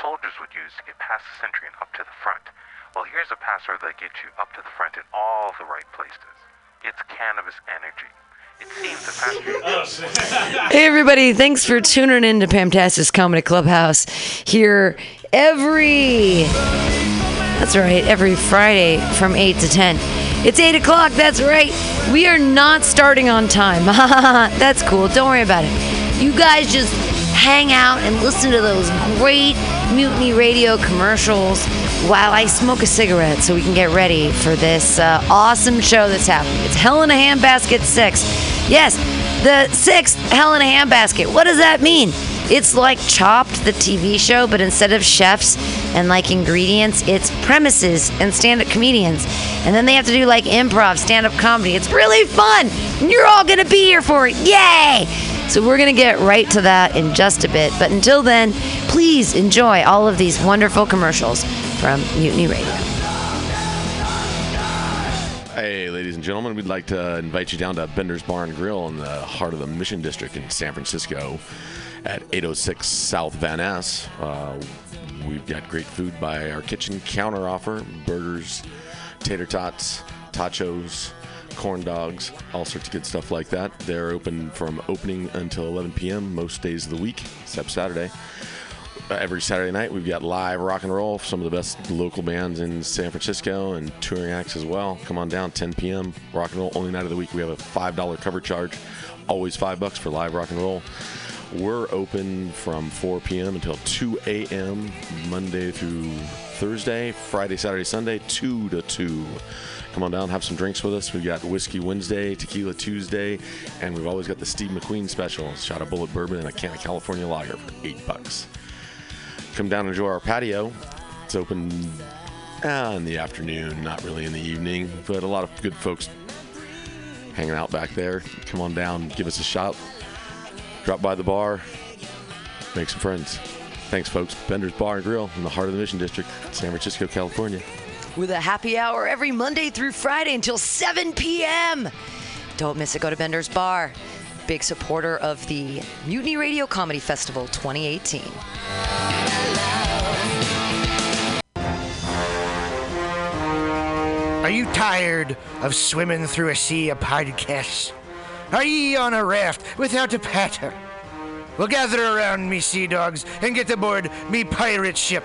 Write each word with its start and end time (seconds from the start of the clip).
soldiers 0.00 0.34
would 0.40 0.50
use 0.54 0.74
to 0.78 0.82
get 0.86 0.98
past 0.98 1.24
the 1.24 1.36
sentry 1.40 1.66
and 1.70 1.76
up 1.82 1.92
to 1.94 2.02
the 2.02 2.16
front. 2.22 2.50
Well, 2.94 3.04
here's 3.04 3.30
a 3.30 3.38
password 3.38 3.82
that 3.82 3.98
gets 3.98 4.22
you 4.22 4.30
up 4.38 4.54
to 4.54 4.62
the 4.62 4.70
front 4.74 4.94
in 4.96 5.02
all 5.12 5.54
the 5.58 5.66
right 5.66 5.86
places. 5.94 6.18
It's 6.82 7.00
cannabis 7.08 7.54
energy. 7.66 8.10
It 8.60 8.68
seems 8.80 9.00
the 9.04 9.12
faster 9.12 9.60
oh, 9.64 10.68
Hey 10.70 10.86
everybody, 10.86 11.32
thanks 11.32 11.64
for 11.64 11.80
tuning 11.80 12.22
in 12.22 12.40
to 12.40 12.46
Pamtastic's 12.46 13.10
Comedy 13.10 13.42
Clubhouse 13.42 14.06
here 14.46 14.96
every 15.32 16.44
That's 17.58 17.76
right, 17.76 18.04
every 18.04 18.36
Friday 18.36 18.98
from 19.14 19.34
8 19.34 19.58
to 19.58 19.68
10. 19.68 19.96
It's 20.46 20.60
8 20.60 20.76
o'clock, 20.76 21.10
that's 21.12 21.42
right. 21.42 21.72
We 22.12 22.28
are 22.28 22.38
not 22.38 22.84
starting 22.84 23.28
on 23.28 23.48
time. 23.48 23.86
that's 23.86 24.82
cool, 24.82 25.08
don't 25.08 25.28
worry 25.28 25.42
about 25.42 25.64
it. 25.64 26.22
You 26.22 26.36
guys 26.36 26.72
just 26.72 26.92
hang 27.34 27.72
out 27.72 27.98
and 27.98 28.22
listen 28.22 28.52
to 28.52 28.60
those 28.60 28.88
great 29.18 29.56
Mutiny 29.92 30.32
Radio 30.32 30.76
commercials 30.76 31.64
while 32.08 32.32
I 32.32 32.46
smoke 32.46 32.82
a 32.82 32.86
cigarette 32.86 33.38
so 33.38 33.54
we 33.54 33.62
can 33.62 33.74
get 33.74 33.90
ready 33.90 34.30
for 34.30 34.56
this 34.56 34.98
uh, 34.98 35.24
awesome 35.30 35.80
show 35.80 36.08
that's 36.08 36.26
happening. 36.26 36.64
It's 36.64 36.74
Hell 36.74 37.02
in 37.02 37.10
a 37.10 37.14
Handbasket 37.14 37.80
6. 37.80 38.70
Yes, 38.70 38.96
the 39.42 39.68
sixth 39.74 40.18
Hell 40.30 40.54
in 40.54 40.62
a 40.62 40.64
Handbasket. 40.64 41.32
What 41.32 41.44
does 41.44 41.58
that 41.58 41.80
mean? 41.80 42.10
It's 42.50 42.74
like 42.74 42.98
Chopped, 43.00 43.64
the 43.64 43.72
TV 43.72 44.18
show, 44.18 44.46
but 44.46 44.60
instead 44.60 44.92
of 44.92 45.02
chefs 45.02 45.56
and 45.94 46.08
like 46.08 46.30
ingredients, 46.30 47.02
it's 47.08 47.30
premises 47.44 48.10
and 48.20 48.34
stand 48.34 48.60
up 48.60 48.68
comedians. 48.68 49.24
And 49.64 49.74
then 49.74 49.86
they 49.86 49.94
have 49.94 50.06
to 50.06 50.12
do 50.12 50.26
like 50.26 50.44
improv, 50.44 50.98
stand 50.98 51.26
up 51.26 51.32
comedy. 51.32 51.74
It's 51.74 51.90
really 51.90 52.26
fun. 52.26 52.68
And 53.00 53.10
you're 53.10 53.26
all 53.26 53.44
going 53.44 53.60
to 53.60 53.68
be 53.68 53.84
here 53.84 54.02
for 54.02 54.28
it. 54.28 54.34
Yay! 54.36 55.06
So 55.48 55.64
we're 55.64 55.76
going 55.76 55.94
to 55.94 56.00
get 56.00 56.18
right 56.18 56.50
to 56.50 56.60
that 56.62 56.96
in 56.96 57.14
just 57.14 57.44
a 57.44 57.48
bit. 57.48 57.72
But 57.78 57.92
until 57.92 58.22
then, 58.22 58.52
please 58.88 59.34
enjoy 59.34 59.84
all 59.84 60.08
of 60.08 60.18
these 60.18 60.42
wonderful 60.42 60.84
commercials 60.86 61.44
from 61.80 62.00
Mutiny 62.18 62.46
Radio. 62.46 62.72
Hey, 65.54 65.88
ladies 65.88 66.16
and 66.16 66.24
gentlemen, 66.24 66.56
we'd 66.56 66.66
like 66.66 66.86
to 66.86 67.18
invite 67.18 67.52
you 67.52 67.58
down 67.58 67.76
to 67.76 67.86
Bender's 67.86 68.22
Bar 68.22 68.44
and 68.44 68.56
Grill 68.56 68.88
in 68.88 68.96
the 68.96 69.20
heart 69.20 69.52
of 69.52 69.60
the 69.60 69.66
Mission 69.68 70.02
District 70.02 70.36
in 70.36 70.50
San 70.50 70.72
Francisco 70.72 71.38
at 72.04 72.22
806 72.32 72.86
South 72.86 73.34
Van 73.34 73.58
Ness. 73.58 74.08
Uh, 74.20 74.60
we've 75.28 75.46
got 75.46 75.68
great 75.68 75.86
food 75.86 76.18
by 76.20 76.50
our 76.50 76.62
kitchen 76.62 77.00
counter 77.00 77.48
offer 77.48 77.84
burgers, 78.04 78.62
tater 79.20 79.46
tots, 79.46 80.02
tachos, 80.32 81.12
corn 81.54 81.82
dogs, 81.82 82.32
all 82.52 82.64
sorts 82.64 82.88
of 82.88 82.92
good 82.92 83.06
stuff 83.06 83.30
like 83.30 83.48
that. 83.48 83.76
They're 83.80 84.10
open 84.10 84.50
from 84.50 84.82
opening 84.88 85.30
until 85.34 85.66
11 85.66 85.92
p.m. 85.92 86.34
most 86.34 86.62
days 86.62 86.84
of 86.84 86.90
the 86.90 87.02
week, 87.02 87.22
except 87.42 87.70
Saturday. 87.70 88.10
Uh, 89.10 89.14
every 89.14 89.40
Saturday 89.42 89.70
night, 89.70 89.92
we've 89.92 90.06
got 90.06 90.22
live 90.22 90.60
rock 90.60 90.82
and 90.82 90.94
roll, 90.94 91.18
some 91.18 91.40
of 91.40 91.50
the 91.50 91.54
best 91.54 91.90
local 91.90 92.22
bands 92.22 92.60
in 92.60 92.82
San 92.82 93.10
Francisco 93.10 93.74
and 93.74 93.92
touring 94.00 94.30
acts 94.30 94.56
as 94.56 94.64
well. 94.64 94.98
Come 95.04 95.18
on 95.18 95.28
down, 95.28 95.50
10 95.50 95.74
p.m. 95.74 96.14
Rock 96.32 96.52
and 96.52 96.60
roll, 96.60 96.72
only 96.74 96.90
night 96.90 97.04
of 97.04 97.10
the 97.10 97.16
week. 97.16 97.34
We 97.34 97.40
have 97.42 97.50
a 97.50 97.56
$5 97.56 98.20
cover 98.20 98.40
charge, 98.40 98.78
always 99.28 99.56
five 99.56 99.78
bucks 99.78 99.98
for 99.98 100.10
live 100.10 100.32
rock 100.32 100.50
and 100.50 100.58
roll. 100.58 100.82
We're 101.52 101.86
open 101.92 102.50
from 102.50 102.90
4 102.90 103.20
p.m. 103.20 103.54
until 103.54 103.76
2 103.84 104.20
a.m. 104.26 104.90
Monday 105.28 105.70
through 105.70 106.10
Thursday, 106.58 107.12
Friday, 107.12 107.56
Saturday, 107.56 107.84
Sunday, 107.84 108.20
2 108.26 108.70
to 108.70 108.82
2. 108.82 109.24
Come 109.94 110.02
on 110.02 110.10
down, 110.10 110.28
have 110.28 110.42
some 110.42 110.56
drinks 110.56 110.82
with 110.82 110.92
us. 110.92 111.12
We've 111.14 111.22
got 111.22 111.44
Whiskey 111.44 111.78
Wednesday, 111.78 112.34
Tequila 112.34 112.74
Tuesday, 112.74 113.38
and 113.80 113.94
we've 113.94 114.08
always 114.08 114.26
got 114.26 114.40
the 114.40 114.44
Steve 114.44 114.70
McQueen 114.70 115.08
special. 115.08 115.54
Shot 115.54 115.80
of 115.82 115.88
Bulleit 115.88 116.12
bourbon 116.12 116.40
and 116.40 116.48
a 116.48 116.52
can 116.52 116.72
of 116.72 116.80
California 116.80 117.24
lager 117.24 117.56
for 117.56 117.86
eight 117.86 118.04
bucks. 118.04 118.48
Come 119.54 119.68
down 119.68 119.86
and 119.86 119.90
enjoy 119.90 120.08
our 120.08 120.18
patio. 120.18 120.72
It's 121.24 121.36
open 121.36 121.70
uh, 122.64 122.94
in 122.96 123.04
the 123.04 123.18
afternoon, 123.18 123.84
not 123.84 124.02
really 124.02 124.24
in 124.24 124.32
the 124.32 124.40
evening, 124.40 124.90
but 125.06 125.22
a 125.22 125.28
lot 125.28 125.44
of 125.44 125.62
good 125.62 125.76
folks 125.76 126.08
hanging 127.34 127.54
out 127.54 127.70
back 127.70 127.90
there. 127.90 128.18
Come 128.46 128.60
on 128.60 128.74
down, 128.74 129.10
give 129.10 129.28
us 129.28 129.38
a 129.38 129.44
shout. 129.44 129.76
Drop 130.84 131.00
by 131.00 131.14
the 131.14 131.22
bar, 131.22 131.60
make 132.74 132.88
some 132.88 132.98
friends. 132.98 133.36
Thanks, 133.90 134.08
folks. 134.08 134.34
Bender's 134.48 134.72
Bar 134.72 134.96
and 134.96 135.04
Grill 135.04 135.30
in 135.36 135.44
the 135.44 135.50
heart 135.50 135.68
of 135.68 135.74
the 135.74 135.80
Mission 135.80 136.00
District, 136.00 136.28
San 136.50 136.70
Francisco, 136.70 137.06
California. 137.06 137.62
With 138.16 138.30
a 138.30 138.40
happy 138.40 138.78
hour 138.78 139.08
every 139.08 139.32
Monday 139.32 139.70
through 139.70 139.92
Friday 139.92 140.34
until 140.34 140.58
7 140.58 141.12
p.m. 141.12 141.88
Don't 142.56 142.78
miss 142.78 142.94
it. 142.94 143.02
Go 143.02 143.10
to 143.10 143.16
Bender's 143.16 143.48
Bar. 143.48 143.92
Big 144.46 144.62
supporter 144.62 145.16
of 145.16 145.46
the 145.48 145.82
Mutiny 146.06 146.36
Radio 146.36 146.66
Comedy 146.66 147.00
Festival 147.00 147.46
2018. 147.48 148.22
Are 154.44 154.50
you 154.50 154.66
tired 154.74 155.36
of 155.62 155.74
swimming 155.74 156.26
through 156.26 156.50
a 156.50 156.56
sea 156.56 156.90
of 156.90 157.00
podcasts? 157.00 157.92
Are 158.52 158.64
ye 158.64 158.94
on 158.94 159.14
a 159.14 159.24
raft 159.24 159.78
without 159.78 160.12
a 160.12 160.18
paddle? 160.18 160.72
Well, 161.56 161.68
gather 161.68 162.04
around 162.04 162.48
me, 162.48 162.60
sea 162.60 162.86
dogs, 162.86 163.24
and 163.40 163.54
get 163.54 163.70
aboard 163.70 164.10
me 164.28 164.44
pirate 164.44 164.98
ship 164.98 165.24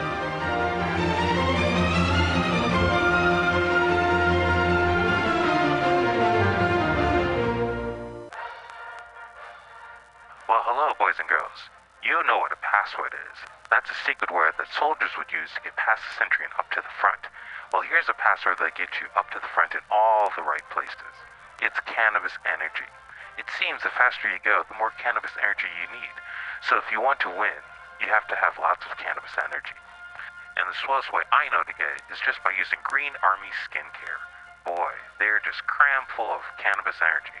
Well, 10.91 11.07
boys 11.07 11.23
and 11.23 11.31
girls. 11.31 11.71
You 12.03 12.19
know 12.27 12.43
what 12.43 12.51
a 12.51 12.59
password 12.59 13.15
is. 13.15 13.39
That's 13.71 13.87
a 13.87 14.03
secret 14.03 14.27
word 14.27 14.59
that 14.59 14.67
soldiers 14.75 15.15
would 15.15 15.31
use 15.31 15.47
to 15.55 15.63
get 15.63 15.79
past 15.79 16.03
the 16.03 16.19
sentry 16.19 16.43
and 16.43 16.51
up 16.59 16.67
to 16.75 16.83
the 16.83 16.97
front. 16.99 17.31
Well, 17.71 17.87
here's 17.87 18.11
a 18.11 18.19
password 18.19 18.59
that 18.59 18.75
gets 18.75 18.99
you 18.99 19.07
up 19.15 19.31
to 19.31 19.39
the 19.39 19.47
front 19.55 19.71
in 19.71 19.79
all 19.87 20.35
the 20.35 20.43
right 20.43 20.67
places. 20.67 21.15
It's 21.63 21.79
cannabis 21.87 22.35
energy. 22.43 22.91
It 23.39 23.47
seems 23.55 23.87
the 23.87 23.95
faster 23.95 24.27
you 24.27 24.43
go, 24.43 24.67
the 24.67 24.75
more 24.75 24.91
cannabis 24.99 25.31
energy 25.39 25.71
you 25.79 25.87
need. 25.95 26.11
So 26.59 26.75
if 26.75 26.91
you 26.91 26.99
want 26.99 27.23
to 27.23 27.31
win, 27.31 27.63
you 28.03 28.11
have 28.11 28.27
to 28.27 28.35
have 28.35 28.59
lots 28.59 28.83
of 28.83 28.99
cannabis 28.99 29.39
energy. 29.39 29.79
And 30.59 30.67
the 30.67 30.75
swellest 30.75 31.15
way 31.15 31.23
I 31.31 31.47
know 31.55 31.63
to 31.63 31.79
get 31.79 31.87
it 31.87 32.03
is 32.11 32.19
just 32.19 32.43
by 32.43 32.51
using 32.51 32.83
Green 32.83 33.15
Army 33.23 33.55
Skincare. 33.63 34.19
Boy, 34.67 34.91
they're 35.23 35.39
just 35.39 35.63
cram 35.71 36.03
full 36.11 36.35
of 36.35 36.43
cannabis 36.59 36.99
energy. 36.99 37.40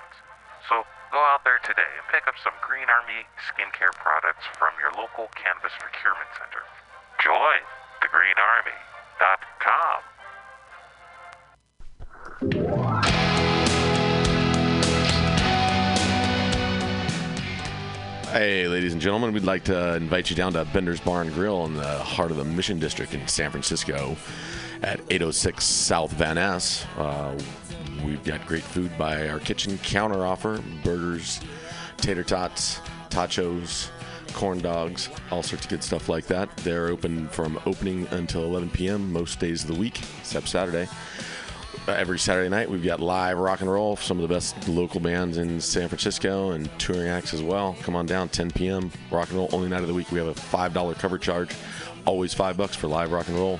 So 0.71 0.87
go 1.11 1.19
out 1.19 1.43
there 1.43 1.59
today 1.67 1.91
and 1.99 2.07
pick 2.07 2.23
up 2.31 2.39
some 2.41 2.55
Green 2.63 2.87
Army 2.87 3.27
skincare 3.51 3.91
products 3.91 4.47
from 4.57 4.71
your 4.79 4.95
local 4.95 5.27
cannabis 5.35 5.75
procurement 5.77 6.31
center. 6.39 6.63
Join 7.19 7.59
thegreenarmy.com. 7.99 9.99
Hey, 18.31 18.69
ladies 18.69 18.93
and 18.93 19.01
gentlemen, 19.01 19.33
we'd 19.33 19.43
like 19.43 19.65
to 19.65 19.95
invite 19.95 20.29
you 20.29 20.37
down 20.37 20.53
to 20.53 20.63
Bender's 20.63 21.01
Bar 21.01 21.23
and 21.23 21.33
Grill 21.33 21.65
in 21.65 21.73
the 21.73 21.99
heart 21.99 22.31
of 22.31 22.37
the 22.37 22.45
Mission 22.45 22.79
District 22.79 23.13
in 23.13 23.27
San 23.27 23.51
Francisco 23.51 24.15
at 24.81 25.01
806 25.09 25.65
South 25.65 26.13
Van 26.13 26.35
Ness. 26.35 26.85
Uh, 26.97 27.37
we've 28.05 28.23
got 28.23 28.45
great 28.45 28.63
food 28.63 28.91
by 28.97 29.27
our 29.29 29.39
kitchen 29.39 29.77
counter 29.79 30.25
offer 30.25 30.61
burgers, 30.83 31.39
tater 31.97 32.23
tots, 32.23 32.79
tachos, 33.09 33.89
corn 34.33 34.59
dogs, 34.59 35.09
all 35.29 35.43
sorts 35.43 35.65
of 35.65 35.69
good 35.69 35.83
stuff 35.83 36.09
like 36.09 36.25
that. 36.27 36.55
They're 36.57 36.87
open 36.87 37.27
from 37.29 37.59
opening 37.65 38.07
until 38.11 38.43
11 38.43 38.69
p.m. 38.71 39.11
most 39.11 39.39
days 39.39 39.63
of 39.63 39.67
the 39.73 39.79
week, 39.79 39.99
except 40.19 40.47
Saturday. 40.47 40.87
Uh, 41.87 41.93
every 41.93 42.19
Saturday 42.19 42.49
night, 42.49 42.69
we've 42.69 42.83
got 42.83 42.99
live 42.99 43.37
rock 43.37 43.61
and 43.61 43.71
roll, 43.71 43.95
some 43.95 44.19
of 44.19 44.27
the 44.27 44.33
best 44.33 44.67
local 44.67 44.99
bands 44.99 45.37
in 45.37 45.59
San 45.59 45.87
Francisco 45.87 46.51
and 46.51 46.69
touring 46.79 47.07
acts 47.07 47.33
as 47.33 47.41
well. 47.41 47.75
Come 47.81 47.95
on 47.95 48.05
down, 48.05 48.29
10 48.29 48.51
p.m. 48.51 48.91
Rock 49.09 49.29
and 49.29 49.37
roll, 49.37 49.49
only 49.51 49.67
night 49.67 49.81
of 49.81 49.87
the 49.87 49.93
week. 49.93 50.11
We 50.11 50.19
have 50.19 50.27
a 50.27 50.33
$5 50.33 50.99
cover 50.99 51.17
charge, 51.17 51.55
always 52.05 52.33
five 52.33 52.55
bucks 52.57 52.75
for 52.75 52.87
live 52.87 53.11
rock 53.11 53.27
and 53.27 53.37
roll. 53.37 53.59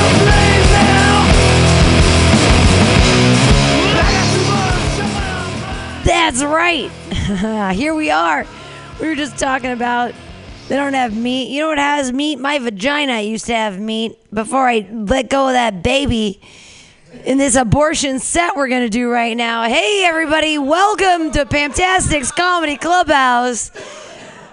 That's 6.03 6.43
right. 6.43 6.89
Here 7.75 7.93
we 7.93 8.09
are. 8.09 8.45
We 8.99 9.07
were 9.07 9.15
just 9.15 9.37
talking 9.37 9.71
about 9.71 10.13
they 10.67 10.75
don't 10.75 10.93
have 10.93 11.15
meat. 11.15 11.49
You 11.51 11.61
know 11.61 11.67
what 11.67 11.77
has 11.77 12.11
meat? 12.11 12.39
My 12.39 12.57
vagina 12.57 13.21
used 13.21 13.45
to 13.47 13.55
have 13.55 13.79
meat 13.79 14.17
before 14.33 14.67
I 14.67 14.87
let 14.91 15.29
go 15.29 15.47
of 15.47 15.53
that 15.53 15.83
baby 15.83 16.41
in 17.25 17.37
this 17.37 17.55
abortion 17.55 18.19
set 18.19 18.55
we're 18.55 18.67
going 18.67 18.81
to 18.83 18.89
do 18.89 19.11
right 19.11 19.37
now. 19.37 19.63
Hey, 19.63 20.03
everybody. 20.05 20.57
Welcome 20.57 21.31
to 21.33 21.45
Pamtastic's 21.45 22.31
Comedy 22.31 22.77
Clubhouse. 22.77 23.69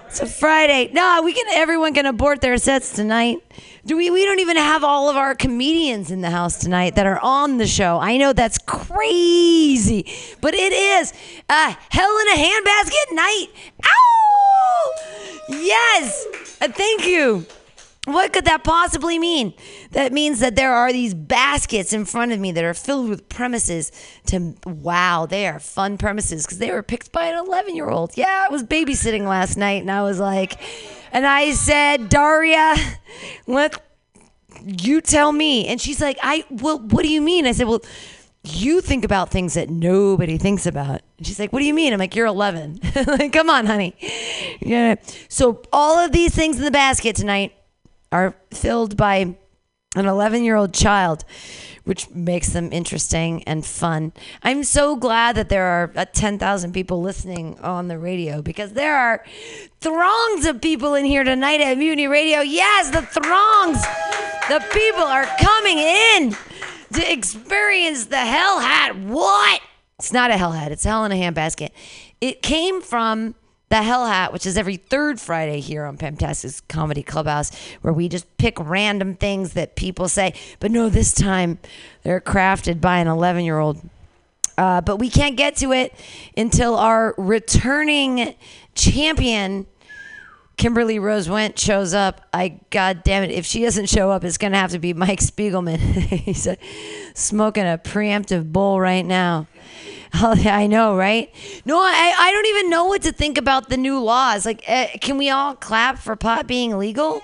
It's 0.07 0.19
a 0.19 0.27
Friday. 0.27 0.91
No, 0.93 1.21
we 1.23 1.33
can. 1.33 1.45
Everyone 1.51 1.95
can 1.95 2.05
abort 2.05 2.41
their 2.41 2.57
sets 2.57 2.93
tonight. 2.93 3.41
Do 3.85 3.95
we? 3.95 4.09
We 4.09 4.25
don't 4.25 4.39
even 4.39 4.57
have 4.57 4.83
all 4.83 5.09
of 5.09 5.15
our 5.15 5.35
comedians 5.35 6.11
in 6.11 6.21
the 6.21 6.29
house 6.29 6.59
tonight 6.59 6.95
that 6.95 7.05
are 7.05 7.19
on 7.21 7.57
the 7.57 7.67
show. 7.67 7.97
I 7.99 8.17
know 8.17 8.33
that's 8.33 8.57
crazy, 8.57 10.05
but 10.41 10.53
it 10.53 10.73
is 10.73 11.13
a 11.49 11.77
hell 11.89 12.17
in 12.19 12.27
a 12.27 12.37
handbasket 12.37 13.15
night. 13.15 13.47
Ow! 13.85 14.91
Yes. 15.49 16.27
Uh, 16.61 16.67
thank 16.67 17.05
you. 17.05 17.45
What 18.05 18.33
could 18.33 18.45
that 18.45 18.63
possibly 18.63 19.19
mean? 19.19 19.53
That 19.91 20.11
means 20.11 20.39
that 20.39 20.55
there 20.55 20.73
are 20.73 20.91
these 20.91 21.13
baskets 21.13 21.93
in 21.93 22.05
front 22.05 22.31
of 22.31 22.39
me 22.39 22.51
that 22.53 22.63
are 22.63 22.73
filled 22.73 23.07
with 23.07 23.29
premises 23.29 23.91
to 24.27 24.55
wow, 24.65 25.25
they 25.25 25.47
are 25.47 25.59
fun 25.59 25.97
premises 25.97 26.45
because 26.45 26.57
they 26.57 26.71
were 26.71 26.81
picked 26.81 27.11
by 27.11 27.25
an 27.27 27.45
11 27.45 27.75
year 27.75 27.89
old. 27.89 28.17
Yeah, 28.17 28.47
I 28.47 28.51
was 28.51 28.63
babysitting 28.63 29.27
last 29.27 29.57
night 29.57 29.81
and 29.81 29.91
I 29.91 30.01
was 30.01 30.19
like, 30.19 30.59
and 31.11 31.25
I 31.25 31.51
said, 31.51 32.09
Daria, 32.09 32.75
let 33.47 33.81
you 34.63 35.01
tell 35.01 35.31
me. 35.31 35.67
And 35.67 35.79
she's 35.79 36.01
like, 36.01 36.17
I, 36.21 36.45
well, 36.49 36.79
what 36.79 37.03
do 37.03 37.09
you 37.09 37.21
mean? 37.21 37.45
I 37.45 37.51
said, 37.51 37.67
well, 37.67 37.81
you 38.43 38.81
think 38.81 39.03
about 39.03 39.29
things 39.29 39.53
that 39.55 39.69
nobody 39.69 40.37
thinks 40.37 40.65
about. 40.65 41.01
And 41.17 41.27
she's 41.27 41.39
like, 41.39 41.51
What 41.51 41.59
do 41.59 41.65
you 41.65 41.73
mean? 41.73 41.93
I'm 41.93 41.99
like, 41.99 42.15
You're 42.15 42.25
11. 42.25 42.79
like, 43.07 43.33
come 43.33 43.49
on, 43.49 43.65
honey. 43.65 43.95
Yeah. 44.61 44.95
So, 45.27 45.61
all 45.73 45.97
of 45.99 46.11
these 46.11 46.33
things 46.33 46.57
in 46.57 46.63
the 46.63 46.71
basket 46.71 47.15
tonight 47.15 47.53
are 48.11 48.35
filled 48.51 48.97
by 48.97 49.35
an 49.95 50.05
11 50.05 50.43
year 50.43 50.55
old 50.55 50.73
child, 50.73 51.25
which 51.83 52.09
makes 52.09 52.49
them 52.49 52.69
interesting 52.71 53.43
and 53.43 53.65
fun. 53.65 54.13
I'm 54.43 54.63
so 54.63 54.95
glad 54.95 55.35
that 55.35 55.49
there 55.49 55.65
are 55.65 55.91
uh, 55.95 56.05
10,000 56.11 56.73
people 56.73 57.01
listening 57.01 57.59
on 57.59 57.87
the 57.87 57.97
radio 57.97 58.41
because 58.41 58.73
there 58.73 58.95
are 58.95 59.23
throngs 59.79 60.45
of 60.45 60.61
people 60.61 60.95
in 60.95 61.05
here 61.05 61.23
tonight 61.23 61.61
at 61.61 61.77
Mutiny 61.77 62.07
Radio. 62.07 62.41
Yes, 62.41 62.89
the 62.89 63.01
throngs. 63.01 63.81
The 64.49 64.65
people 64.71 65.03
are 65.03 65.25
coming 65.39 65.77
in 65.77 66.35
to 66.93 67.11
experience 67.11 68.05
the 68.05 68.17
Hell 68.17 68.59
Hat. 68.59 68.97
What? 68.97 69.61
It's 69.99 70.13
not 70.13 70.31
a 70.31 70.37
Hell 70.37 70.51
Hat, 70.51 70.71
it's 70.71 70.83
Hell 70.83 71.05
in 71.05 71.11
a 71.11 71.15
Handbasket. 71.15 71.69
It 72.21 72.41
came 72.41 72.81
from 72.81 73.35
the 73.69 73.83
Hell 73.83 74.07
Hat, 74.07 74.33
which 74.33 74.45
is 74.45 74.57
every 74.57 74.77
third 74.77 75.19
Friday 75.19 75.59
here 75.59 75.85
on 75.85 75.97
Pamtastic's 75.97 76.61
Comedy 76.61 77.03
Clubhouse, 77.03 77.51
where 77.81 77.93
we 77.93 78.09
just 78.09 78.25
pick 78.37 78.59
random 78.59 79.15
things 79.15 79.53
that 79.53 79.75
people 79.75 80.09
say. 80.09 80.33
But 80.59 80.71
no, 80.71 80.89
this 80.89 81.13
time 81.13 81.59
they're 82.01 82.19
crafted 82.19 82.81
by 82.81 82.97
an 82.97 83.07
11 83.07 83.45
year 83.45 83.59
old. 83.59 83.79
Uh, 84.57 84.81
but 84.81 84.97
we 84.97 85.09
can't 85.09 85.37
get 85.37 85.55
to 85.57 85.71
it 85.71 85.93
until 86.35 86.75
our 86.75 87.13
returning 87.17 88.35
champion, 88.75 89.67
Kimberly 90.57 90.99
Rose 90.99 91.29
Went, 91.29 91.57
shows 91.57 91.93
up. 91.93 92.27
I, 92.33 92.59
God 92.71 93.03
damn 93.03 93.23
it, 93.23 93.31
if 93.31 93.45
she 93.45 93.61
doesn't 93.61 93.87
show 93.87 94.09
up, 94.11 94.23
it's 94.23 94.37
going 94.37 94.51
to 94.51 94.57
have 94.57 94.71
to 94.71 94.79
be 94.79 94.93
Mike 94.93 95.19
Spiegelman. 95.19 95.77
He's 95.77 96.45
uh, 96.47 96.55
smoking 97.13 97.63
a 97.63 97.77
preemptive 97.77 98.51
bowl 98.51 98.81
right 98.81 99.05
now. 99.05 99.47
I 100.13 100.67
know, 100.67 100.95
right? 100.95 101.33
No, 101.65 101.79
I, 101.79 102.13
I 102.17 102.31
don't 102.31 102.45
even 102.47 102.69
know 102.69 102.85
what 102.85 103.01
to 103.03 103.11
think 103.11 103.37
about 103.37 103.69
the 103.69 103.77
new 103.77 103.99
laws. 103.99 104.45
Like, 104.45 104.63
uh, 104.67 104.87
can 105.01 105.17
we 105.17 105.29
all 105.29 105.55
clap 105.55 105.99
for 105.99 106.15
pot 106.15 106.47
being 106.47 106.77
legal? 106.77 107.21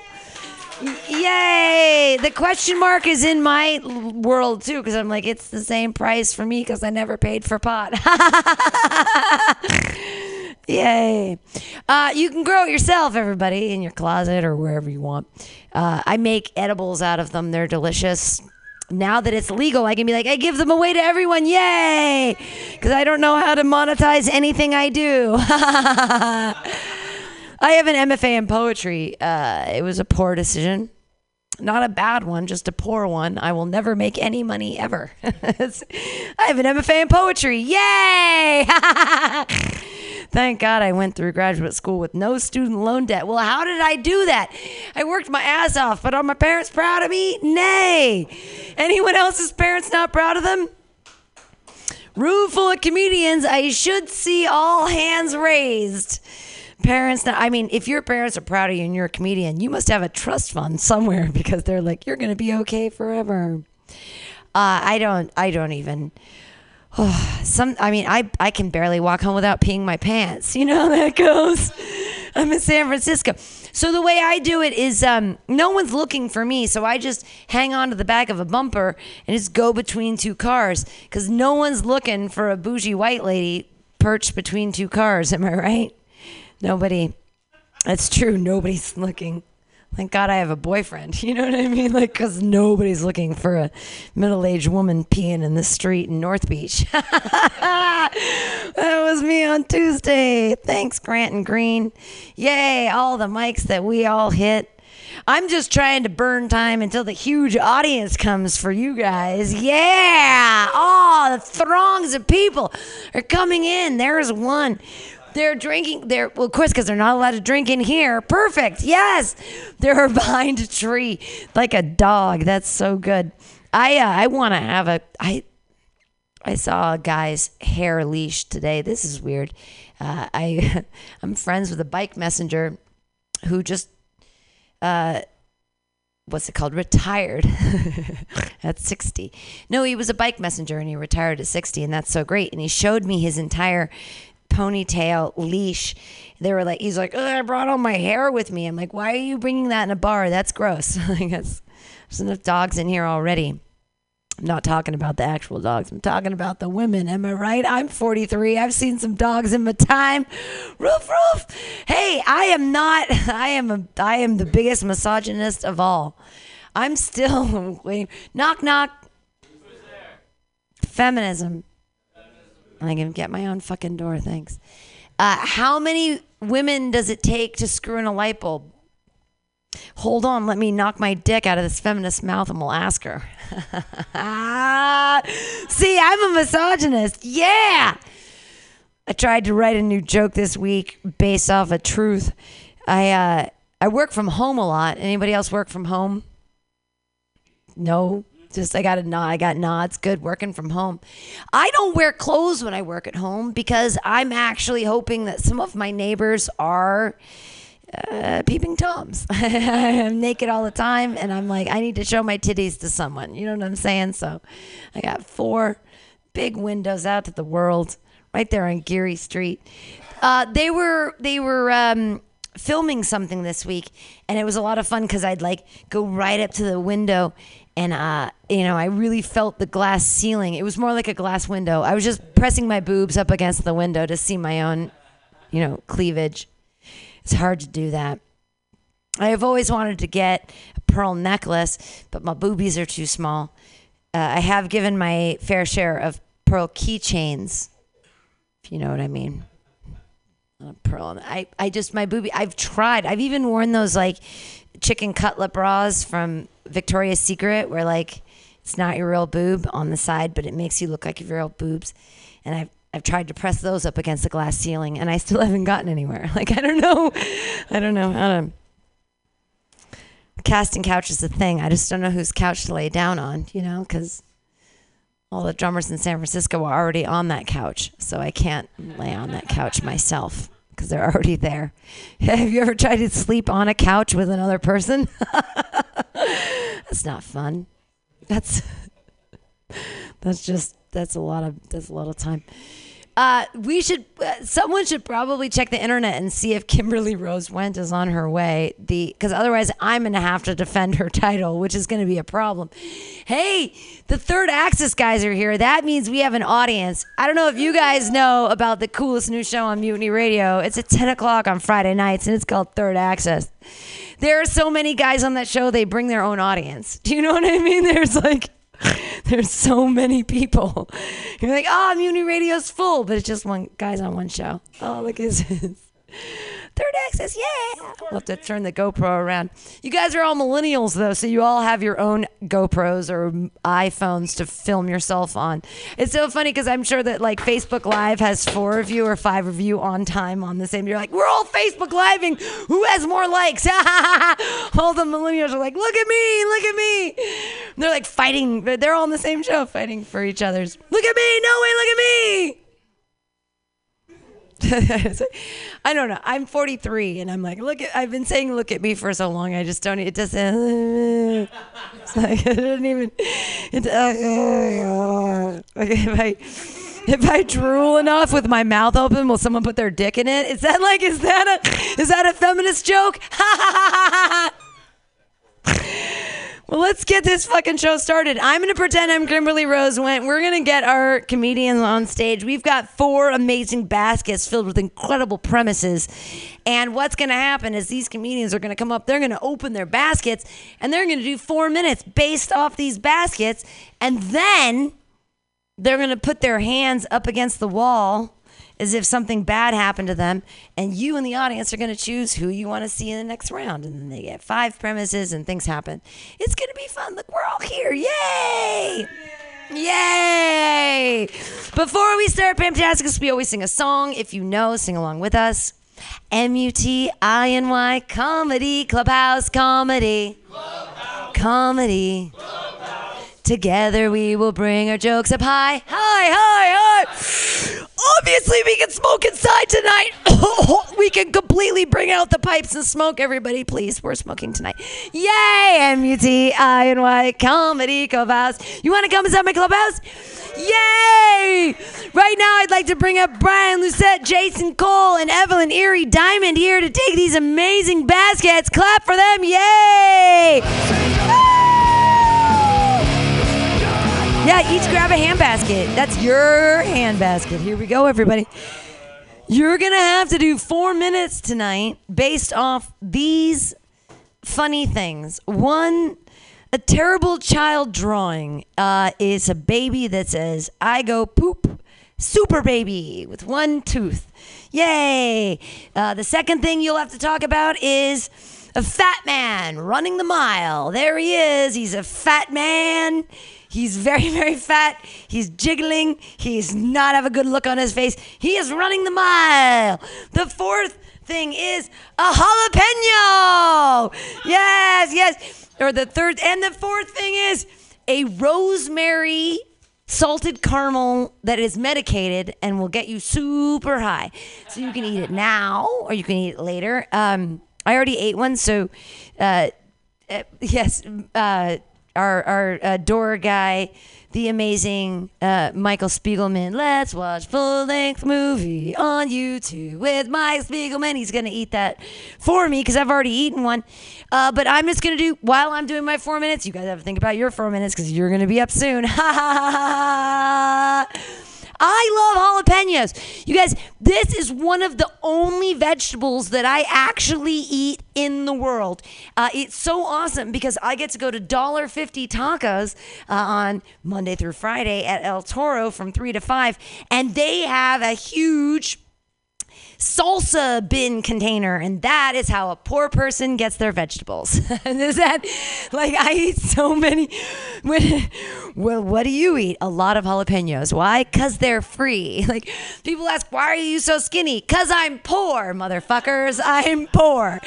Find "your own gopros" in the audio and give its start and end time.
331.81-333.09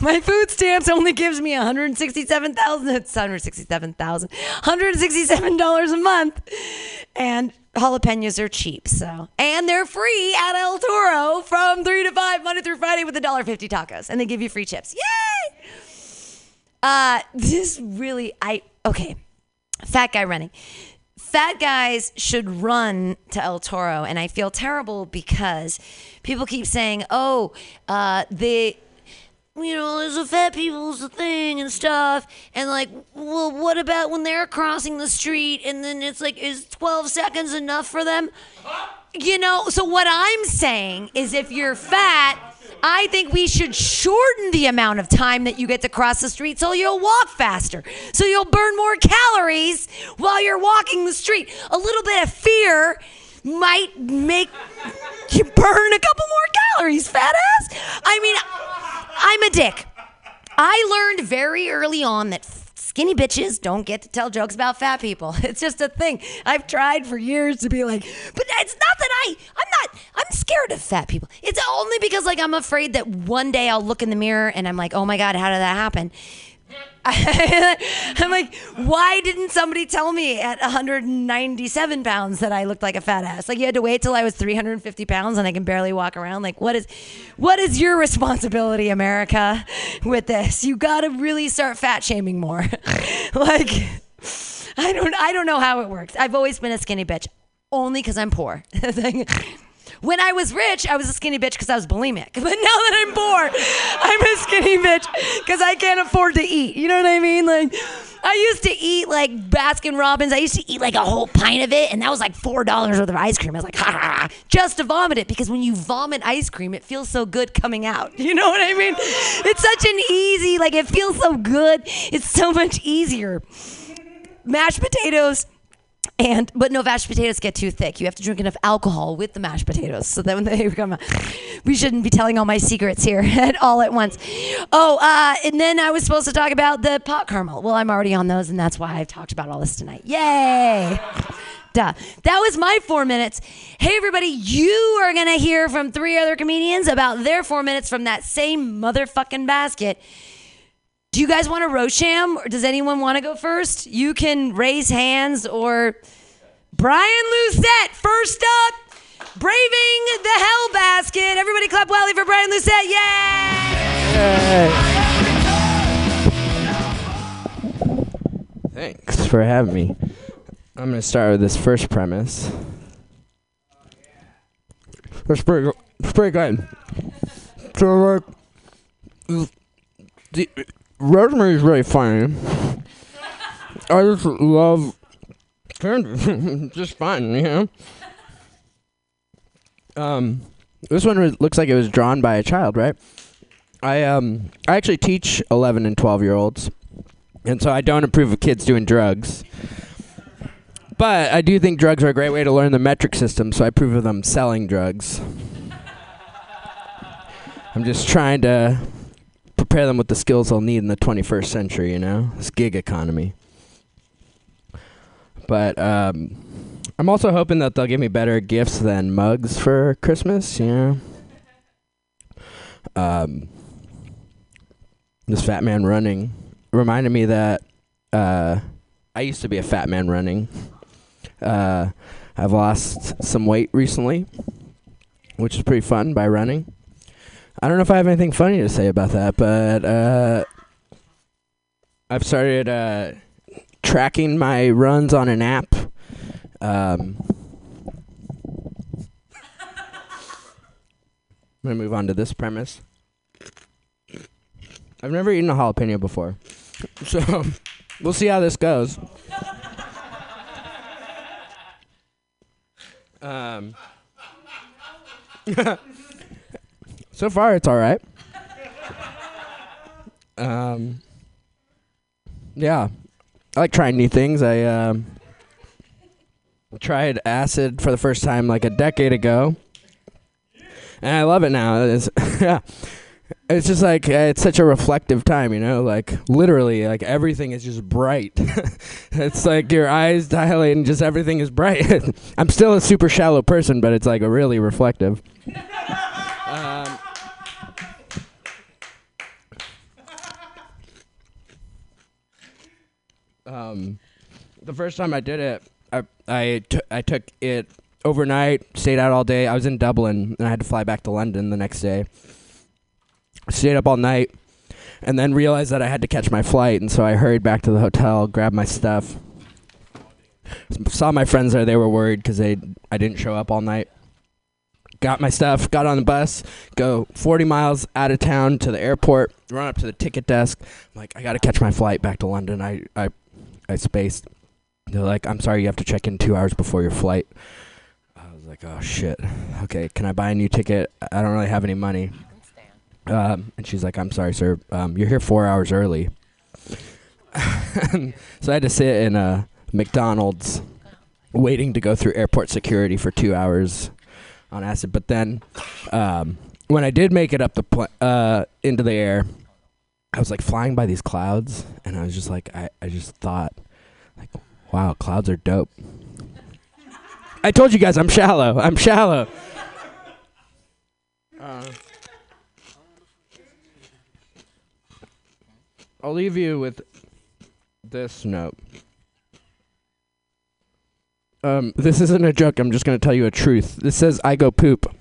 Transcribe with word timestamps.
My 0.00 0.20
food 0.20 0.50
stamps 0.50 0.88
only 0.88 1.12
gives 1.12 1.40
me 1.40 1.52
167,000. 1.56 2.88
It's 2.88 3.14
167,000. 3.14 4.30
167 4.30 5.56
dollars 5.56 5.92
a 5.92 5.96
month, 5.96 6.40
and 7.14 7.52
jalapenos 7.74 8.38
are 8.38 8.48
cheap, 8.48 8.86
so 8.86 9.28
and 9.38 9.68
they're 9.68 9.86
free 9.86 10.36
at 10.38 10.54
El 10.54 10.78
Toro 10.78 11.40
from 11.42 11.84
three 11.84 12.04
to 12.04 12.12
five 12.12 12.44
Monday 12.44 12.62
through 12.62 12.76
Friday 12.76 13.04
with 13.04 13.16
a 13.16 13.20
dollar 13.20 13.44
fifty 13.44 13.68
tacos, 13.68 14.10
and 14.10 14.20
they 14.20 14.26
give 14.26 14.42
you 14.42 14.48
free 14.48 14.64
chips. 14.64 14.94
Yay! 14.94 15.60
Uh, 16.82 17.20
this 17.34 17.80
really, 17.80 18.32
I 18.42 18.62
okay, 18.84 19.16
fat 19.84 20.12
guy 20.12 20.24
running. 20.24 20.50
Fat 21.18 21.60
guys 21.60 22.12
should 22.16 22.48
run 22.48 23.16
to 23.30 23.42
El 23.42 23.58
Toro, 23.58 24.04
and 24.04 24.18
I 24.18 24.28
feel 24.28 24.50
terrible 24.50 25.06
because 25.06 25.78
people 26.22 26.44
keep 26.46 26.66
saying, 26.66 27.04
"Oh, 27.10 27.52
uh, 27.88 28.24
the." 28.30 28.76
You 29.56 29.74
know, 29.74 29.98
there's 29.98 30.16
a 30.16 30.24
fat 30.24 30.54
people's 30.54 31.02
a 31.02 31.08
thing 31.08 31.60
and 31.60 31.70
stuff. 31.70 32.26
And 32.54 32.70
like, 32.70 32.88
well, 33.14 33.52
what 33.52 33.76
about 33.76 34.10
when 34.10 34.22
they're 34.22 34.46
crossing 34.46 34.98
the 34.98 35.08
street 35.08 35.60
and 35.64 35.84
then 35.84 36.02
it's 36.02 36.20
like, 36.20 36.38
is 36.38 36.66
12 36.68 37.08
seconds 37.08 37.52
enough 37.52 37.86
for 37.86 38.04
them? 38.04 38.30
You 39.14 39.38
know, 39.38 39.68
so 39.68 39.84
what 39.84 40.06
I'm 40.08 40.44
saying 40.46 41.10
is 41.14 41.34
if 41.34 41.52
you're 41.52 41.74
fat, 41.74 42.38
I 42.82 43.08
think 43.08 43.32
we 43.32 43.46
should 43.46 43.74
shorten 43.74 44.50
the 44.52 44.66
amount 44.66 45.00
of 45.00 45.08
time 45.08 45.44
that 45.44 45.58
you 45.58 45.66
get 45.66 45.82
to 45.82 45.88
cross 45.88 46.22
the 46.22 46.30
street 46.30 46.58
so 46.58 46.72
you'll 46.72 46.98
walk 46.98 47.28
faster. 47.28 47.82
So 48.12 48.24
you'll 48.24 48.46
burn 48.46 48.76
more 48.76 48.96
calories 48.96 49.86
while 50.16 50.42
you're 50.42 50.58
walking 50.58 51.04
the 51.04 51.12
street. 51.12 51.50
A 51.70 51.76
little 51.76 52.02
bit 52.02 52.22
of 52.24 52.32
fear 52.32 52.98
might 53.44 53.98
make 54.00 54.48
you 55.30 55.44
burn 55.44 55.92
a 55.92 55.98
couple 55.98 56.26
more 56.28 56.48
calories, 56.76 57.06
fat 57.06 57.34
ass. 57.34 58.00
I 58.04 58.18
mean, 58.20 58.36
I'm 59.16 59.42
a 59.42 59.50
dick. 59.50 59.86
I 60.56 60.86
learned 61.16 61.28
very 61.28 61.70
early 61.70 62.04
on 62.04 62.30
that 62.30 62.44
skinny 62.74 63.14
bitches 63.14 63.58
don't 63.58 63.86
get 63.86 64.02
to 64.02 64.08
tell 64.08 64.28
jokes 64.28 64.54
about 64.54 64.78
fat 64.78 65.00
people. 65.00 65.34
It's 65.42 65.60
just 65.60 65.80
a 65.80 65.88
thing. 65.88 66.20
I've 66.44 66.66
tried 66.66 67.06
for 67.06 67.16
years 67.16 67.58
to 67.58 67.68
be 67.68 67.84
like, 67.84 68.02
but 68.02 68.44
it's 68.60 68.74
not 68.74 68.98
that 68.98 69.08
I, 69.26 69.36
I'm 69.56 69.68
not, 69.80 70.02
I'm 70.16 70.30
scared 70.32 70.72
of 70.72 70.80
fat 70.80 71.08
people. 71.08 71.28
It's 71.42 71.60
only 71.70 71.96
because 72.00 72.24
like 72.24 72.38
I'm 72.38 72.54
afraid 72.54 72.92
that 72.92 73.06
one 73.06 73.50
day 73.50 73.68
I'll 73.68 73.82
look 73.82 74.02
in 74.02 74.10
the 74.10 74.16
mirror 74.16 74.48
and 74.54 74.68
I'm 74.68 74.76
like, 74.76 74.94
oh 74.94 75.06
my 75.06 75.16
God, 75.16 75.36
how 75.36 75.48
did 75.50 75.58
that 75.58 75.74
happen? 75.74 76.12
I'm 77.04 78.30
like, 78.30 78.54
why 78.76 79.20
didn't 79.22 79.50
somebody 79.50 79.86
tell 79.86 80.12
me 80.12 80.40
at 80.40 80.60
197 80.60 82.04
pounds 82.04 82.38
that 82.38 82.52
I 82.52 82.64
looked 82.64 82.82
like 82.82 82.94
a 82.94 83.00
fat 83.00 83.24
ass? 83.24 83.48
Like 83.48 83.58
you 83.58 83.66
had 83.66 83.74
to 83.74 83.82
wait 83.82 84.02
till 84.02 84.14
I 84.14 84.22
was 84.22 84.36
350 84.36 85.04
pounds 85.06 85.36
and 85.36 85.46
I 85.46 85.52
can 85.52 85.64
barely 85.64 85.92
walk 85.92 86.16
around. 86.16 86.42
Like 86.42 86.60
what 86.60 86.76
is, 86.76 86.86
what 87.36 87.58
is 87.58 87.80
your 87.80 87.98
responsibility, 87.98 88.88
America, 88.88 89.64
with 90.04 90.26
this? 90.26 90.62
You 90.62 90.76
got 90.76 91.00
to 91.00 91.08
really 91.08 91.48
start 91.48 91.76
fat 91.76 92.04
shaming 92.04 92.38
more. 92.38 92.60
like, 93.34 93.70
I 94.76 94.92
don't, 94.92 95.14
I 95.16 95.32
don't 95.32 95.46
know 95.46 95.58
how 95.58 95.80
it 95.80 95.88
works. 95.88 96.14
I've 96.16 96.36
always 96.36 96.60
been 96.60 96.72
a 96.72 96.78
skinny 96.78 97.04
bitch, 97.04 97.26
only 97.72 98.00
because 98.00 98.16
I'm 98.16 98.30
poor. 98.30 98.62
When 100.02 100.20
I 100.20 100.32
was 100.32 100.52
rich, 100.52 100.86
I 100.86 100.96
was 100.96 101.08
a 101.08 101.12
skinny 101.12 101.38
bitch 101.38 101.52
because 101.52 101.70
I 101.70 101.76
was 101.76 101.86
bulimic. 101.86 102.32
But 102.42 102.42
now 102.42 102.50
that 102.50 103.04
I'm 103.06 103.14
poor, 103.14 103.50
I'm 104.02 104.20
a 104.20 104.36
skinny 104.40 104.78
bitch 104.78 105.06
because 105.38 105.62
I 105.62 105.76
can't 105.76 106.00
afford 106.00 106.34
to 106.34 106.42
eat. 106.42 106.76
You 106.76 106.88
know 106.88 106.96
what 106.96 107.06
I 107.06 107.20
mean? 107.20 107.46
Like, 107.46 107.72
I 108.24 108.34
used 108.50 108.64
to 108.64 108.70
eat 108.70 109.08
like 109.08 109.30
Baskin 109.48 109.96
Robbins. 109.96 110.32
I 110.32 110.38
used 110.38 110.54
to 110.54 110.70
eat 110.70 110.80
like 110.80 110.96
a 110.96 111.04
whole 111.04 111.28
pint 111.28 111.62
of 111.62 111.72
it, 111.72 111.92
and 111.92 112.02
that 112.02 112.10
was 112.10 112.18
like 112.18 112.34
four 112.34 112.64
dollars 112.64 112.98
worth 112.98 113.08
of 113.08 113.14
ice 113.14 113.38
cream. 113.38 113.54
I 113.54 113.58
was 113.58 113.64
like, 113.64 113.76
ha, 113.76 113.92
ha, 113.92 114.28
just 114.48 114.78
to 114.78 114.84
vomit 114.84 115.18
it 115.18 115.28
because 115.28 115.48
when 115.48 115.62
you 115.62 115.74
vomit 115.76 116.22
ice 116.24 116.50
cream, 116.50 116.74
it 116.74 116.82
feels 116.82 117.08
so 117.08 117.24
good 117.24 117.54
coming 117.54 117.86
out. 117.86 118.12
You 118.22 118.34
know 118.34 118.48
what 118.48 118.60
I 118.62 118.72
mean? 118.74 118.94
It's 118.98 119.62
such 119.62 119.84
an 119.92 120.00
easy, 120.10 120.56
like 120.58 120.74
it 120.74 120.86
feels 120.86 121.18
so 121.18 121.36
good. 121.36 121.82
It's 121.84 122.30
so 122.30 122.50
much 122.52 122.80
easier. 122.82 123.42
Mashed 124.44 124.80
potatoes. 124.80 125.46
And 126.18 126.50
but 126.54 126.72
no 126.72 126.82
mashed 126.82 127.08
potatoes 127.08 127.40
get 127.40 127.54
too 127.54 127.70
thick. 127.70 128.00
You 128.00 128.06
have 128.06 128.14
to 128.16 128.22
drink 128.22 128.38
enough 128.40 128.56
alcohol 128.62 129.16
with 129.16 129.32
the 129.32 129.40
mashed 129.40 129.66
potatoes, 129.66 130.06
so 130.06 130.22
that 130.22 130.34
when 130.34 130.44
they 130.44 130.66
become, 130.68 130.96
we 131.64 131.74
shouldn't 131.74 132.04
be 132.04 132.10
telling 132.10 132.38
all 132.38 132.44
my 132.44 132.58
secrets 132.58 133.04
here 133.04 133.20
at 133.24 133.60
all 133.62 133.80
at 133.80 133.92
once. 133.92 134.18
Oh, 134.72 134.98
uh, 135.00 135.34
and 135.44 135.58
then 135.60 135.80
I 135.80 135.90
was 135.90 136.04
supposed 136.04 136.26
to 136.26 136.32
talk 136.32 136.52
about 136.52 136.82
the 136.82 137.00
pot 137.04 137.28
caramel. 137.28 137.62
Well, 137.62 137.74
I'm 137.74 137.90
already 137.90 138.14
on 138.14 138.26
those, 138.28 138.50
and 138.50 138.58
that's 138.58 138.78
why 138.78 138.94
I've 138.94 139.08
talked 139.08 139.32
about 139.32 139.48
all 139.48 139.60
this 139.60 139.76
tonight. 139.76 140.02
Yay! 140.04 141.00
Duh. 141.72 141.94
That 142.24 142.38
was 142.40 142.58
my 142.58 142.78
four 142.82 143.04
minutes. 143.04 143.40
Hey, 143.80 143.96
everybody, 143.96 144.26
you 144.26 145.00
are 145.02 145.14
going 145.14 145.26
to 145.26 145.42
hear 145.42 145.70
from 145.70 145.90
three 145.90 146.18
other 146.18 146.36
comedians 146.36 146.86
about 146.86 147.24
their 147.24 147.42
four 147.42 147.62
minutes 147.62 147.88
from 147.88 148.04
that 148.04 148.24
same 148.24 148.80
motherfucking 148.80 149.46
basket. 149.46 149.98
Do 151.12 151.20
you 151.20 151.28
guys 151.28 151.46
want 151.46 151.62
a 151.62 151.68
Rosham 151.68 152.36
or 152.36 152.48
does 152.48 152.64
anyone 152.64 153.00
want 153.00 153.18
to 153.18 153.22
go 153.22 153.34
first? 153.34 153.86
You 153.86 154.14
can 154.14 154.54
raise 154.54 154.88
hands 154.88 155.44
or 155.46 155.94
Brian 156.72 157.24
Lucette, 157.30 157.90
first 157.90 158.42
up, 158.66 158.74
braving 159.36 160.06
the 160.22 160.38
hell 160.38 160.72
basket. 160.72 161.36
Everybody 161.36 161.68
clap 161.68 161.90
wildly 161.90 162.14
for 162.14 162.24
Brian 162.24 162.48
Lucette. 162.48 162.86
Yay! 162.86 163.12
Thanks 168.72 169.26
for 169.26 169.42
having 169.42 169.74
me. 169.74 169.94
I'm 170.78 170.88
going 170.88 170.92
to 170.92 171.02
start 171.02 171.32
with 171.32 171.42
this 171.42 171.58
first 171.58 171.90
premise. 171.90 172.50
That's 175.26 175.42
pretty, 175.42 175.70
pretty 176.14 176.30
good. 176.30 176.66
So, 177.76 177.98
like, 177.98 178.22
the, 180.32 180.48
Rosemary 181.02 181.54
is 181.54 181.62
really 181.62 181.82
funny. 181.82 182.32
I 183.90 184.02
just 184.02 184.24
love 184.24 184.96
Candy. 185.80 186.70
just 186.74 186.96
fun, 186.96 187.34
you 187.34 187.42
know? 187.42 187.68
Um, 189.96 190.42
this 190.88 191.04
one 191.04 191.18
was, 191.18 191.40
looks 191.40 191.58
like 191.58 191.68
it 191.68 191.74
was 191.74 191.88
drawn 191.88 192.20
by 192.20 192.36
a 192.36 192.42
child, 192.44 192.76
right? 192.76 192.94
I 193.82 194.04
um 194.04 194.50
I 194.68 194.76
actually 194.76 194.96
teach 194.96 195.42
11 195.50 195.86
and 195.86 195.98
12 195.98 196.22
year 196.22 196.34
olds, 196.34 196.70
and 197.44 197.60
so 197.60 197.72
I 197.72 197.80
don't 197.80 198.04
approve 198.04 198.32
of 198.32 198.38
kids 198.38 198.64
doing 198.64 198.84
drugs. 198.84 199.42
But 200.98 201.32
I 201.32 201.42
do 201.42 201.58
think 201.58 201.80
drugs 201.80 202.04
are 202.04 202.08
a 202.08 202.14
great 202.14 202.30
way 202.30 202.44
to 202.44 202.52
learn 202.52 202.70
the 202.70 202.78
metric 202.78 203.16
system, 203.16 203.50
so 203.50 203.64
I 203.64 203.68
approve 203.68 203.96
of 203.96 204.04
them 204.04 204.22
selling 204.22 204.68
drugs. 204.68 205.20
I'm 207.74 207.82
just 207.82 208.08
trying 208.08 208.42
to 208.42 208.78
prepare 209.66 209.86
them 209.86 209.96
with 209.96 210.08
the 210.08 210.14
skills 210.16 210.48
they'll 210.48 210.60
need 210.60 210.78
in 210.78 210.88
the 210.88 210.96
21st 210.96 211.46
century, 211.46 211.92
you 211.92 211.98
know? 211.98 212.32
This 212.36 212.50
gig 212.50 212.74
economy. 212.74 213.32
But 215.46 215.78
um, 215.78 216.82
I'm 216.98 217.08
also 217.08 217.30
hoping 217.30 217.60
that 217.60 217.76
they'll 217.76 217.86
give 217.86 218.00
me 218.00 218.08
better 218.08 218.40
gifts 218.40 218.80
than 218.80 219.14
mugs 219.14 219.58
for 219.58 219.96
Christmas, 220.02 220.58
you 220.58 220.66
know? 220.66 221.00
Um, 222.96 223.48
this 225.28 225.46
fat 225.46 225.62
man 225.62 225.84
running 225.84 226.32
reminded 226.72 227.10
me 227.10 227.26
that 227.26 227.62
uh, 228.12 228.58
I 229.14 229.20
used 229.20 229.42
to 229.42 229.48
be 229.48 229.58
a 229.58 229.62
fat 229.62 229.88
man 229.88 230.10
running. 230.10 230.48
Uh, 231.40 231.90
I've 232.36 232.52
lost 232.52 233.22
some 233.22 233.46
weight 233.46 233.70
recently, 233.72 234.26
which 235.36 235.54
is 235.54 235.62
pretty 235.62 235.82
fun 235.82 236.14
by 236.14 236.26
running. 236.26 236.72
I 237.62 237.68
don't 237.68 237.76
know 237.76 237.82
if 237.82 237.92
I 237.92 237.96
have 237.96 238.08
anything 238.08 238.32
funny 238.32 238.58
to 238.58 238.68
say 238.68 238.88
about 238.88 239.10
that, 239.10 239.36
but 239.36 239.84
uh, 239.84 240.44
I've 242.10 242.26
started 242.26 242.68
uh, 242.68 243.12
tracking 243.84 244.36
my 244.36 244.70
runs 244.70 245.14
on 245.14 245.28
an 245.28 245.40
app. 245.42 245.72
Um, 246.60 247.22
I'm 251.62 251.62
gonna 251.62 251.76
move 251.76 251.92
on 251.92 252.08
to 252.08 252.14
this 252.14 252.32
premise. 252.32 252.80
I've 255.00 255.12
never 255.12 255.30
eaten 255.30 255.48
a 255.48 255.54
jalapeno 255.54 256.00
before, 256.00 256.36
so 257.04 257.44
we'll 258.00 258.12
see 258.12 258.26
how 258.26 258.40
this 258.40 258.56
goes. 258.56 258.98
Um, 263.22 263.76
so 267.12 267.30
far, 267.30 267.54
it's 267.54 267.68
all 267.68 267.76
right. 267.76 268.00
Um, 270.36 271.00
yeah, 272.54 272.88
I 273.56 273.60
like 273.60 273.72
trying 273.72 273.96
new 273.96 274.08
things. 274.08 274.42
I 274.42 274.62
um, 274.62 275.06
tried 276.80 277.20
acid 277.24 277.80
for 277.80 277.90
the 277.90 277.96
first 277.96 278.24
time 278.24 278.48
like 278.48 278.64
a 278.64 278.70
decade 278.70 279.12
ago, 279.12 279.56
and 281.00 281.14
I 281.14 281.22
love 281.24 281.44
it 281.44 281.50
now. 281.50 281.82
It's, 281.84 282.08
yeah, 282.40 282.60
it's 283.48 283.66
just 283.66 283.82
like 283.82 284.08
it's 284.08 284.42
such 284.42 284.58
a 284.58 284.64
reflective 284.64 285.24
time, 285.24 285.52
you 285.52 285.60
know. 285.60 285.82
Like 285.82 286.14
literally, 286.28 286.86
like 286.86 287.02
everything 287.02 287.52
is 287.52 287.64
just 287.64 287.86
bright. 287.86 288.32
it's 289.12 289.44
like 289.46 289.70
your 289.70 289.88
eyes 289.88 290.28
dilate 290.28 290.76
and 290.76 290.86
just 290.86 291.02
everything 291.02 291.40
is 291.40 291.50
bright. 291.50 291.86
I'm 292.38 292.48
still 292.48 292.74
a 292.74 292.80
super 292.80 293.08
shallow 293.08 293.42
person, 293.42 293.80
but 293.80 293.92
it's 293.92 294.06
like 294.06 294.22
a 294.22 294.30
really 294.30 294.58
reflective. 294.58 295.22
Um, 303.52 303.98
the 304.62 304.72
first 304.72 304.96
time 304.96 305.12
I 305.14 305.20
did 305.20 305.40
it, 305.40 305.62
I 305.92 306.02
I, 306.26 306.62
t- 306.68 306.80
I 306.90 307.02
took 307.02 307.22
it 307.40 307.68
overnight, 308.04 308.62
stayed 308.76 308.98
out 308.98 309.12
all 309.12 309.24
day. 309.24 309.46
I 309.46 309.54
was 309.54 309.66
in 309.66 309.78
Dublin 309.78 310.36
and 310.38 310.46
I 310.46 310.50
had 310.50 310.60
to 310.60 310.66
fly 310.66 310.84
back 310.84 311.02
to 311.02 311.10
London 311.10 311.50
the 311.50 311.56
next 311.56 311.80
day. 311.80 312.06
Stayed 313.50 313.76
up 313.76 313.86
all 313.86 313.96
night 313.96 314.30
and 315.02 315.18
then 315.18 315.34
realized 315.34 315.72
that 315.72 315.82
I 315.82 315.88
had 315.88 316.00
to 316.02 316.08
catch 316.08 316.30
my 316.30 316.42
flight, 316.42 316.80
and 316.80 316.90
so 316.90 317.04
I 317.04 317.14
hurried 317.14 317.42
back 317.42 317.62
to 317.62 317.72
the 317.72 317.80
hotel, 317.80 318.26
grabbed 318.26 318.54
my 318.54 318.64
stuff. 318.64 319.16
Saw 320.88 321.12
my 321.12 321.24
friends 321.24 321.52
there; 321.52 321.64
they 321.64 321.76
were 321.76 321.88
worried 321.88 322.18
because 322.18 322.38
they 322.38 322.56
I 322.90 322.98
didn't 322.98 323.18
show 323.18 323.34
up 323.34 323.50
all 323.50 323.60
night. 323.60 323.88
Got 325.00 325.20
my 325.20 325.30
stuff, 325.30 325.68
got 325.70 325.84
on 325.86 325.96
the 325.96 326.04
bus, 326.04 326.44
go 326.76 327.08
40 327.14 327.44
miles 327.44 327.88
out 327.96 328.12
of 328.12 328.20
town 328.20 328.60
to 328.60 328.70
the 328.70 328.80
airport, 328.80 329.32
run 329.50 329.66
up 329.66 329.76
to 329.78 329.86
the 329.86 329.92
ticket 329.92 330.28
desk. 330.28 330.60
I'm 330.60 331.00
like, 331.00 331.12
I 331.16 331.22
got 331.22 331.32
to 331.32 331.40
catch 331.40 331.60
my 331.60 331.72
flight 331.72 332.00
back 332.00 332.20
to 332.20 332.26
London. 332.26 332.62
I 332.62 332.84
I 332.94 333.08
I 333.72 333.76
spaced. 333.76 334.26
They're 334.86 335.02
like, 335.02 335.26
I'm 335.26 335.40
sorry, 335.40 335.62
you 335.62 335.66
have 335.66 335.76
to 335.76 335.84
check 335.84 336.06
in 336.06 336.18
two 336.18 336.36
hours 336.36 336.54
before 336.54 336.82
your 336.82 336.90
flight. 336.90 337.26
I 338.16 338.32
was 338.34 338.44
like, 338.44 338.64
oh 338.64 338.80
shit. 338.80 339.18
Okay, 339.64 339.88
can 339.94 340.06
I 340.06 340.12
buy 340.12 340.30
a 340.30 340.34
new 340.34 340.48
ticket? 340.48 340.92
I 341.10 341.22
don't 341.22 341.32
really 341.32 341.48
have 341.48 341.64
any 341.64 341.74
money. 341.74 342.10
Um, 343.06 343.52
and 343.56 343.66
she's 343.66 343.82
like, 343.82 343.98
I'm 343.98 344.10
sorry, 344.12 344.34
sir. 344.34 344.60
Um, 344.70 344.96
you're 344.96 345.08
here 345.08 345.20
four 345.20 345.46
hours 345.46 345.72
early. 345.72 346.10
so 347.34 348.12
I 348.48 348.54
had 348.54 348.62
to 348.62 348.68
sit 348.68 349.02
in 349.02 349.16
a 349.16 349.48
McDonald's 349.72 350.62
waiting 351.32 351.72
to 351.72 351.80
go 351.80 351.94
through 351.94 352.14
airport 352.14 352.50
security 352.50 352.96
for 352.96 353.10
two 353.10 353.34
hours 353.34 353.90
on 354.50 354.62
acid. 354.62 354.92
But 354.92 355.08
then 355.08 355.42
um, 355.90 356.36
when 356.68 356.84
I 356.84 356.90
did 356.90 357.12
make 357.12 357.32
it 357.32 357.40
up 357.40 357.54
the 357.54 357.62
pl- 357.62 357.88
uh, 358.00 358.44
into 358.62 358.82
the 358.82 358.92
air, 358.92 359.26
I 360.12 360.18
was 360.18 360.30
like 360.30 360.42
flying 360.42 360.74
by 360.74 360.84
these 360.84 361.00
clouds, 361.00 361.64
and 361.86 361.96
I 361.96 362.02
was 362.02 362.14
just 362.14 362.28
like, 362.28 362.54
I, 362.54 362.68
I 362.82 362.88
just 362.90 363.16
thought, 363.16 363.54
wow, 364.72 364.94
clouds 364.94 365.28
are 365.28 365.36
dope. 365.36 365.70
I 367.44 367.50
told 367.50 367.72
you 367.72 367.78
guys 367.78 367.98
I'm 367.98 368.08
shallow. 368.08 368.58
I'm 368.58 368.76
shallow. 368.76 369.28
Uh, 371.40 371.64
I'll 376.02 376.12
leave 376.12 376.36
you 376.36 376.58
with 376.58 376.80
this 377.84 378.24
note. 378.24 378.56
Um, 381.44 381.72
this 381.76 382.00
isn't 382.00 382.24
a 382.24 382.32
joke. 382.32 382.60
I'm 382.60 382.70
just 382.70 382.84
going 382.84 382.98
to 382.98 383.04
tell 383.04 383.14
you 383.14 383.26
a 383.26 383.30
truth. 383.30 383.76
This 383.76 383.96
says, 383.96 384.20
I 384.22 384.36
go 384.36 384.52
poop. 384.52 384.94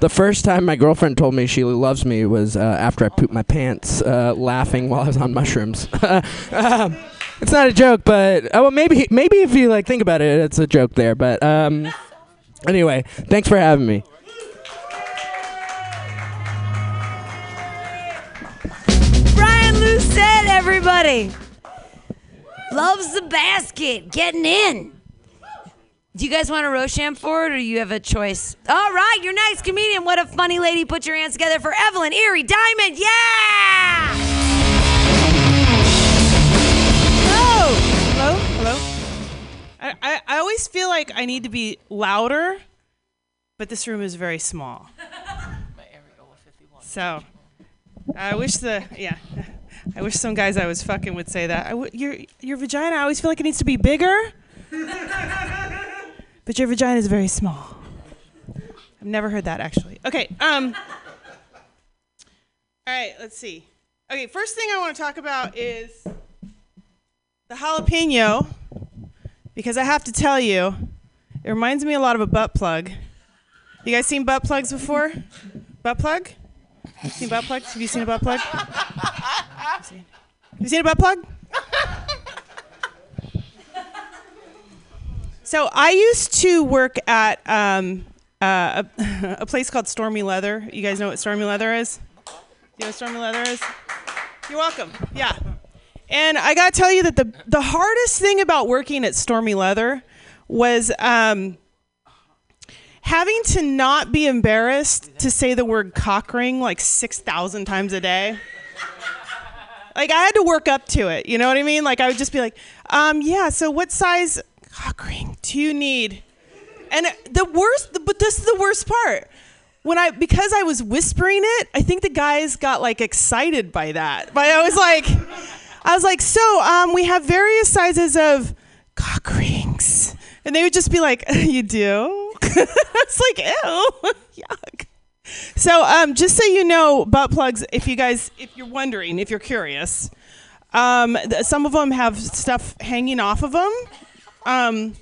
The 0.00 0.08
first 0.08 0.44
time 0.44 0.64
my 0.64 0.74
girlfriend 0.74 1.16
told 1.16 1.34
me 1.34 1.46
she 1.46 1.62
loves 1.62 2.04
me 2.04 2.26
was 2.26 2.56
uh, 2.56 2.60
after 2.60 3.04
I 3.04 3.08
pooped 3.08 3.32
my 3.32 3.44
pants, 3.44 4.02
uh, 4.02 4.34
laughing 4.36 4.88
while 4.88 5.02
I 5.02 5.06
was 5.06 5.16
on 5.16 5.32
mushrooms. 5.32 5.86
it's 7.42 7.52
not 7.52 7.66
a 7.66 7.72
joke, 7.72 8.02
but 8.04 8.48
oh, 8.54 8.62
well, 8.62 8.70
maybe 8.70 9.06
maybe 9.10 9.38
if 9.38 9.54
you 9.54 9.68
like 9.68 9.86
think 9.86 10.00
about 10.00 10.22
it, 10.22 10.40
it's 10.40 10.58
a 10.58 10.66
joke 10.66 10.94
there. 10.94 11.14
But 11.14 11.42
um, 11.42 11.88
anyway, 12.66 13.04
thanks 13.06 13.48
for 13.48 13.58
having 13.58 13.84
me. 13.84 14.04
Brian 19.34 19.74
Lucette, 19.74 20.46
everybody. 20.46 21.32
Loves 22.72 23.12
the 23.12 23.22
basket. 23.22 24.10
Getting 24.10 24.46
in. 24.46 24.92
Do 26.14 26.24
you 26.24 26.30
guys 26.30 26.50
want 26.50 26.64
a 26.64 26.68
Rosham 26.68 27.16
for 27.16 27.46
it 27.46 27.52
or 27.52 27.58
you 27.58 27.80
have 27.80 27.90
a 27.90 28.00
choice? 28.00 28.56
All 28.68 28.92
right, 28.92 29.18
your 29.22 29.32
next 29.32 29.62
comedian. 29.62 30.04
What 30.04 30.18
a 30.18 30.26
funny 30.26 30.58
lady. 30.58 30.84
Put 30.84 31.06
your 31.06 31.16
hands 31.16 31.32
together 31.32 31.58
for 31.58 31.74
Evelyn 31.88 32.12
Erie 32.12 32.44
Diamond. 32.44 32.98
Yeah! 32.98 34.31
I, 39.82 39.94
I, 40.00 40.20
I 40.28 40.38
always 40.38 40.68
feel 40.68 40.88
like 40.88 41.10
I 41.14 41.24
need 41.24 41.42
to 41.42 41.48
be 41.48 41.78
louder, 41.90 42.58
but 43.58 43.68
this 43.68 43.88
room 43.88 44.00
is 44.00 44.14
very 44.14 44.38
small. 44.38 44.88
My 45.76 45.82
areola 45.82 46.36
51. 46.44 46.82
So, 46.84 47.24
I 48.16 48.36
wish 48.36 48.54
the 48.54 48.84
yeah, 48.96 49.16
I 49.96 50.02
wish 50.02 50.14
some 50.14 50.34
guys 50.34 50.56
I 50.56 50.66
was 50.66 50.84
fucking 50.84 51.14
would 51.14 51.28
say 51.28 51.48
that. 51.48 51.66
I 51.66 51.70
w- 51.70 51.90
your 51.92 52.16
your 52.40 52.56
vagina. 52.58 52.94
I 52.94 53.00
always 53.00 53.20
feel 53.20 53.28
like 53.28 53.40
it 53.40 53.42
needs 53.42 53.58
to 53.58 53.64
be 53.64 53.76
bigger, 53.76 54.16
but 54.70 56.58
your 56.60 56.68
vagina 56.68 56.98
is 56.98 57.08
very 57.08 57.28
small. 57.28 57.76
I've 59.00 59.08
never 59.08 59.30
heard 59.30 59.46
that 59.46 59.60
actually. 59.60 59.98
Okay. 60.06 60.28
Um. 60.38 60.76
All 62.86 62.94
right. 62.94 63.14
Let's 63.18 63.36
see. 63.36 63.64
Okay. 64.12 64.28
First 64.28 64.54
thing 64.54 64.68
I 64.72 64.78
want 64.78 64.94
to 64.94 65.02
talk 65.02 65.16
about 65.16 65.58
is 65.58 66.06
the 67.48 67.56
jalapeno 67.56 68.46
because 69.54 69.76
I 69.76 69.84
have 69.84 70.04
to 70.04 70.12
tell 70.12 70.40
you, 70.40 70.74
it 71.44 71.50
reminds 71.50 71.84
me 71.84 71.94
a 71.94 72.00
lot 72.00 72.14
of 72.14 72.20
a 72.22 72.26
butt 72.26 72.54
plug. 72.54 72.90
You 73.84 73.92
guys 73.92 74.06
seen 74.06 74.24
butt 74.24 74.44
plugs 74.44 74.72
before? 74.72 75.12
Butt 75.82 75.98
plug? 75.98 76.28
Seen 77.10 77.28
butt 77.28 77.44
plugs? 77.44 77.72
Have 77.72 77.82
you 77.82 77.88
seen 77.88 78.02
a 78.02 78.06
butt 78.06 78.22
plug? 78.22 78.38
Have 78.40 79.92
you 80.60 80.68
seen 80.68 80.80
a 80.80 80.84
butt 80.84 80.98
plug? 80.98 81.18
So 85.52 85.68
I 85.70 85.90
used 85.90 86.32
to 86.40 86.64
work 86.64 86.96
at 87.06 87.40
um, 87.46 88.06
uh, 88.40 88.84
a, 88.98 89.36
a 89.40 89.44
place 89.46 89.68
called 89.68 89.86
Stormy 89.86 90.22
Leather. 90.22 90.66
You 90.72 90.80
guys 90.80 90.98
know 90.98 91.08
what 91.08 91.18
Stormy 91.18 91.44
Leather 91.44 91.74
is? 91.74 92.00
You 92.26 92.32
know 92.80 92.86
what 92.86 92.94
Stormy 92.94 93.18
Leather 93.18 93.42
is? 93.42 93.60
You're 94.48 94.58
welcome. 94.58 94.90
Yeah. 95.14 95.36
And 96.12 96.36
I 96.36 96.52
gotta 96.52 96.72
tell 96.72 96.92
you 96.92 97.02
that 97.04 97.16
the 97.16 97.32
the 97.46 97.62
hardest 97.62 98.20
thing 98.20 98.42
about 98.42 98.68
working 98.68 99.02
at 99.02 99.14
Stormy 99.14 99.54
Leather 99.54 100.02
was 100.46 100.92
um, 100.98 101.56
having 103.00 103.40
to 103.44 103.62
not 103.62 104.12
be 104.12 104.26
embarrassed 104.26 105.18
to 105.20 105.30
say 105.30 105.54
the 105.54 105.64
word 105.64 105.94
cock 105.94 106.34
ring 106.34 106.60
like 106.60 106.80
six 106.80 107.18
thousand 107.18 107.64
times 107.64 107.94
a 107.94 108.00
day. 108.00 108.38
Like 109.96 110.10
I 110.10 110.22
had 110.22 110.32
to 110.32 110.42
work 110.42 110.68
up 110.68 110.86
to 110.88 111.08
it. 111.08 111.26
You 111.26 111.38
know 111.38 111.48
what 111.48 111.56
I 111.56 111.62
mean? 111.62 111.82
Like 111.82 112.00
I 112.00 112.08
would 112.08 112.18
just 112.18 112.32
be 112.32 112.40
like, 112.40 112.56
um, 112.90 113.22
yeah. 113.22 113.48
So 113.48 113.70
what 113.70 113.90
size 113.90 114.38
cock 114.70 115.06
ring 115.06 115.38
do 115.40 115.58
you 115.58 115.72
need? 115.72 116.22
And 116.90 117.06
the 117.30 117.46
worst, 117.46 117.98
but 118.04 118.18
this 118.18 118.38
is 118.38 118.44
the 118.44 118.56
worst 118.60 118.86
part. 118.86 119.30
When 119.82 119.96
I 119.96 120.10
because 120.10 120.52
I 120.54 120.62
was 120.62 120.82
whispering 120.82 121.40
it, 121.42 121.68
I 121.74 121.80
think 121.80 122.02
the 122.02 122.10
guys 122.10 122.56
got 122.56 122.82
like 122.82 123.00
excited 123.00 123.72
by 123.72 123.92
that. 123.92 124.34
But 124.34 124.44
I 124.44 124.62
was 124.62 124.76
like. 124.76 125.06
I 125.84 125.94
was 125.94 126.04
like, 126.04 126.20
so 126.20 126.62
um, 126.62 126.94
we 126.94 127.04
have 127.04 127.24
various 127.24 127.68
sizes 127.68 128.16
of 128.16 128.54
cock 128.94 129.34
rings. 129.36 130.16
And 130.44 130.54
they 130.54 130.62
would 130.62 130.72
just 130.72 130.90
be 130.90 131.00
like, 131.00 131.24
you 131.34 131.62
do? 131.62 132.32
it's 132.42 133.20
like, 133.20 133.38
ew, 133.38 133.90
yuck. 134.36 134.86
So 135.56 135.82
um, 135.84 136.14
just 136.14 136.36
so 136.36 136.44
you 136.44 136.64
know, 136.64 137.04
butt 137.04 137.30
plugs, 137.30 137.64
if 137.72 137.86
you 137.86 137.96
guys, 137.96 138.30
if 138.38 138.56
you're 138.56 138.66
wondering, 138.66 139.18
if 139.18 139.30
you're 139.30 139.38
curious, 139.38 140.10
um, 140.72 141.16
th- 141.28 141.44
some 141.44 141.64
of 141.64 141.72
them 141.72 141.90
have 141.90 142.18
stuff 142.18 142.74
hanging 142.80 143.20
off 143.20 143.42
of 143.42 143.52
them. 143.52 143.72
Um, 144.44 144.94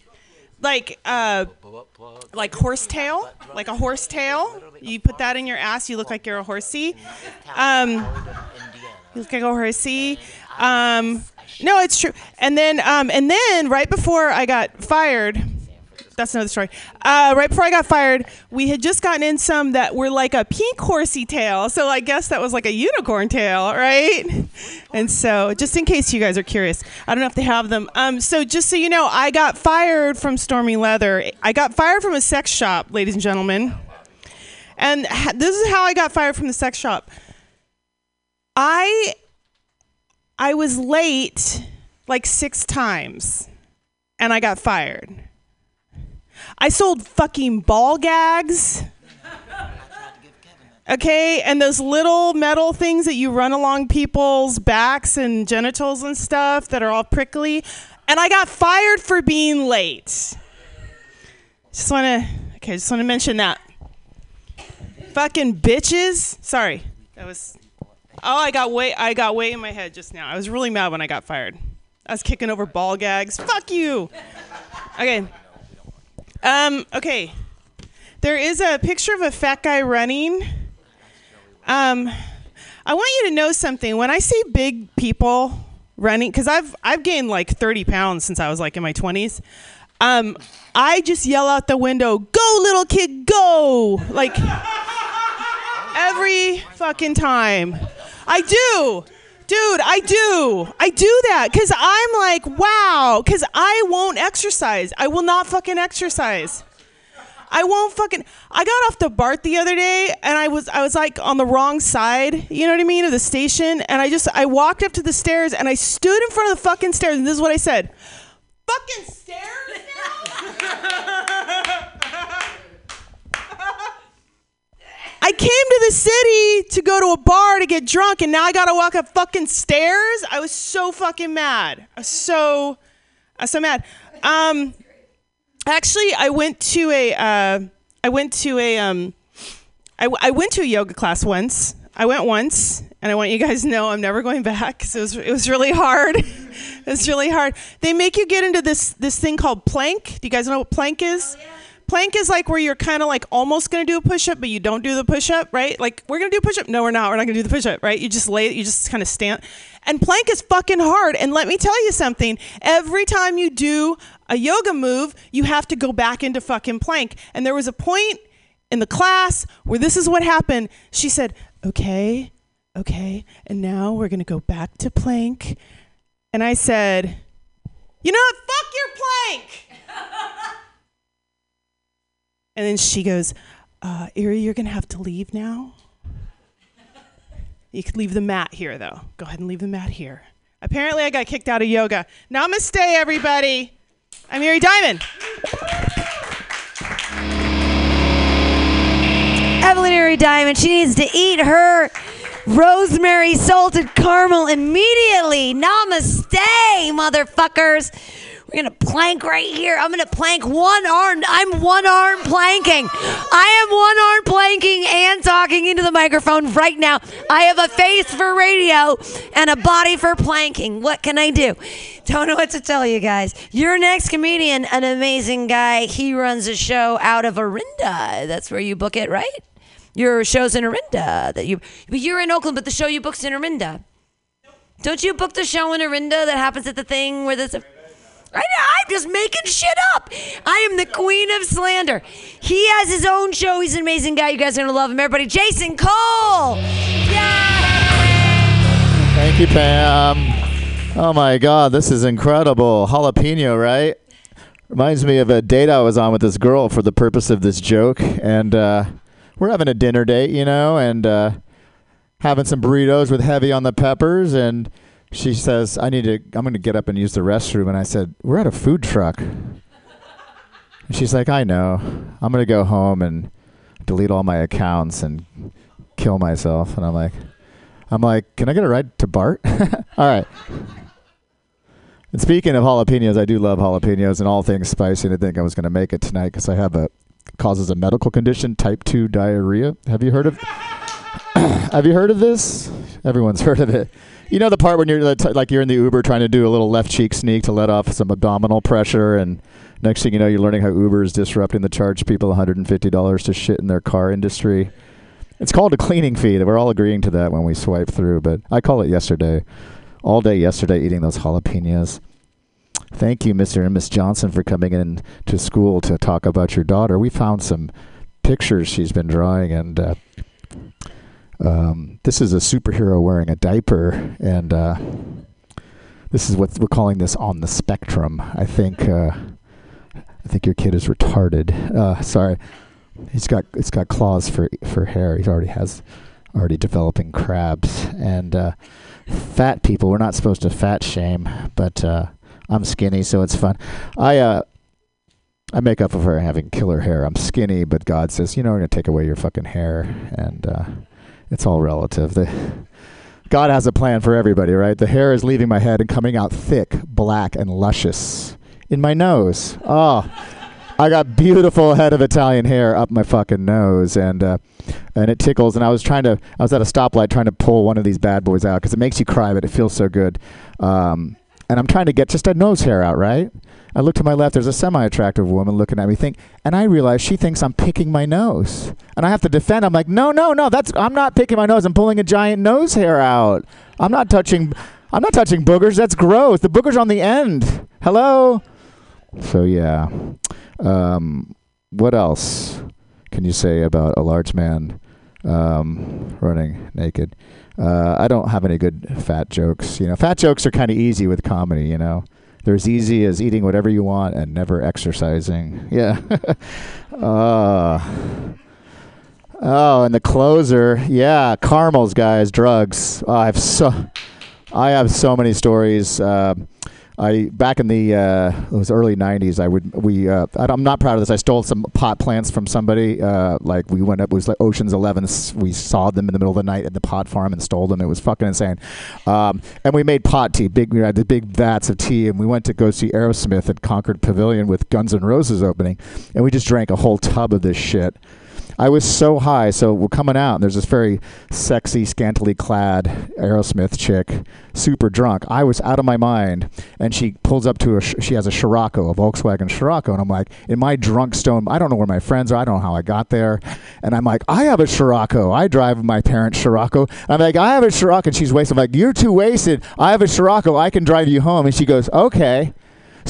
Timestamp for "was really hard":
145.31-146.17, 146.87-147.55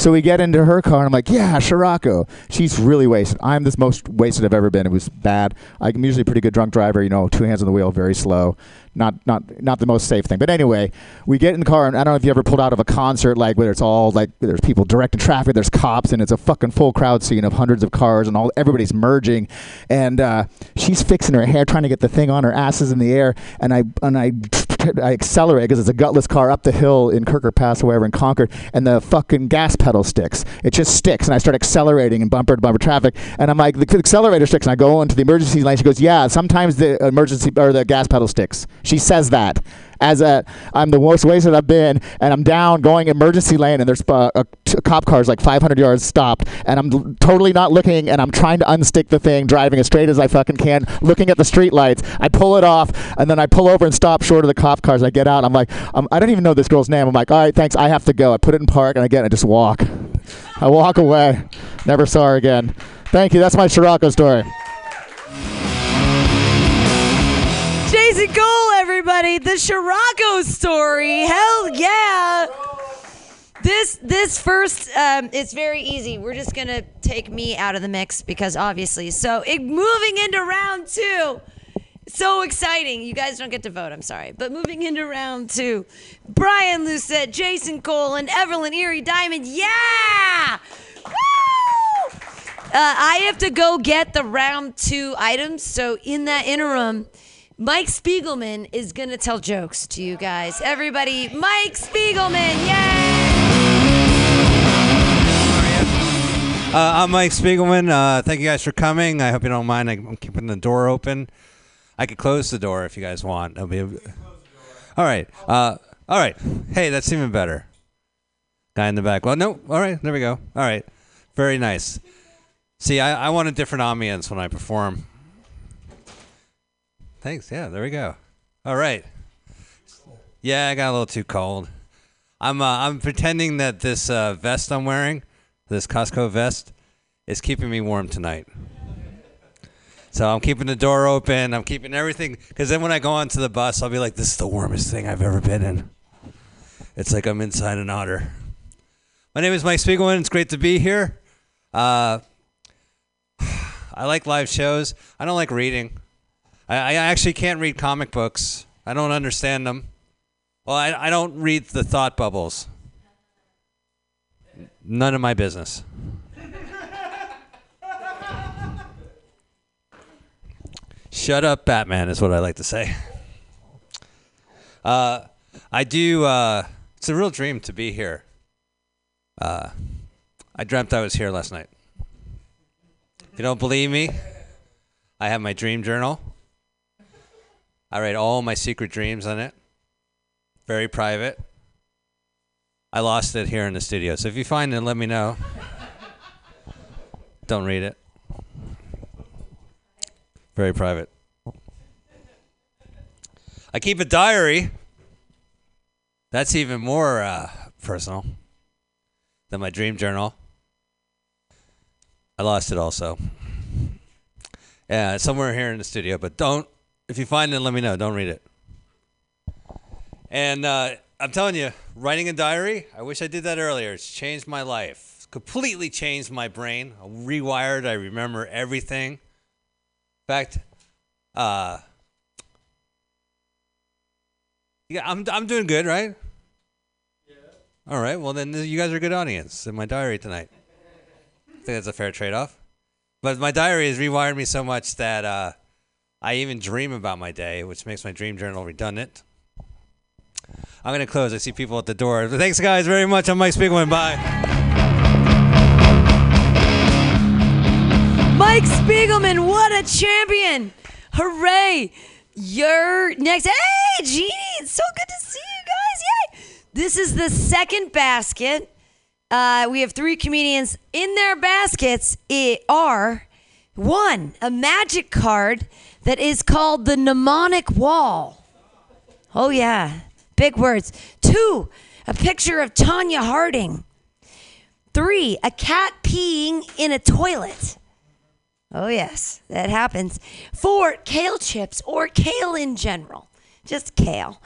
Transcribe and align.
So 0.00 0.12
we 0.12 0.22
get 0.22 0.40
into 0.40 0.64
her 0.64 0.80
car, 0.80 1.00
and 1.00 1.06
I'm 1.08 1.12
like, 1.12 1.28
yeah, 1.28 1.58
Scirocco. 1.58 2.26
She's 2.48 2.78
really 2.78 3.06
wasted. 3.06 3.36
I'm 3.42 3.64
the 3.64 3.74
most 3.76 4.08
wasted 4.08 4.46
I've 4.46 4.54
ever 4.54 4.70
been. 4.70 4.86
It 4.86 4.92
was 4.92 5.10
bad. 5.10 5.54
I'm 5.78 6.02
usually 6.02 6.22
a 6.22 6.24
pretty 6.24 6.40
good 6.40 6.54
drunk 6.54 6.72
driver, 6.72 7.02
you 7.02 7.10
know, 7.10 7.28
two 7.28 7.44
hands 7.44 7.60
on 7.60 7.66
the 7.66 7.72
wheel, 7.72 7.92
very 7.92 8.14
slow. 8.14 8.56
Not 8.94 9.14
not 9.26 9.62
not 9.62 9.78
the 9.78 9.84
most 9.84 10.08
safe 10.08 10.24
thing. 10.24 10.38
But 10.38 10.48
anyway, 10.48 10.90
we 11.26 11.36
get 11.36 11.52
in 11.52 11.60
the 11.60 11.66
car, 11.66 11.86
and 11.86 11.98
I 11.98 12.02
don't 12.02 12.12
know 12.12 12.16
if 12.16 12.24
you 12.24 12.30
ever 12.30 12.42
pulled 12.42 12.62
out 12.62 12.72
of 12.72 12.80
a 12.80 12.84
concert, 12.84 13.36
like 13.36 13.58
where 13.58 13.70
it's 13.70 13.82
all 13.82 14.10
like 14.10 14.30
there's 14.38 14.60
people 14.60 14.86
directing 14.86 15.20
traffic, 15.20 15.52
there's 15.52 15.68
cops, 15.68 16.14
and 16.14 16.22
it's 16.22 16.32
a 16.32 16.38
fucking 16.38 16.70
full 16.70 16.94
crowd 16.94 17.22
scene 17.22 17.44
of 17.44 17.52
hundreds 17.52 17.82
of 17.82 17.90
cars, 17.90 18.26
and 18.26 18.38
all 18.38 18.50
everybody's 18.56 18.94
merging. 18.94 19.48
And 19.90 20.18
uh, 20.18 20.46
she's 20.76 21.02
fixing 21.02 21.34
her 21.34 21.44
hair, 21.44 21.66
trying 21.66 21.82
to 21.82 21.90
get 21.90 22.00
the 22.00 22.08
thing 22.08 22.30
on. 22.30 22.42
Her 22.42 22.54
ass 22.54 22.80
is 22.80 22.90
in 22.90 23.00
the 23.00 23.12
air, 23.12 23.34
and 23.60 23.74
I 23.74 23.84
and 24.00 24.16
I 24.16 24.32
I 25.02 25.12
accelerate 25.12 25.64
because 25.64 25.78
it's 25.78 25.88
a 25.88 25.94
gutless 25.94 26.26
car 26.26 26.50
up 26.50 26.62
the 26.62 26.72
hill 26.72 27.10
in 27.10 27.24
Kirker 27.24 27.54
Pass 27.54 27.82
or 27.82 27.86
wherever 27.86 28.04
in 28.04 28.10
Concord, 28.10 28.50
and 28.72 28.86
the 28.86 29.00
fucking 29.00 29.48
gas 29.48 29.76
pedal 29.76 30.04
sticks. 30.04 30.44
It 30.64 30.72
just 30.72 30.96
sticks, 30.96 31.26
and 31.26 31.34
I 31.34 31.38
start 31.38 31.54
accelerating 31.54 32.22
in 32.22 32.28
bumper 32.28 32.56
to 32.56 32.60
bumper 32.60 32.78
traffic, 32.78 33.16
and 33.38 33.50
I'm 33.50 33.56
like, 33.56 33.76
the 33.76 33.98
accelerator 33.98 34.46
sticks, 34.46 34.66
and 34.66 34.72
I 34.72 34.76
go 34.76 35.02
into 35.02 35.14
the 35.14 35.22
emergency 35.22 35.62
lane. 35.62 35.76
She 35.76 35.84
goes, 35.84 36.00
yeah, 36.00 36.26
sometimes 36.26 36.76
the 36.76 37.04
emergency 37.04 37.50
or 37.56 37.72
the 37.72 37.84
gas 37.84 38.06
pedal 38.06 38.28
sticks. 38.28 38.66
She 38.82 38.98
says 38.98 39.30
that 39.30 39.62
as 40.00 40.20
a 40.20 40.44
I'm 40.74 40.90
the 40.90 40.98
most 40.98 41.24
wasted 41.24 41.54
I've 41.54 41.66
been, 41.66 42.00
and 42.20 42.32
I'm 42.32 42.42
down 42.42 42.80
going 42.80 43.08
emergency 43.08 43.56
lane, 43.56 43.80
and 43.80 43.88
there's 43.88 44.02
uh, 44.08 44.30
a, 44.34 44.46
t- 44.64 44.78
cop 44.84 45.04
cars 45.04 45.28
like 45.28 45.40
500 45.40 45.78
yards 45.78 46.04
stopped, 46.04 46.48
and 46.66 46.78
I'm 46.78 47.16
totally 47.16 47.52
not 47.52 47.72
looking, 47.72 48.08
and 48.08 48.20
I'm 48.20 48.30
trying 48.30 48.58
to 48.60 48.64
unstick 48.64 49.08
the 49.08 49.18
thing, 49.18 49.46
driving 49.46 49.78
as 49.78 49.86
straight 49.86 50.08
as 50.08 50.18
I 50.18 50.26
fucking 50.26 50.56
can, 50.56 50.86
looking 51.02 51.30
at 51.30 51.36
the 51.36 51.44
street 51.44 51.72
lights. 51.72 52.02
I 52.18 52.28
pull 52.28 52.56
it 52.56 52.64
off, 52.64 52.90
and 53.18 53.30
then 53.30 53.38
I 53.38 53.46
pull 53.46 53.68
over 53.68 53.84
and 53.84 53.94
stop 53.94 54.22
short 54.22 54.44
of 54.44 54.48
the 54.48 54.54
cop 54.54 54.82
cars. 54.82 55.02
I 55.02 55.10
get 55.10 55.28
out. 55.28 55.44
I'm 55.44 55.52
like, 55.52 55.70
um, 55.94 56.08
I 56.10 56.18
don't 56.18 56.30
even 56.30 56.44
know 56.44 56.54
this 56.54 56.68
girl's 56.68 56.88
name. 56.88 57.06
I'm 57.06 57.14
like, 57.14 57.30
all 57.30 57.38
right, 57.38 57.54
thanks. 57.54 57.76
I 57.76 57.88
have 57.88 58.04
to 58.06 58.12
go. 58.12 58.32
I 58.32 58.38
put 58.38 58.54
it 58.54 58.60
in 58.60 58.66
park, 58.66 58.96
and 58.96 59.04
again, 59.04 59.24
I 59.24 59.28
just 59.28 59.44
walk. 59.44 59.82
I 60.60 60.68
walk 60.68 60.98
away. 60.98 61.44
Never 61.86 62.06
saw 62.06 62.28
her 62.28 62.36
again. 62.36 62.74
Thank 63.06 63.34
you. 63.34 63.40
That's 63.40 63.56
my 63.56 63.66
Scirocco 63.66 64.10
story. 64.10 64.44
Everybody, 69.00 69.38
the 69.38 69.56
Scirocco 69.56 70.42
story. 70.42 71.20
Hell 71.20 71.70
yeah! 71.74 72.46
This 73.62 73.98
this 74.02 74.38
first, 74.38 74.94
um, 74.94 75.30
it's 75.32 75.54
very 75.54 75.80
easy. 75.80 76.18
We're 76.18 76.34
just 76.34 76.54
gonna 76.54 76.82
take 77.00 77.30
me 77.30 77.56
out 77.56 77.74
of 77.74 77.80
the 77.80 77.88
mix 77.88 78.20
because 78.20 78.56
obviously. 78.56 79.10
So 79.10 79.42
it, 79.46 79.62
moving 79.62 80.18
into 80.22 80.44
round 80.44 80.86
two, 80.86 81.40
so 82.08 82.42
exciting. 82.42 83.00
You 83.00 83.14
guys 83.14 83.38
don't 83.38 83.48
get 83.48 83.62
to 83.62 83.70
vote. 83.70 83.90
I'm 83.90 84.02
sorry, 84.02 84.32
but 84.36 84.52
moving 84.52 84.82
into 84.82 85.06
round 85.06 85.48
two, 85.48 85.86
Brian 86.28 86.84
Lucette, 86.84 87.32
Jason 87.32 87.80
Cole, 87.80 88.16
and 88.16 88.28
Evelyn 88.28 88.74
Erie 88.74 89.00
Diamond. 89.00 89.46
Yeah! 89.46 90.58
Woo! 91.06 91.12
Uh, 92.12 92.68
I 92.74 93.22
have 93.24 93.38
to 93.38 93.48
go 93.48 93.78
get 93.78 94.12
the 94.12 94.24
round 94.24 94.76
two 94.76 95.14
items. 95.16 95.62
So 95.62 95.96
in 96.04 96.26
that 96.26 96.46
interim, 96.46 97.06
Mike 97.62 97.88
Spiegelman 97.88 98.70
is 98.72 98.94
gonna 98.94 99.18
tell 99.18 99.38
jokes 99.38 99.86
to 99.88 100.02
you 100.02 100.16
guys. 100.16 100.62
Everybody, 100.62 101.28
Mike 101.28 101.74
Spiegelman, 101.74 102.56
yay! 102.66 103.20
Uh, 106.72 107.02
I'm 107.02 107.10
Mike 107.10 107.32
Spiegelman. 107.32 107.90
Uh, 107.90 108.22
thank 108.22 108.40
you 108.40 108.46
guys 108.46 108.64
for 108.64 108.72
coming. 108.72 109.20
I 109.20 109.30
hope 109.30 109.42
you 109.42 109.50
don't 109.50 109.66
mind. 109.66 109.90
I'm 109.90 110.16
keeping 110.16 110.46
the 110.46 110.56
door 110.56 110.88
open. 110.88 111.28
I 111.98 112.06
could 112.06 112.16
close 112.16 112.48
the 112.48 112.58
door 112.58 112.86
if 112.86 112.96
you 112.96 113.02
guys 113.02 113.22
want. 113.22 113.56
That'll 113.56 113.68
be 113.68 113.80
a... 113.80 113.84
all 114.96 115.04
right. 115.04 115.28
Uh, 115.46 115.76
all 116.08 116.18
right. 116.18 116.38
Hey, 116.72 116.88
that's 116.88 117.12
even 117.12 117.30
better. 117.30 117.66
Guy 118.74 118.88
in 118.88 118.94
the 118.94 119.02
back. 119.02 119.26
Well, 119.26 119.36
no. 119.36 119.60
All 119.68 119.80
right. 119.80 120.02
There 120.02 120.14
we 120.14 120.20
go. 120.20 120.38
All 120.56 120.62
right. 120.62 120.86
Very 121.34 121.58
nice. 121.58 122.00
See, 122.78 123.00
I, 123.00 123.26
I 123.26 123.28
want 123.28 123.48
a 123.48 123.52
different 123.52 123.82
ambience 123.82 124.30
when 124.30 124.38
I 124.38 124.48
perform. 124.48 125.04
Thanks. 127.20 127.52
Yeah, 127.52 127.68
there 127.68 127.82
we 127.82 127.90
go. 127.90 128.16
All 128.64 128.76
right. 128.76 129.04
Yeah, 130.40 130.68
I 130.68 130.74
got 130.74 130.90
a 130.90 130.92
little 130.92 131.06
too 131.06 131.24
cold. 131.24 131.68
I'm 132.40 132.62
uh, 132.62 132.78
I'm 132.78 132.98
pretending 132.98 133.58
that 133.58 133.80
this 133.80 134.08
uh, 134.08 134.32
vest 134.32 134.72
I'm 134.72 134.86
wearing, 134.86 135.22
this 135.68 135.86
Costco 135.86 136.30
vest, 136.30 136.72
is 137.26 137.42
keeping 137.42 137.68
me 137.68 137.82
warm 137.82 138.08
tonight. 138.08 138.46
So 140.10 140.26
I'm 140.28 140.40
keeping 140.40 140.66
the 140.66 140.74
door 140.74 141.06
open. 141.06 141.52
I'm 141.52 141.62
keeping 141.62 141.92
everything 141.92 142.38
because 142.48 142.70
then 142.70 142.80
when 142.80 142.90
I 142.90 142.98
go 142.98 143.10
onto 143.10 143.38
the 143.38 143.50
bus, 143.50 143.82
I'll 143.82 143.90
be 143.90 143.98
like, 143.98 144.14
"This 144.14 144.28
is 144.28 144.36
the 144.38 144.48
warmest 144.48 144.90
thing 144.90 145.06
I've 145.06 145.20
ever 145.20 145.42
been 145.42 145.62
in." 145.62 145.90
It's 146.96 147.12
like 147.12 147.26
I'm 147.26 147.42
inside 147.42 147.76
an 147.76 147.90
otter. 147.90 148.32
My 149.34 149.42
name 149.42 149.52
is 149.52 149.62
Mike 149.62 149.78
Spiegelman. 149.78 150.20
It's 150.20 150.30
great 150.30 150.48
to 150.48 150.58
be 150.58 150.78
here. 150.78 151.20
Uh, 151.74 152.20
I 153.94 154.06
like 154.06 154.26
live 154.26 154.48
shows. 154.48 154.94
I 155.18 155.26
don't 155.26 155.36
like 155.36 155.50
reading. 155.50 155.99
I, 156.70 156.76
I 156.76 156.94
actually 156.94 157.32
can't 157.32 157.58
read 157.58 157.76
comic 157.76 158.12
books. 158.12 158.64
I 158.86 158.94
don't 158.94 159.10
understand 159.10 159.66
them. 159.66 159.88
Well, 160.64 160.76
I, 160.76 160.92
I 160.92 161.10
don't 161.10 161.40
read 161.40 161.64
the 161.64 161.82
thought 161.82 162.16
bubbles. 162.16 162.68
None 164.84 165.12
of 165.12 165.20
my 165.20 165.34
business. 165.34 165.82
Shut 171.10 171.44
up, 171.44 171.64
Batman, 171.64 172.08
is 172.08 172.22
what 172.22 172.32
I 172.32 172.38
like 172.38 172.54
to 172.56 172.64
say. 172.64 172.94
Uh, 174.84 175.22
I 175.72 175.82
do. 175.82 176.24
Uh, 176.24 176.62
it's 176.96 177.08
a 177.08 177.16
real 177.16 177.30
dream 177.30 177.58
to 177.60 177.72
be 177.72 177.90
here. 177.90 178.22
Uh, 179.40 179.70
I 180.54 180.62
dreamt 180.62 180.94
I 180.94 181.00
was 181.00 181.14
here 181.14 181.30
last 181.30 181.50
night. 181.50 181.68
If 183.32 183.38
you 183.38 183.42
don't 183.42 183.58
believe 183.58 183.90
me, 183.90 184.10
I 185.18 185.30
have 185.30 185.40
my 185.40 185.52
dream 185.52 185.82
journal. 185.82 186.20
I 187.90 188.00
write 188.00 188.14
all 188.14 188.42
my 188.42 188.54
secret 188.54 188.90
dreams 188.90 189.26
on 189.26 189.38
it. 189.38 189.54
Very 190.66 190.88
private. 190.88 191.38
I 192.92 193.00
lost 193.00 193.34
it 193.36 193.48
here 193.48 193.66
in 193.66 193.74
the 193.74 193.80
studio. 193.80 194.16
So 194.16 194.28
if 194.28 194.36
you 194.36 194.44
find 194.44 194.72
it, 194.74 194.80
let 194.80 194.96
me 194.96 195.06
know. 195.06 195.36
Don't 197.46 197.64
read 197.64 197.82
it. 197.82 197.96
Very 200.54 200.72
private. 200.72 201.08
I 203.72 203.78
keep 203.80 204.00
a 204.00 204.04
diary. 204.04 204.70
That's 206.32 206.54
even 206.54 206.80
more 206.80 207.22
uh, 207.22 207.50
personal 207.82 208.24
than 209.50 209.60
my 209.60 209.70
dream 209.70 209.96
journal. 209.96 210.34
I 212.38 212.42
lost 212.42 212.72
it 212.72 212.78
also. 212.78 213.18
Yeah, 214.88 215.16
somewhere 215.18 215.54
here 215.54 215.70
in 215.70 215.78
the 215.78 215.84
studio, 215.84 216.18
but 216.18 216.36
don't. 216.36 216.66
If 217.10 217.18
you 217.18 217.26
find 217.26 217.52
it, 217.52 217.58
let 217.58 217.74
me 217.74 217.80
know. 217.80 217.96
Don't 217.96 218.14
read 218.14 218.28
it. 218.28 218.40
And 220.30 220.64
uh, 220.64 220.90
I'm 221.18 221.32
telling 221.32 221.56
you, 221.56 221.72
writing 221.96 222.28
a 222.28 222.32
diary, 222.32 222.86
I 222.96 223.02
wish 223.02 223.20
I 223.20 223.26
did 223.26 223.42
that 223.42 223.58
earlier. 223.58 223.94
It's 223.94 224.08
changed 224.08 224.46
my 224.46 224.62
life. 224.62 225.14
It's 225.16 225.26
completely 225.26 225.90
changed 225.90 226.30
my 226.30 226.46
brain. 226.46 226.94
I'm 227.02 227.26
rewired. 227.26 227.84
I 227.84 227.94
remember 227.94 228.46
everything. 228.46 229.14
In 229.14 229.18
fact, 230.28 230.60
uh, 231.34 231.78
yeah, 234.88 235.02
I'm, 235.04 235.24
I'm 235.32 235.48
doing 235.48 235.66
good, 235.66 235.86
right? 235.86 236.14
Yeah. 237.28 237.34
All 237.88 238.00
right. 238.00 238.20
Well, 238.20 238.34
then 238.34 238.54
you 238.54 238.78
guys 238.78 238.92
are 238.92 238.98
a 238.98 239.00
good 239.00 239.12
audience 239.12 239.66
in 239.66 239.74
my 239.74 239.86
diary 239.86 240.20
tonight. 240.20 240.48
I 241.48 241.52
think 241.54 241.66
that's 241.66 241.88
a 241.88 241.92
fair 241.92 242.12
trade 242.12 242.34
off. 242.34 242.56
But 243.20 243.40
my 243.40 243.50
diary 243.50 243.88
has 243.88 243.98
rewired 243.98 244.36
me 244.36 244.44
so 244.44 244.62
much 244.62 244.94
that 244.94 245.24
uh, 245.24 245.52
I 246.22 246.34
even 246.34 246.58
dream 246.58 246.92
about 246.92 247.18
my 247.18 247.32
day, 247.32 247.64
which 247.64 247.86
makes 247.86 248.04
my 248.04 248.12
dream 248.12 248.36
journal 248.36 248.62
redundant. 248.62 249.22
I'm 250.84 250.90
going 250.90 251.00
to 251.00 251.06
close. 251.06 251.32
I 251.32 251.38
see 251.38 251.52
people 251.52 251.78
at 251.78 251.86
the 251.86 251.94
door. 251.94 252.28
Thanks, 252.28 252.60
guys, 252.60 252.86
very 252.86 253.06
much. 253.06 253.30
I'm 253.30 253.38
Mike 253.38 253.54
Spiegelman. 253.54 253.88
Bye. 253.88 254.16
Mike 258.36 258.64
Spiegelman, 258.64 259.46
what 259.46 259.72
a 259.72 259.82
champion! 259.82 260.72
Hooray! 261.14 261.90
You're 262.34 263.14
next. 263.16 263.46
Hey, 263.46 264.04
Jeannie, 264.04 264.30
it's 264.60 264.72
so 264.72 264.82
good 264.94 265.08
to 265.08 265.26
see 265.26 265.38
you 265.38 265.64
guys. 265.64 266.02
Yay! 266.02 266.64
This 266.74 266.98
is 266.98 267.14
the 267.14 267.30
second 267.30 267.92
basket. 267.92 268.74
Uh, 269.30 269.68
we 269.70 269.80
have 269.80 269.92
three 269.92 270.16
comedians 270.16 270.76
in 270.92 271.14
their 271.14 271.36
baskets. 271.36 272.18
It 272.28 272.62
are 272.68 273.26
one, 273.74 274.34
a 274.42 274.50
magic 274.50 275.10
card 275.10 275.66
that 276.10 276.18
is 276.18 276.42
called 276.42 276.86
the 276.86 276.96
mnemonic 276.96 277.70
wall. 277.70 278.44
Oh, 279.32 279.50
yeah. 279.50 280.00
Big 280.34 280.56
words. 280.56 280.90
Two, 281.20 281.68
a 282.04 282.12
picture 282.12 282.58
of 282.58 282.74
Tonya 282.74 283.20
Harding. 283.20 283.84
Three, 284.92 285.38
a 285.44 285.52
cat 285.52 285.94
peeing 286.02 286.68
in 286.76 286.90
a 286.90 286.98
toilet. 286.98 287.78
Oh, 288.74 288.88
yes, 288.88 289.40
that 289.46 289.70
happens. 289.70 290.18
Four, 290.52 290.96
kale 291.04 291.38
chips 291.38 291.80
or 291.86 292.08
kale 292.08 292.56
in 292.56 292.74
general, 292.74 293.30
just 293.64 293.94
kale. 293.94 294.42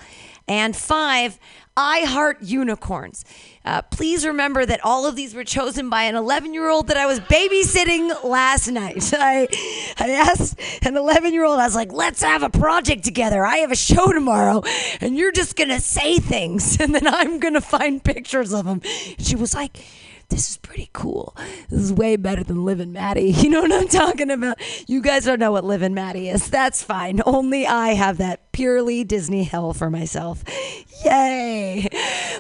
And 0.47 0.77
five, 0.77 1.39
I 1.77 2.01
heart 2.01 2.41
unicorns. 2.41 3.25
Uh, 3.65 3.83
please 3.83 4.25
remember 4.25 4.65
that 4.65 4.85
all 4.85 5.07
of 5.07 5.17
these 5.17 5.35
were 5.35 5.43
chosen 5.43 5.91
by 5.91 6.05
an 6.05 6.15
11 6.15 6.55
year 6.55 6.69
old 6.69 6.87
that 6.87 6.97
I 6.97 7.07
was 7.07 7.19
babysitting 7.19 8.23
last 8.23 8.71
night. 8.71 9.13
I, 9.17 9.49
I 9.99 10.11
asked 10.11 10.61
an 10.87 10.97
11 10.97 11.33
year 11.33 11.45
old, 11.45 11.59
I 11.59 11.65
was 11.65 11.75
like, 11.75 11.93
let's 11.93 12.23
have 12.23 12.45
a 12.45 12.51
project 12.51 13.03
together. 13.05 13.45
I 13.45 13.57
have 13.59 13.73
a 13.73 13.77
show 13.77 14.13
tomorrow, 14.13 14.63
and 15.01 15.17
you're 15.17 15.33
just 15.33 15.57
going 15.57 15.71
to 15.71 15.81
say 15.81 16.19
things, 16.19 16.77
and 16.81 16.95
then 16.95 17.09
I'm 17.09 17.41
going 17.41 17.55
to 17.55 17.61
find 17.61 18.03
pictures 18.03 18.53
of 18.53 18.67
them. 18.67 18.81
She 19.19 19.35
was 19.35 19.53
like, 19.55 19.79
this 20.29 20.51
is 20.51 20.57
pretty 20.57 20.91
cool. 20.93 21.37
This 21.71 21.81
is 21.81 21.93
way 21.93 22.17
better 22.17 22.43
than 22.43 22.65
Liv 22.65 22.81
and 22.81 22.93
Maddie. 22.93 23.35
You 23.45 23.51
know 23.51 23.61
what 23.61 23.73
I'm 23.73 23.89
talking 23.89 24.31
about? 24.31 24.59
You 24.89 25.03
guys 25.03 25.27
don't 25.27 25.39
know 25.39 25.53
what 25.53 25.65
Liv 25.65 25.83
and 25.83 25.95
Maddie 25.95 26.31
is. 26.31 26.49
That's 26.49 26.83
fine. 26.83 27.21
Only 27.27 27.67
I 27.67 27.89
have 27.89 28.17
that 28.19 28.53
purely 28.53 29.05
Disney 29.05 29.45
hell 29.45 29.75
for 29.75 29.91
myself. 29.91 30.43
Yay. 31.05 31.87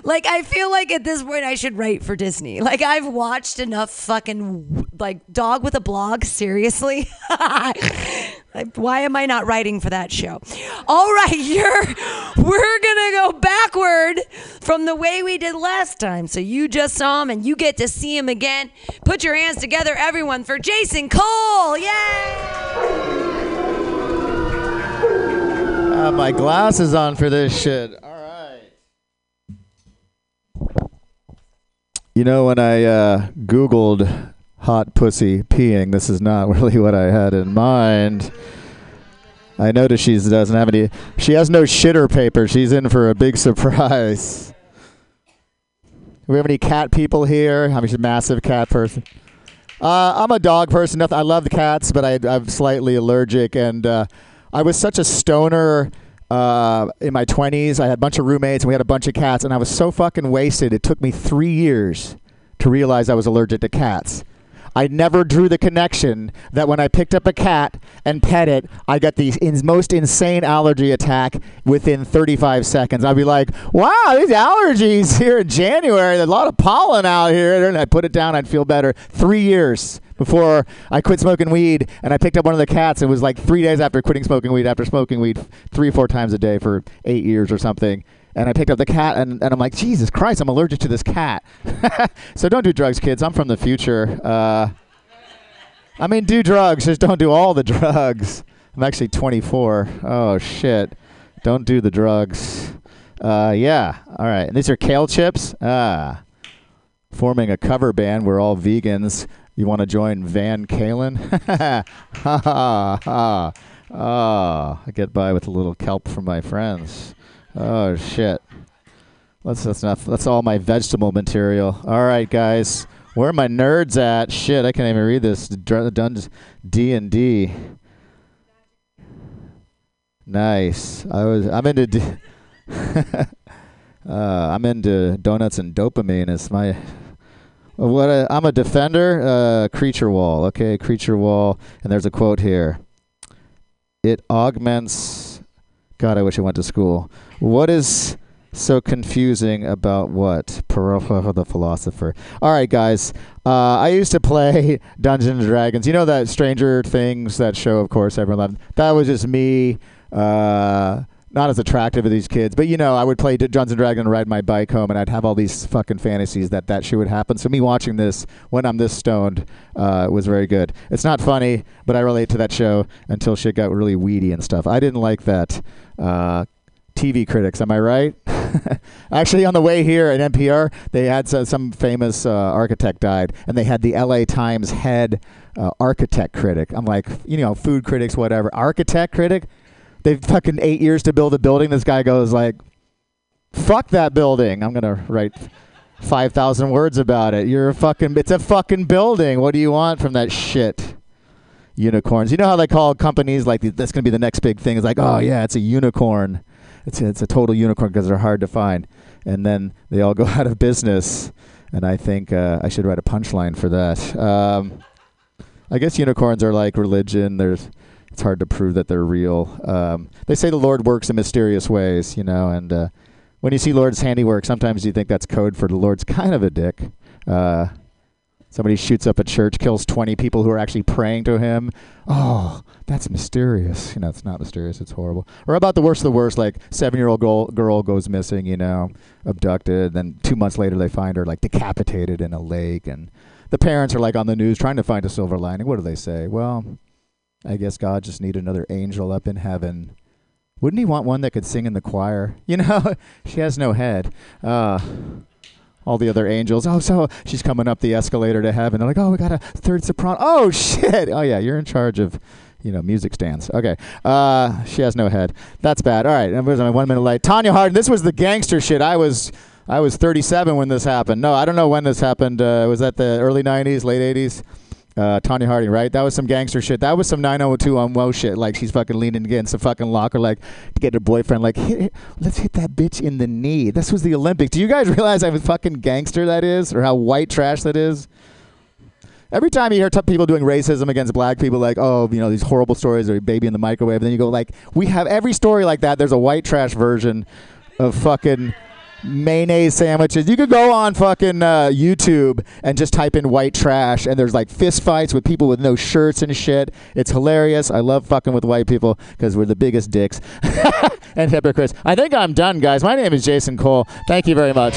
Like, 0.02 0.24
I 0.26 0.42
feel 0.42 0.70
like 0.70 0.90
at 0.90 1.04
this 1.04 1.22
point 1.22 1.44
I 1.44 1.56
should 1.56 1.76
write 1.76 2.02
for 2.02 2.16
Disney. 2.16 2.60
Like, 2.60 2.80
I've 2.80 3.06
watched 3.06 3.58
enough 3.58 3.90
fucking, 3.90 4.86
like, 4.98 5.20
Dog 5.30 5.62
with 5.62 5.74
a 5.74 5.80
Blog, 5.80 6.24
seriously. 6.24 7.10
Why 8.76 9.00
am 9.00 9.16
I 9.16 9.26
not 9.26 9.46
writing 9.46 9.80
for 9.80 9.90
that 9.90 10.12
show? 10.12 10.40
All 10.86 11.12
right, 11.12 11.32
you're 11.36 11.84
we're 12.36 12.78
gonna 12.80 13.10
go 13.10 13.32
backward 13.40 14.20
from 14.60 14.84
the 14.86 14.94
way 14.94 15.24
we 15.24 15.38
did 15.38 15.56
last 15.56 15.98
time. 15.98 16.28
So 16.28 16.38
you 16.38 16.68
just 16.68 16.94
saw 16.94 17.22
him 17.22 17.30
and 17.30 17.44
you 17.44 17.56
get 17.56 17.73
to 17.78 17.88
see 17.88 18.16
him 18.16 18.28
again. 18.28 18.70
Put 19.04 19.24
your 19.24 19.34
hands 19.34 19.56
together, 19.58 19.94
everyone, 19.96 20.44
for 20.44 20.58
Jason 20.58 21.08
Cole. 21.08 21.76
Yay! 21.78 21.84
Have 26.04 26.14
my 26.14 26.32
glasses 26.32 26.94
on 26.94 27.16
for 27.16 27.30
this 27.30 27.58
shit. 27.58 27.92
All 28.02 28.10
right. 28.10 28.60
You 32.14 32.24
know, 32.24 32.46
when 32.46 32.58
I 32.58 32.84
uh, 32.84 33.28
Googled 33.38 34.32
hot 34.58 34.94
pussy 34.94 35.42
peeing, 35.42 35.92
this 35.92 36.08
is 36.08 36.20
not 36.20 36.48
really 36.54 36.78
what 36.78 36.94
I 36.94 37.10
had 37.10 37.34
in 37.34 37.52
mind. 37.54 38.30
I 39.58 39.72
noticed 39.72 40.04
she 40.04 40.14
doesn't 40.18 40.56
have 40.56 40.68
any. 40.68 40.90
She 41.18 41.32
has 41.32 41.48
no 41.48 41.62
shitter 41.62 42.10
paper. 42.10 42.48
She's 42.48 42.72
in 42.72 42.88
for 42.88 43.10
a 43.10 43.14
big 43.14 43.36
surprise. 43.38 44.53
Do 46.26 46.32
we 46.32 46.38
have 46.38 46.46
any 46.46 46.56
cat 46.56 46.90
people 46.90 47.26
here? 47.26 47.64
I'm 47.66 47.84
a 47.84 47.98
massive 47.98 48.40
cat 48.40 48.70
person. 48.70 49.04
Uh, 49.78 50.14
I'm 50.16 50.30
a 50.30 50.38
dog 50.38 50.70
person. 50.70 50.98
Nothing. 50.98 51.18
I 51.18 51.22
love 51.22 51.44
the 51.44 51.50
cats, 51.50 51.92
but 51.92 52.02
I, 52.02 52.18
I'm 52.26 52.48
slightly 52.48 52.94
allergic, 52.94 53.54
and 53.54 53.86
uh, 53.86 54.06
I 54.50 54.62
was 54.62 54.78
such 54.78 54.98
a 54.98 55.04
stoner 55.04 55.90
uh, 56.30 56.88
in 57.02 57.12
my 57.12 57.26
20s. 57.26 57.78
I 57.78 57.88
had 57.88 57.94
a 57.94 57.98
bunch 57.98 58.18
of 58.18 58.24
roommates, 58.24 58.64
and 58.64 58.68
we 58.68 58.74
had 58.74 58.80
a 58.80 58.86
bunch 58.86 59.06
of 59.06 59.12
cats, 59.12 59.44
and 59.44 59.52
I 59.52 59.58
was 59.58 59.68
so 59.68 59.90
fucking 59.90 60.30
wasted. 60.30 60.72
It 60.72 60.82
took 60.82 61.02
me 61.02 61.10
three 61.10 61.52
years 61.52 62.16
to 62.60 62.70
realize 62.70 63.10
I 63.10 63.14
was 63.14 63.26
allergic 63.26 63.60
to 63.60 63.68
cats. 63.68 64.24
I 64.74 64.88
never 64.88 65.24
drew 65.24 65.48
the 65.48 65.58
connection 65.58 66.32
that 66.52 66.68
when 66.68 66.80
I 66.80 66.88
picked 66.88 67.14
up 67.14 67.26
a 67.26 67.32
cat 67.32 67.78
and 68.04 68.22
pet 68.22 68.48
it, 68.48 68.66
I 68.88 68.98
got 68.98 69.16
the 69.16 69.32
in- 69.40 69.60
most 69.64 69.92
insane 69.92 70.44
allergy 70.44 70.90
attack 70.90 71.36
within 71.64 72.04
35 72.04 72.66
seconds. 72.66 73.04
I'd 73.04 73.16
be 73.16 73.24
like, 73.24 73.50
wow, 73.72 74.14
these 74.16 74.30
allergies 74.30 75.18
here 75.22 75.38
in 75.38 75.48
January, 75.48 76.16
there's 76.16 76.28
a 76.28 76.30
lot 76.30 76.48
of 76.48 76.56
pollen 76.56 77.06
out 77.06 77.28
here. 77.28 77.68
And 77.68 77.78
I'd 77.78 77.90
put 77.90 78.04
it 78.04 78.12
down, 78.12 78.34
I'd 78.34 78.48
feel 78.48 78.64
better. 78.64 78.92
Three 78.92 79.42
years 79.42 80.00
before 80.16 80.66
I 80.90 81.00
quit 81.00 81.20
smoking 81.20 81.50
weed 81.50 81.88
and 82.02 82.12
I 82.14 82.18
picked 82.18 82.36
up 82.36 82.44
one 82.44 82.54
of 82.54 82.58
the 82.58 82.66
cats. 82.66 83.02
It 83.02 83.06
was 83.06 83.22
like 83.22 83.38
three 83.38 83.62
days 83.62 83.80
after 83.80 84.02
quitting 84.02 84.24
smoking 84.24 84.52
weed, 84.52 84.66
after 84.66 84.84
smoking 84.84 85.20
weed 85.20 85.44
three 85.72 85.90
four 85.90 86.08
times 86.08 86.32
a 86.32 86.38
day 86.38 86.58
for 86.58 86.84
eight 87.04 87.24
years 87.24 87.50
or 87.52 87.58
something. 87.58 88.04
And 88.34 88.48
I 88.48 88.52
picked 88.52 88.70
up 88.70 88.78
the 88.78 88.86
cat, 88.86 89.16
and, 89.16 89.42
and 89.42 89.52
I'm 89.52 89.58
like, 89.58 89.74
Jesus 89.74 90.10
Christ, 90.10 90.40
I'm 90.40 90.48
allergic 90.48 90.80
to 90.80 90.88
this 90.88 91.02
cat. 91.02 91.44
so 92.34 92.48
don't 92.48 92.64
do 92.64 92.72
drugs, 92.72 92.98
kids. 92.98 93.22
I'm 93.22 93.32
from 93.32 93.48
the 93.48 93.56
future. 93.56 94.18
Uh, 94.24 94.70
I 95.98 96.06
mean, 96.08 96.24
do 96.24 96.42
drugs, 96.42 96.86
just 96.86 97.00
don't 97.00 97.18
do 97.18 97.30
all 97.30 97.54
the 97.54 97.62
drugs. 97.62 98.42
I'm 98.76 98.82
actually 98.82 99.08
24. 99.08 99.88
Oh, 100.02 100.38
shit. 100.38 100.98
Don't 101.44 101.64
do 101.64 101.80
the 101.80 101.90
drugs. 101.90 102.72
Uh, 103.20 103.54
yeah. 103.56 103.98
All 104.18 104.26
right. 104.26 104.48
And 104.48 104.56
these 104.56 104.68
are 104.68 104.76
kale 104.76 105.06
chips. 105.06 105.54
Ah. 105.60 106.24
Forming 107.12 107.50
a 107.50 107.56
cover 107.56 107.92
band. 107.92 108.26
We're 108.26 108.40
all 108.40 108.56
vegans. 108.56 109.28
You 109.54 109.66
want 109.66 109.80
to 109.80 109.86
join 109.86 110.24
Van 110.24 110.66
Kalen? 110.66 111.16
ha 111.46 111.84
ha 112.48 112.98
ha. 113.04 113.52
Oh, 113.92 114.80
I 114.84 114.90
get 114.90 115.12
by 115.12 115.32
with 115.32 115.46
a 115.46 115.50
little 115.50 115.76
kelp 115.76 116.08
from 116.08 116.24
my 116.24 116.40
friends. 116.40 117.13
Oh 117.56 117.96
shit. 117.96 118.42
That's 119.44 119.62
that's 119.62 119.82
enough. 119.82 120.04
That's 120.04 120.26
all 120.26 120.42
my 120.42 120.58
vegetable 120.58 121.12
material. 121.12 121.78
All 121.84 122.04
right, 122.04 122.28
guys. 122.28 122.86
Where 123.14 123.28
are 123.28 123.32
my 123.32 123.46
nerds 123.46 123.96
at? 123.96 124.32
Shit, 124.32 124.64
I 124.64 124.72
can't 124.72 124.88
even 124.88 125.04
read 125.04 125.22
this. 125.22 125.48
D 125.48 126.92
and 126.92 127.10
D. 127.10 127.52
Nice. 130.26 131.06
I 131.10 131.24
was. 131.24 131.46
I'm 131.46 131.66
into. 131.66 131.86
D- 131.86 132.02
uh, 132.68 133.26
I'm 134.08 134.64
into 134.64 135.18
donuts 135.18 135.58
and 135.58 135.74
dopamine. 135.74 136.28
It's 136.28 136.50
my. 136.50 136.76
What 137.76 138.08
a, 138.08 138.26
I'm 138.30 138.46
a 138.46 138.52
defender. 138.52 139.20
Uh, 139.22 139.68
creature 139.76 140.10
wall. 140.10 140.46
Okay, 140.46 140.78
creature 140.78 141.16
wall. 141.16 141.60
And 141.82 141.92
there's 141.92 142.06
a 142.06 142.10
quote 142.10 142.40
here. 142.40 142.80
It 144.02 144.24
augments. 144.30 145.23
God, 146.04 146.18
I 146.18 146.22
wish 146.22 146.38
I 146.38 146.42
went 146.42 146.56
to 146.56 146.62
school. 146.62 147.10
What 147.40 147.70
is 147.70 148.18
so 148.52 148.82
confusing 148.82 149.64
about 149.64 150.10
what? 150.10 150.60
Parola 150.68 151.32
the 151.32 151.46
philosopher. 151.46 152.14
All 152.42 152.52
right, 152.52 152.68
guys. 152.68 153.14
Uh, 153.46 153.78
I 153.78 153.88
used 153.88 154.12
to 154.12 154.20
play 154.20 154.80
Dungeons 155.00 155.38
and 155.38 155.48
Dragons. 155.48 155.86
You 155.86 155.94
know 155.94 156.04
that 156.04 156.28
Stranger 156.28 156.82
Things, 156.82 157.38
that 157.38 157.56
show, 157.56 157.78
of 157.78 157.88
course, 157.88 158.18
everyone 158.18 158.38
loved. 158.38 158.58
That 158.74 158.90
was 158.90 159.06
just 159.06 159.26
me. 159.26 159.78
Uh, 160.12 161.04
not 161.34 161.50
as 161.50 161.58
attractive 161.58 162.06
as 162.06 162.12
these 162.12 162.28
kids, 162.28 162.54
but 162.54 162.68
you 162.68 162.76
know, 162.76 162.94
I 162.94 163.02
would 163.02 163.18
play 163.18 163.36
Dungeons 163.36 163.72
and 163.72 163.78
Dragons 163.78 164.02
and 164.02 164.10
ride 164.10 164.28
my 164.28 164.40
bike 164.40 164.70
home, 164.70 164.90
and 164.90 164.98
I'd 164.98 165.08
have 165.08 165.24
all 165.24 165.34
these 165.34 165.66
fucking 165.66 165.98
fantasies 165.98 166.50
that 166.50 166.68
that 166.68 166.84
shit 166.84 166.96
would 166.98 167.08
happen. 167.08 167.38
So 167.38 167.48
me 167.48 167.60
watching 167.60 167.96
this 167.96 168.24
when 168.50 168.64
I'm 168.64 168.76
this 168.76 168.96
stoned 168.96 169.44
uh, 169.74 170.06
was 170.10 170.26
very 170.26 170.46
good. 170.46 170.72
It's 170.90 171.02
not 171.02 171.20
funny, 171.20 171.64
but 171.86 171.96
I 171.96 172.00
relate 172.00 172.28
to 172.30 172.38
that 172.38 172.52
show 172.52 172.86
until 173.08 173.34
shit 173.34 173.56
got 173.56 173.72
really 173.72 173.96
weedy 173.96 174.32
and 174.32 174.44
stuff. 174.44 174.66
I 174.68 174.78
didn't 174.78 175.00
like 175.00 175.24
that. 175.24 175.60
Uh, 175.98 176.44
TV 176.94 177.26
critics, 177.26 177.60
am 177.60 177.70
I 177.70 177.80
right? 177.80 178.14
Actually, 179.12 179.44
on 179.44 179.54
the 179.54 179.60
way 179.60 179.82
here 179.82 180.08
at 180.08 180.32
NPR, 180.32 180.72
they 180.92 181.06
had 181.06 181.28
some, 181.28 181.44
some 181.44 181.72
famous 181.72 182.24
uh, 182.24 182.30
architect 182.30 183.00
died, 183.00 183.32
and 183.46 183.56
they 183.56 183.64
had 183.64 183.82
the 183.82 183.92
LA 183.92 184.24
Times 184.24 184.70
head 184.70 185.24
uh, 185.56 185.70
architect 185.80 186.34
critic. 186.34 186.70
I'm 186.72 186.84
like, 186.84 187.06
you 187.24 187.36
know, 187.36 187.54
food 187.54 187.84
critics, 187.84 188.16
whatever. 188.16 188.54
Architect 188.54 189.14
critic? 189.14 189.44
They've 190.02 190.20
fucking 190.20 190.58
eight 190.60 190.80
years 190.80 191.02
to 191.04 191.12
build 191.12 191.34
a 191.34 191.38
building. 191.38 191.70
This 191.70 191.84
guy 191.84 192.02
goes 192.02 192.32
like, 192.32 192.56
fuck 193.52 193.88
that 193.88 194.14
building. 194.14 194.62
I'm 194.62 194.72
going 194.72 194.96
to 194.96 195.02
write 195.08 195.32
5,000 196.00 196.70
words 196.70 196.98
about 196.98 197.34
it. 197.34 197.48
You're 197.48 197.70
a 197.70 197.74
fucking, 197.74 198.16
it's 198.16 198.30
a 198.30 198.38
fucking 198.38 198.84
building. 198.84 199.40
What 199.40 199.54
do 199.54 199.58
you 199.58 199.72
want 199.72 200.00
from 200.00 200.12
that 200.12 200.30
shit? 200.30 200.94
Unicorns. 201.76 202.30
You 202.30 202.36
know 202.36 202.46
how 202.46 202.56
they 202.56 202.66
call 202.66 202.94
companies 202.94 203.46
like 203.46 203.60
that's 203.60 203.92
going 203.92 204.02
to 204.02 204.02
be 204.02 204.10
the 204.10 204.18
next 204.18 204.40
big 204.40 204.60
thing? 204.60 204.76
It's 204.76 204.84
like, 204.84 204.98
oh 204.98 205.18
yeah, 205.18 205.44
it's 205.44 205.56
a 205.56 205.60
unicorn 205.60 206.44
it's 206.86 207.00
a, 207.00 207.06
it's 207.06 207.22
a 207.22 207.26
total 207.26 207.54
unicorn 207.54 207.90
because 207.90 208.08
they're 208.08 208.18
hard 208.18 208.40
to 208.40 208.46
find, 208.46 208.86
and 209.24 209.44
then 209.44 209.72
they 209.90 210.00
all 210.00 210.14
go 210.14 210.26
out 210.26 210.46
of 210.46 210.58
business. 210.58 211.32
And 211.72 211.84
I 211.84 211.96
think 211.96 212.32
uh, 212.32 212.60
I 212.62 212.68
should 212.68 212.86
write 212.86 212.98
a 212.98 213.02
punchline 213.02 213.56
for 213.56 213.68
that. 213.68 214.16
Um, 214.16 214.78
I 215.70 215.78
guess 215.78 215.98
unicorns 215.98 216.44
are 216.44 216.52
like 216.52 216.76
religion. 216.76 217.36
There's 217.36 217.68
it's 218.12 218.22
hard 218.22 218.38
to 218.40 218.46
prove 218.46 218.74
that 218.74 218.86
they're 218.86 219.04
real. 219.04 219.60
Um, 219.64 220.08
they 220.28 220.36
say 220.36 220.50
the 220.50 220.56
Lord 220.56 220.86
works 220.86 221.10
in 221.10 221.16
mysterious 221.16 221.68
ways, 221.68 222.16
you 222.16 222.22
know, 222.22 222.50
and 222.50 222.72
uh, 222.72 222.88
when 223.40 223.52
you 223.52 223.58
see 223.58 223.72
Lord's 223.72 224.00
handiwork, 224.00 224.44
sometimes 224.44 224.86
you 224.86 224.92
think 224.92 225.08
that's 225.08 225.26
code 225.26 225.56
for 225.56 225.66
the 225.66 225.76
Lord's 225.76 226.04
kind 226.04 226.32
of 226.32 226.44
a 226.44 226.50
dick. 226.50 226.92
Uh, 227.26 227.68
somebody 228.54 228.76
shoots 228.76 229.04
up 229.04 229.18
a 229.18 229.24
church, 229.24 229.58
kills 229.58 229.84
20 229.84 230.14
people 230.14 230.44
who 230.44 230.50
are 230.50 230.58
actually 230.58 230.84
praying 230.84 231.24
to 231.24 231.38
him. 231.40 231.70
Oh, 232.06 232.62
that's 232.86 233.10
mysterious. 233.10 233.96
You 233.96 234.02
know, 234.02 234.08
it's 234.10 234.24
not 234.24 234.38
mysterious. 234.38 234.80
It's 234.80 234.92
horrible. 234.92 235.26
Or 235.48 235.56
about 235.56 235.74
the 235.74 235.82
worst 235.82 236.02
of 236.02 236.04
the 236.04 236.12
worst, 236.12 236.38
like 236.38 236.58
seven-year-old 236.70 237.20
girl, 237.20 237.48
girl 237.48 237.82
goes 237.82 238.08
missing. 238.08 238.46
You 238.46 238.56
know, 238.56 238.90
abducted. 239.24 239.92
Then 239.92 240.20
two 240.22 240.36
months 240.36 240.56
later, 240.56 240.76
they 240.76 240.88
find 240.88 241.16
her 241.16 241.26
like 241.26 241.40
decapitated 241.40 242.20
in 242.20 242.32
a 242.32 242.40
lake, 242.40 242.86
and 242.86 243.10
the 243.50 243.58
parents 243.58 243.92
are 243.92 244.00
like 244.00 244.14
on 244.14 244.28
the 244.28 244.36
news 244.36 244.56
trying 244.56 244.76
to 244.76 244.84
find 244.84 245.04
a 245.04 245.08
silver 245.08 245.36
lining. 245.36 245.66
What 245.66 245.76
do 245.76 245.82
they 245.82 245.96
say? 245.96 246.28
Well, 246.28 246.78
I 247.44 247.56
guess 247.56 247.76
God 247.76 248.04
just 248.04 248.20
needed 248.20 248.40
another 248.40 248.66
angel 248.70 249.10
up 249.10 249.26
in 249.26 249.36
heaven. 249.36 249.96
Wouldn't 250.60 250.78
he 250.78 250.84
want 250.84 251.06
one 251.06 251.22
that 251.22 251.32
could 251.32 251.44
sing 251.44 251.66
in 251.66 251.72
the 251.72 251.80
choir? 251.80 252.36
You 252.46 252.58
know, 252.58 252.94
she 253.26 253.40
has 253.40 253.58
no 253.58 253.72
head. 253.72 254.14
Uh, 254.42 254.78
all 255.84 255.98
the 255.98 256.08
other 256.08 256.26
angels. 256.26 256.66
Oh, 256.66 256.78
so 256.78 257.08
she's 257.24 257.42
coming 257.42 257.68
up 257.68 257.80
the 257.80 257.94
escalator 257.94 258.42
to 258.42 258.52
heaven. 258.52 258.80
They're 258.80 258.88
like, 258.88 258.98
oh, 258.98 259.10
we 259.10 259.18
got 259.18 259.32
a 259.32 259.38
third 259.38 259.84
soprano. 259.84 260.18
Oh, 260.24 260.50
shit. 260.50 261.08
Oh, 261.10 261.20
yeah, 261.20 261.38
you're 261.38 261.58
in 261.58 261.64
charge 261.64 261.98
of 261.98 262.18
you 262.64 262.72
know, 262.72 262.82
music 262.82 263.14
stands. 263.14 263.50
Okay. 263.52 263.76
Uh, 264.04 264.64
she 264.64 264.82
has 264.82 264.96
no 264.96 265.08
head. 265.08 265.34
That's 265.60 265.82
bad. 265.82 266.06
All 266.06 266.12
right. 266.12 266.32
Where's 266.42 266.58
my 266.58 266.70
one 266.70 266.88
minute 266.88 267.02
late? 267.02 267.22
Tonya 267.22 267.52
Harding. 267.52 267.74
This 267.74 267.90
was 267.90 268.02
the 268.02 268.12
gangster 268.12 268.60
shit. 268.60 268.82
I 268.82 268.96
was. 268.96 269.30
I 269.66 269.80
was 269.80 269.96
37 269.96 270.56
when 270.56 270.68
this 270.68 270.84
happened. 270.84 271.22
No, 271.22 271.32
I 271.32 271.46
don't 271.46 271.56
know 271.56 271.70
when 271.70 271.84
this 271.84 271.98
happened. 271.98 272.42
Uh, 272.42 272.66
was 272.68 272.80
that 272.80 272.98
the 272.98 273.18
early 273.22 273.42
90s, 273.42 273.82
late 273.82 274.14
80s? 274.14 274.42
Uh, 274.96 275.18
Tonya 275.18 275.46
Harding, 275.46 275.70
right? 275.70 275.90
That 275.90 276.02
was 276.02 276.14
some 276.14 276.26
gangster 276.26 276.62
shit. 276.62 276.78
That 276.78 276.96
was 276.96 277.08
some 277.08 277.20
902 277.20 277.78
on 277.78 277.94
Woe 277.94 278.12
shit. 278.12 278.38
Like 278.38 278.54
she's 278.54 278.70
fucking 278.70 278.96
leaning 278.96 279.24
against 279.24 279.52
a 279.52 279.58
fucking 279.58 279.88
locker, 279.88 280.20
like 280.20 280.38
to 280.38 280.80
get 280.80 280.94
her 280.94 281.00
boyfriend. 281.00 281.42
Like, 281.42 281.56
hit, 281.56 281.80
hit- 281.80 281.94
let's 282.20 282.38
hit 282.38 282.52
that 282.52 282.70
bitch 282.76 283.00
in 283.00 283.18
the 283.18 283.26
knee. 283.26 283.72
This 283.72 283.90
was 283.90 284.02
the 284.04 284.14
Olympics. 284.14 284.50
Do 284.50 284.60
you 284.60 284.68
guys 284.68 284.88
realize 284.96 285.22
how 285.22 285.36
fucking 285.36 285.74
gangster 285.74 286.26
that 286.26 286.44
is, 286.44 286.72
or 286.72 286.82
how 286.82 286.94
white 286.94 287.28
trash 287.28 287.62
that 287.64 287.76
is? 287.76 288.06
Every 289.32 289.50
time 289.50 289.72
you 289.72 289.80
hear 289.80 289.90
t- 289.90 290.00
people 290.02 290.26
doing 290.26 290.44
racism 290.44 290.88
against 290.88 291.12
black 291.12 291.40
people, 291.40 291.58
like, 291.58 291.76
oh, 291.76 292.08
you 292.12 292.20
know, 292.20 292.30
these 292.30 292.42
horrible 292.42 292.76
stories 292.76 293.10
or 293.10 293.20
baby 293.20 293.48
in 293.48 293.52
the 293.52 293.58
microwave, 293.58 294.00
then 294.00 294.12
you 294.12 294.18
go 294.18 294.28
like, 294.28 294.52
we 294.74 294.86
have 294.86 295.08
every 295.08 295.32
story 295.32 295.64
like 295.64 295.80
that. 295.80 295.98
There's 295.98 296.12
a 296.12 296.18
white 296.18 296.44
trash 296.44 296.72
version 296.74 297.26
of 297.80 297.96
fucking 297.96 298.54
mayonnaise 299.04 299.74
sandwiches. 299.74 300.28
You 300.28 300.36
could 300.36 300.50
go 300.50 300.72
on 300.72 300.94
fucking 300.94 301.42
uh, 301.42 301.70
YouTube 301.72 302.44
and 302.62 302.76
just 302.76 302.92
type 302.92 303.14
in 303.16 303.28
white 303.28 303.54
trash, 303.54 304.06
and 304.06 304.18
there's 304.18 304.34
like 304.34 304.48
fist 304.48 304.82
fights 304.82 305.12
with 305.14 305.24
people 305.24 305.48
with 305.48 305.60
no 305.60 305.76
shirts 305.76 306.22
and 306.22 306.36
shit. 306.36 306.72
It's 306.94 307.10
hilarious. 307.10 307.70
I 307.70 307.80
love 307.80 308.06
fucking 308.06 308.32
with 308.32 308.44
white 308.44 308.66
people 308.66 308.98
because 309.10 309.36
we're 309.36 309.44
the 309.44 309.56
biggest 309.56 309.90
dicks 309.90 310.20
and 311.16 311.30
hypocrites. 311.30 311.74
I 311.84 311.94
think 311.94 312.14
I'm 312.14 312.32
done, 312.32 312.60
guys. 312.60 312.82
My 312.82 312.96
name 312.96 313.12
is 313.12 313.24
Jason 313.24 313.56
Cole. 313.56 313.86
Thank 314.08 314.26
you 314.26 314.34
very 314.34 314.52
much. 314.52 314.74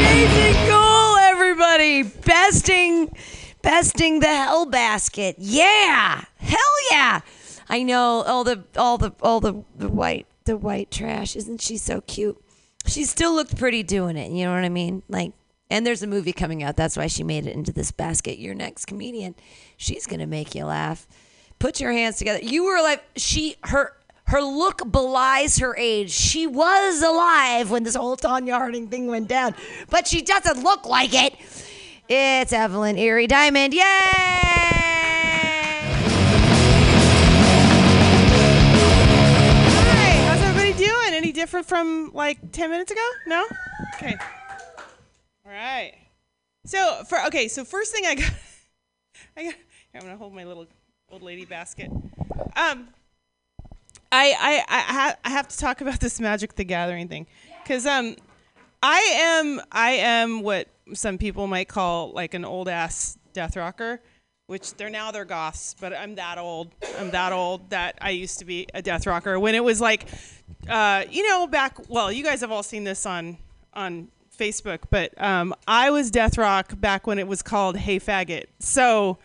Jason 0.00 0.68
Cole, 0.68 1.16
everybody, 1.16 2.02
besting, 2.04 3.14
besting 3.62 4.20
the 4.20 4.26
hell 4.26 4.66
basket. 4.66 5.36
Yeah, 5.38 6.24
hell 6.38 6.58
yeah. 6.90 7.20
I 7.68 7.82
know 7.84 8.22
all 8.26 8.42
the 8.42 8.64
all 8.76 8.98
the 8.98 9.12
all 9.22 9.40
the, 9.40 9.62
the 9.76 9.88
white 9.88 10.26
the 10.50 10.56
white 10.56 10.90
trash. 10.90 11.36
Isn't 11.36 11.60
she 11.60 11.76
so 11.76 12.00
cute? 12.00 12.36
She 12.84 13.04
still 13.04 13.32
looked 13.34 13.56
pretty 13.56 13.84
doing 13.84 14.16
it. 14.16 14.32
You 14.32 14.46
know 14.46 14.52
what 14.52 14.64
I 14.64 14.68
mean? 14.68 15.04
Like, 15.08 15.32
and 15.70 15.86
there's 15.86 16.02
a 16.02 16.08
movie 16.08 16.32
coming 16.32 16.64
out. 16.64 16.76
That's 16.76 16.96
why 16.96 17.06
she 17.06 17.22
made 17.22 17.46
it 17.46 17.54
into 17.54 17.72
this 17.72 17.92
basket. 17.92 18.40
Your 18.40 18.54
next 18.54 18.86
comedian, 18.86 19.36
she's 19.76 20.08
gonna 20.08 20.26
make 20.26 20.56
you 20.56 20.64
laugh. 20.64 21.06
Put 21.60 21.78
your 21.78 21.92
hands 21.92 22.18
together. 22.18 22.40
You 22.42 22.64
were 22.64 22.82
like 22.82 23.04
she 23.16 23.56
her. 23.64 23.92
Her 24.24 24.42
look 24.42 24.88
belies 24.90 25.58
her 25.58 25.76
age. 25.76 26.12
She 26.12 26.46
was 26.46 27.02
alive 27.02 27.68
when 27.68 27.82
this 27.82 27.96
whole 27.96 28.16
Tonya 28.16 28.52
Harding 28.52 28.86
thing 28.86 29.08
went 29.08 29.26
down, 29.26 29.56
but 29.88 30.06
she 30.06 30.22
doesn't 30.22 30.62
look 30.62 30.86
like 30.86 31.12
it. 31.12 31.34
It's 32.08 32.52
Evelyn 32.52 32.96
Erie 32.96 33.26
Diamond. 33.26 33.74
Yay! 33.74 35.09
Different 41.40 41.66
from 41.66 42.10
like 42.12 42.52
10 42.52 42.70
minutes 42.70 42.92
ago? 42.92 43.08
No? 43.26 43.46
Okay. 43.94 44.14
All 45.46 45.50
right. 45.50 45.94
So, 46.66 47.02
for 47.08 47.24
okay, 47.26 47.48
so 47.48 47.64
first 47.64 47.94
thing 47.94 48.04
I 48.04 48.14
got 48.14 48.30
I 49.36 49.44
got 49.44 49.54
I'm 49.94 50.00
going 50.02 50.12
to 50.12 50.18
hold 50.18 50.34
my 50.34 50.44
little 50.44 50.66
old 51.10 51.22
lady 51.22 51.46
basket. 51.46 51.90
Um 52.56 52.88
I 54.12 54.34
I 54.38 54.64
I, 54.68 54.80
ha- 54.80 55.16
I 55.24 55.30
have 55.30 55.48
to 55.48 55.56
talk 55.56 55.80
about 55.80 55.98
this 56.00 56.20
Magic 56.20 56.54
the 56.56 56.64
Gathering 56.64 57.08
thing 57.08 57.26
cuz 57.64 57.86
um 57.86 58.16
I 58.82 58.98
am 59.16 59.62
I 59.72 59.92
am 59.92 60.42
what 60.42 60.68
some 60.92 61.16
people 61.16 61.46
might 61.46 61.68
call 61.68 62.12
like 62.12 62.34
an 62.34 62.44
old 62.44 62.68
ass 62.68 63.16
death 63.32 63.56
rocker, 63.56 64.02
which 64.46 64.74
they're 64.74 64.90
now 64.90 65.10
they're 65.10 65.24
goths, 65.24 65.74
but 65.80 65.94
I'm 65.94 66.16
that 66.16 66.36
old. 66.36 66.74
I'm 66.98 67.10
that 67.10 67.32
old 67.32 67.70
that 67.70 67.96
I 68.00 68.10
used 68.10 68.40
to 68.40 68.44
be 68.44 68.66
a 68.74 68.82
death 68.82 69.06
rocker 69.06 69.38
when 69.38 69.54
it 69.54 69.62
was 69.62 69.80
like, 69.80 70.06
uh, 70.68 71.04
you 71.10 71.28
know, 71.28 71.46
back. 71.46 71.76
Well, 71.88 72.10
you 72.12 72.24
guys 72.24 72.40
have 72.40 72.50
all 72.50 72.62
seen 72.62 72.84
this 72.84 73.06
on 73.06 73.38
on 73.74 74.08
Facebook, 74.36 74.80
but 74.90 75.12
um, 75.22 75.54
I 75.66 75.90
was 75.90 76.10
death 76.10 76.38
rock 76.38 76.78
back 76.80 77.06
when 77.06 77.18
it 77.18 77.26
was 77.26 77.42
called 77.42 77.76
Hey 77.76 77.98
Faggot. 77.98 78.46
So. 78.58 79.18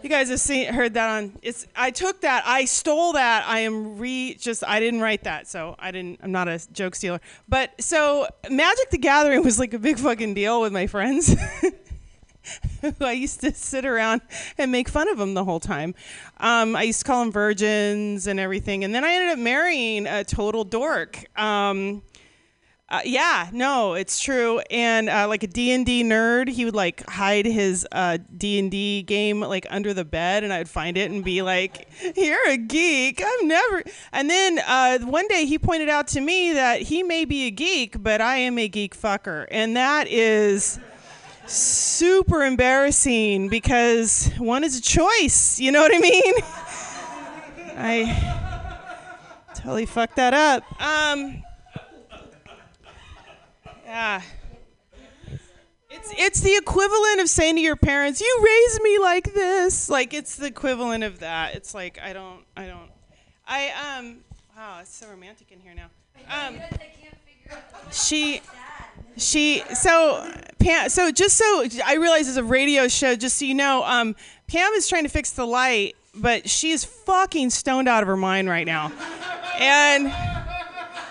You 0.00 0.08
guys 0.08 0.28
have 0.28 0.38
seen 0.38 0.72
heard 0.72 0.94
that 0.94 1.10
on 1.10 1.32
it's 1.42 1.66
I 1.74 1.90
took 1.90 2.20
that, 2.20 2.44
I 2.46 2.66
stole 2.66 3.14
that. 3.14 3.44
I 3.48 3.60
am 3.60 3.98
re 3.98 4.36
just 4.38 4.62
I 4.64 4.78
didn't 4.78 5.00
write 5.00 5.24
that, 5.24 5.48
so 5.48 5.74
I 5.76 5.90
didn't 5.90 6.20
I'm 6.22 6.30
not 6.30 6.46
a 6.46 6.64
joke 6.72 6.94
stealer. 6.94 7.20
But 7.48 7.72
so 7.82 8.28
Magic 8.48 8.90
the 8.90 8.98
Gathering 8.98 9.42
was 9.42 9.58
like 9.58 9.74
a 9.74 9.78
big 9.80 9.98
fucking 9.98 10.34
deal 10.34 10.60
with 10.60 10.72
my 10.72 10.86
friends. 10.86 11.34
who 12.80 12.92
I 13.00 13.12
used 13.12 13.40
to 13.40 13.52
sit 13.52 13.84
around 13.84 14.22
and 14.56 14.72
make 14.72 14.88
fun 14.88 15.08
of 15.08 15.18
them 15.18 15.34
the 15.34 15.44
whole 15.44 15.60
time. 15.60 15.94
Um, 16.38 16.76
I 16.76 16.82
used 16.84 17.00
to 17.00 17.04
call 17.04 17.22
them 17.22 17.32
virgins 17.32 18.26
and 18.26 18.38
everything, 18.40 18.84
and 18.84 18.94
then 18.94 19.04
I 19.04 19.12
ended 19.12 19.30
up 19.30 19.38
marrying 19.38 20.06
a 20.06 20.24
total 20.24 20.64
dork. 20.64 21.24
Um, 21.38 22.02
uh, 22.90 23.00
yeah, 23.04 23.50
no, 23.52 23.92
it's 23.92 24.18
true. 24.18 24.60
And 24.70 25.10
uh, 25.10 25.28
like 25.28 25.42
a 25.42 25.46
D 25.46 25.72
and 25.72 25.84
D 25.84 26.02
nerd, 26.02 26.48
he 26.48 26.64
would 26.64 26.74
like 26.74 27.06
hide 27.06 27.44
his 27.44 27.86
uh, 27.92 28.16
D 28.34 28.58
and 28.58 28.70
D 28.70 29.02
game 29.02 29.40
like 29.40 29.66
under 29.68 29.92
the 29.92 30.06
bed, 30.06 30.42
and 30.42 30.52
I 30.52 30.58
would 30.58 30.70
find 30.70 30.96
it 30.96 31.10
and 31.10 31.22
be 31.22 31.42
like, 31.42 31.86
"You're 32.16 32.48
a 32.48 32.56
geek. 32.56 33.22
I'm 33.22 33.46
never." 33.46 33.82
And 34.12 34.30
then 34.30 34.58
uh, 34.66 35.00
one 35.00 35.28
day 35.28 35.44
he 35.44 35.58
pointed 35.58 35.90
out 35.90 36.08
to 36.08 36.20
me 36.22 36.54
that 36.54 36.80
he 36.80 37.02
may 37.02 37.26
be 37.26 37.46
a 37.46 37.50
geek, 37.50 38.02
but 38.02 38.22
I 38.22 38.36
am 38.36 38.58
a 38.58 38.68
geek 38.68 38.96
fucker, 38.96 39.46
and 39.50 39.76
that 39.76 40.08
is 40.08 40.80
super 41.48 42.44
embarrassing 42.44 43.48
because 43.48 44.30
one 44.38 44.64
is 44.64 44.78
a 44.78 44.82
choice. 44.82 45.58
You 45.58 45.72
know 45.72 45.80
what 45.80 45.94
I 45.94 45.98
mean? 45.98 46.34
I 47.80 48.74
totally 49.54 49.86
fucked 49.86 50.16
that 50.16 50.34
up. 50.34 50.62
Um, 50.80 51.42
yeah. 53.84 54.22
It's 55.90 56.12
it's 56.16 56.40
the 56.40 56.54
equivalent 56.56 57.20
of 57.20 57.28
saying 57.28 57.56
to 57.56 57.60
your 57.60 57.76
parents, 57.76 58.20
"You 58.20 58.44
raised 58.44 58.82
me 58.82 58.98
like 58.98 59.32
this." 59.32 59.88
Like 59.88 60.12
it's 60.12 60.36
the 60.36 60.46
equivalent 60.46 61.02
of 61.02 61.20
that. 61.20 61.54
It's 61.54 61.74
like 61.74 61.98
I 62.00 62.12
don't 62.12 62.44
I 62.56 62.66
don't 62.66 62.90
I 63.46 63.96
um 63.96 64.18
wow, 64.56 64.80
it's 64.80 64.94
so 64.94 65.08
romantic 65.08 65.50
in 65.50 65.60
here 65.60 65.74
now. 65.74 65.90
Um 66.30 66.60
she 67.90 68.42
she 69.16 69.62
so 69.74 70.30
Pam 70.58 70.88
so 70.88 71.10
just 71.10 71.36
so 71.36 71.64
I 71.84 71.94
realize 71.94 72.28
it's 72.28 72.36
a 72.36 72.44
radio 72.44 72.88
show 72.88 73.14
just 73.14 73.38
so 73.38 73.44
you 73.44 73.54
know 73.54 73.84
um 73.84 74.16
Pam 74.48 74.72
is 74.72 74.88
trying 74.88 75.04
to 75.04 75.08
fix 75.08 75.30
the 75.30 75.46
light 75.46 75.94
but 76.20 76.48
she 76.48 76.70
is 76.70 76.84
fucking 76.84 77.50
stoned 77.50 77.88
out 77.88 78.02
of 78.02 78.08
her 78.08 78.16
mind 78.16 78.48
right 78.48 78.66
now. 78.66 78.92
And 79.58 80.12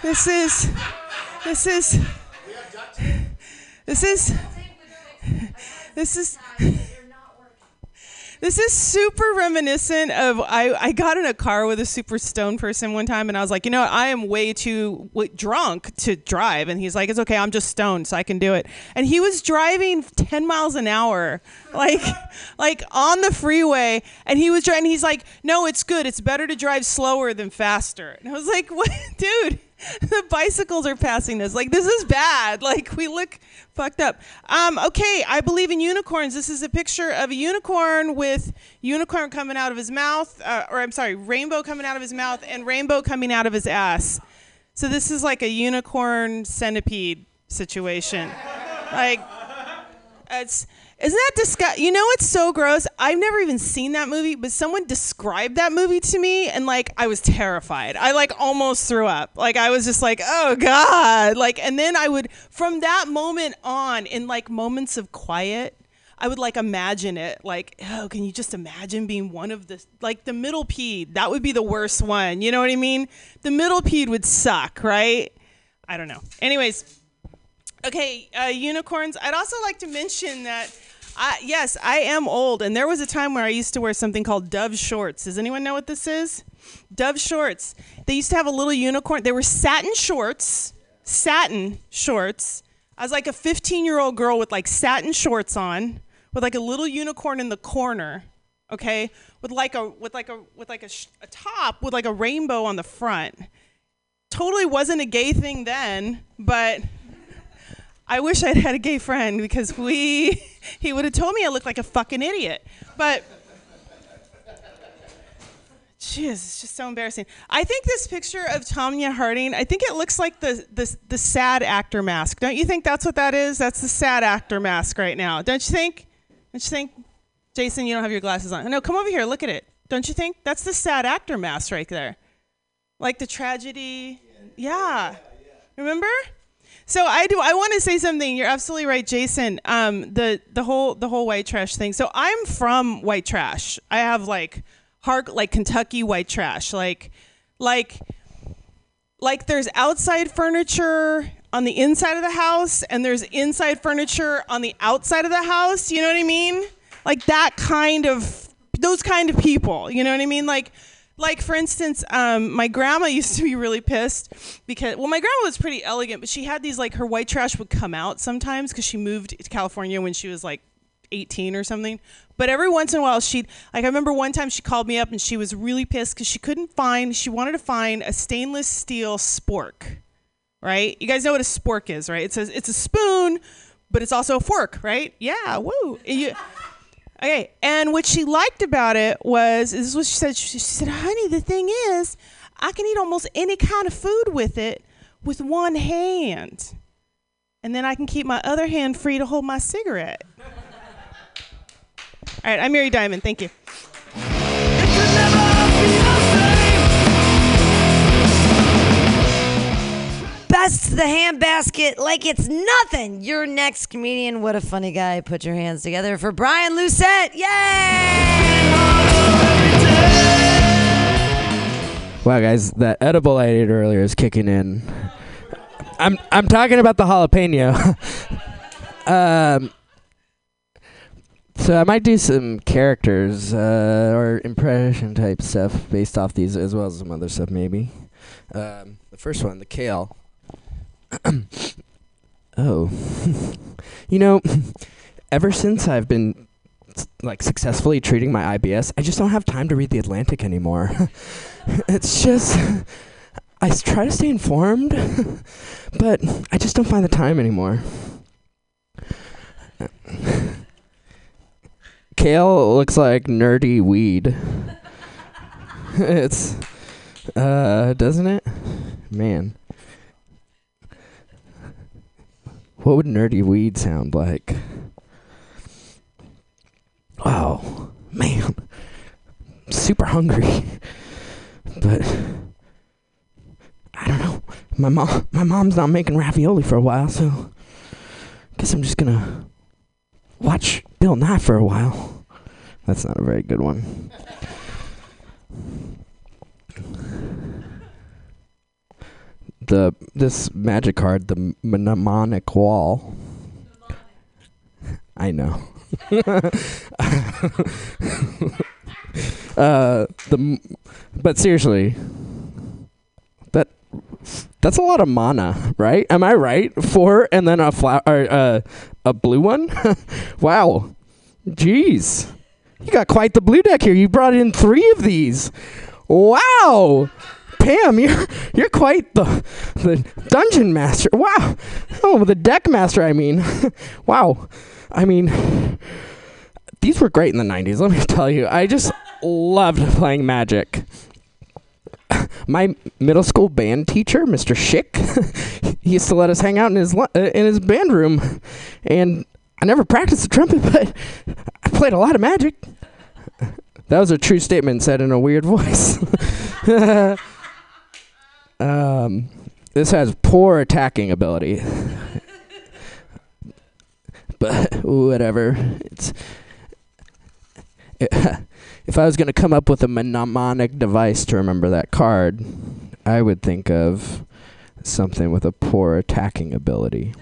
this 0.02 0.28
is 0.28 0.70
this 1.44 1.68
is 1.68 2.00
this 3.86 4.04
is 4.04 4.34
this 5.96 6.18
is 6.18 6.38
this 6.56 6.78
is 6.78 6.87
super 8.88 9.34
reminiscent 9.36 10.12
of 10.12 10.40
I, 10.42 10.74
I 10.80 10.92
got 10.92 11.18
in 11.18 11.26
a 11.26 11.34
car 11.34 11.66
with 11.66 11.80
a 11.80 11.86
super 11.86 12.18
stoned 12.18 12.60
person 12.60 12.94
one 12.94 13.06
time 13.06 13.30
and 13.30 13.38
I 13.38 13.42
was 13.42 13.52
like, 13.52 13.66
you 13.66 13.72
know 13.72 13.82
what, 13.82 13.92
I 13.92 14.08
am 14.08 14.28
way 14.28 14.54
too 14.54 15.10
w- 15.14 15.32
drunk 15.34 15.96
to 15.98 16.16
drive. 16.16 16.70
And 16.70 16.80
he's 16.80 16.96
like, 16.96 17.10
it's 17.10 17.20
okay, 17.20 17.38
I'm 17.38 17.52
just 17.52 17.70
stoned, 17.70 18.08
so 18.08 18.18
I 18.18 18.24
can 18.24 18.40
do 18.40 18.54
it. 18.54 18.68
And 18.96 19.06
he 19.06 19.20
was 19.20 19.42
driving 19.42 20.04
10 20.04 20.48
miles 20.48 20.76
an 20.76 20.88
hour, 20.88 21.42
like 21.74 22.02
like 22.58 22.84
on 22.92 23.22
the 23.22 23.34
freeway. 23.34 24.04
And 24.26 24.38
he 24.38 24.50
was 24.50 24.64
driving, 24.64 24.86
he's 24.86 25.04
like, 25.04 25.24
no, 25.44 25.66
it's 25.66 25.84
good. 25.84 26.06
It's 26.06 26.22
better 26.22 26.48
to 26.48 26.56
drive 26.56 26.86
slower 26.86 27.34
than 27.34 27.50
faster. 27.50 28.18
And 28.20 28.30
I 28.30 28.34
was 28.34 28.48
like, 28.48 28.70
what, 28.76 28.90
dude? 29.18 29.60
the 30.02 30.24
bicycles 30.30 30.86
are 30.86 30.96
passing 30.96 31.42
us. 31.42 31.54
Like 31.54 31.72
this 31.72 31.86
is 31.86 32.06
bad. 32.06 32.62
Like 32.62 32.96
we 32.98 33.08
look 33.08 33.40
fucked 33.74 34.02
up. 34.02 34.20
Um, 34.50 34.78
okay, 34.80 35.24
I 35.28 35.42
believe 35.42 35.72
in 35.72 35.80
unicorns. 35.80 36.34
This 36.34 36.50
is 36.50 36.64
a 36.64 36.70
picture 36.70 37.12
of 37.12 37.30
a 37.30 37.36
unicorn 37.36 38.16
with 38.16 38.54
unicorn 38.82 39.30
coming 39.30 39.56
out 39.56 39.72
of 39.72 39.78
his 39.78 39.92
mouth, 39.92 40.42
uh, 40.44 40.66
or 40.70 40.82
I'm 40.82 40.92
sorry, 40.92 41.16
rainbow 41.16 41.64
coming 41.64 41.86
out 41.86 41.96
of 41.96 42.02
his 42.02 42.14
mouth 42.14 42.44
and 42.48 42.66
rainbow 42.66 43.02
coming 43.02 43.32
out 43.32 43.46
of 43.46 43.54
his 43.54 43.68
ass. 43.68 44.20
So 44.74 44.88
this 44.88 45.12
is 45.12 45.24
like 45.24 45.42
a 45.44 45.50
unicorn 45.50 46.46
centipede 46.46 47.26
situation. 47.48 48.30
like 48.92 49.22
it's 50.30 50.68
isn't 51.00 51.16
that 51.16 51.32
disgusting? 51.36 51.84
You 51.84 51.92
know 51.92 52.04
what's 52.06 52.26
so 52.26 52.52
gross? 52.52 52.88
I've 52.98 53.20
never 53.20 53.40
even 53.40 53.60
seen 53.60 53.92
that 53.92 54.10
movie, 54.10 54.34
but 54.34 54.52
someone 54.52 54.86
described 54.88 55.58
that 55.58 55.72
movie 55.72 56.00
to 56.00 56.20
me, 56.20 56.50
and 56.50 56.66
like 56.66 56.92
I 56.98 57.06
was 57.06 57.22
terrified. 57.22 57.96
I 57.96 58.14
like 58.14 58.32
almost 58.40 58.88
threw 58.88 59.06
up. 59.06 59.32
Like 59.36 59.58
I 59.58 59.70
was 59.70 59.86
just 59.86 60.02
like, 60.02 60.22
oh 60.24 60.56
god. 60.56 61.38
Like, 61.38 61.60
and 61.60 61.78
then 61.78 61.96
I 61.96 62.08
would 62.08 62.32
from 62.50 62.80
that 62.80 63.06
moment 63.08 63.56
on, 63.64 64.08
in 64.08 64.26
like 64.26 64.50
moments 64.50 64.98
of 64.98 65.12
quiet, 65.12 65.78
I 66.18 66.28
would 66.28 66.40
like 66.40 66.58
imagine 66.58 67.16
it. 67.16 67.46
Like, 67.46 67.80
oh, 67.92 68.08
can 68.10 68.24
you 68.24 68.32
just 68.32 68.56
imagine 68.56 69.06
being 69.06 69.32
one 69.32 69.52
of 69.52 69.68
the 69.68 69.84
like 70.02 70.24
the 70.24 70.34
middle 70.34 70.66
pede? 70.66 71.14
That 71.14 71.30
would 71.30 71.44
be 71.44 71.52
the 71.52 71.62
worst 71.62 72.02
one. 72.02 72.42
You 72.42 72.52
know 72.52 72.60
what 72.60 72.72
I 72.72 72.76
mean? 72.76 73.08
The 73.44 73.52
middle 73.52 73.84
pede 73.84 74.10
would 74.10 74.26
suck, 74.26 74.84
right? 74.84 75.32
I 75.88 75.96
don't 75.96 76.08
know. 76.08 76.22
Anyways, 76.42 77.00
okay, 77.86 78.30
uh, 78.36 78.46
unicorns. 78.46 79.16
I'd 79.22 79.36
also 79.36 79.56
like 79.62 79.78
to 79.80 79.88
mention 79.88 80.44
that 80.44 80.76
I, 81.18 81.40
yes, 81.44 81.78
I 81.82 81.98
am 82.00 82.28
old, 82.28 82.62
and 82.62 82.76
there 82.76 82.88
was 82.88 83.02
a 83.02 83.08
time 83.08 83.34
where 83.34 83.44
I 83.44 83.50
used 83.50 83.74
to 83.74 83.82
wear 83.82 83.94
something 83.94 84.24
called 84.24 84.50
Dove 84.52 84.78
shorts. 84.78 85.24
Does 85.24 85.40
anyone 85.40 85.64
know 85.64 85.74
what 85.74 85.88
this 85.88 86.06
is? 86.06 86.44
Dove 86.94 87.20
shorts. 87.20 87.74
They 88.06 88.14
used 88.14 88.30
to 88.30 88.36
have 88.36 88.46
a 88.46 88.52
little 88.52 88.74
unicorn. 88.74 89.24
They 89.24 89.32
were 89.32 89.42
satin 89.42 89.96
shorts, 89.96 90.74
satin 91.04 91.80
shorts. 91.90 92.62
I 92.98 93.04
was 93.04 93.12
like 93.12 93.26
a 93.26 93.34
15 93.34 93.84
year 93.84 94.00
old 94.00 94.16
girl 94.16 94.38
with 94.38 94.52
like 94.52 94.68
satin 94.68 95.12
shorts 95.12 95.58
on, 95.58 96.02
with 96.34 96.44
like 96.44 96.56
a 96.56 96.60
little 96.60 96.88
unicorn 96.88 97.40
in 97.40 97.50
the 97.50 97.58
corner, 97.58 98.24
okay, 98.72 99.10
with 99.42 99.52
like 99.52 99.74
a 99.74 99.90
with 99.90 100.14
like 100.14 100.30
a 100.30 100.40
with 100.56 100.70
like 100.70 100.84
a, 100.84 100.90
sh- 100.90 101.08
a 101.22 101.28
top 101.28 101.82
with 101.82 101.94
like 101.94 102.06
a 102.06 102.14
rainbow 102.14 102.64
on 102.66 102.76
the 102.76 102.84
front. 102.84 103.36
Totally 104.30 104.66
wasn't 104.66 105.02
a 105.02 105.06
gay 105.06 105.34
thing 105.34 105.64
then, 105.64 106.24
but 106.38 106.82
I 108.08 108.20
wish 108.22 108.44
I'd 108.44 108.58
had 108.58 108.76
a 108.76 108.80
gay 108.80 109.00
friend 109.00 109.40
because 109.42 109.78
we 109.78 110.32
he 110.80 110.94
would 110.94 111.06
have 111.06 111.14
told 111.14 111.34
me 111.34 111.46
I 111.46 111.50
looked 111.50 111.66
like 111.66 111.78
a 111.78 111.84
fucking 111.84 112.22
idiot. 112.22 112.66
But 112.98 113.24
Jeez, 116.00 116.32
it's 116.32 116.62
just 116.62 116.76
so 116.76 116.88
embarrassing. 116.88 117.26
I 117.50 117.64
think 117.64 117.84
this 117.84 118.08
picture 118.08 118.46
of 118.50 118.62
Tonya 118.62 119.12
Harding, 119.12 119.54
I 119.54 119.66
think 119.66 119.82
it 119.84 119.96
looks 119.96 120.18
like 120.18 120.40
the, 120.40 120.66
the 120.72 120.96
the 121.10 121.18
sad 121.18 121.64
actor 121.64 122.02
mask. 122.02 122.40
Don't 122.40 122.56
you 122.56 122.66
think 122.66 122.84
that's 122.84 123.06
what 123.06 123.16
that 123.16 123.34
is? 123.34 123.58
That's 123.58 123.82
the 123.82 123.88
sad 123.88 124.24
actor 124.24 124.60
mask 124.60 124.98
right 124.98 125.18
now. 125.18 125.42
Don't 125.42 125.68
you 125.68 125.76
think? 125.76 126.08
Don't 126.54 126.64
you 126.64 126.70
think? 126.70 126.92
Jason, 127.56 127.88
you 127.88 127.94
don't 127.94 128.04
have 128.04 128.12
your 128.12 128.22
glasses 128.22 128.54
on. 128.54 128.70
No, 128.70 128.80
come 128.80 128.96
over 128.96 129.10
here. 129.10 129.26
Look 129.26 129.44
at 129.44 129.50
it. 129.50 129.68
Don't 129.90 130.08
you 130.08 130.14
think? 130.14 130.38
That's 130.44 130.64
the 130.64 130.74
sad 130.74 131.06
actor 131.06 131.38
mask 131.38 131.72
right 131.72 131.88
there. 131.88 132.16
Like 133.00 133.20
the 133.20 133.28
tragedy. 133.28 134.22
Yeah. 134.56 135.16
Remember? 135.78 136.08
So 136.90 137.06
I 137.06 137.28
do. 137.28 137.38
I 137.42 137.54
want 137.54 137.74
to 137.74 137.82
say 137.82 137.98
something. 137.98 138.38
You're 138.38 138.48
absolutely 138.48 138.86
right, 138.86 139.06
Jason. 139.06 139.60
Um, 139.66 140.14
the 140.14 140.42
the 140.54 140.64
whole 140.64 140.96
the 140.96 141.10
whole 141.10 141.28
white 141.28 141.46
trash 141.46 141.76
thing. 141.76 141.92
So 141.92 142.10
I'm 142.14 142.46
from 142.46 143.02
white 143.02 143.26
trash. 143.26 143.78
I 143.92 143.98
have 143.98 144.26
like 144.26 144.64
hard 145.02 145.28
like 145.28 145.52
Kentucky 145.52 146.02
white 146.02 146.30
trash. 146.30 146.72
Like 146.72 147.12
like 147.60 148.00
like 149.20 149.48
there's 149.48 149.68
outside 149.76 150.32
furniture 150.32 151.30
on 151.52 151.66
the 151.66 151.78
inside 151.78 152.16
of 152.16 152.24
the 152.24 152.32
house, 152.32 152.84
and 152.84 153.04
there's 153.04 153.24
inside 153.24 153.84
furniture 153.84 154.46
on 154.48 154.62
the 154.62 154.74
outside 154.80 155.26
of 155.26 155.32
the 155.32 155.44
house. 155.44 155.92
You 155.92 156.02
know 156.02 156.08
what 156.08 156.18
I 156.18 156.24
mean? 156.24 156.64
Like 157.06 157.26
that 157.26 157.58
kind 157.58 158.06
of 158.06 158.48
those 158.80 159.04
kind 159.04 159.30
of 159.30 159.38
people. 159.38 159.92
You 159.92 160.06
know 160.06 160.12
what 160.12 160.22
I 160.22 160.26
mean? 160.26 160.46
Like 160.46 160.72
like 161.18 161.42
for 161.42 161.56
instance 161.56 162.04
um, 162.10 162.52
my 162.52 162.68
grandma 162.68 163.06
used 163.22 163.36
to 163.38 163.44
be 163.44 163.56
really 163.56 163.82
pissed 163.82 164.34
because 164.68 164.96
well 164.98 165.08
my 165.08 165.20
grandma 165.20 165.44
was 165.44 165.58
pretty 165.58 165.84
elegant 165.84 166.22
but 166.22 166.30
she 166.30 166.44
had 166.44 166.62
these 166.64 166.78
like 166.78 166.94
her 166.96 167.06
white 167.06 167.28
trash 167.28 167.58
would 167.58 167.70
come 167.70 167.94
out 167.94 168.20
sometimes 168.20 168.72
because 168.72 168.86
she 168.86 168.98
moved 168.98 169.32
to 169.32 169.50
california 169.50 170.02
when 170.02 170.14
she 170.14 170.28
was 170.28 170.44
like 170.44 170.62
18 171.12 171.56
or 171.56 171.64
something. 171.64 172.02
But 172.36 172.50
every 172.50 172.70
once 172.70 172.94
in 172.94 173.00
a 173.00 173.02
while 173.02 173.20
she'd 173.22 173.48
like 173.74 173.84
i 173.84 173.88
remember 173.88 174.12
one 174.14 174.32
time 174.34 174.50
she 174.50 174.62
called 174.62 174.88
me 174.88 174.98
up 175.00 175.10
and 175.12 175.22
she 175.22 175.38
was 175.38 175.56
really 175.56 175.86
pissed 175.86 176.16
because 176.16 176.28
she 176.28 176.38
couldn't 176.38 176.74
find 176.74 177.16
she 177.16 177.30
wanted 177.30 177.54
to 177.54 177.60
find 177.60 178.04
a 178.04 178.12
stainless 178.14 178.68
steel 178.68 179.18
spork 179.18 180.00
right? 180.62 180.98
You 181.00 181.08
guys 181.08 181.24
know 181.24 181.32
what 181.32 181.40
a 181.42 181.46
spork 181.46 181.90
is 181.90 182.10
right? 182.10 182.24
It's 182.24 182.36
a, 182.36 182.42
it's 182.56 182.68
a 182.68 182.74
spoon 182.74 183.40
but 183.90 184.02
it's 184.04 184.12
also 184.12 184.36
a 184.36 184.40
fork 184.42 184.80
right? 184.84 185.14
Yeah 185.20 185.58
woo. 185.60 185.98
You- 186.06 186.34
Okay, 187.22 187.52
and 187.64 187.94
what 187.94 188.06
she 188.06 188.26
liked 188.26 188.62
about 188.62 188.96
it 188.96 189.18
was 189.26 189.72
this 189.72 189.88
is 189.88 189.96
what 189.96 190.06
she 190.06 190.14
said. 190.14 190.38
She, 190.38 190.48
she 190.50 190.60
said, 190.60 190.88
"Honey, 190.88 191.28
the 191.30 191.42
thing 191.42 191.68
is, 191.90 192.16
I 192.60 192.72
can 192.72 192.86
eat 192.86 192.98
almost 192.98 193.28
any 193.34 193.56
kind 193.56 193.88
of 193.88 193.94
food 193.94 194.26
with 194.28 194.58
it 194.58 194.86
with 195.24 195.42
one 195.42 195.76
hand, 195.76 196.76
and 197.64 197.74
then 197.74 197.86
I 197.86 197.96
can 197.96 198.06
keep 198.06 198.28
my 198.28 198.40
other 198.44 198.68
hand 198.68 198.98
free 198.98 199.18
to 199.18 199.26
hold 199.26 199.46
my 199.46 199.58
cigarette." 199.58 200.22
All 202.44 202.52
right, 202.52 202.60
I'm 202.60 202.72
Mary 202.72 202.92
Diamond. 202.92 203.24
Thank 203.24 203.42
you. 203.42 203.50
Best 210.64 210.96
the 210.96 211.06
hand 211.06 211.40
basket 211.40 212.00
like 212.00 212.26
it's 212.26 212.48
nothing. 212.48 213.22
Your 213.22 213.46
next 213.46 213.86
comedian, 213.86 214.42
what 214.42 214.56
a 214.56 214.60
funny 214.60 214.92
guy. 214.92 215.22
Put 215.22 215.46
your 215.46 215.54
hands 215.54 215.84
together 215.84 216.18
for 216.18 216.32
Brian 216.32 216.76
Lucette. 216.76 217.36
Yay! 217.36 217.44
Wow, 222.26 222.40
guys, 222.40 222.72
that 222.72 222.98
edible 223.02 223.38
I 223.38 223.46
ate 223.46 223.70
earlier 223.70 224.02
is 224.02 224.16
kicking 224.16 224.48
in. 224.48 224.82
I'm 226.00 226.18
I'm 226.32 226.48
talking 226.48 226.80
about 226.80 226.98
the 226.98 227.04
jalapeno. 227.04 227.76
um, 229.08 229.72
so 231.56 231.80
I 231.80 231.84
might 231.84 232.02
do 232.02 232.18
some 232.18 232.62
characters 232.62 233.54
uh, 233.54 234.12
or 234.16 234.42
impression 234.44 235.14
type 235.14 235.44
stuff 235.44 235.88
based 235.92 236.18
off 236.18 236.34
these, 236.34 236.58
as 236.58 236.74
well 236.74 236.88
as 236.88 236.98
some 236.98 237.12
other 237.12 237.30
stuff, 237.30 237.52
maybe. 237.52 237.92
Um, 238.56 238.98
the 239.12 239.18
first 239.18 239.44
one, 239.44 239.60
the 239.60 239.66
kale. 239.66 240.18
oh, 242.58 242.90
you 244.10 244.20
know, 244.20 244.42
ever 245.32 245.52
since 245.52 245.88
I've 245.88 246.08
been 246.08 246.48
like 247.22 247.44
successfully 247.44 248.00
treating 248.00 248.32
my 248.32 248.58
IBS, 248.58 248.92
I 248.98 249.02
just 249.02 249.18
don't 249.18 249.30
have 249.30 249.46
time 249.46 249.68
to 249.70 249.76
read 249.76 249.90
the 249.90 250.00
Atlantic 250.00 250.44
anymore. 250.44 250.92
it's 251.88 252.24
just 252.24 252.58
I 253.62 253.70
try 253.70 254.06
to 254.06 254.12
stay 254.12 254.30
informed, 254.30 254.92
but 255.98 256.22
I 256.52 256.58
just 256.58 256.76
don't 256.76 256.88
find 256.88 257.04
the 257.04 257.10
time 257.10 257.40
anymore. 257.40 257.80
Kale 262.16 262.76
looks 262.76 262.98
like 262.98 263.26
nerdy 263.26 263.82
weed. 263.82 264.36
it's 265.96 266.56
uh 267.36 267.94
doesn't 267.94 268.28
it? 268.28 268.46
Man. 269.10 269.56
What 272.88 272.96
would 272.96 273.06
nerdy 273.06 273.44
weed 273.44 273.78
sound 273.78 274.16
like? 274.16 274.56
Oh, 277.26 277.92
man. 278.14 278.56
I'm 279.66 279.74
super 279.74 280.06
hungry. 280.06 280.64
But 281.82 282.02
I 283.94 284.08
don't 284.08 284.20
know. 284.20 284.42
My 284.78 284.88
mom 284.88 285.28
my 285.34 285.44
mom's 285.44 285.76
not 285.76 285.88
making 285.88 286.16
ravioli 286.16 286.64
for 286.64 286.78
a 286.78 286.82
while, 286.82 287.10
so 287.10 287.26
I 287.28 288.56
guess 288.58 288.72
I'm 288.72 288.84
just 288.84 288.96
gonna 288.96 289.46
watch 290.40 290.82
Bill 291.02 291.18
Nye 291.18 291.40
for 291.40 291.58
a 291.58 291.66
while. 291.66 292.26
That's 292.86 293.04
not 293.04 293.18
a 293.18 293.22
very 293.22 293.44
good 293.44 293.60
one. 293.60 294.12
The 299.68 299.94
this 300.16 300.54
magic 300.54 300.96
card, 300.96 301.28
the 301.28 301.54
mnemonic 301.62 302.56
wall. 302.56 303.16
I 305.16 305.32
know. 305.32 305.62
uh, 306.12 306.52
the 310.30 310.60
but 311.16 311.38
seriously, 311.38 311.96
that 313.52 313.70
that's 314.62 314.78
a 314.78 314.82
lot 314.82 315.02
of 315.02 315.08
mana, 315.08 315.74
right? 315.78 316.06
Am 316.10 316.24
I 316.24 316.34
right? 316.34 316.74
Four 316.84 317.28
and 317.32 317.48
then 317.48 317.60
a 317.60 317.72
flower, 317.72 318.02
uh, 318.06 318.62
a 319.06 319.14
blue 319.14 319.40
one. 319.40 319.68
wow, 320.40 320.96
jeez, 321.48 322.32
you 322.82 322.92
got 322.92 323.08
quite 323.08 323.34
the 323.34 323.42
blue 323.42 323.62
deck 323.62 323.82
here. 323.82 323.94
You 323.94 324.10
brought 324.10 324.34
in 324.34 324.52
three 324.52 324.90
of 324.92 325.04
these. 325.04 325.52
Wow, 326.08 327.10
Pam, 327.68 328.00
you're 328.00 328.26
you're 328.56 328.70
quite 328.70 329.14
the 329.14 329.44
the 329.76 329.98
dungeon 330.30 330.72
master. 330.72 331.10
Wow, 331.12 331.58
oh 332.02 332.24
the 332.24 332.34
deck 332.34 332.70
master. 332.70 333.04
I 333.04 333.12
mean, 333.12 333.44
wow. 334.06 334.48
I 334.90 335.04
mean, 335.04 335.78
these 336.80 337.02
were 337.02 337.10
great 337.10 337.34
in 337.34 337.38
the 337.38 337.44
'90s. 337.44 337.82
Let 337.82 337.92
me 337.92 338.00
tell 338.06 338.30
you, 338.30 338.48
I 338.48 338.68
just 338.68 338.94
loved 339.22 339.86
playing 339.98 340.26
Magic. 340.26 340.86
My 342.48 342.74
middle 343.02 343.24
school 343.24 343.50
band 343.50 343.90
teacher, 343.90 344.26
Mr. 344.26 344.56
Schick, 344.56 345.78
he 345.82 345.90
used 345.90 346.08
to 346.08 346.16
let 346.16 346.30
us 346.30 346.40
hang 346.40 346.58
out 346.58 346.72
in 346.72 346.78
his 346.78 346.94
in 347.16 347.46
his 347.46 347.60
band 347.60 347.92
room, 347.92 348.40
and 348.86 349.26
I 349.62 349.66
never 349.66 349.84
practiced 349.84 350.22
the 350.22 350.30
trumpet, 350.30 350.62
but 350.72 350.96
I 351.66 351.70
played 351.78 351.92
a 351.92 352.00
lot 352.00 352.16
of 352.16 352.22
Magic. 352.22 352.56
That 353.90 354.00
was 354.00 354.12
a 354.12 354.18
true 354.18 354.40
statement 354.40 354.84
said 354.84 355.02
in 355.02 355.12
a 355.12 355.20
weird 355.20 355.44
voice. 355.44 356.00
Um, 358.60 359.30
this 359.74 359.92
has 359.92 360.16
poor 360.22 360.60
attacking 360.60 361.12
ability, 361.12 361.62
but 364.40 364.84
whatever. 364.84 365.56
It's 365.86 366.14
if 368.00 368.98
I 368.98 369.06
was 369.06 369.18
going 369.18 369.28
to 369.28 369.34
come 369.34 369.54
up 369.54 369.70
with 369.70 369.84
a 369.84 369.88
mnemonic 369.88 370.78
device 370.78 371.26
to 371.26 371.36
remember 371.36 371.70
that 371.70 371.92
card, 371.92 372.44
I 373.06 373.22
would 373.22 373.42
think 373.42 373.70
of 373.70 374.26
something 374.84 375.32
with 375.32 375.46
a 375.46 375.52
poor 375.52 375.98
attacking 375.98 376.54
ability 376.54 377.14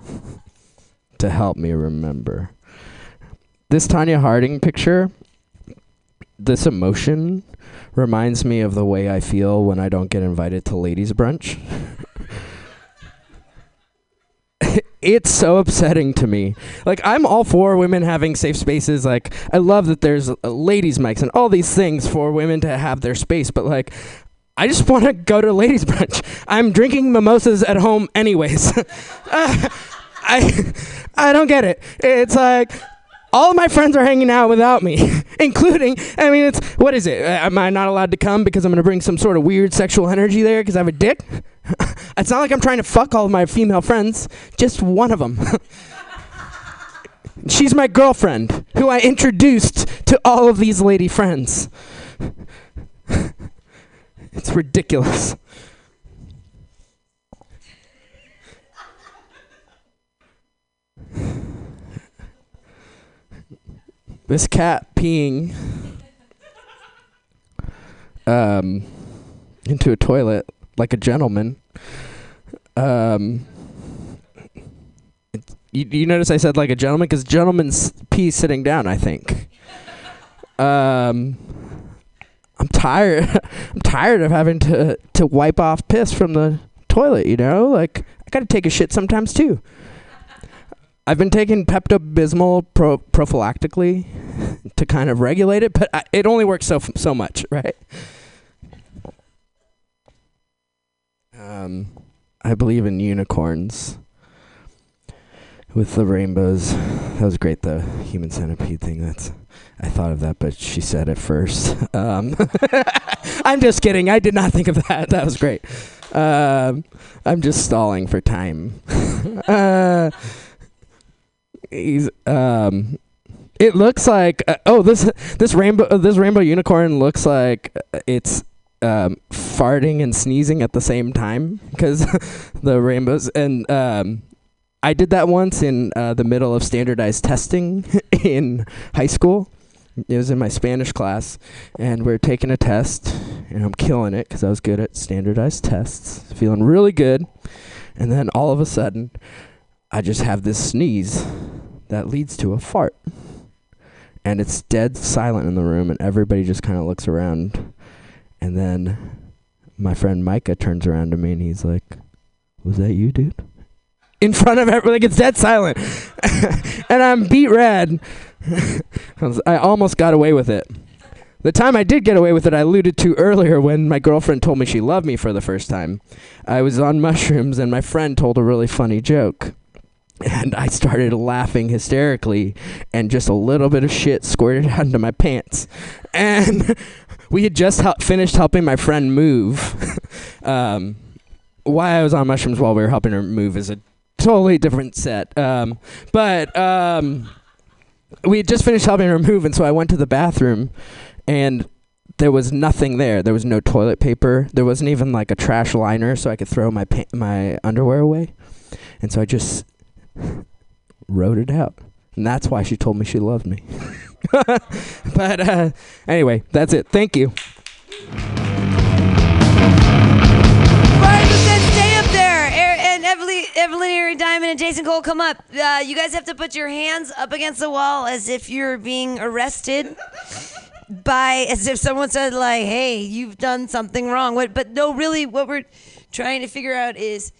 to 1.18 1.30
help 1.30 1.56
me 1.56 1.72
remember. 1.72 2.50
this 3.70 3.88
Tonya 3.88 4.20
Harding 4.20 4.60
picture, 4.60 5.10
this 6.38 6.66
emotion 6.66 7.42
reminds 7.94 8.44
me 8.44 8.60
of 8.60 8.74
the 8.74 8.84
way 8.84 9.10
I 9.10 9.20
feel 9.20 9.62
when 9.64 9.78
I 9.78 9.88
don't 9.88 10.10
get 10.10 10.22
invited 10.22 10.64
to 10.66 10.76
ladies' 10.76 11.12
brunch. 11.12 11.58
it's 15.04 15.30
so 15.30 15.58
upsetting 15.58 16.14
to 16.14 16.26
me. 16.26 16.54
Like 16.86 17.00
I'm 17.04 17.26
all 17.26 17.44
for 17.44 17.76
women 17.76 18.02
having 18.02 18.34
safe 18.34 18.56
spaces. 18.56 19.04
Like 19.04 19.34
I 19.52 19.58
love 19.58 19.86
that 19.86 20.00
there's 20.00 20.30
uh, 20.30 20.34
ladies' 20.42 20.98
mics 20.98 21.22
and 21.22 21.30
all 21.34 21.48
these 21.48 21.74
things 21.74 22.08
for 22.08 22.32
women 22.32 22.60
to 22.62 22.78
have 22.78 23.02
their 23.02 23.14
space. 23.14 23.50
But 23.50 23.66
like, 23.66 23.92
I 24.56 24.66
just 24.66 24.88
want 24.88 25.04
to 25.04 25.12
go 25.12 25.40
to 25.40 25.52
ladies' 25.52 25.84
brunch. 25.86 26.22
I'm 26.48 26.72
drinking 26.72 27.12
mimosas 27.12 27.62
at 27.62 27.76
home 27.76 28.08
anyways. 28.14 28.76
Uh, 28.76 28.82
I 30.26 30.72
I 31.16 31.32
don't 31.32 31.48
get 31.48 31.64
it. 31.64 31.82
It's 32.00 32.34
like 32.34 32.72
all 33.34 33.50
of 33.50 33.56
my 33.56 33.66
friends 33.66 33.96
are 33.96 34.04
hanging 34.04 34.30
out 34.30 34.48
without 34.48 34.82
me, 34.82 35.22
including. 35.40 35.96
I 36.16 36.30
mean, 36.30 36.44
it's 36.44 36.60
what 36.76 36.94
is 36.94 37.08
it? 37.08 37.24
Uh, 37.24 37.28
Am 37.28 37.58
I 37.58 37.68
not 37.68 37.88
allowed 37.88 38.12
to 38.12 38.16
come 38.16 38.44
because 38.44 38.64
I'm 38.64 38.70
going 38.70 38.76
to 38.76 38.84
bring 38.84 39.00
some 39.00 39.18
sort 39.18 39.36
of 39.36 39.42
weird 39.42 39.74
sexual 39.74 40.08
energy 40.08 40.42
there 40.42 40.62
because 40.62 40.76
I 40.76 40.78
have 40.78 40.88
a 40.88 40.92
dick? 40.92 41.20
it's 42.16 42.30
not 42.30 42.38
like 42.38 42.52
I'm 42.52 42.60
trying 42.60 42.76
to 42.76 42.84
fuck 42.84 43.14
all 43.14 43.24
of 43.24 43.32
my 43.32 43.44
female 43.44 43.80
friends. 43.80 44.28
Just 44.56 44.82
one 44.82 45.10
of 45.10 45.18
them. 45.18 45.38
She's 47.48 47.74
my 47.74 47.88
girlfriend, 47.88 48.64
who 48.76 48.88
I 48.88 49.00
introduced 49.00 49.88
to 50.06 50.20
all 50.24 50.48
of 50.48 50.58
these 50.58 50.80
lady 50.80 51.08
friends. 51.08 51.68
It's 54.32 54.50
ridiculous. 54.50 55.36
This 64.26 64.46
cat 64.46 64.94
peeing 64.94 65.54
um, 68.26 68.82
into 69.66 69.92
a 69.92 69.96
toilet 69.96 70.46
like 70.78 70.92
a 70.92 70.96
gentleman. 70.96 71.56
Um, 72.76 73.46
you, 75.72 75.86
you 75.90 76.06
notice 76.06 76.30
I 76.30 76.38
said 76.38 76.56
like 76.56 76.70
a 76.70 76.76
gentleman 76.76 77.06
because 77.06 77.22
gentleman's 77.22 77.92
pee 78.10 78.30
sitting 78.30 78.62
down. 78.62 78.86
I 78.86 78.96
think. 78.96 79.48
Um, 80.58 81.36
I'm 82.58 82.68
tired. 82.68 83.28
I'm 83.74 83.80
tired 83.80 84.22
of 84.22 84.30
having 84.30 84.58
to 84.60 84.96
to 85.14 85.26
wipe 85.26 85.60
off 85.60 85.86
piss 85.88 86.14
from 86.14 86.32
the 86.32 86.60
toilet. 86.88 87.26
You 87.26 87.36
know, 87.36 87.68
like 87.68 88.00
I 88.26 88.30
got 88.30 88.40
to 88.40 88.46
take 88.46 88.64
a 88.64 88.70
shit 88.70 88.92
sometimes 88.92 89.34
too. 89.34 89.60
I've 91.06 91.18
been 91.18 91.30
taking 91.30 91.66
Pepto 91.66 91.98
Bismol 91.98 92.64
pro- 92.72 92.98
prophylactically 92.98 94.06
to 94.76 94.86
kind 94.86 95.10
of 95.10 95.20
regulate 95.20 95.62
it, 95.62 95.72
but 95.74 95.90
I, 95.92 96.04
it 96.12 96.26
only 96.26 96.44
works 96.44 96.66
so 96.66 96.78
so 96.96 97.14
much, 97.14 97.44
right? 97.50 97.76
Um, 101.38 101.88
I 102.42 102.54
believe 102.54 102.86
in 102.86 103.00
unicorns 103.00 103.98
with 105.74 105.94
the 105.94 106.06
rainbows. 106.06 106.72
That 106.74 107.22
was 107.22 107.36
great. 107.36 107.62
The 107.62 107.82
human 108.04 108.30
centipede 108.30 108.80
thing. 108.80 109.04
That's 109.04 109.32
I 109.80 109.88
thought 109.88 110.12
of 110.12 110.20
that, 110.20 110.38
but 110.38 110.54
she 110.54 110.80
said 110.80 111.08
it 111.08 111.18
first. 111.18 111.76
Um, 111.94 112.34
I'm 113.44 113.60
just 113.60 113.80
kidding. 113.80 114.10
I 114.10 114.18
did 114.18 114.34
not 114.34 114.52
think 114.52 114.66
of 114.66 114.82
that. 114.88 115.10
That 115.10 115.24
was 115.24 115.36
great. 115.36 115.64
Um, 116.12 116.84
I'm 117.24 117.40
just 117.40 117.64
stalling 117.64 118.08
for 118.08 118.20
time. 118.20 118.80
uh, 119.46 120.10
he's 121.70 122.08
um 122.26 122.98
it 123.60 123.74
looks 123.74 124.06
like 124.06 124.42
uh, 124.48 124.56
oh 124.66 124.82
this 124.82 125.10
this 125.38 125.54
rainbow 125.54 125.84
uh, 125.84 125.96
this 125.96 126.16
rainbow 126.16 126.40
unicorn 126.40 126.98
looks 126.98 127.26
like 127.26 127.76
uh, 127.92 128.00
it's 128.06 128.44
um 128.82 129.16
farting 129.30 130.02
and 130.02 130.14
sneezing 130.14 130.62
at 130.62 130.72
the 130.72 130.80
same 130.80 131.12
time 131.12 131.60
because 131.70 132.06
the 132.62 132.80
rainbows 132.80 133.28
and 133.30 133.70
um 133.70 134.22
I 134.84 134.92
did 134.92 135.08
that 135.10 135.28
once 135.28 135.62
in 135.62 135.92
uh, 135.96 136.12
the 136.12 136.24
middle 136.24 136.54
of 136.54 136.62
standardized 136.62 137.24
testing 137.24 137.86
in 138.22 138.66
high 138.94 139.06
school. 139.06 139.50
It 139.96 140.18
was 140.18 140.28
in 140.28 140.38
my 140.38 140.48
Spanish 140.48 140.92
class, 140.92 141.38
and 141.78 142.04
we 142.04 142.12
are 142.12 142.18
taking 142.18 142.50
a 142.50 142.58
test, 142.58 143.08
and 143.48 143.64
I'm 143.64 143.72
killing 143.72 144.12
it 144.12 144.28
because 144.28 144.44
I 144.44 144.50
was 144.50 144.60
good 144.60 144.80
at 144.80 144.94
standardized 144.94 145.64
tests, 145.64 146.30
feeling 146.34 146.64
really 146.64 146.92
good. 146.92 147.24
And 147.96 148.12
then 148.12 148.28
all 148.34 148.50
of 148.50 148.60
a 148.60 148.66
sudden, 148.66 149.10
I 149.90 150.02
just 150.02 150.20
have 150.20 150.42
this 150.42 150.72
sneeze 150.72 151.24
that 151.94 152.08
leads 152.08 152.36
to 152.38 152.52
a 152.52 152.58
fart. 152.58 152.94
And 154.24 154.40
it's 154.40 154.62
dead 154.62 154.96
silent 154.96 155.46
in 155.46 155.54
the 155.54 155.62
room, 155.62 155.90
and 155.90 156.00
everybody 156.00 156.44
just 156.44 156.62
kind 156.62 156.78
of 156.78 156.86
looks 156.86 157.06
around. 157.06 157.72
And 158.40 158.56
then 158.56 159.32
my 159.76 159.94
friend 159.94 160.24
Micah 160.24 160.54
turns 160.54 160.86
around 160.86 161.10
to 161.10 161.16
me 161.16 161.32
and 161.32 161.42
he's 161.42 161.64
like, 161.64 161.98
Was 162.62 162.78
that 162.78 162.94
you, 162.94 163.12
dude? 163.12 163.34
In 164.20 164.32
front 164.32 164.60
of 164.60 164.68
everyone, 164.68 164.94
like 164.94 165.04
it's 165.04 165.16
dead 165.16 165.36
silent. 165.36 165.76
and 166.88 167.02
I'm 167.02 167.24
beet 167.26 167.50
red. 167.50 168.00
I 169.20 169.40
I 169.46 169.56
almost 169.56 169.96
got 169.96 170.14
away 170.14 170.32
with 170.32 170.48
it. 170.48 170.66
The 171.42 171.52
time 171.52 171.76
I 171.76 171.84
did 171.84 172.04
get 172.04 172.16
away 172.16 172.32
with 172.32 172.46
it, 172.46 172.54
I 172.54 172.60
alluded 172.60 172.96
to 172.98 173.14
earlier 173.14 173.60
when 173.60 173.86
my 173.86 173.98
girlfriend 173.98 174.42
told 174.42 174.58
me 174.58 174.64
she 174.64 174.80
loved 174.80 175.04
me 175.04 175.16
for 175.16 175.30
the 175.30 175.42
first 175.42 175.68
time. 175.68 176.00
I 176.46 176.62
was 176.62 176.78
on 176.78 177.00
mushrooms 177.02 177.58
and 177.58 177.70
my 177.70 177.82
friend 177.82 178.16
told 178.16 178.38
a 178.38 178.42
really 178.42 178.66
funny 178.66 179.02
joke. 179.02 179.54
And 180.20 180.54
I 180.54 180.68
started 180.68 181.12
laughing 181.12 181.68
hysterically, 181.68 182.54
and 182.92 183.10
just 183.10 183.28
a 183.28 183.34
little 183.34 183.68
bit 183.68 183.82
of 183.82 183.90
shit 183.90 184.24
squirted 184.24 184.66
out 184.70 184.86
my 184.86 185.10
pants. 185.10 185.66
And 186.12 186.76
we 187.30 187.42
had 187.42 187.56
just 187.56 187.82
finished 188.00 188.36
helping 188.36 188.64
my 188.64 188.76
friend 188.76 189.14
move. 189.14 189.98
um, 190.44 190.96
why 191.64 191.98
I 191.98 192.02
was 192.02 192.14
on 192.14 192.26
mushrooms 192.26 192.60
while 192.60 192.74
we 192.74 192.82
were 192.82 192.88
helping 192.88 193.12
her 193.12 193.22
move 193.22 193.56
is 193.56 193.70
a 193.70 193.78
totally 194.18 194.58
different 194.58 194.94
set. 194.94 195.36
Um, 195.36 195.78
but 196.12 196.56
um, 196.56 197.28
we 198.24 198.38
had 198.38 198.48
just 198.48 198.64
finished 198.64 198.86
helping 198.86 199.08
her 199.08 199.18
move, 199.18 199.44
and 199.44 199.54
so 199.54 199.64
I 199.64 199.70
went 199.70 199.90
to 199.90 199.96
the 199.96 200.06
bathroom, 200.06 200.70
and 201.26 201.68
there 202.18 202.30
was 202.30 202.52
nothing 202.52 202.98
there. 202.98 203.22
There 203.22 203.34
was 203.34 203.44
no 203.44 203.60
toilet 203.60 203.98
paper. 203.98 204.46
There 204.52 204.64
wasn't 204.64 204.90
even 204.90 205.10
like 205.10 205.30
a 205.30 205.34
trash 205.34 205.74
liner, 205.74 206.16
so 206.16 206.30
I 206.30 206.36
could 206.36 206.48
throw 206.48 206.70
my 206.70 206.84
pa- 206.84 207.04
my 207.12 207.58
underwear 207.64 208.00
away. 208.00 208.34
And 209.02 209.12
so 209.12 209.20
I 209.20 209.24
just 209.24 209.66
wrote 211.08 211.38
it 211.38 211.50
out, 211.50 211.78
and 212.16 212.26
that's 212.26 212.48
why 212.48 212.62
she 212.62 212.76
told 212.76 212.96
me 212.96 213.04
she 213.04 213.18
loved 213.18 213.46
me. 213.46 213.62
but 214.32 215.40
uh, 215.40 215.70
anyway, 216.08 216.42
that's 216.52 216.72
it. 216.72 216.88
Thank 216.88 217.16
you. 217.16 217.32
Er- 222.16 222.76
And 222.78 223.04
Evelyn, 223.04 224.16
Diamond 224.18 224.50
and 224.50 224.58
Jason 224.58 224.84
Cole 224.84 225.02
come 225.02 225.20
up. 225.20 225.42
Uh, 225.52 225.82
you 225.84 225.96
guys 225.96 226.14
have 226.14 226.24
to 226.26 226.34
put 226.34 226.54
your 226.54 226.68
hands 226.68 227.12
up 227.16 227.32
against 227.32 227.60
the 227.60 227.70
wall 227.70 228.06
as 228.06 228.28
if 228.28 228.48
you're 228.48 228.78
being 228.78 229.18
arrested 229.18 229.96
by, 231.04 231.46
as 231.50 231.66
if 231.66 231.78
someone 231.78 232.10
said, 232.10 232.32
like, 232.32 232.64
hey, 232.64 233.00
you've 233.00 233.36
done 233.38 233.68
something 233.68 234.08
wrong. 234.08 234.34
What, 234.34 234.54
but 234.54 234.70
no, 234.70 234.94
really, 234.94 235.26
what 235.26 235.48
we're 235.48 235.64
trying 236.12 236.40
to 236.42 236.46
figure 236.46 236.74
out 236.74 236.96
is 236.96 237.32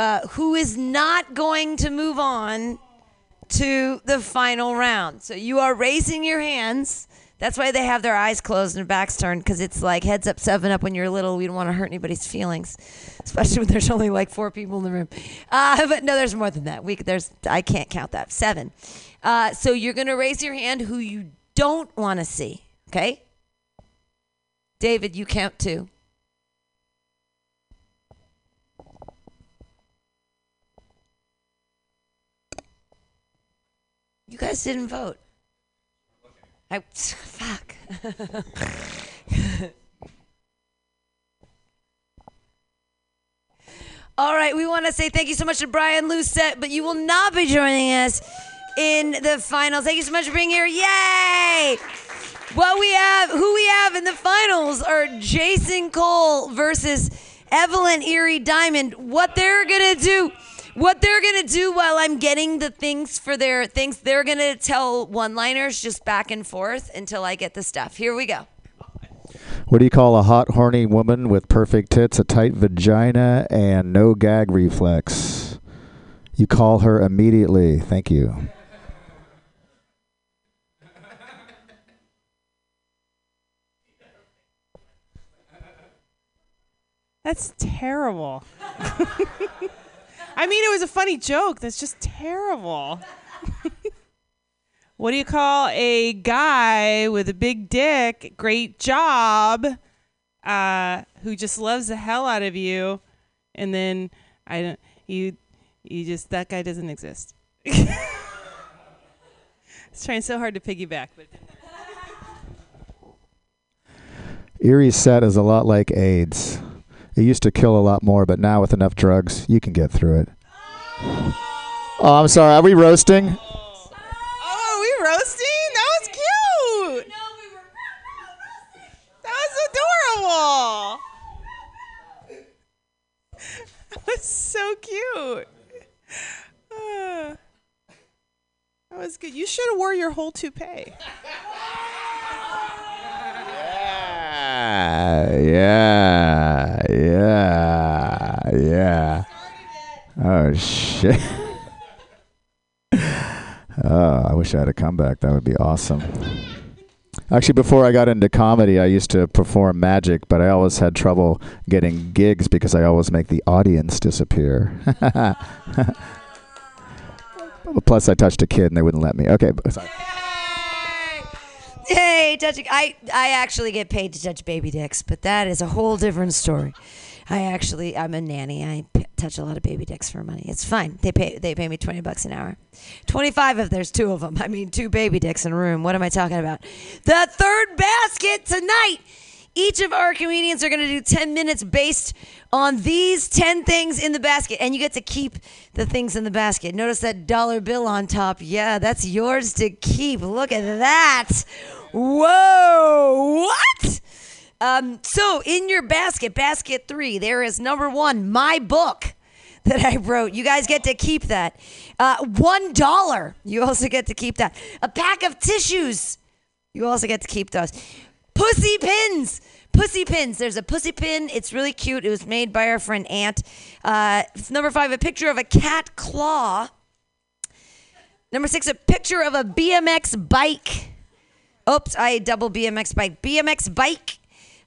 uh, 0.00 0.26
who 0.28 0.54
is 0.54 0.78
not 0.78 1.34
going 1.34 1.76
to 1.76 1.90
move 1.90 2.18
on 2.18 2.78
to 3.50 4.00
the 4.06 4.18
final 4.18 4.74
round. 4.74 5.22
So 5.22 5.34
you 5.34 5.58
are 5.58 5.74
raising 5.74 6.24
your 6.24 6.40
hands. 6.40 7.06
That's 7.38 7.58
why 7.58 7.70
they 7.70 7.84
have 7.84 8.00
their 8.00 8.16
eyes 8.16 8.40
closed 8.40 8.76
and 8.76 8.78
their 8.78 8.86
backs 8.86 9.18
turned 9.18 9.44
because 9.44 9.60
it's 9.60 9.82
like 9.82 10.02
heads 10.02 10.26
up, 10.26 10.40
seven 10.40 10.70
up 10.70 10.82
when 10.82 10.94
you're 10.94 11.10
little. 11.10 11.36
We 11.36 11.46
don't 11.46 11.54
want 11.54 11.68
to 11.68 11.74
hurt 11.74 11.84
anybody's 11.84 12.26
feelings, 12.26 12.78
especially 13.22 13.58
when 13.58 13.68
there's 13.68 13.90
only 13.90 14.08
like 14.08 14.30
four 14.30 14.50
people 14.50 14.78
in 14.78 14.84
the 14.84 14.90
room. 14.90 15.08
Uh, 15.52 15.86
but 15.86 16.02
no, 16.02 16.14
there's 16.14 16.34
more 16.34 16.50
than 16.50 16.64
that. 16.64 16.82
We 16.82 16.94
there's 16.94 17.30
I 17.46 17.60
can't 17.60 17.90
count 17.90 18.12
that 18.12 18.32
seven. 18.32 18.72
Uh, 19.22 19.52
so 19.52 19.72
you're 19.72 19.92
gonna 19.92 20.16
raise 20.16 20.42
your 20.42 20.54
hand 20.54 20.80
who 20.80 20.96
you 20.96 21.32
don't 21.54 21.94
want 21.94 22.20
to 22.20 22.24
see. 22.24 22.64
Okay, 22.88 23.22
David, 24.78 25.14
you 25.14 25.26
count 25.26 25.58
two. 25.58 25.90
You 34.30 34.38
guys 34.38 34.62
didn't 34.62 34.86
vote. 34.86 35.18
I 36.70 36.78
fuck. 36.94 37.74
All 44.16 44.34
right, 44.34 44.54
we 44.54 44.68
want 44.68 44.86
to 44.86 44.92
say 44.92 45.08
thank 45.08 45.28
you 45.28 45.34
so 45.34 45.44
much 45.44 45.58
to 45.58 45.66
Brian 45.66 46.06
Lucette, 46.06 46.60
but 46.60 46.70
you 46.70 46.84
will 46.84 46.94
not 46.94 47.34
be 47.34 47.46
joining 47.46 47.92
us 47.92 48.22
in 48.78 49.10
the 49.10 49.38
finals. 49.40 49.84
Thank 49.84 49.96
you 49.96 50.04
so 50.04 50.12
much 50.12 50.28
for 50.28 50.34
being 50.34 50.50
here. 50.50 50.66
Yay! 50.66 51.76
What 52.54 52.78
we 52.78 52.92
have, 52.92 53.30
who 53.30 53.54
we 53.54 53.66
have 53.66 53.96
in 53.96 54.04
the 54.04 54.12
finals 54.12 54.80
are 54.80 55.08
Jason 55.18 55.90
Cole 55.90 56.50
versus 56.50 57.10
Evelyn 57.50 58.02
Erie 58.02 58.38
Diamond. 58.38 58.94
What 58.94 59.34
they're 59.34 59.64
gonna 59.64 59.96
do 59.96 60.30
What 60.74 61.00
they're 61.00 61.20
gonna 61.20 61.46
do 61.46 61.72
while 61.72 61.96
I'm 61.98 62.18
getting 62.18 62.58
the 62.58 62.70
things 62.70 63.18
for 63.18 63.36
their 63.36 63.66
things, 63.66 63.98
they're 63.98 64.24
gonna 64.24 64.56
tell 64.56 65.06
one-liners 65.06 65.80
just 65.80 66.04
back 66.04 66.30
and 66.30 66.46
forth 66.46 66.90
until 66.94 67.24
I 67.24 67.34
get 67.34 67.54
the 67.54 67.62
stuff. 67.62 67.96
Here 67.96 68.14
we 68.14 68.26
go. 68.26 68.46
What 69.66 69.78
do 69.78 69.84
you 69.84 69.90
call 69.90 70.16
a 70.16 70.22
hot, 70.22 70.50
horny 70.50 70.86
woman 70.86 71.28
with 71.28 71.48
perfect 71.48 71.90
tits, 71.90 72.18
a 72.18 72.24
tight 72.24 72.54
vagina, 72.54 73.46
and 73.50 73.92
no 73.92 74.14
gag 74.14 74.50
reflex? 74.50 75.58
You 76.34 76.46
call 76.46 76.80
her 76.80 77.00
immediately. 77.00 77.78
Thank 77.78 78.10
you. 78.10 78.48
That's 87.22 87.54
terrible. 87.58 88.44
I 90.40 90.46
mean, 90.46 90.64
it 90.64 90.70
was 90.70 90.80
a 90.80 90.86
funny 90.86 91.18
joke. 91.18 91.60
That's 91.60 91.78
just 91.78 92.00
terrible. 92.00 92.98
what 94.96 95.10
do 95.10 95.18
you 95.18 95.24
call 95.26 95.68
a 95.68 96.14
guy 96.14 97.10
with 97.10 97.28
a 97.28 97.34
big 97.34 97.68
dick, 97.68 98.32
great 98.38 98.78
job, 98.78 99.66
uh, 100.42 101.02
who 101.22 101.36
just 101.36 101.58
loves 101.58 101.88
the 101.88 101.96
hell 101.96 102.26
out 102.26 102.40
of 102.42 102.56
you, 102.56 103.00
and 103.54 103.74
then 103.74 104.10
I 104.46 104.62
don't 104.62 104.80
you 105.06 105.36
you 105.82 106.06
just 106.06 106.30
that 106.30 106.48
guy 106.48 106.62
doesn't 106.62 106.88
exist. 106.88 107.34
It's 109.92 110.06
trying 110.06 110.22
so 110.22 110.38
hard 110.38 110.54
to 110.54 110.60
piggyback, 110.60 111.08
but 111.16 111.26
Erie's 114.62 114.94
set 114.94 115.24
is 115.24 115.36
a 115.36 115.42
lot 115.42 115.66
like 115.66 115.90
AIDS. 115.90 116.60
It 117.20 117.24
used 117.24 117.42
to 117.42 117.50
kill 117.50 117.76
a 117.76 117.84
lot 117.84 118.02
more, 118.02 118.24
but 118.24 118.38
now 118.38 118.62
with 118.62 118.72
enough 118.72 118.94
drugs, 118.94 119.44
you 119.46 119.60
can 119.60 119.74
get 119.74 119.90
through 119.90 120.20
it. 120.20 120.30
Oh, 121.02 122.00
I'm 122.02 122.28
sorry. 122.28 122.54
Are 122.54 122.62
we 122.62 122.72
roasting? 122.72 123.36
Oh, 123.38 123.90
are 123.92 124.80
we 124.80 125.06
roasting? 125.06 125.46
That 125.74 125.88
was 126.00 126.08
cute. 126.08 127.08
No, 127.10 127.16
we 127.36 127.54
were 127.54 127.60
That 129.22 129.36
was 129.36 129.54
adorable. 130.24 131.00
That 133.90 134.06
was 134.06 134.24
so 134.24 134.74
cute. 134.76 135.48
Uh, 136.72 137.36
that 138.90 138.98
was 138.98 139.18
good. 139.18 139.34
You 139.34 139.46
should 139.46 139.68
have 139.72 139.78
wore 139.78 139.92
your 139.92 140.12
whole 140.12 140.32
toupee. 140.32 140.94
Yeah, 145.42 146.82
yeah, 146.90 148.50
yeah. 148.52 149.24
Oh 150.22 150.52
shit. 150.52 151.20
oh, 153.84 154.22
I 154.28 154.34
wish 154.34 154.54
I 154.54 154.58
had 154.58 154.68
a 154.68 154.74
comeback. 154.74 155.20
That 155.20 155.32
would 155.32 155.44
be 155.44 155.56
awesome. 155.56 156.02
Actually, 157.30 157.54
before 157.54 157.86
I 157.86 157.92
got 157.92 158.08
into 158.08 158.28
comedy, 158.28 158.78
I 158.78 158.86
used 158.86 159.10
to 159.12 159.28
perform 159.28 159.80
magic, 159.80 160.28
but 160.28 160.40
I 160.42 160.48
always 160.48 160.78
had 160.78 160.94
trouble 160.94 161.40
getting 161.68 162.12
gigs 162.12 162.48
because 162.48 162.74
I 162.74 162.82
always 162.82 163.10
make 163.12 163.28
the 163.28 163.42
audience 163.46 164.00
disappear. 164.00 164.78
Plus, 167.86 168.08
I 168.08 168.14
touched 168.14 168.42
a 168.42 168.48
kid 168.48 168.66
and 168.66 168.76
they 168.76 168.82
wouldn't 168.82 169.02
let 169.02 169.14
me. 169.16 169.28
Okay, 169.28 169.52
sorry. 169.70 169.88
Hey, 171.90 172.36
touching. 172.40 172.66
I 172.70 172.94
I 173.12 173.30
actually 173.30 173.72
get 173.72 173.90
paid 173.90 174.12
to 174.12 174.22
touch 174.22 174.44
baby 174.44 174.70
dicks, 174.70 175.02
but 175.02 175.22
that 175.22 175.48
is 175.48 175.60
a 175.60 175.66
whole 175.66 175.96
different 175.96 176.34
story. 176.34 176.72
I 177.28 177.42
actually 177.42 177.96
I'm 177.96 178.14
a 178.14 178.20
nanny. 178.20 178.64
I 178.64 178.84
p- 178.92 179.06
touch 179.16 179.38
a 179.38 179.44
lot 179.44 179.56
of 179.56 179.64
baby 179.64 179.84
dicks 179.84 180.08
for 180.08 180.22
money. 180.22 180.44
It's 180.46 180.64
fine. 180.64 181.00
They 181.02 181.10
pay 181.10 181.38
they 181.38 181.56
pay 181.56 181.66
me 181.66 181.76
twenty 181.76 182.00
bucks 182.00 182.24
an 182.24 182.30
hour. 182.30 182.56
Twenty 183.06 183.32
five 183.32 183.58
if 183.58 183.70
there's 183.70 183.90
two 183.90 184.12
of 184.12 184.20
them. 184.20 184.36
I 184.38 184.46
mean, 184.46 184.70
two 184.70 184.88
baby 184.88 185.18
dicks 185.18 185.44
in 185.44 185.52
a 185.52 185.56
room. 185.56 185.82
What 185.82 185.96
am 185.96 186.02
I 186.02 186.10
talking 186.10 186.38
about? 186.38 186.60
The 187.02 187.28
third 187.28 187.76
basket 187.76 188.46
tonight. 188.46 188.98
Each 189.56 189.80
of 189.80 189.92
our 189.92 190.14
comedians 190.14 190.62
are 190.62 190.68
going 190.68 190.80
to 190.80 190.86
do 190.86 191.00
10 191.00 191.34
minutes 191.34 191.64
based 191.64 192.14
on 192.52 192.82
these 192.82 193.28
10 193.28 193.64
things 193.64 194.00
in 194.00 194.12
the 194.12 194.20
basket. 194.20 194.62
And 194.62 194.72
you 194.72 194.80
get 194.80 194.92
to 194.92 195.00
keep 195.00 195.38
the 195.74 195.84
things 195.84 196.14
in 196.14 196.22
the 196.22 196.30
basket. 196.30 196.72
Notice 196.72 197.00
that 197.00 197.26
dollar 197.26 197.60
bill 197.60 197.88
on 197.88 198.06
top. 198.06 198.38
Yeah, 198.40 198.78
that's 198.78 199.04
yours 199.04 199.52
to 199.54 199.68
keep. 199.68 200.20
Look 200.20 200.52
at 200.52 200.78
that. 200.78 201.44
Whoa. 201.92 203.46
What? 203.46 204.00
Um, 204.60 204.98
so 205.02 205.42
in 205.44 205.68
your 205.68 205.82
basket, 205.82 206.34
basket 206.34 206.86
three, 206.86 207.18
there 207.18 207.42
is 207.42 207.58
number 207.58 207.88
one, 207.88 208.30
my 208.30 208.58
book 208.58 209.14
that 209.64 209.84
I 209.84 209.96
wrote. 209.96 210.32
You 210.34 210.44
guys 210.44 210.66
get 210.66 210.84
to 210.84 210.94
keep 210.94 211.24
that. 211.24 211.58
Uh, 211.98 212.24
one 212.24 212.72
dollar. 212.72 213.34
You 213.44 213.62
also 213.62 213.88
get 213.88 214.06
to 214.06 214.14
keep 214.14 214.36
that. 214.38 214.54
A 214.82 214.88
pack 214.88 215.22
of 215.22 215.38
tissues. 215.38 216.18
You 216.74 216.86
also 216.86 217.06
get 217.06 217.20
to 217.22 217.28
keep 217.28 217.50
those. 217.50 217.72
Pussy 218.34 218.78
pins. 218.78 219.40
Pussy 219.72 220.04
pins. 220.04 220.38
There's 220.38 220.56
a 220.56 220.62
pussy 220.62 220.92
pin. 220.92 221.28
It's 221.32 221.52
really 221.52 221.72
cute. 221.72 222.04
It 222.04 222.10
was 222.10 222.26
made 222.26 222.52
by 222.52 222.68
our 222.68 222.78
friend 222.78 223.10
Ant. 223.10 223.42
Uh, 223.84 224.24
number 224.50 224.70
five, 224.70 224.92
a 224.92 224.98
picture 224.98 225.30
of 225.30 225.38
a 225.38 225.44
cat 225.44 225.96
claw. 225.96 226.68
Number 228.32 228.48
six, 228.48 228.66
a 228.66 228.74
picture 228.74 229.22
of 229.22 229.34
a 229.34 229.42
BMX 229.42 230.28
bike. 230.28 230.89
Oops, 231.68 231.96
I 231.96 232.18
double 232.18 232.50
BMX 232.50 232.94
bike. 232.94 233.22
BMX 233.22 233.74
bike. 233.74 234.18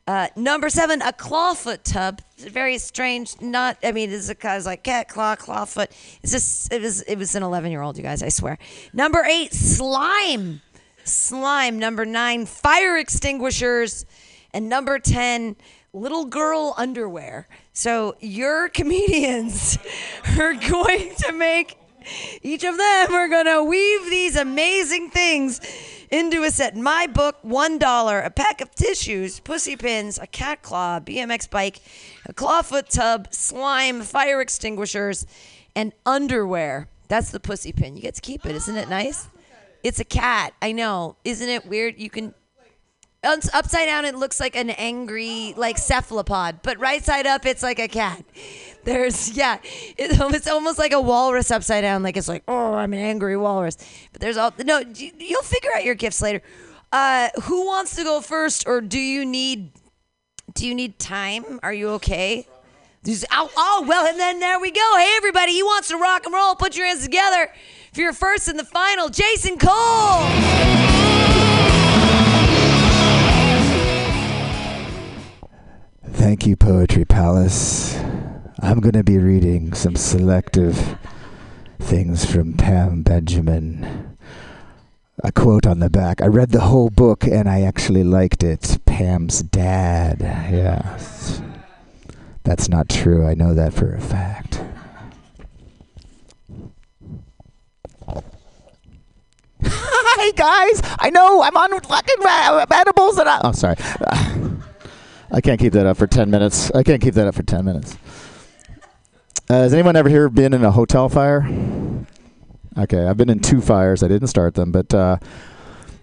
Uh, 0.06 0.28
number 0.36 0.70
seven, 0.70 1.02
a 1.02 1.14
clawfoot 1.14 1.84
tub. 1.84 2.22
Very 2.38 2.78
strange. 2.78 3.40
Not, 3.42 3.78
I 3.84 3.94
mean, 3.94 4.12
it's 4.12 4.30
a 4.30 4.60
like 4.66 4.84
cat 4.84 5.08
claw, 5.08 5.36
clawfoot. 5.36 5.88
It's 6.22 6.32
just, 6.34 6.74
it 6.74 6.82
was, 6.82 7.02
it 7.04 7.18
was 7.18 7.36
an 7.36 7.44
11 7.44 7.72
year 7.72 7.82
old, 7.82 7.98
you 7.98 8.04
guys. 8.04 8.22
I 8.22 8.30
swear. 8.30 8.58
Number 8.92 9.24
eight, 9.24 9.54
slime. 9.54 10.62
Slime. 11.06 11.80
Number 11.80 12.06
nine, 12.06 12.46
fire 12.46 12.98
extinguishers. 12.98 14.06
And 14.54 14.68
number 14.68 15.00
10, 15.00 15.56
little 15.94 16.26
girl 16.26 16.74
underwear. 16.78 17.48
So 17.72 18.16
your 18.20 18.68
comedians 18.70 19.78
are 20.38 20.54
going 20.54 21.16
to 21.16 21.32
make, 21.32 21.78
each 22.42 22.66
of 22.66 22.78
them 22.78 23.14
are 23.14 23.30
going 23.30 23.46
to 23.46 23.64
weave 23.64 24.10
these 24.10 24.36
amazing 24.36 25.12
things 25.12 25.62
into 26.14 26.44
a 26.44 26.52
set. 26.52 26.76
My 26.78 27.08
book, 27.08 27.42
$1, 27.44 28.26
a 28.26 28.30
pack 28.30 28.62
of 28.62 28.74
tissues, 28.76 29.40
pussy 29.40 29.76
pins, 29.76 30.20
a 30.20 30.28
cat 30.28 30.62
claw, 30.62 31.00
BMX 31.00 31.50
bike, 31.50 31.80
a 32.28 32.34
clawfoot 32.34 32.88
tub, 32.88 33.34
slime, 33.34 34.04
fire 34.04 34.40
extinguishers, 34.40 35.26
and 35.76 35.92
underwear. 36.06 36.88
That's 37.08 37.32
the 37.32 37.40
pussy 37.40 37.74
pin. 37.74 37.96
You 37.96 38.04
get 38.04 38.14
to 38.14 38.22
keep 38.22 38.46
it. 38.46 38.56
Isn't 38.56 38.78
it 38.78 38.90
nice? 38.90 39.28
It's 39.84 40.00
a 40.00 40.06
cat. 40.06 40.54
I 40.62 40.72
know. 40.72 41.18
Isn't 41.26 41.50
it 41.50 41.66
weird? 41.66 42.00
You 42.00 42.12
can 42.12 42.36
upside 43.24 43.88
down 43.88 44.06
it 44.06 44.16
looks 44.16 44.40
like 44.40 44.56
an 44.56 44.70
angry 44.72 45.54
like 45.56 45.78
cephalopod 45.78 46.62
but 46.62 46.78
right 46.78 47.06
side 47.06 47.26
up 47.26 47.46
it's 47.46 47.64
like 47.64 47.80
a 47.80 47.88
cat 47.88 48.22
there's 48.84 49.32
yeah 49.36 49.58
it, 49.98 50.12
it's 50.36 50.48
almost 50.48 50.78
like 50.78 50.92
a 50.94 51.02
walrus 51.02 51.52
upside 51.52 51.82
down 51.84 52.04
like 52.04 52.18
it's 52.18 52.28
like 52.28 52.44
oh 52.48 52.74
i'm 52.74 52.94
an 52.94 53.00
angry 53.00 53.38
walrus. 53.38 53.78
But 54.12 54.22
there's 54.22 54.38
all 54.38 54.52
no 54.64 54.80
you- 54.80 55.12
you'll 55.18 55.42
figure 55.44 55.70
out 55.76 55.84
your 55.84 55.96
gifts 55.96 56.22
later. 56.22 56.42
Uh 56.92 57.30
who 57.44 57.66
wants 57.66 57.96
to 57.96 58.04
go 58.04 58.22
first 58.22 58.66
or 58.68 58.82
do 58.82 59.00
you 59.00 59.26
need 59.26 59.72
do 60.54 60.68
you 60.68 60.76
need 60.76 61.00
time? 61.00 61.60
Are 61.64 61.74
you 61.74 61.90
okay? 61.92 62.48
Oh, 63.32 63.50
oh 63.58 63.86
well 63.88 64.06
and 64.08 64.20
then 64.20 64.40
there 64.40 64.60
we 64.60 64.72
go. 64.72 64.94
Hey 64.98 65.14
everybody 65.18 65.54
he 65.54 65.64
wants 65.64 65.88
to 65.90 65.98
rock 65.98 66.26
and 66.26 66.34
roll. 66.34 66.56
Put 66.56 66.76
your 66.78 66.86
hands 66.88 67.04
together 67.04 67.50
for 67.94 68.02
your 68.02 68.14
first 68.14 68.48
and 68.48 68.58
the 68.60 68.66
final 68.66 69.10
jason 69.10 69.58
cole. 69.58 70.24
Thank 76.06 76.46
you, 76.46 76.56
Poetry 76.56 77.06
Palace. 77.06 77.96
I'm 78.64 78.80
going 78.80 78.94
to 78.94 79.04
be 79.04 79.18
reading 79.18 79.74
some 79.74 79.98
selective 79.98 80.98
things 81.80 82.24
from 82.24 82.54
Pam 82.54 83.04
Benjamin. 83.04 84.18
A 85.22 85.34
quote 85.34 85.68
on 85.68 85.80
the 85.80 85.90
back. 85.90 86.22
I 86.22 86.28
read 86.28 86.52
the 86.52 86.62
whole 86.62 86.90
book 86.90 87.26
and 87.26 87.50
I 87.50 87.62
actually 87.64 88.06
liked 88.06 88.42
it. 88.42 88.80
Pam's 88.86 89.44
dad. 89.44 90.18
Yes. 90.22 91.42
That's 92.44 92.70
not 92.70 92.88
true. 92.88 93.28
I 93.28 93.34
know 93.34 93.54
that 93.54 93.74
for 93.74 93.94
a 93.94 94.00
fact. 94.02 94.62
Hi 99.66 100.32
guys, 100.32 100.82
I 101.00 101.10
know 101.10 101.42
I'm 101.42 101.56
on 101.56 101.80
fucking 101.82 102.70
edibles 102.72 103.18
and 103.18 103.28
I- 103.30 103.42
oh 103.44 103.52
sorry, 103.54 103.76
I 105.32 105.42
can't 105.42 105.60
keep 105.60 105.74
that 105.74 105.86
up 105.86 105.98
for 105.98 106.08
ten 106.08 106.30
minutes. 106.30 106.70
I 106.72 106.84
can't 106.84 107.02
keep 107.02 107.14
that 107.16 107.28
up 107.28 107.36
for 107.36 107.44
ten 107.44 107.64
minutes. 107.66 107.98
Uh, 109.54 109.62
has 109.62 109.74
anyone 109.76 109.96
ever 109.96 110.10
here 110.10 110.30
been 110.30 110.52
in 110.52 110.64
a 110.64 110.72
hotel 110.72 111.08
fire? 111.08 111.48
Okay, 112.76 113.06
I've 113.06 113.18
been 113.18 113.30
in 113.30 113.40
two 113.40 113.62
fires. 113.62 114.02
I 114.02 114.08
didn't 114.08 114.30
start 114.30 114.56
them, 114.56 114.72
but 114.72 114.92
uh, 114.96 115.18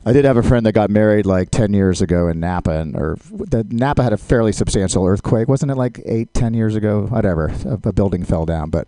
I 0.07 0.13
did 0.13 0.25
have 0.25 0.37
a 0.37 0.43
friend 0.45 0.65
that 0.67 0.73
got 0.73 0.89
married 0.89 1.27
like 1.27 1.51
ten 1.51 1.75
years 1.75 2.01
ago 2.01 2.29
in 2.29 2.39
Napa, 2.39 2.71
and 2.71 2.95
or 2.95 3.19
that 3.49 3.73
Napa 3.73 4.05
had 4.05 4.13
a 4.13 4.17
fairly 4.17 4.53
substantial 4.53 5.05
earthquake, 5.05 5.49
wasn't 5.49 5.73
it? 5.73 5.75
Like 5.75 6.01
eight, 6.05 6.33
ten 6.33 6.55
years 6.55 6.77
ago, 6.77 7.07
whatever. 7.07 7.49
A, 7.65 7.89
a 7.89 7.93
building 7.93 8.23
fell 8.23 8.47
down, 8.47 8.71
but 8.71 8.87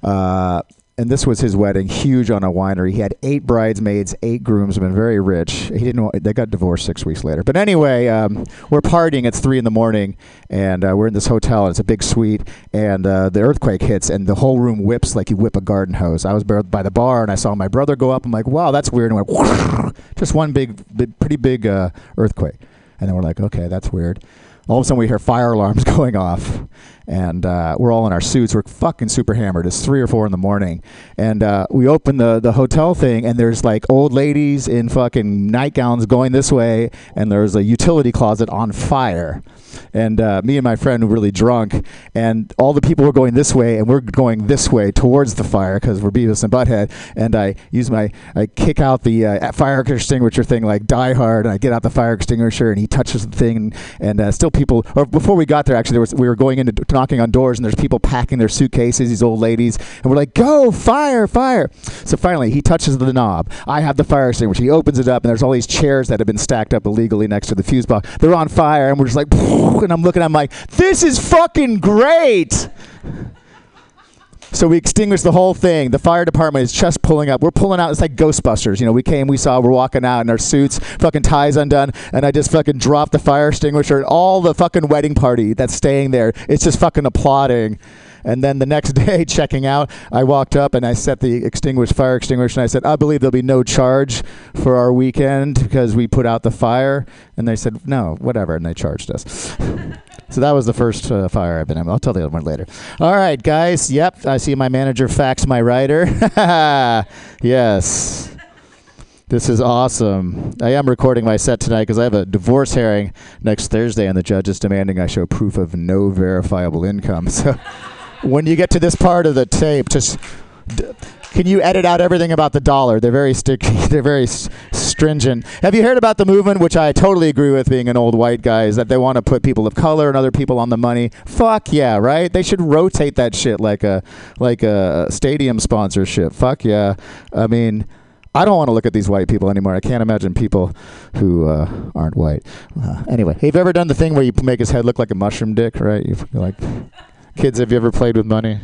Uh, 0.00 0.62
and 0.98 1.08
this 1.08 1.28
was 1.28 1.38
his 1.38 1.54
wedding, 1.54 1.86
huge 1.86 2.28
on 2.28 2.42
a 2.42 2.50
winery. 2.50 2.92
He 2.92 2.98
had 2.98 3.14
eight 3.22 3.44
bridesmaids, 3.46 4.16
eight 4.20 4.42
groomsmen, 4.42 4.96
very 4.96 5.20
rich. 5.20 5.52
He 5.52 5.78
didn't. 5.78 6.02
Want, 6.02 6.24
they 6.24 6.32
got 6.32 6.50
divorced 6.50 6.84
six 6.84 7.06
weeks 7.06 7.22
later. 7.22 7.44
But 7.44 7.56
anyway, 7.56 8.08
um, 8.08 8.44
we're 8.68 8.80
partying. 8.80 9.24
It's 9.24 9.38
three 9.38 9.58
in 9.58 9.64
the 9.64 9.70
morning, 9.70 10.16
and 10.50 10.84
uh, 10.84 10.96
we're 10.96 11.06
in 11.06 11.14
this 11.14 11.28
hotel. 11.28 11.66
And 11.66 11.70
it's 11.70 11.78
a 11.78 11.84
big 11.84 12.02
suite, 12.02 12.42
and 12.72 13.06
uh, 13.06 13.28
the 13.28 13.40
earthquake 13.40 13.82
hits, 13.82 14.10
and 14.10 14.26
the 14.26 14.34
whole 14.34 14.58
room 14.58 14.82
whips 14.82 15.14
like 15.14 15.30
you 15.30 15.36
whip 15.36 15.54
a 15.54 15.60
garden 15.60 15.94
hose. 15.94 16.24
I 16.24 16.32
was 16.32 16.42
by 16.42 16.82
the 16.82 16.90
bar, 16.90 17.22
and 17.22 17.30
I 17.30 17.36
saw 17.36 17.54
my 17.54 17.68
brother 17.68 17.94
go 17.94 18.10
up. 18.10 18.26
I'm 18.26 18.32
like, 18.32 18.48
wow, 18.48 18.72
that's 18.72 18.90
weird. 18.90 19.12
And 19.12 19.24
went 19.24 19.96
just 20.16 20.34
one 20.34 20.50
big, 20.50 20.82
big 20.96 21.16
pretty 21.20 21.36
big 21.36 21.64
uh, 21.64 21.90
earthquake. 22.16 22.56
And 22.98 23.08
then 23.08 23.14
we're 23.14 23.22
like, 23.22 23.38
okay, 23.38 23.68
that's 23.68 23.92
weird. 23.92 24.24
All 24.68 24.78
of 24.78 24.82
a 24.82 24.84
sudden, 24.84 24.98
we 24.98 25.08
hear 25.08 25.18
fire 25.18 25.52
alarms 25.52 25.82
going 25.96 26.14
off, 26.14 26.60
and 27.06 27.46
uh, 27.46 27.74
we're 27.78 27.90
all 27.90 28.06
in 28.06 28.12
our 28.12 28.20
suits. 28.20 28.54
We're 28.54 28.64
fucking 28.64 29.08
super 29.08 29.32
hammered. 29.32 29.66
It's 29.66 29.82
three 29.82 30.02
or 30.02 30.06
four 30.06 30.26
in 30.26 30.30
the 30.30 30.36
morning, 30.36 30.82
and 31.16 31.42
uh, 31.42 31.66
we 31.70 31.88
open 31.88 32.18
the 32.18 32.38
the 32.38 32.52
hotel 32.52 32.94
thing, 32.94 33.24
and 33.24 33.38
there's 33.38 33.64
like 33.64 33.86
old 33.88 34.12
ladies 34.12 34.68
in 34.68 34.90
fucking 34.90 35.46
nightgowns 35.46 36.04
going 36.04 36.32
this 36.32 36.52
way, 36.52 36.90
and 37.16 37.32
there's 37.32 37.56
a 37.56 37.62
utility 37.62 38.12
closet 38.12 38.50
on 38.50 38.72
fire. 38.72 39.42
And 39.92 40.20
uh, 40.20 40.42
me 40.44 40.56
and 40.56 40.64
my 40.64 40.76
friend 40.76 41.08
were 41.08 41.14
really 41.14 41.30
drunk, 41.30 41.86
and 42.14 42.52
all 42.58 42.72
the 42.72 42.80
people 42.80 43.04
were 43.04 43.12
going 43.12 43.34
this 43.34 43.54
way, 43.54 43.78
and 43.78 43.88
we're 43.88 44.00
going 44.00 44.46
this 44.46 44.70
way 44.70 44.90
towards 44.90 45.34
the 45.34 45.44
fire 45.44 45.78
because 45.80 46.02
we're 46.02 46.10
Beavis 46.10 46.42
and 46.42 46.52
Butthead. 46.52 46.90
And 47.16 47.34
I 47.34 47.54
use 47.70 47.90
my, 47.90 48.10
I 48.34 48.46
kick 48.46 48.80
out 48.80 49.02
the 49.02 49.26
uh, 49.26 49.52
fire 49.52 49.80
extinguisher 49.80 50.44
thing 50.44 50.64
like 50.64 50.86
Die 50.86 51.12
Hard, 51.14 51.46
and 51.46 51.52
I 51.52 51.58
get 51.58 51.72
out 51.72 51.82
the 51.82 51.90
fire 51.90 52.12
extinguisher, 52.12 52.70
and 52.70 52.78
he 52.78 52.86
touches 52.86 53.26
the 53.26 53.36
thing, 53.36 53.56
and, 53.56 53.74
and 54.00 54.20
uh, 54.20 54.32
still 54.32 54.50
people. 54.58 54.84
Or 54.94 55.06
before 55.06 55.36
we 55.36 55.46
got 55.46 55.64
there, 55.64 55.76
actually, 55.76 55.94
there 55.94 56.00
was 56.00 56.14
we 56.14 56.28
were 56.28 56.36
going 56.36 56.58
into 56.58 56.72
knocking 56.92 57.20
on 57.20 57.30
doors, 57.30 57.58
and 57.58 57.64
there's 57.64 57.74
people 57.74 57.98
packing 58.00 58.38
their 58.38 58.48
suitcases, 58.48 59.08
these 59.08 59.22
old 59.22 59.40
ladies, 59.40 59.78
and 60.02 60.06
we're 60.06 60.16
like, 60.16 60.34
"Go 60.34 60.70
fire, 60.70 61.26
fire!" 61.26 61.70
So 62.04 62.16
finally, 62.16 62.50
he 62.50 62.60
touches 62.60 62.98
the 62.98 63.12
knob. 63.12 63.50
I 63.66 63.80
have 63.80 63.96
the 63.96 64.04
fire 64.04 64.28
extinguisher. 64.28 64.62
He 64.62 64.70
opens 64.70 64.98
it 64.98 65.08
up, 65.08 65.24
and 65.24 65.30
there's 65.30 65.42
all 65.42 65.52
these 65.52 65.66
chairs 65.66 66.08
that 66.08 66.20
have 66.20 66.26
been 66.26 66.38
stacked 66.38 66.74
up 66.74 66.84
illegally 66.84 67.28
next 67.28 67.46
to 67.48 67.54
the 67.54 67.62
fuse 67.62 67.86
box. 67.86 68.08
They're 68.18 68.34
on 68.34 68.48
fire, 68.48 68.90
and 68.90 68.98
we're 68.98 69.06
just 69.06 69.16
like, 69.16 69.28
and 69.32 69.92
I'm 69.92 70.02
looking. 70.02 70.22
I'm 70.22 70.32
like, 70.32 70.52
"This 70.68 71.02
is 71.02 71.18
fucking 71.18 71.78
great." 71.78 72.68
So 74.52 74.66
we 74.66 74.76
extinguish 74.76 75.22
the 75.22 75.32
whole 75.32 75.54
thing. 75.54 75.90
The 75.90 75.98
fire 75.98 76.24
department 76.24 76.64
is 76.64 76.72
just 76.72 77.02
pulling 77.02 77.28
up. 77.28 77.42
We're 77.42 77.50
pulling 77.50 77.80
out. 77.80 77.90
It's 77.90 78.00
like 78.00 78.16
Ghostbusters. 78.16 78.80
You 78.80 78.86
know, 78.86 78.92
we 78.92 79.02
came, 79.02 79.26
we 79.26 79.36
saw, 79.36 79.60
we're 79.60 79.70
walking 79.70 80.04
out 80.04 80.20
in 80.22 80.30
our 80.30 80.38
suits, 80.38 80.78
fucking 80.78 81.22
ties 81.22 81.56
undone, 81.56 81.92
and 82.12 82.24
I 82.24 82.30
just 82.30 82.50
fucking 82.50 82.78
dropped 82.78 83.12
the 83.12 83.18
fire 83.18 83.48
extinguisher. 83.48 83.98
And 83.98 84.06
all 84.06 84.40
the 84.40 84.54
fucking 84.54 84.88
wedding 84.88 85.14
party 85.14 85.52
that's 85.52 85.74
staying 85.74 86.12
there, 86.12 86.32
it's 86.48 86.64
just 86.64 86.80
fucking 86.80 87.06
applauding. 87.06 87.78
And 88.24 88.42
then 88.42 88.58
the 88.58 88.66
next 88.66 88.92
day, 88.94 89.24
checking 89.24 89.66
out, 89.66 89.90
I 90.10 90.24
walked 90.24 90.56
up 90.56 90.74
and 90.74 90.84
I 90.84 90.94
set 90.94 91.20
the 91.20 91.44
extinguished 91.44 91.94
fire 91.94 92.16
extinguisher 92.16 92.60
and 92.60 92.64
I 92.64 92.66
said, 92.66 92.84
I 92.84 92.96
believe 92.96 93.20
there'll 93.20 93.30
be 93.30 93.42
no 93.42 93.62
charge 93.62 94.22
for 94.54 94.76
our 94.76 94.92
weekend 94.92 95.62
because 95.62 95.94
we 95.94 96.06
put 96.06 96.26
out 96.26 96.42
the 96.42 96.50
fire. 96.50 97.06
And 97.36 97.46
they 97.46 97.56
said, 97.56 97.86
no, 97.86 98.16
whatever. 98.20 98.56
And 98.56 98.66
they 98.66 98.74
charged 98.74 99.10
us. 99.10 99.56
so 100.30 100.40
that 100.40 100.52
was 100.52 100.66
the 100.66 100.72
first 100.72 101.10
uh, 101.10 101.28
fire 101.28 101.60
I've 101.60 101.66
been 101.66 101.78
in. 101.78 101.88
I'll 101.88 101.98
tell 101.98 102.12
the 102.12 102.20
other 102.20 102.30
one 102.30 102.44
later. 102.44 102.66
All 103.00 103.16
right, 103.16 103.42
guys. 103.42 103.90
Yep, 103.90 104.26
I 104.26 104.36
see 104.36 104.54
my 104.54 104.68
manager 104.68 105.08
fax 105.08 105.46
my 105.46 105.60
writer. 105.60 106.06
yes. 107.42 108.34
This 109.28 109.50
is 109.50 109.60
awesome. 109.60 110.54
I 110.62 110.70
am 110.70 110.88
recording 110.88 111.22
my 111.24 111.36
set 111.36 111.60
tonight 111.60 111.82
because 111.82 111.98
I 111.98 112.04
have 112.04 112.14
a 112.14 112.24
divorce 112.24 112.72
hearing 112.72 113.12
next 113.42 113.70
Thursday, 113.70 114.06
and 114.06 114.16
the 114.16 114.22
judge 114.22 114.48
is 114.48 114.58
demanding 114.58 114.98
I 114.98 115.06
show 115.06 115.26
proof 115.26 115.58
of 115.58 115.74
no 115.74 116.08
verifiable 116.10 116.84
income. 116.84 117.28
So 117.38 117.54
when 118.22 118.46
you 118.46 118.56
get 118.56 118.70
to 118.70 118.80
this 118.80 118.96
part 118.96 119.26
of 119.26 119.34
the 119.34 119.46
tape, 119.46 119.90
just 119.90 120.18
d- 120.66 120.86
can 121.32 121.46
you 121.46 121.60
edit 121.62 121.84
out 121.84 122.00
everything 122.00 122.32
about 122.32 122.52
the 122.52 122.60
dollar? 122.60 123.00
They're 123.00 123.12
very 123.12 123.34
sticky. 123.34 123.70
They're 123.88 124.02
very 124.02 124.24
s- 124.24 124.48
stringent. 124.72 125.46
Have 125.62 125.74
you 125.74 125.82
heard 125.82 125.96
about 125.98 126.18
the 126.18 126.24
movement, 126.26 126.60
which 126.60 126.76
I 126.76 126.92
totally 126.92 127.28
agree 127.28 127.50
with, 127.52 127.68
being 127.68 127.88
an 127.88 127.96
old 127.96 128.14
white 128.14 128.42
guy, 128.42 128.64
is 128.64 128.76
that 128.76 128.88
they 128.88 128.96
want 128.96 129.16
to 129.16 129.22
put 129.22 129.42
people 129.42 129.66
of 129.66 129.74
color 129.74 130.08
and 130.08 130.16
other 130.16 130.30
people 130.30 130.58
on 130.58 130.68
the 130.70 130.76
money? 130.76 131.10
Fuck 131.26 131.72
yeah, 131.72 131.96
right? 131.96 132.32
They 132.32 132.42
should 132.42 132.60
rotate 132.60 133.14
that 133.16 133.34
shit 133.34 133.60
like 133.60 133.84
a 133.84 134.02
like 134.38 134.62
a 134.62 135.06
stadium 135.10 135.60
sponsorship. 135.60 136.32
Fuck 136.32 136.64
yeah. 136.64 136.94
I 137.32 137.46
mean. 137.46 137.86
I 138.34 138.44
don't 138.44 138.58
want 138.58 138.68
to 138.68 138.72
look 138.72 138.84
at 138.86 138.92
these 138.92 139.08
white 139.08 139.26
people 139.26 139.48
anymore. 139.50 139.74
I 139.74 139.80
can't 139.80 140.02
imagine 140.02 140.34
people 140.34 140.72
who 141.16 141.48
uh, 141.48 141.90
aren't 141.94 142.14
white. 142.14 142.46
Uh, 142.80 143.02
anyway, 143.08 143.32
have 143.40 143.54
you 143.54 143.60
ever 143.60 143.72
done 143.72 143.88
the 143.88 143.94
thing 143.94 144.14
where 144.14 144.22
you 144.22 144.32
make 144.42 144.60
his 144.60 144.70
head 144.70 144.84
look 144.84 144.98
like 144.98 145.10
a 145.10 145.14
mushroom 145.14 145.54
dick? 145.54 145.80
Right? 145.80 146.04
You 146.06 146.14
like 146.34 146.54
kids. 147.36 147.58
Have 147.58 147.72
you 147.72 147.78
ever 147.78 147.90
played 147.90 148.16
with 148.18 148.26
money? 148.26 148.60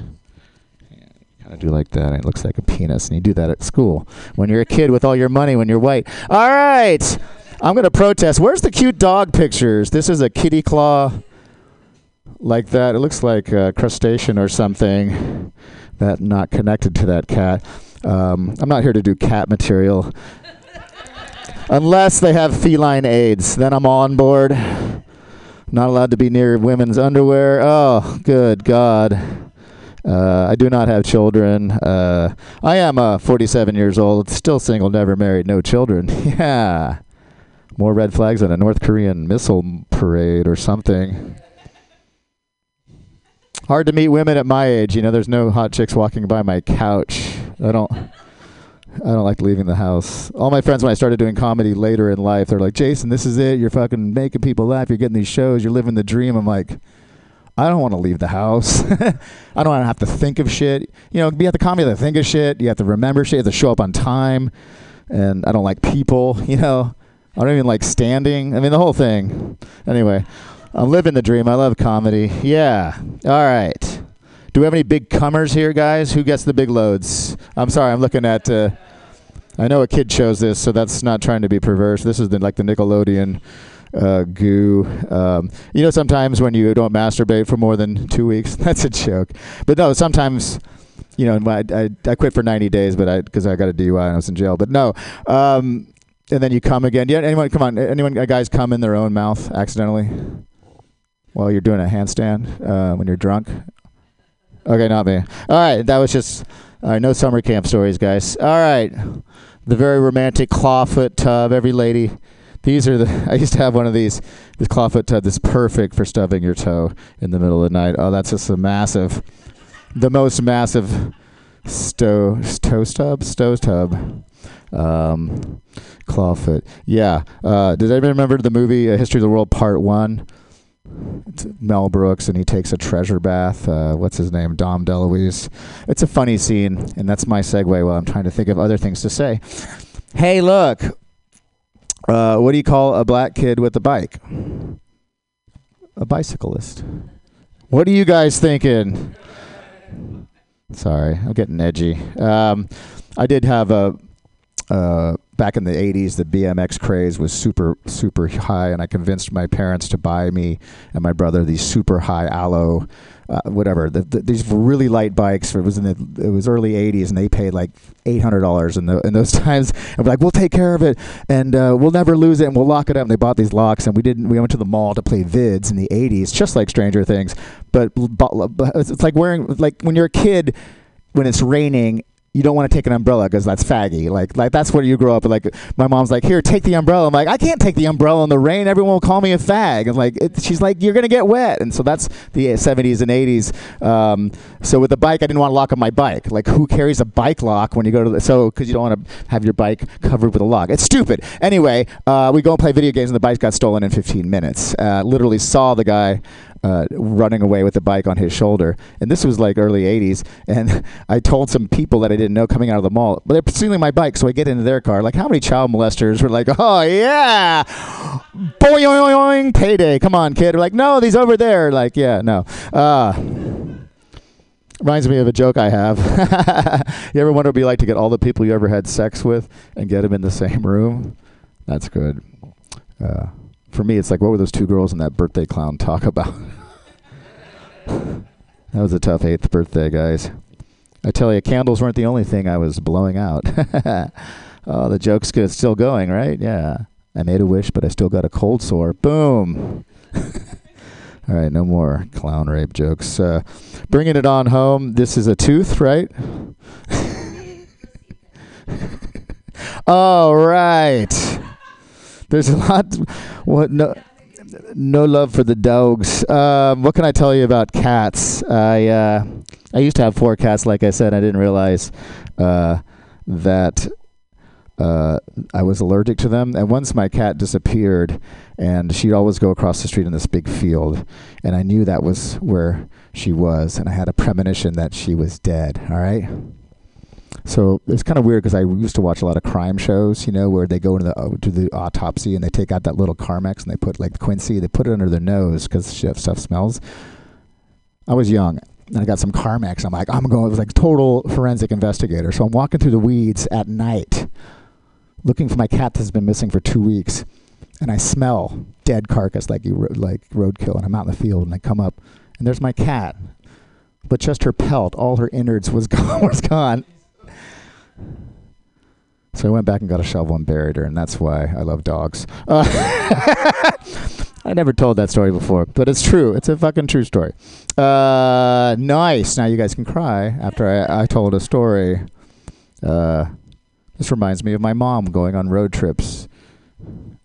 Kind 1.45 1.53
of 1.53 1.61
do 1.61 1.69
like 1.69 1.91
that. 1.91 2.15
It 2.15 2.25
looks 2.25 2.43
like 2.43 2.57
a 2.57 2.63
penis, 2.63 3.09
and 3.09 3.17
you 3.17 3.21
do 3.21 3.35
that 3.35 3.51
at 3.51 3.63
school 3.63 4.09
when 4.35 4.49
you're 4.49 4.63
a 4.63 4.67
kid 4.67 4.91
with 4.91 5.05
all 5.05 5.15
your 5.15 5.29
money 5.29 5.57
when 5.57 5.69
you're 5.69 5.79
white. 5.79 6.09
All 6.31 6.49
right, 6.49 7.19
I'm 7.61 7.75
gonna 7.75 7.91
protest. 7.91 8.41
Where's 8.41 8.63
the 8.63 8.71
cute 8.71 8.99
dog 8.99 9.33
pictures? 9.35 9.91
This 9.91 10.09
is 10.09 10.23
a 10.23 10.31
kitty 10.31 10.63
claw 10.63 11.13
like 12.41 12.71
that. 12.71 12.95
It 12.95 13.01
looks 13.01 13.23
like 13.23 13.53
a 13.53 13.75
crustacean 13.77 14.39
or 14.39 14.49
something 14.49 15.53
that 15.99 16.21
not 16.21 16.51
connected 16.51 16.95
to 16.97 17.07
that 17.07 17.29
cat. 17.29 17.63
Um, 18.05 18.55
I'm 18.59 18.69
not 18.69 18.83
here 18.83 18.95
to 18.95 19.03
do 19.03 19.15
cat 19.15 19.51
material. 19.51 20.13
Unless 21.69 22.21
they 22.21 22.33
have 22.33 22.59
feline 22.59 23.05
AIDS, 23.05 23.57
then 23.57 23.75
I'm 23.75 23.85
on 23.85 24.17
board. 24.17 24.53
Not 25.71 25.89
allowed 25.89 26.11
to 26.11 26.17
be 26.17 26.31
near 26.31 26.57
women's 26.57 26.97
underwear. 26.97 27.61
Oh, 27.63 28.19
good 28.23 28.65
God. 28.65 29.53
Uh, 30.05 30.47
I 30.51 30.55
do 30.55 30.69
not 30.69 30.89
have 30.89 31.05
children. 31.05 31.71
Uh, 31.71 32.35
I 32.63 32.77
am 32.77 32.99
uh, 32.99 33.19
47 33.19 33.75
years 33.75 33.99
old, 33.99 34.29
still 34.29 34.59
single, 34.59 34.91
never 34.91 35.17
married, 35.17 35.47
no 35.47 35.63
children. 35.63 36.09
yeah. 36.25 36.99
More 37.79 37.95
red 37.95 38.13
flags 38.13 38.41
than 38.41 38.53
a 38.53 38.57
North 38.57 38.81
Korean 38.81 39.27
missile 39.27 39.65
parade 39.91 40.47
or 40.47 40.57
something. 40.57 41.37
Hard 43.67 43.87
to 43.87 43.93
meet 43.93 44.09
women 44.09 44.37
at 44.37 44.45
my 44.45 44.67
age. 44.67 44.95
You 44.95 45.03
know, 45.03 45.11
there's 45.11 45.29
no 45.29 45.51
hot 45.51 45.73
chicks 45.73 45.95
walking 45.95 46.27
by 46.27 46.43
my 46.43 46.61
couch. 46.61 47.35
I 47.63 47.73
don't. 47.73 47.91
I 47.93 49.09
don't 49.09 49.25
like 49.25 49.41
leaving 49.41 49.67
the 49.67 49.75
house. 49.75 50.31
All 50.33 50.53
my 50.53 50.61
friends, 50.61 50.85
when 50.85 50.91
I 50.93 50.95
started 50.95 51.19
doing 51.19 51.35
comedy 51.35 51.75
later 51.75 52.11
in 52.11 52.19
life, 52.19 52.49
they're 52.49 52.61
like, 52.61 52.75
"Jason, 52.75 53.09
this 53.09 53.27
is 53.27 53.39
it. 53.39 53.59
You're 53.59 53.71
fucking 53.71 54.15
making 54.15 54.43
people 54.43 54.67
laugh. 54.67 54.89
You're 54.89 54.99
getting 54.99 55.15
these 55.17 55.27
shows. 55.27 55.65
You're 55.65 55.73
living 55.73 55.95
the 55.95 56.05
dream." 56.05 56.37
I'm 56.37 56.47
like, 56.47 56.79
I 57.57 57.69
don't 57.69 57.81
want 57.81 57.93
to 57.93 57.99
leave 57.99 58.19
the 58.19 58.29
house. 58.29 58.83
I 58.91 59.63
don't 59.63 59.69
want 59.69 59.83
to 59.83 59.87
have 59.87 59.99
to 60.01 60.07
think 60.07 60.41
of 60.41 60.51
shit. 60.51 60.91
You 61.13 61.21
know, 61.21 61.31
be 61.31 61.47
at 61.47 61.53
the 61.53 61.59
comedy, 61.59 61.83
you 61.85 61.89
have 61.91 61.99
to 61.99 62.05
think 62.05 62.17
of 62.17 62.27
shit. 62.27 62.61
You 62.61 62.69
have 62.69 62.79
to 62.79 62.85
remember 62.85 63.25
shit. 63.25 63.33
You 63.33 63.39
have 63.39 63.47
to 63.47 63.53
show 63.53 63.71
up 63.71 63.81
on 63.81 63.93
time. 63.93 64.51
And 65.09 65.45
I 65.47 65.53
don't 65.53 65.65
like 65.65 65.81
people. 65.81 66.39
You 66.47 66.57
know, 66.57 66.95
I 67.37 67.41
don't 67.41 67.53
even 67.53 67.67
like 67.67 67.83
standing. 67.83 68.57
I 68.57 68.61
mean, 68.61 68.71
the 68.71 68.79
whole 68.79 68.93
thing. 68.93 69.59
Anyway, 69.87 70.25
I'm 70.73 70.91
living 70.91 71.15
the 71.15 71.23
dream. 71.23 71.49
I 71.49 71.55
love 71.55 71.77
comedy. 71.77 72.31
Yeah. 72.43 72.97
All 73.25 73.31
right. 73.31 74.03
Do 74.53 74.61
we 74.61 74.65
have 74.65 74.75
any 74.75 74.85
big 74.85 75.11
comers 75.11 75.53
here, 75.53 75.73
guys? 75.73 76.13
Who 76.13 76.23
gets 76.23 76.45
the 76.45 76.55
big 76.55 76.71
loads? 76.71 77.37
I'm 77.57 77.71
sorry. 77.71 77.93
I'm 77.93 78.01
looking 78.01 78.25
at. 78.25 78.49
Uh, 78.49 78.71
I 79.59 79.69
know 79.69 79.83
a 79.83 79.89
kid 79.89 80.11
chose 80.11 80.41
this, 80.41 80.59
so 80.59 80.73
that's 80.73 81.03
not 81.05 81.23
trying 81.23 81.43
to 81.43 81.49
be 81.49 81.61
perverse. 81.61 82.03
This 82.03 82.19
is 82.19 82.29
the, 82.29 82.41
like 82.41 82.57
the 82.57 82.65
Nickelodeon 82.65 83.41
uh, 83.95 84.25
goo. 84.25 84.87
Um, 85.11 85.51
you 85.73 85.83
know, 85.83 85.91
sometimes 85.91 86.41
when 86.41 86.55
you 86.55 86.75
don't 86.75 86.93
masturbate 86.93 87.47
for 87.47 87.57
more 87.57 87.77
than 87.77 88.07
two 88.09 88.27
weeks, 88.27 88.57
that's 88.57 88.85
a 88.85 88.91
joke. 88.91 89.31
But 89.67 89.79
no, 89.79 89.93
sometimes, 89.93 90.59
you 91.17 91.27
know, 91.27 91.51
I, 91.51 91.65
I, 91.73 91.91
I 92.07 92.15
quit 92.15 92.33
for 92.33 92.43
90 92.43 92.69
days, 92.69 92.97
but 92.97 93.09
I 93.09 93.21
because 93.21 93.47
I 93.47 93.57
got 93.57 93.69
a 93.69 93.75
DUI 93.75 94.03
and 94.03 94.13
I 94.13 94.17
was 94.17 94.29
in 94.29 94.35
jail. 94.35 94.57
But 94.57 94.71
no, 94.71 94.95
um, 95.27 95.93
and 96.31 96.43
then 96.43 96.53
you 96.53 96.61
come 96.61 96.85
again. 96.85 97.09
Yeah, 97.09 97.19
anyone? 97.19 97.49
Come 97.51 97.63
on, 97.63 97.79
anyone? 97.79 98.15
Guys 98.15 98.49
come 98.49 98.73
in 98.73 98.81
their 98.81 98.95
own 98.95 99.13
mouth 99.13 99.51
accidentally 99.53 100.11
while 101.33 101.51
you're 101.51 101.61
doing 101.61 101.81
a 101.81 101.87
handstand 101.87 102.67
uh, 102.67 102.95
when 102.97 103.07
you're 103.07 103.17
drunk. 103.17 103.49
Okay, 104.67 104.89
not 104.89 105.05
me. 105.05 105.17
All 105.17 105.25
right, 105.49 105.83
that 105.83 105.99
was 105.99 106.13
just. 106.13 106.45
All 106.83 106.91
right, 106.91 107.01
no 107.01 107.15
summer 107.15 107.41
camp 107.41 107.67
stories, 107.67 107.97
guys. 107.97 108.37
All 108.37 108.47
right, 108.47 108.93
the 109.67 109.75
very 109.75 109.99
romantic 109.99 110.51
clawfoot 110.51 111.17
tub. 111.17 111.51
Every 111.51 111.73
lady 111.73 112.11
these 112.65 112.89
are 112.89 112.99
the. 112.99 113.27
I 113.31 113.35
used 113.35 113.53
to 113.53 113.59
have 113.59 113.75
one 113.75 113.87
of 113.87 113.95
these. 113.95 114.21
This 114.59 114.69
clawfoot 114.69 115.07
tub. 115.07 115.25
This 115.25 115.39
perfect 115.39 115.95
for 115.95 116.05
stubbing 116.05 116.43
your 116.43 116.55
toe 116.55 116.93
in 117.21 117.31
the 117.31 117.39
middle 117.39 117.63
of 117.63 117.71
the 117.71 117.79
night. 117.79 117.97
Oh, 117.99 118.11
that's 118.11 118.31
just 118.31 118.51
a 118.51 118.57
massive, 118.57 119.23
the 119.95 120.11
most 120.11 120.43
massive 120.43 121.15
stow 121.67 122.41
toe 122.63 122.85
stub 122.85 123.23
stow 123.23 123.57
tub. 123.57 124.25
Um, 124.73 125.63
clawfoot. 126.07 126.67
Yeah. 126.85 127.23
Uh, 127.43 127.77
does 127.77 127.91
anybody 127.91 128.11
remember 128.11 128.39
the 128.39 128.51
movie 128.51 128.91
uh, 128.91 128.97
History 128.97 129.19
of 129.19 129.23
the 129.23 129.29
World 129.29 129.51
Part 129.51 129.81
One? 129.81 130.27
It's 131.27 131.47
Mel 131.61 131.89
Brooks 131.89 132.29
and 132.29 132.37
he 132.37 132.45
takes 132.45 132.73
a 132.73 132.77
treasure 132.77 133.19
bath. 133.19 133.69
Uh, 133.69 133.95
what's 133.95 134.17
his 134.17 134.33
name? 134.33 134.55
Dom 134.55 134.85
DeLuise. 134.85 135.49
It's 135.89 136.03
a 136.03 136.07
funny 136.07 136.37
scene, 136.37 136.79
and 136.97 137.09
that's 137.09 137.27
my 137.27 137.41
segue 137.41 137.67
while 137.67 137.97
I'm 137.97 138.05
trying 138.05 138.25
to 138.25 138.31
think 138.31 138.49
of 138.49 138.59
other 138.59 138.77
things 138.77 139.01
to 139.03 139.11
say. 139.11 139.41
Hey, 140.15 140.41
look, 140.41 140.83
uh, 142.09 142.37
what 142.39 142.53
do 142.53 142.59
you 142.59 142.65
call 142.65 142.95
a 142.95 143.05
black 143.05 143.35
kid 143.35 143.59
with 143.59 143.77
a 143.77 143.81
bike? 143.81 144.21
A 145.97 146.05
bicyclist. 146.05 146.85
What 147.69 147.89
are 147.89 147.93
you 147.93 148.05
guys 148.05 148.39
thinking? 148.39 149.15
Sorry, 150.73 151.15
I'm 151.15 151.33
getting 151.33 151.61
edgy. 151.61 151.99
Um, 152.19 152.69
I 153.17 153.27
did 153.27 153.45
have 153.45 153.71
a. 153.71 153.97
Uh, 154.71 155.15
back 155.37 155.57
in 155.57 155.65
the 155.65 155.73
80s, 155.73 156.17
the 156.17 156.25
BMX 156.25 156.81
craze 156.81 157.19
was 157.19 157.33
super, 157.33 157.77
super 157.87 158.29
high, 158.29 158.71
and 158.71 158.81
I 158.81 158.87
convinced 158.87 159.31
my 159.31 159.47
parents 159.47 159.89
to 159.91 159.99
buy 159.99 160.31
me 160.31 160.59
and 160.95 161.03
my 161.03 161.13
brother 161.13 161.45
these 161.45 161.61
super 161.61 162.01
high 162.01 162.27
allo, 162.29 162.87
uh, 163.29 163.41
whatever. 163.45 163.91
The, 163.91 164.03
the, 164.03 164.21
these 164.21 164.49
were 164.49 164.59
really 164.59 164.89
light 164.89 165.15
bikes. 165.15 165.55
It 165.55 165.63
was 165.63 165.79
in 165.79 165.85
the 165.85 166.25
it 166.25 166.31
was 166.31 166.49
early 166.49 166.73
80s, 166.73 167.09
and 167.09 167.19
they 167.19 167.29
paid 167.29 167.55
like 167.55 167.71
$800 168.05 168.79
in, 168.79 168.87
the, 168.87 169.01
in 169.01 169.13
those 169.13 169.33
times. 169.45 169.73
And 169.97 170.07
we're 170.07 170.13
like, 170.13 170.21
we'll 170.21 170.31
take 170.31 170.53
care 170.53 170.75
of 170.75 170.83
it, 170.83 170.99
and 171.29 171.55
uh, 171.55 171.77
we'll 171.79 171.91
never 171.91 172.17
lose 172.17 172.41
it, 172.41 172.47
and 172.47 172.57
we'll 172.57 172.67
lock 172.67 172.91
it 172.91 172.97
up. 172.97 173.03
And 173.03 173.11
they 173.11 173.17
bought 173.17 173.37
these 173.37 173.53
locks, 173.53 173.87
and 173.87 173.97
we 173.97 174.03
didn't. 174.03 174.29
We 174.29 174.39
went 174.39 174.51
to 174.53 174.57
the 174.57 174.65
mall 174.65 174.95
to 174.95 175.03
play 175.03 175.25
vids 175.25 175.71
in 175.71 175.77
the 175.77 175.89
80s, 175.91 176.33
just 176.33 176.57
like 176.57 176.71
Stranger 176.71 177.05
Things, 177.05 177.35
but, 177.73 177.93
but 177.95 178.31
it's 178.75 179.03
like 179.03 179.15
wearing 179.15 179.47
like 179.59 179.83
when 179.83 179.97
you're 179.97 180.07
a 180.07 180.11
kid 180.11 180.55
when 181.13 181.27
it's 181.27 181.41
raining 181.43 182.03
you 182.35 182.43
don't 182.43 182.57
want 182.57 182.69
to 182.69 182.77
take 182.77 182.89
an 182.89 182.93
umbrella 182.93 183.27
because 183.27 183.45
that's 183.45 183.63
faggy. 183.63 184.11
Like, 184.11 184.37
like 184.37 184.51
that's 184.51 184.73
where 184.73 184.83
you 184.83 184.97
grow 184.97 185.17
up. 185.17 185.25
Like, 185.25 185.47
my 185.77 185.87
mom's 185.87 186.11
like, 186.11 186.25
"Here, 186.25 186.43
take 186.43 186.65
the 186.65 186.75
umbrella." 186.75 187.07
I'm 187.07 187.15
like, 187.15 187.29
"I 187.29 187.37
can't 187.37 187.61
take 187.61 187.77
the 187.77 187.87
umbrella 187.87 188.25
in 188.25 188.29
the 188.29 188.41
rain. 188.41 188.67
Everyone 188.67 188.93
will 188.93 189.01
call 189.01 189.21
me 189.21 189.33
a 189.33 189.39
fag." 189.39 189.87
And 189.87 189.97
like, 189.97 190.17
it, 190.17 190.43
she's 190.43 190.61
like, 190.61 190.83
"You're 190.83 190.95
gonna 190.95 191.07
get 191.07 191.29
wet." 191.29 191.61
And 191.61 191.73
so 191.73 191.85
that's 191.85 192.09
the 192.33 192.49
70s 192.57 193.01
and 193.01 193.11
80s. 193.11 193.53
Um, 193.81 194.33
so 194.63 194.81
with 194.81 194.91
the 194.91 194.97
bike, 194.97 195.23
I 195.23 195.29
didn't 195.29 195.39
want 195.39 195.51
to 195.51 195.55
lock 195.55 195.73
up 195.73 195.79
my 195.79 195.91
bike. 195.91 196.33
Like, 196.33 196.49
who 196.49 196.67
carries 196.67 197.01
a 197.01 197.05
bike 197.05 197.41
lock 197.41 197.77
when 197.77 197.87
you 197.87 197.93
go 197.93 198.03
to 198.03 198.11
the 198.11 198.21
so 198.21 198.51
because 198.51 198.67
you 198.67 198.75
don't 198.75 198.83
want 198.83 199.07
to 199.07 199.15
have 199.29 199.45
your 199.45 199.55
bike 199.55 199.85
covered 200.01 200.33
with 200.33 200.43
a 200.43 200.45
lock? 200.45 200.71
It's 200.71 200.83
stupid. 200.83 201.21
Anyway, 201.41 201.87
uh, 202.05 202.33
we 202.35 202.43
go 202.43 202.51
and 202.51 202.59
play 202.59 202.73
video 202.73 202.91
games, 202.91 203.11
and 203.11 203.15
the 203.15 203.21
bike 203.21 203.39
got 203.39 203.55
stolen 203.55 203.85
in 203.85 203.91
15 203.91 204.29
minutes. 204.29 204.75
Uh, 204.77 205.03
literally 205.05 205.39
saw 205.39 205.75
the 205.75 205.85
guy 205.85 206.21
uh, 206.65 206.87
running 206.91 207.43
away 207.43 207.63
with 207.63 207.75
the 207.75 207.81
bike 207.81 208.07
on 208.07 208.17
his 208.17 208.33
shoulder. 208.33 208.77
And 208.99 209.11
this 209.11 209.25
was 209.25 209.39
like 209.39 209.59
early 209.59 209.83
80s. 209.83 210.25
And 210.49 210.83
I 211.09 211.21
told 211.21 211.51
some 211.51 211.69
people 211.69 212.01
that 212.01 212.11
I 212.11 212.17
didn't 212.17 212.33
know 212.33 212.47
coming 212.47 212.71
out 212.71 212.79
of 212.79 212.83
the 212.83 212.91
mall, 212.91 213.23
but 213.27 213.35
they're 213.35 213.55
stealing 213.55 213.81
my 213.81 213.91
bike. 213.91 214.17
So 214.17 214.27
I 214.27 214.33
get 214.33 214.49
into 214.49 214.63
their 214.63 214.81
car. 214.81 215.03
Like, 215.03 215.15
how 215.15 215.29
many 215.29 215.41
child 215.41 215.71
molesters 215.71 216.23
were 216.23 216.31
like, 216.31 216.49
oh, 216.59 216.81
yeah, 216.81 217.65
boing, 218.59 219.55
payday. 219.55 219.99
Come 219.99 220.15
on, 220.15 220.33
kid. 220.33 220.55
We're 220.55 220.61
like, 220.61 220.73
no, 220.73 221.01
these 221.01 221.15
over 221.15 221.37
there. 221.37 221.71
Like, 221.71 221.97
yeah, 221.97 222.23
no. 222.23 222.47
Uh, 222.73 223.13
Reminds 224.81 225.09
me 225.09 225.19
of 225.19 225.29
a 225.29 225.33
joke 225.33 225.57
I 225.57 225.71
have. 225.71 225.99
you 227.15 227.21
ever 227.21 227.33
wonder 227.33 227.35
what 227.35 227.47
it'd 227.47 227.55
be 227.55 227.65
like 227.65 227.79
to 227.79 227.87
get 227.87 227.97
all 227.97 228.11
the 228.11 228.19
people 228.19 228.45
you 228.45 228.53
ever 228.53 228.69
had 228.69 228.87
sex 228.87 229.25
with 229.25 229.49
and 229.77 229.89
get 229.89 230.03
them 230.03 230.13
in 230.13 230.21
the 230.21 230.31
same 230.31 230.67
room? 230.67 231.17
That's 231.67 231.89
good. 231.89 232.23
Uh, 233.03 233.27
for 233.75 233.85
me, 233.85 233.97
it's 233.97 234.11
like, 234.11 234.21
what 234.21 234.31
were 234.31 234.39
those 234.39 234.53
two 234.53 234.67
girls 234.67 234.93
in 234.93 234.99
that 234.99 235.17
birthday 235.17 235.45
clown 235.45 235.77
talk 235.79 236.05
about? 236.05 236.33
that 237.87 238.23
was 238.73 238.93
a 238.93 239.01
tough 239.01 239.25
eighth 239.25 239.51
birthday, 239.51 239.91
guys. 239.91 240.31
I 241.05 241.11
tell 241.11 241.35
you, 241.35 241.43
candles 241.43 241.83
weren't 241.83 241.97
the 241.97 242.07
only 242.07 242.25
thing 242.25 242.49
I 242.49 242.57
was 242.57 242.81
blowing 242.81 243.19
out. 243.19 243.43
oh, 244.67 244.89
the 244.89 244.99
joke's 244.99 245.33
good. 245.33 245.45
It's 245.45 245.57
still 245.57 245.75
going, 245.75 246.11
right? 246.11 246.39
Yeah. 246.39 246.79
I 247.15 247.23
made 247.23 247.41
a 247.41 247.47
wish, 247.47 247.71
but 247.71 247.85
I 247.85 247.89
still 247.89 248.09
got 248.09 248.25
a 248.25 248.29
cold 248.29 248.63
sore. 248.63 248.93
Boom. 248.93 249.85
All 251.29 251.35
right, 251.35 251.53
no 251.53 251.65
more 251.65 252.07
clown 252.15 252.49
rape 252.49 252.73
jokes. 252.73 253.21
Uh, 253.21 253.43
bringing 253.89 254.17
it 254.17 254.27
on 254.27 254.47
home. 254.47 254.95
This 254.95 255.17
is 255.17 255.27
a 255.27 255.37
tooth, 255.37 255.81
right? 255.81 256.09
All 259.87 260.35
right. 260.35 261.41
There's 262.35 262.49
a 262.49 262.57
lot. 262.57 262.93
What 263.45 263.71
no. 263.71 263.95
No 264.75 265.05
love 265.05 265.33
for 265.33 265.45
the 265.45 265.55
dogs. 265.55 266.29
Um, 266.29 266.83
what 266.83 266.95
can 266.95 267.05
I 267.05 267.13
tell 267.13 267.35
you 267.35 267.45
about 267.45 267.73
cats? 267.73 268.43
I 268.43 268.87
uh, 268.87 269.25
I 269.73 269.79
used 269.79 269.97
to 269.97 270.03
have 270.03 270.17
four 270.17 270.37
cats. 270.37 270.67
Like 270.67 270.83
I 270.83 270.91
said, 270.91 271.15
I 271.15 271.21
didn't 271.21 271.41
realize 271.41 271.93
uh, 272.37 272.79
that 273.27 273.89
uh, 274.79 275.19
I 275.53 275.63
was 275.63 275.81
allergic 275.81 276.19
to 276.19 276.29
them. 276.29 276.55
And 276.57 276.69
once 276.69 276.95
my 276.95 277.09
cat 277.09 277.39
disappeared, 277.39 278.21
and 278.59 278.95
she'd 278.95 279.13
always 279.13 279.39
go 279.39 279.51
across 279.51 279.83
the 279.83 279.89
street 279.89 280.07
in 280.07 280.13
this 280.13 280.27
big 280.27 280.49
field, 280.49 281.07
and 281.45 281.55
I 281.55 281.63
knew 281.63 281.85
that 281.85 282.03
was 282.03 282.35
where 282.37 282.89
she 283.13 283.33
was, 283.33 283.79
and 283.79 283.89
I 283.89 283.93
had 283.93 284.09
a 284.09 284.13
premonition 284.13 284.75
that 284.75 284.93
she 284.93 285.15
was 285.15 285.39
dead. 285.39 285.81
All 285.89 285.99
right. 285.99 286.29
So 287.47 287.83
it's 287.87 288.03
kind 288.03 288.19
of 288.19 288.25
weird 288.25 288.43
because 288.43 288.55
I 288.55 288.61
used 288.61 288.95
to 288.95 289.03
watch 289.03 289.21
a 289.21 289.27
lot 289.27 289.37
of 289.37 289.43
crime 289.43 289.77
shows, 289.77 290.27
you 290.27 290.33
know, 290.33 290.49
where 290.49 290.67
they 290.67 290.79
go 290.79 290.97
into 290.97 291.07
the 291.07 291.19
uh, 291.19 291.29
to 291.43 291.51
the 291.51 291.71
autopsy 291.73 292.35
and 292.35 292.43
they 292.43 292.49
take 292.49 292.73
out 292.73 292.85
that 292.85 292.97
little 292.97 293.15
Carmex 293.15 293.63
and 293.63 293.73
they 293.73 293.77
put 293.77 294.01
like 294.01 294.19
Quincy, 294.19 294.59
they 294.61 294.69
put 294.69 294.87
it 294.87 294.93
under 294.93 295.11
their 295.11 295.21
nose 295.21 295.69
because 295.69 295.87
stuff 295.87 296.39
smells. 296.39 296.81
I 298.09 298.15
was 298.15 298.31
young 298.31 298.61
and 298.89 298.99
I 298.99 299.05
got 299.05 299.19
some 299.19 299.33
Carmex. 299.33 299.85
I'm 299.85 299.93
like, 299.93 300.09
I'm 300.11 300.25
going. 300.25 300.47
It 300.47 300.51
was 300.51 300.59
like 300.59 300.73
total 300.73 301.23
forensic 301.35 301.71
investigator. 301.71 302.33
So 302.33 302.47
I'm 302.47 302.53
walking 302.53 302.81
through 302.81 302.93
the 302.93 302.99
weeds 302.99 303.47
at 303.51 303.69
night, 303.69 304.27
looking 305.23 305.49
for 305.49 305.57
my 305.57 305.67
cat 305.67 305.95
that's 305.95 306.11
been 306.11 306.25
missing 306.25 306.51
for 306.51 306.61
two 306.61 306.81
weeks, 306.81 307.25
and 307.81 307.91
I 307.91 307.97
smell 307.97 308.67
dead 308.85 309.09
carcass 309.09 309.51
like 309.51 309.65
you 309.65 309.87
like 309.95 310.29
roadkill. 310.31 310.77
And 310.77 310.85
I'm 310.85 310.95
out 310.95 311.07
in 311.07 311.11
the 311.13 311.17
field 311.17 311.45
and 311.45 311.55
I 311.55 311.59
come 311.59 311.81
up, 311.81 312.01
and 312.39 312.47
there's 312.47 312.61
my 312.61 312.73
cat, 312.73 313.17
but 314.09 314.21
just 314.21 314.45
her 314.45 314.53
pelt, 314.53 314.95
all 314.95 315.17
her 315.17 315.31
innards 315.33 315.71
was 315.71 315.87
gone. 315.89 316.27
was 316.27 316.41
gone. 316.41 316.85
So 319.35 319.49
I 319.49 319.51
went 319.51 319.67
back 319.67 319.81
and 319.81 319.91
got 319.91 320.01
a 320.01 320.05
shovel 320.05 320.37
and 320.37 320.47
buried 320.47 320.77
her, 320.77 320.85
and 320.85 320.97
that's 320.97 321.19
why 321.19 321.47
I 321.47 321.63
love 321.63 321.83
dogs. 321.83 322.27
Uh, 322.47 322.65
I 324.45 324.53
never 324.55 324.73
told 324.73 324.97
that 324.99 325.11
story 325.11 325.33
before, 325.33 325.67
but 325.67 325.89
it's 325.89 326.03
true. 326.03 326.35
It's 326.35 326.49
a 326.49 326.57
fucking 326.57 326.87
true 326.87 327.05
story. 327.05 327.33
Uh, 327.77 328.77
nice. 328.79 329.37
Now 329.37 329.47
you 329.47 329.57
guys 329.57 329.75
can 329.75 329.85
cry 329.85 330.27
after 330.27 330.69
I, 330.69 331.03
I 331.03 331.07
told 331.07 331.35
a 331.35 331.41
story. 331.41 332.03
Uh, 332.83 333.27
this 333.99 334.11
reminds 334.11 334.45
me 334.45 334.53
of 334.53 334.61
my 334.61 334.73
mom 334.73 335.07
going 335.07 335.35
on 335.35 335.49
road 335.49 335.73
trips. 335.73 336.29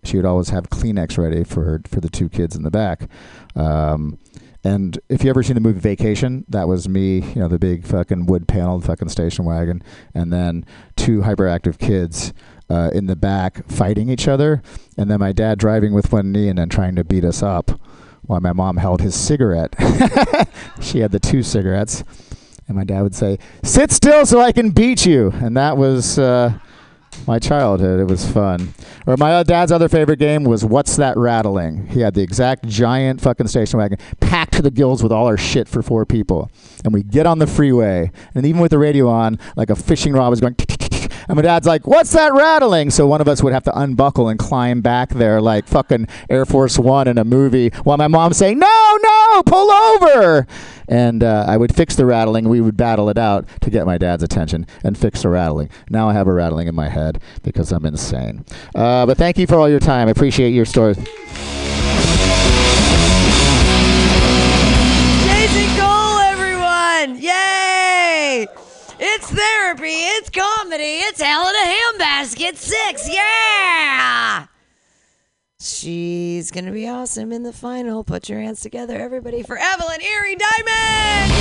She 0.04 0.16
would 0.16 0.26
always 0.26 0.50
have 0.50 0.70
Kleenex 0.70 1.18
ready 1.18 1.44
for 1.44 1.64
her, 1.66 1.82
for 1.86 2.00
the 2.00 2.10
two 2.10 2.30
kids 2.30 2.56
in 2.56 2.64
the 2.64 2.72
back. 2.72 3.10
Um, 3.56 4.18
and 4.64 5.00
if 5.08 5.24
you 5.24 5.30
ever 5.30 5.42
seen 5.42 5.56
the 5.56 5.62
movie 5.62 5.80
Vacation, 5.80 6.46
that 6.50 6.68
was 6.68 6.90
me, 6.90 7.20
you 7.20 7.36
know, 7.36 7.48
the 7.48 7.60
big 7.60 7.86
fucking 7.86 8.26
wood 8.26 8.48
paneled 8.48 8.84
fucking 8.84 9.10
station 9.10 9.46
wagon, 9.46 9.82
and 10.14 10.34
then 10.34 10.66
two 10.98 11.22
hyperactive 11.22 11.78
kids 11.78 12.34
uh, 12.70 12.92
in 12.94 13.06
the 13.06 13.16
back 13.16 13.66
fighting 13.70 14.10
each 14.10 14.28
other, 14.28 14.62
and 14.98 15.10
then 15.10 15.20
my 15.20 15.32
dad 15.32 15.60
driving 15.60 15.94
with 15.94 16.12
one 16.12 16.32
knee 16.32 16.50
and 16.50 16.60
then 16.60 16.70
trying 16.70 16.96
to 16.96 17.04
beat 17.04 17.24
us 17.24 17.42
up 17.42 17.80
while 18.24 18.42
my 18.42 18.54
mom 18.54 18.78
held 18.78 19.02
his 19.02 19.16
cigarette. 19.16 19.74
she 20.82 21.00
had 21.00 21.12
the 21.12 21.20
two 21.20 21.42
cigarettes, 21.42 22.04
and 22.68 22.76
my 22.76 22.84
dad 22.84 23.02
would 23.02 23.16
say, 23.16 23.40
"Sit 23.64 23.92
still 23.92 24.26
so 24.26 24.42
I 24.42 24.52
can 24.52 24.72
beat 24.72 25.06
you," 25.06 25.32
and 25.36 25.56
that 25.56 25.78
was. 25.78 26.20
Uh, 26.20 26.60
my 27.28 27.40
childhood. 27.40 28.00
It 28.00 28.08
was 28.08 28.30
fun. 28.30 28.74
Or 29.08 29.18
my 29.18 29.34
uh, 29.34 29.44
dad's 29.44 29.72
other 29.72 29.90
favorite 29.90 30.20
game 30.20 30.44
was 30.44 30.66
What's 30.66 30.96
That 30.98 31.18
Rattling? 31.18 31.88
He 31.88 32.02
had 32.02 32.14
the 32.14 32.22
exact 32.22 32.68
giant 32.68 33.22
fucking 33.22 33.48
station 33.48 33.80
wagon 33.80 33.98
packed 34.20 34.54
to 34.54 34.62
the 34.62 34.72
gills 34.72 35.02
with 35.04 35.12
all 35.12 35.28
our 35.28 35.38
shit 35.38 35.68
for 35.68 35.82
four 35.82 36.06
people. 36.06 36.52
And 36.84 36.94
we 36.94 37.04
get 37.04 37.26
on 37.26 37.40
the 37.40 37.48
freeway, 37.48 38.12
and 38.36 38.46
even 38.46 38.62
with 38.62 38.72
the 38.72 38.80
radio 38.80 39.08
on, 39.08 39.40
like 39.56 39.70
a 39.70 39.76
fishing 39.76 40.14
rod 40.14 40.30
was 40.30 40.40
going. 40.40 40.56
And 41.28 41.36
my 41.36 41.44
dad's 41.44 41.68
like, 41.68 41.86
"What's 41.86 42.12
that 42.14 42.34
rattling?" 42.34 42.90
So 42.90 43.06
one 43.06 43.22
of 43.22 43.28
us 43.28 43.44
would 43.44 43.54
have 43.54 43.64
to 43.66 43.80
unbuckle 43.80 44.30
and 44.30 44.40
climb 44.40 44.82
back 44.82 45.10
there, 45.10 45.40
like 45.40 45.68
fucking 45.68 46.08
Air 46.28 46.44
Force 46.44 46.80
One 46.80 47.08
in 47.08 47.20
a 47.20 47.24
movie, 47.24 47.70
while 47.84 47.98
my 47.98 48.08
mom's 48.08 48.38
saying, 48.38 48.58
"No, 48.58 48.98
no, 49.04 49.19
pull 49.46 49.72
over." 49.72 50.48
And 50.88 51.24
uh, 51.24 51.46
I 51.48 51.56
would 51.56 51.76
fix 51.76 51.96
the 51.96 52.06
rattling. 52.06 52.50
We 52.50 52.62
would 52.62 52.76
battle 52.76 53.10
it 53.10 53.18
out 53.18 53.48
to 53.62 53.70
get 53.70 53.86
my 53.86 54.00
dad's 54.00 54.24
attention 54.24 54.66
and 54.84 54.98
fix 54.98 55.22
the 55.22 55.30
rattling. 55.30 55.70
Now 55.90 56.10
I 56.10 56.14
have 56.14 56.28
a 56.28 56.34
rattling 56.34 56.68
in 56.68 56.74
my 56.74 56.90
head 56.90 57.22
because 57.44 57.72
I'm 57.72 57.86
insane. 57.86 58.44
Uh, 58.74 59.06
but 59.06 59.16
thank 59.18 59.38
you 59.38 59.46
for 59.46 59.56
all 59.56 59.70
your 59.70 59.80
time. 59.80 60.08
I 60.08 60.12
appreciate 60.12 60.50
your 60.50 60.66
stories. 60.66 60.98
Jason 65.26 65.70
Cole, 65.78 66.20
everyone! 66.20 67.22
Yay! 67.22 68.48
It's 69.00 69.32
therapy, 69.32 69.88
it's 69.88 70.30
comedy, 70.30 71.00
it's 71.06 71.22
Hell 71.22 71.48
in 71.48 71.56
a 71.56 72.04
Handbasket 72.04 72.56
6, 72.56 73.10
yeah! 73.14 74.48
She's 75.62 76.52
gonna 76.52 76.72
be 76.72 76.88
awesome 76.88 77.34
in 77.34 77.44
the 77.44 77.52
final. 77.52 78.06
Put 78.06 78.30
your 78.30 78.40
hands 78.40 78.62
together, 78.62 78.98
everybody, 78.98 79.44
for 79.44 79.58
Evelyn 79.58 80.00
Erie 80.02 80.38
Diamond! 80.38 81.34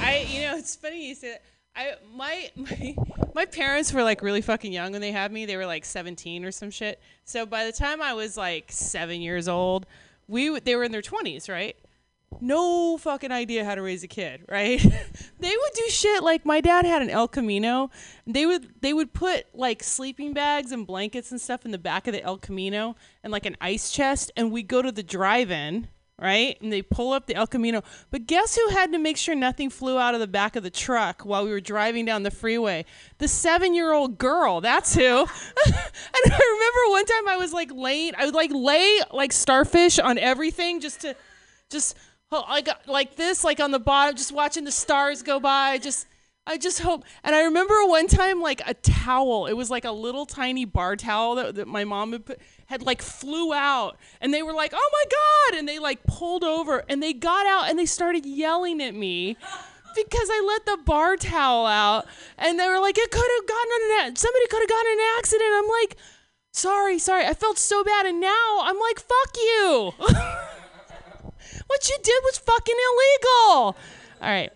I, 0.00 0.26
you 0.30 0.42
know, 0.42 0.56
it's 0.56 0.76
funny 0.76 1.08
you 1.08 1.16
say 1.16 1.30
that. 1.30 1.42
I 1.74 1.94
my, 2.14 2.50
my 2.54 2.94
my 3.34 3.46
parents 3.46 3.92
were 3.92 4.04
like 4.04 4.22
really 4.22 4.42
fucking 4.42 4.72
young 4.72 4.92
when 4.92 5.00
they 5.00 5.10
had 5.10 5.32
me. 5.32 5.44
They 5.44 5.56
were 5.56 5.66
like 5.66 5.84
17 5.84 6.44
or 6.44 6.52
some 6.52 6.70
shit. 6.70 7.00
So 7.24 7.46
by 7.46 7.64
the 7.64 7.72
time 7.72 8.00
I 8.00 8.14
was 8.14 8.36
like 8.36 8.70
seven 8.70 9.20
years 9.20 9.48
old, 9.48 9.86
we 10.28 10.56
they 10.60 10.76
were 10.76 10.84
in 10.84 10.92
their 10.92 11.02
20s, 11.02 11.48
right? 11.48 11.74
No 12.40 12.98
fucking 12.98 13.32
idea 13.32 13.64
how 13.64 13.74
to 13.74 13.82
raise 13.82 14.02
a 14.02 14.08
kid, 14.08 14.42
right? 14.48 14.80
they 15.40 15.50
would 15.50 15.72
do 15.74 15.88
shit 15.88 16.22
like 16.22 16.44
my 16.44 16.60
dad 16.60 16.84
had 16.84 17.02
an 17.02 17.10
El 17.10 17.28
Camino. 17.28 17.90
They 18.26 18.46
would 18.46 18.68
they 18.80 18.92
would 18.92 19.12
put 19.12 19.46
like 19.54 19.82
sleeping 19.82 20.34
bags 20.34 20.72
and 20.72 20.86
blankets 20.86 21.30
and 21.30 21.40
stuff 21.40 21.64
in 21.64 21.70
the 21.70 21.78
back 21.78 22.06
of 22.06 22.12
the 22.12 22.22
El 22.22 22.38
Camino 22.38 22.96
and 23.22 23.32
like 23.32 23.46
an 23.46 23.56
ice 23.60 23.90
chest, 23.90 24.30
and 24.36 24.52
we 24.52 24.62
go 24.62 24.82
to 24.82 24.92
the 24.92 25.02
drive-in, 25.02 25.88
right? 26.20 26.60
And 26.60 26.72
they 26.72 26.82
pull 26.82 27.12
up 27.12 27.26
the 27.26 27.34
El 27.34 27.46
Camino. 27.46 27.82
But 28.10 28.26
guess 28.26 28.56
who 28.56 28.68
had 28.70 28.92
to 28.92 28.98
make 28.98 29.16
sure 29.16 29.34
nothing 29.34 29.70
flew 29.70 29.98
out 29.98 30.14
of 30.14 30.20
the 30.20 30.26
back 30.26 30.56
of 30.56 30.62
the 30.62 30.70
truck 30.70 31.22
while 31.22 31.44
we 31.44 31.50
were 31.50 31.60
driving 31.60 32.04
down 32.04 32.22
the 32.22 32.30
freeway? 32.30 32.84
The 33.18 33.28
seven-year-old 33.28 34.18
girl. 34.18 34.60
That's 34.60 34.94
who. 34.94 35.02
and 35.66 35.74
I 36.32 36.40
remember 36.52 36.90
one 36.90 37.06
time 37.06 37.28
I 37.28 37.36
was 37.38 37.52
like 37.52 37.70
laying, 37.72 38.14
I 38.16 38.26
would 38.26 38.34
like 38.34 38.50
lay 38.52 39.00
like 39.12 39.32
starfish 39.32 39.98
on 39.98 40.18
everything 40.18 40.80
just 40.80 41.00
to, 41.02 41.16
just 41.70 41.96
oh, 42.32 42.44
I 42.46 42.60
got 42.60 42.86
like 42.86 43.16
this, 43.16 43.44
like 43.44 43.60
on 43.60 43.70
the 43.70 43.78
bottom, 43.78 44.16
just 44.16 44.32
watching 44.32 44.64
the 44.64 44.72
stars 44.72 45.22
go 45.22 45.40
by. 45.40 45.78
Just, 45.78 46.06
I 46.46 46.58
just 46.58 46.80
hope. 46.80 47.04
And 47.24 47.34
I 47.34 47.42
remember 47.44 47.74
one 47.86 48.06
time, 48.06 48.40
like 48.40 48.62
a 48.66 48.74
towel. 48.74 49.46
It 49.46 49.54
was 49.54 49.70
like 49.70 49.84
a 49.84 49.92
little 49.92 50.26
tiny 50.26 50.64
bar 50.64 50.96
towel 50.96 51.34
that, 51.36 51.54
that 51.56 51.68
my 51.68 51.84
mom 51.84 52.12
had 52.12 52.26
put, 52.26 52.40
had 52.66 52.82
like 52.82 53.02
flew 53.02 53.52
out, 53.52 53.96
and 54.20 54.32
they 54.32 54.42
were 54.42 54.52
like, 54.52 54.72
"Oh 54.74 54.90
my 54.92 55.04
god!" 55.10 55.58
And 55.58 55.68
they 55.68 55.78
like 55.78 56.04
pulled 56.04 56.44
over, 56.44 56.84
and 56.88 57.02
they 57.02 57.12
got 57.12 57.46
out, 57.46 57.70
and 57.70 57.78
they 57.78 57.86
started 57.86 58.26
yelling 58.26 58.82
at 58.82 58.94
me. 58.94 59.36
Because 59.96 60.28
I 60.30 60.44
let 60.46 60.66
the 60.66 60.82
bar 60.84 61.16
towel 61.16 61.66
out, 61.66 62.06
and 62.36 62.58
they 62.58 62.68
were 62.68 62.78
like, 62.78 62.98
"It 62.98 63.10
could 63.10 63.30
have 63.38 63.48
gotten 63.48 64.06
an 64.06 64.16
somebody 64.16 64.46
could 64.48 64.60
have 64.60 64.68
gotten 64.68 64.92
an 64.92 65.06
accident." 65.18 65.50
I'm 65.54 65.68
like, 65.68 65.96
"Sorry, 66.52 66.98
sorry." 66.98 67.24
I 67.24 67.34
felt 67.34 67.58
so 67.58 67.82
bad, 67.82 68.06
and 68.06 68.20
now 68.20 68.58
I'm 68.60 68.78
like, 68.78 69.00
"Fuck 69.00 69.36
you." 69.36 69.92
what 71.68 71.88
you 71.88 71.96
did 72.02 72.20
was 72.24 72.38
fucking 72.38 72.74
illegal. 72.74 73.76
All 74.20 74.28
right. 74.28 74.52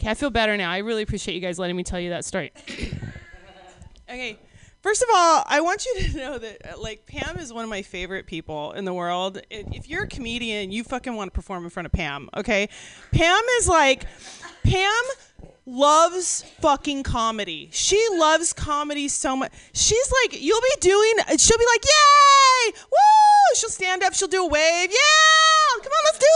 Okay, 0.00 0.10
I 0.10 0.14
feel 0.14 0.30
better 0.30 0.56
now. 0.56 0.70
I 0.70 0.78
really 0.78 1.02
appreciate 1.02 1.34
you 1.34 1.40
guys 1.40 1.58
letting 1.58 1.76
me 1.76 1.82
tell 1.82 2.00
you 2.00 2.10
that 2.10 2.24
story. 2.24 2.52
okay. 4.10 4.38
First 4.82 5.02
of 5.02 5.08
all, 5.14 5.42
I 5.46 5.60
want 5.62 5.84
you 5.86 6.02
to 6.02 6.16
know 6.16 6.38
that 6.38 6.74
uh, 6.74 6.80
like 6.80 7.06
Pam 7.06 7.38
is 7.38 7.52
one 7.52 7.64
of 7.64 7.70
my 7.70 7.82
favorite 7.82 8.26
people 8.26 8.72
in 8.72 8.84
the 8.84 8.94
world. 8.94 9.40
If 9.50 9.88
you're 9.88 10.04
a 10.04 10.08
comedian, 10.08 10.70
you 10.70 10.84
fucking 10.84 11.14
want 11.14 11.32
to 11.32 11.34
perform 11.34 11.64
in 11.64 11.70
front 11.70 11.86
of 11.86 11.92
Pam, 11.92 12.28
okay? 12.36 12.68
Pam 13.12 13.40
is 13.58 13.68
like 13.68 14.04
Pam 14.64 15.02
loves 15.66 16.44
fucking 16.60 17.02
comedy. 17.02 17.68
She 17.72 18.02
loves 18.12 18.52
comedy 18.52 19.08
so 19.08 19.36
much. 19.36 19.52
She's 19.72 20.12
like, 20.22 20.40
you'll 20.40 20.60
be 20.60 20.80
doing, 20.80 21.12
she'll 21.36 21.58
be 21.58 21.66
like, 21.66 21.84
yay, 21.84 22.72
woo! 22.90 23.56
She'll 23.56 23.70
stand 23.70 24.02
up, 24.02 24.14
she'll 24.14 24.28
do 24.28 24.44
a 24.44 24.48
wave, 24.48 24.90
yeah, 24.90 25.82
come 25.82 25.92
on, 25.92 26.04
let's 26.04 26.18
do 26.18 26.26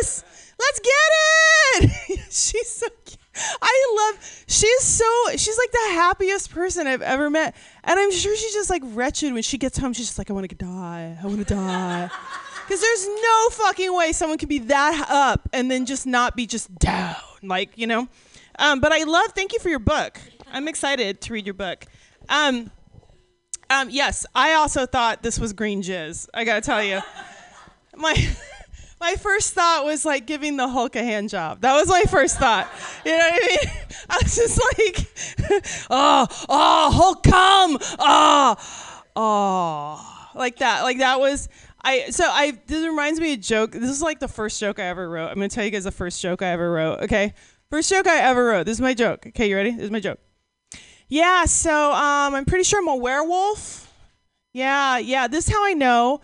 this, 0.00 0.24
let's 0.58 0.80
get 0.80 1.90
it. 1.90 2.20
she's 2.30 2.70
so 2.70 2.86
cute. 3.04 3.18
I 3.62 4.12
love, 4.12 4.44
she's 4.46 4.82
so, 4.82 5.06
she's 5.36 5.58
like 5.58 5.72
the 5.72 5.94
happiest 5.94 6.50
person 6.50 6.86
I've 6.86 7.02
ever 7.02 7.30
met. 7.30 7.56
And 7.82 7.98
I'm 7.98 8.12
sure 8.12 8.36
she's 8.36 8.52
just 8.52 8.70
like 8.70 8.82
wretched 8.84 9.32
when 9.32 9.42
she 9.42 9.58
gets 9.58 9.78
home. 9.78 9.92
She's 9.94 10.06
just 10.06 10.18
like, 10.18 10.30
I 10.30 10.34
want 10.34 10.48
to 10.48 10.54
die. 10.54 11.16
I 11.20 11.26
want 11.26 11.46
to 11.46 11.54
die. 11.54 12.10
Because 12.62 12.80
there's 12.80 13.08
no 13.08 13.48
fucking 13.50 13.92
way 13.92 14.12
someone 14.12 14.38
could 14.38 14.48
be 14.48 14.60
that 14.60 15.06
up 15.10 15.48
and 15.52 15.68
then 15.68 15.84
just 15.84 16.06
not 16.06 16.36
be 16.36 16.46
just 16.46 16.72
down. 16.76 17.16
Like, 17.42 17.70
you 17.74 17.88
know? 17.88 18.08
Um, 18.58 18.80
but 18.80 18.92
I 18.92 19.04
love, 19.04 19.32
thank 19.34 19.52
you 19.52 19.58
for 19.58 19.68
your 19.68 19.78
book. 19.78 20.18
I'm 20.50 20.68
excited 20.68 21.20
to 21.22 21.32
read 21.32 21.46
your 21.46 21.54
book. 21.54 21.86
Um, 22.28 22.70
um, 23.70 23.88
yes, 23.90 24.26
I 24.34 24.54
also 24.54 24.86
thought 24.86 25.22
this 25.22 25.38
was 25.38 25.52
green 25.52 25.82
jizz. 25.82 26.28
I 26.34 26.44
gotta 26.44 26.60
tell 26.60 26.82
you. 26.82 27.00
My. 27.96 28.14
My 29.02 29.16
first 29.16 29.52
thought 29.52 29.84
was 29.84 30.04
like 30.04 30.28
giving 30.28 30.56
the 30.56 30.68
Hulk 30.68 30.94
a 30.94 31.02
hand 31.02 31.28
job. 31.28 31.62
That 31.62 31.74
was 31.74 31.88
my 31.88 32.04
first 32.04 32.38
thought. 32.38 32.70
You 33.04 33.10
know 33.10 33.18
what 33.18 33.34
I 33.34 33.46
mean? 33.48 33.72
I 34.10 34.18
was 34.22 34.36
just 34.36 34.60
like, 34.78 35.86
oh, 35.90 36.28
oh, 36.48 36.90
Hulk, 36.92 37.24
come, 37.24 37.78
oh, 37.98 38.56
oh, 39.16 40.28
like 40.36 40.58
that. 40.58 40.82
Like 40.84 40.98
that 40.98 41.18
was. 41.18 41.48
I 41.84 42.10
so 42.10 42.26
I 42.26 42.56
this 42.68 42.86
reminds 42.86 43.18
me 43.18 43.32
of 43.32 43.38
a 43.40 43.42
joke. 43.42 43.72
This 43.72 43.90
is 43.90 44.02
like 44.02 44.20
the 44.20 44.28
first 44.28 44.60
joke 44.60 44.78
I 44.78 44.84
ever 44.84 45.10
wrote. 45.10 45.30
I'm 45.30 45.34
gonna 45.34 45.48
tell 45.48 45.64
you 45.64 45.72
guys 45.72 45.82
the 45.82 45.90
first 45.90 46.22
joke 46.22 46.40
I 46.40 46.50
ever 46.50 46.70
wrote. 46.70 47.00
Okay, 47.00 47.34
first 47.72 47.88
joke 47.88 48.06
I 48.06 48.18
ever 48.18 48.44
wrote. 48.44 48.66
This 48.66 48.76
is 48.76 48.80
my 48.82 48.92
joke. 48.92 49.28
Okay, 49.28 49.48
you 49.48 49.56
ready? 49.56 49.70
This 49.70 49.84
is 49.84 49.90
my 49.90 49.98
joke. 49.98 50.18
Yeah. 51.08 51.46
So 51.46 51.92
um, 51.92 52.34
I'm 52.34 52.44
pretty 52.44 52.64
sure 52.64 52.80
I'm 52.80 52.88
a 52.88 52.96
werewolf. 52.96 53.90
Yeah, 54.52 54.98
yeah. 54.98 55.26
This 55.26 55.48
is 55.48 55.54
how 55.54 55.64
I 55.64 55.72
know. 55.72 56.20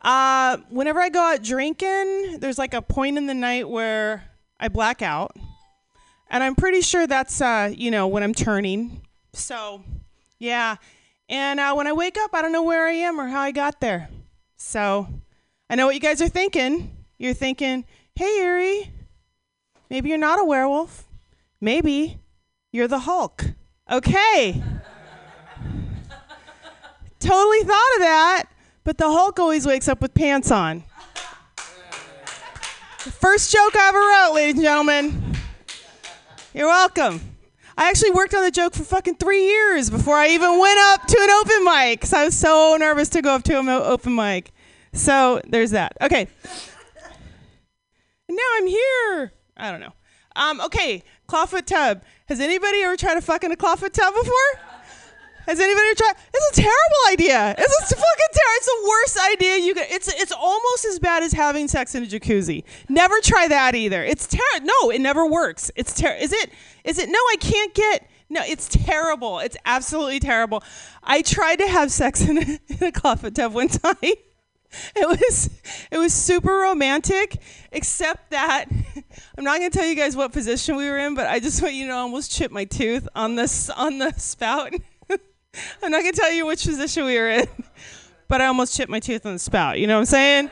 Uh, 0.00 0.58
whenever 0.70 1.00
I 1.00 1.08
go 1.08 1.20
out 1.20 1.42
drinking, 1.42 2.38
there's 2.38 2.56
like 2.56 2.72
a 2.72 2.80
point 2.80 3.18
in 3.18 3.26
the 3.26 3.34
night 3.34 3.68
where 3.68 4.22
I 4.60 4.68
black 4.68 5.02
out, 5.02 5.34
and 6.30 6.44
I'm 6.44 6.54
pretty 6.54 6.82
sure 6.82 7.08
that's 7.08 7.40
uh, 7.40 7.72
you 7.76 7.90
know 7.90 8.06
when 8.06 8.22
I'm 8.22 8.34
turning. 8.34 9.02
So, 9.32 9.82
yeah. 10.38 10.76
And 11.28 11.58
uh, 11.58 11.74
when 11.74 11.88
I 11.88 11.92
wake 11.92 12.16
up, 12.16 12.30
I 12.32 12.42
don't 12.42 12.52
know 12.52 12.62
where 12.62 12.86
I 12.86 12.92
am 12.92 13.20
or 13.20 13.26
how 13.26 13.40
I 13.40 13.50
got 13.50 13.80
there. 13.80 14.08
So, 14.56 15.08
I 15.68 15.74
know 15.74 15.86
what 15.86 15.96
you 15.96 16.00
guys 16.00 16.22
are 16.22 16.28
thinking. 16.28 16.96
You're 17.18 17.34
thinking, 17.34 17.86
"Hey, 18.14 18.38
Erie, 18.40 18.92
maybe 19.92 20.08
you're 20.08 20.18
not 20.18 20.40
a 20.40 20.44
werewolf. 20.44 21.06
Maybe 21.60 22.18
you're 22.72 22.88
the 22.88 23.00
Hulk." 23.00 23.44
Okay. 23.90 24.62
totally 27.20 27.60
thought 27.60 27.94
of 27.96 28.00
that. 28.00 28.44
But 28.84 28.98
the 28.98 29.08
Hulk 29.08 29.38
always 29.38 29.66
wakes 29.66 29.86
up 29.86 30.00
with 30.00 30.14
pants 30.14 30.50
on. 30.50 30.82
The 33.04 33.10
first 33.10 33.52
joke 33.52 33.76
I 33.76 33.88
ever 33.88 33.98
wrote, 33.98 34.34
ladies 34.34 34.54
and 34.54 34.62
gentlemen. 34.62 35.36
You're 36.54 36.68
welcome. 36.68 37.20
I 37.76 37.88
actually 37.88 38.10
worked 38.12 38.34
on 38.34 38.42
the 38.42 38.50
joke 38.50 38.74
for 38.74 38.84
fucking 38.84 39.16
three 39.16 39.46
years 39.46 39.90
before 39.90 40.16
I 40.16 40.28
even 40.28 40.58
went 40.58 40.78
up 40.78 41.06
to 41.06 41.18
an 41.20 41.30
open 41.30 41.64
mic 41.64 42.00
because 42.00 42.12
I 42.12 42.24
was 42.24 42.36
so 42.36 42.76
nervous 42.78 43.08
to 43.10 43.22
go 43.22 43.34
up 43.34 43.42
to 43.44 43.58
an 43.58 43.68
open 43.68 44.14
mic. 44.14 44.52
So 44.92 45.40
there's 45.46 45.70
that. 45.70 45.96
Okay. 46.00 46.28
And 48.28 48.36
now 48.36 48.50
I'm 48.56 48.66
here. 48.66 49.32
I 49.56 49.70
don't 49.70 49.80
know. 49.80 49.92
Um, 50.34 50.60
okay, 50.62 51.02
clawfoot 51.28 51.66
tub. 51.66 52.02
Has 52.26 52.40
anybody 52.40 52.82
ever 52.82 52.96
tried 52.96 53.14
to 53.14 53.20
fuck 53.20 53.44
in 53.44 53.52
a 53.52 53.56
clawfoot 53.56 53.92
tub 53.92 54.14
before? 54.14 54.60
Has 55.46 55.58
anybody 55.58 55.94
tried? 55.96 56.14
It's 56.32 56.58
a 56.58 56.62
terrible 56.62 57.10
idea. 57.10 57.54
It's 57.58 57.92
a 57.92 57.96
fucking 57.96 58.32
terrible. 58.32 58.56
It's 58.56 58.66
the 58.66 58.88
worst 58.88 59.32
idea 59.32 59.56
you 59.66 59.74
can. 59.74 59.86
It's 59.90 60.08
it's 60.08 60.30
almost 60.32 60.84
as 60.84 61.00
bad 61.00 61.22
as 61.24 61.32
having 61.32 61.66
sex 61.66 61.94
in 61.96 62.04
a 62.04 62.06
jacuzzi. 62.06 62.62
Never 62.88 63.20
try 63.20 63.48
that 63.48 63.74
either. 63.74 64.04
It's 64.04 64.28
terrible. 64.28 64.66
No, 64.82 64.90
it 64.90 65.00
never 65.00 65.26
works. 65.26 65.70
It's 65.74 65.94
ter- 65.94 66.14
Is 66.14 66.32
it? 66.32 66.50
Is 66.84 66.98
it? 66.98 67.08
No, 67.08 67.18
I 67.18 67.36
can't 67.40 67.74
get. 67.74 68.08
No, 68.30 68.40
it's 68.46 68.68
terrible. 68.68 69.40
It's 69.40 69.56
absolutely 69.66 70.20
terrible. 70.20 70.62
I 71.02 71.22
tried 71.22 71.56
to 71.56 71.66
have 71.66 71.90
sex 71.90 72.22
in 72.22 72.38
a, 72.38 72.40
in 72.40 72.58
a 72.88 72.92
clawfoot 72.92 73.34
tub 73.34 73.52
one 73.52 73.68
time. 73.68 73.94
It 74.96 75.06
was 75.06 75.50
it 75.90 75.98
was 75.98 76.12
super 76.12 76.50
romantic, 76.50 77.38
except 77.72 78.30
that 78.30 78.66
I'm 79.38 79.44
not 79.44 79.58
gonna 79.58 79.70
tell 79.70 79.86
you 79.86 79.94
guys 79.94 80.16
what 80.16 80.32
position 80.32 80.76
we 80.76 80.88
were 80.88 80.98
in, 80.98 81.14
but 81.14 81.26
I 81.26 81.40
just 81.40 81.62
want 81.62 81.74
you 81.74 81.84
to 81.84 81.88
know 81.88 81.96
I 81.96 82.00
almost 82.00 82.32
chipped 82.32 82.52
my 82.52 82.64
tooth 82.64 83.08
on 83.14 83.36
this 83.36 83.70
on 83.70 83.98
the 83.98 84.12
spout. 84.12 84.72
I'm 85.82 85.90
not 85.90 86.00
gonna 86.00 86.12
tell 86.12 86.32
you 86.32 86.46
which 86.46 86.64
position 86.64 87.04
we 87.04 87.18
were 87.18 87.30
in, 87.30 87.46
but 88.28 88.40
I 88.40 88.46
almost 88.46 88.76
chipped 88.76 88.90
my 88.90 89.00
tooth 89.00 89.26
on 89.26 89.34
the 89.34 89.38
spout. 89.38 89.78
You 89.78 89.86
know 89.86 89.94
what 89.94 90.00
I'm 90.00 90.06
saying? 90.06 90.50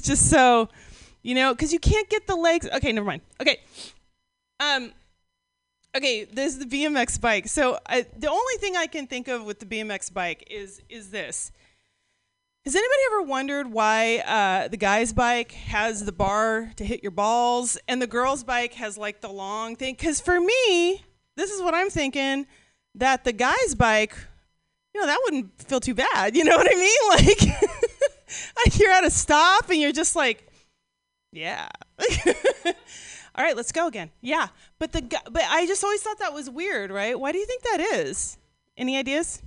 Just 0.00 0.30
so, 0.30 0.68
you 1.22 1.34
know, 1.34 1.54
because 1.54 1.72
you 1.72 1.78
can't 1.78 2.08
get 2.08 2.26
the 2.26 2.36
legs. 2.36 2.68
Okay, 2.74 2.92
never 2.92 3.06
mind. 3.06 3.22
Okay, 3.40 3.58
um, 4.60 4.92
okay, 5.96 6.24
there's 6.24 6.58
the 6.58 6.64
BMX 6.64 7.20
bike. 7.20 7.48
So 7.48 7.78
I, 7.86 8.06
the 8.16 8.30
only 8.30 8.54
thing 8.58 8.76
I 8.76 8.86
can 8.86 9.06
think 9.06 9.28
of 9.28 9.44
with 9.44 9.60
the 9.60 9.66
BMX 9.66 10.12
bike 10.12 10.46
is 10.50 10.80
is 10.88 11.10
this. 11.10 11.52
Has 12.64 12.74
anybody 12.74 13.00
ever 13.06 13.22
wondered 13.22 13.72
why 13.72 14.18
uh, 14.18 14.68
the 14.68 14.76
guy's 14.76 15.12
bike 15.12 15.52
has 15.52 16.04
the 16.04 16.12
bar 16.12 16.72
to 16.76 16.84
hit 16.84 17.02
your 17.02 17.12
balls 17.12 17.78
and 17.88 18.02
the 18.02 18.06
girl's 18.06 18.44
bike 18.44 18.74
has 18.74 18.98
like 18.98 19.20
the 19.20 19.28
long 19.28 19.74
thing? 19.76 19.94
Because 19.94 20.20
for 20.20 20.38
me, 20.38 21.02
this 21.36 21.50
is 21.50 21.62
what 21.62 21.74
I'm 21.74 21.88
thinking 21.88 22.46
that 22.96 23.24
the 23.24 23.32
guy's 23.32 23.74
bike, 23.74 24.14
you 24.92 25.00
know, 25.00 25.06
that 25.06 25.18
wouldn't 25.24 25.62
feel 25.62 25.80
too 25.80 25.94
bad. 25.94 26.36
You 26.36 26.44
know 26.44 26.56
what 26.56 26.68
I 26.70 26.74
mean? 26.74 26.88
Like, 27.08 27.62
like 28.66 28.78
you're 28.78 28.90
at 28.90 29.04
a 29.04 29.10
stop 29.10 29.70
and 29.70 29.80
you're 29.80 29.92
just 29.92 30.14
like, 30.14 30.46
yeah. 31.32 31.68
All 33.34 33.44
right, 33.44 33.56
let's 33.56 33.72
go 33.72 33.86
again. 33.86 34.10
Yeah, 34.20 34.48
but 34.78 34.92
the 34.92 35.02
but 35.30 35.42
I 35.48 35.66
just 35.66 35.84
always 35.84 36.02
thought 36.02 36.18
that 36.18 36.34
was 36.34 36.50
weird, 36.50 36.90
right? 36.90 37.18
Why 37.18 37.32
do 37.32 37.38
you 37.38 37.46
think 37.46 37.62
that 37.62 37.80
is? 37.80 38.36
Any 38.76 38.96
ideas? 38.96 39.42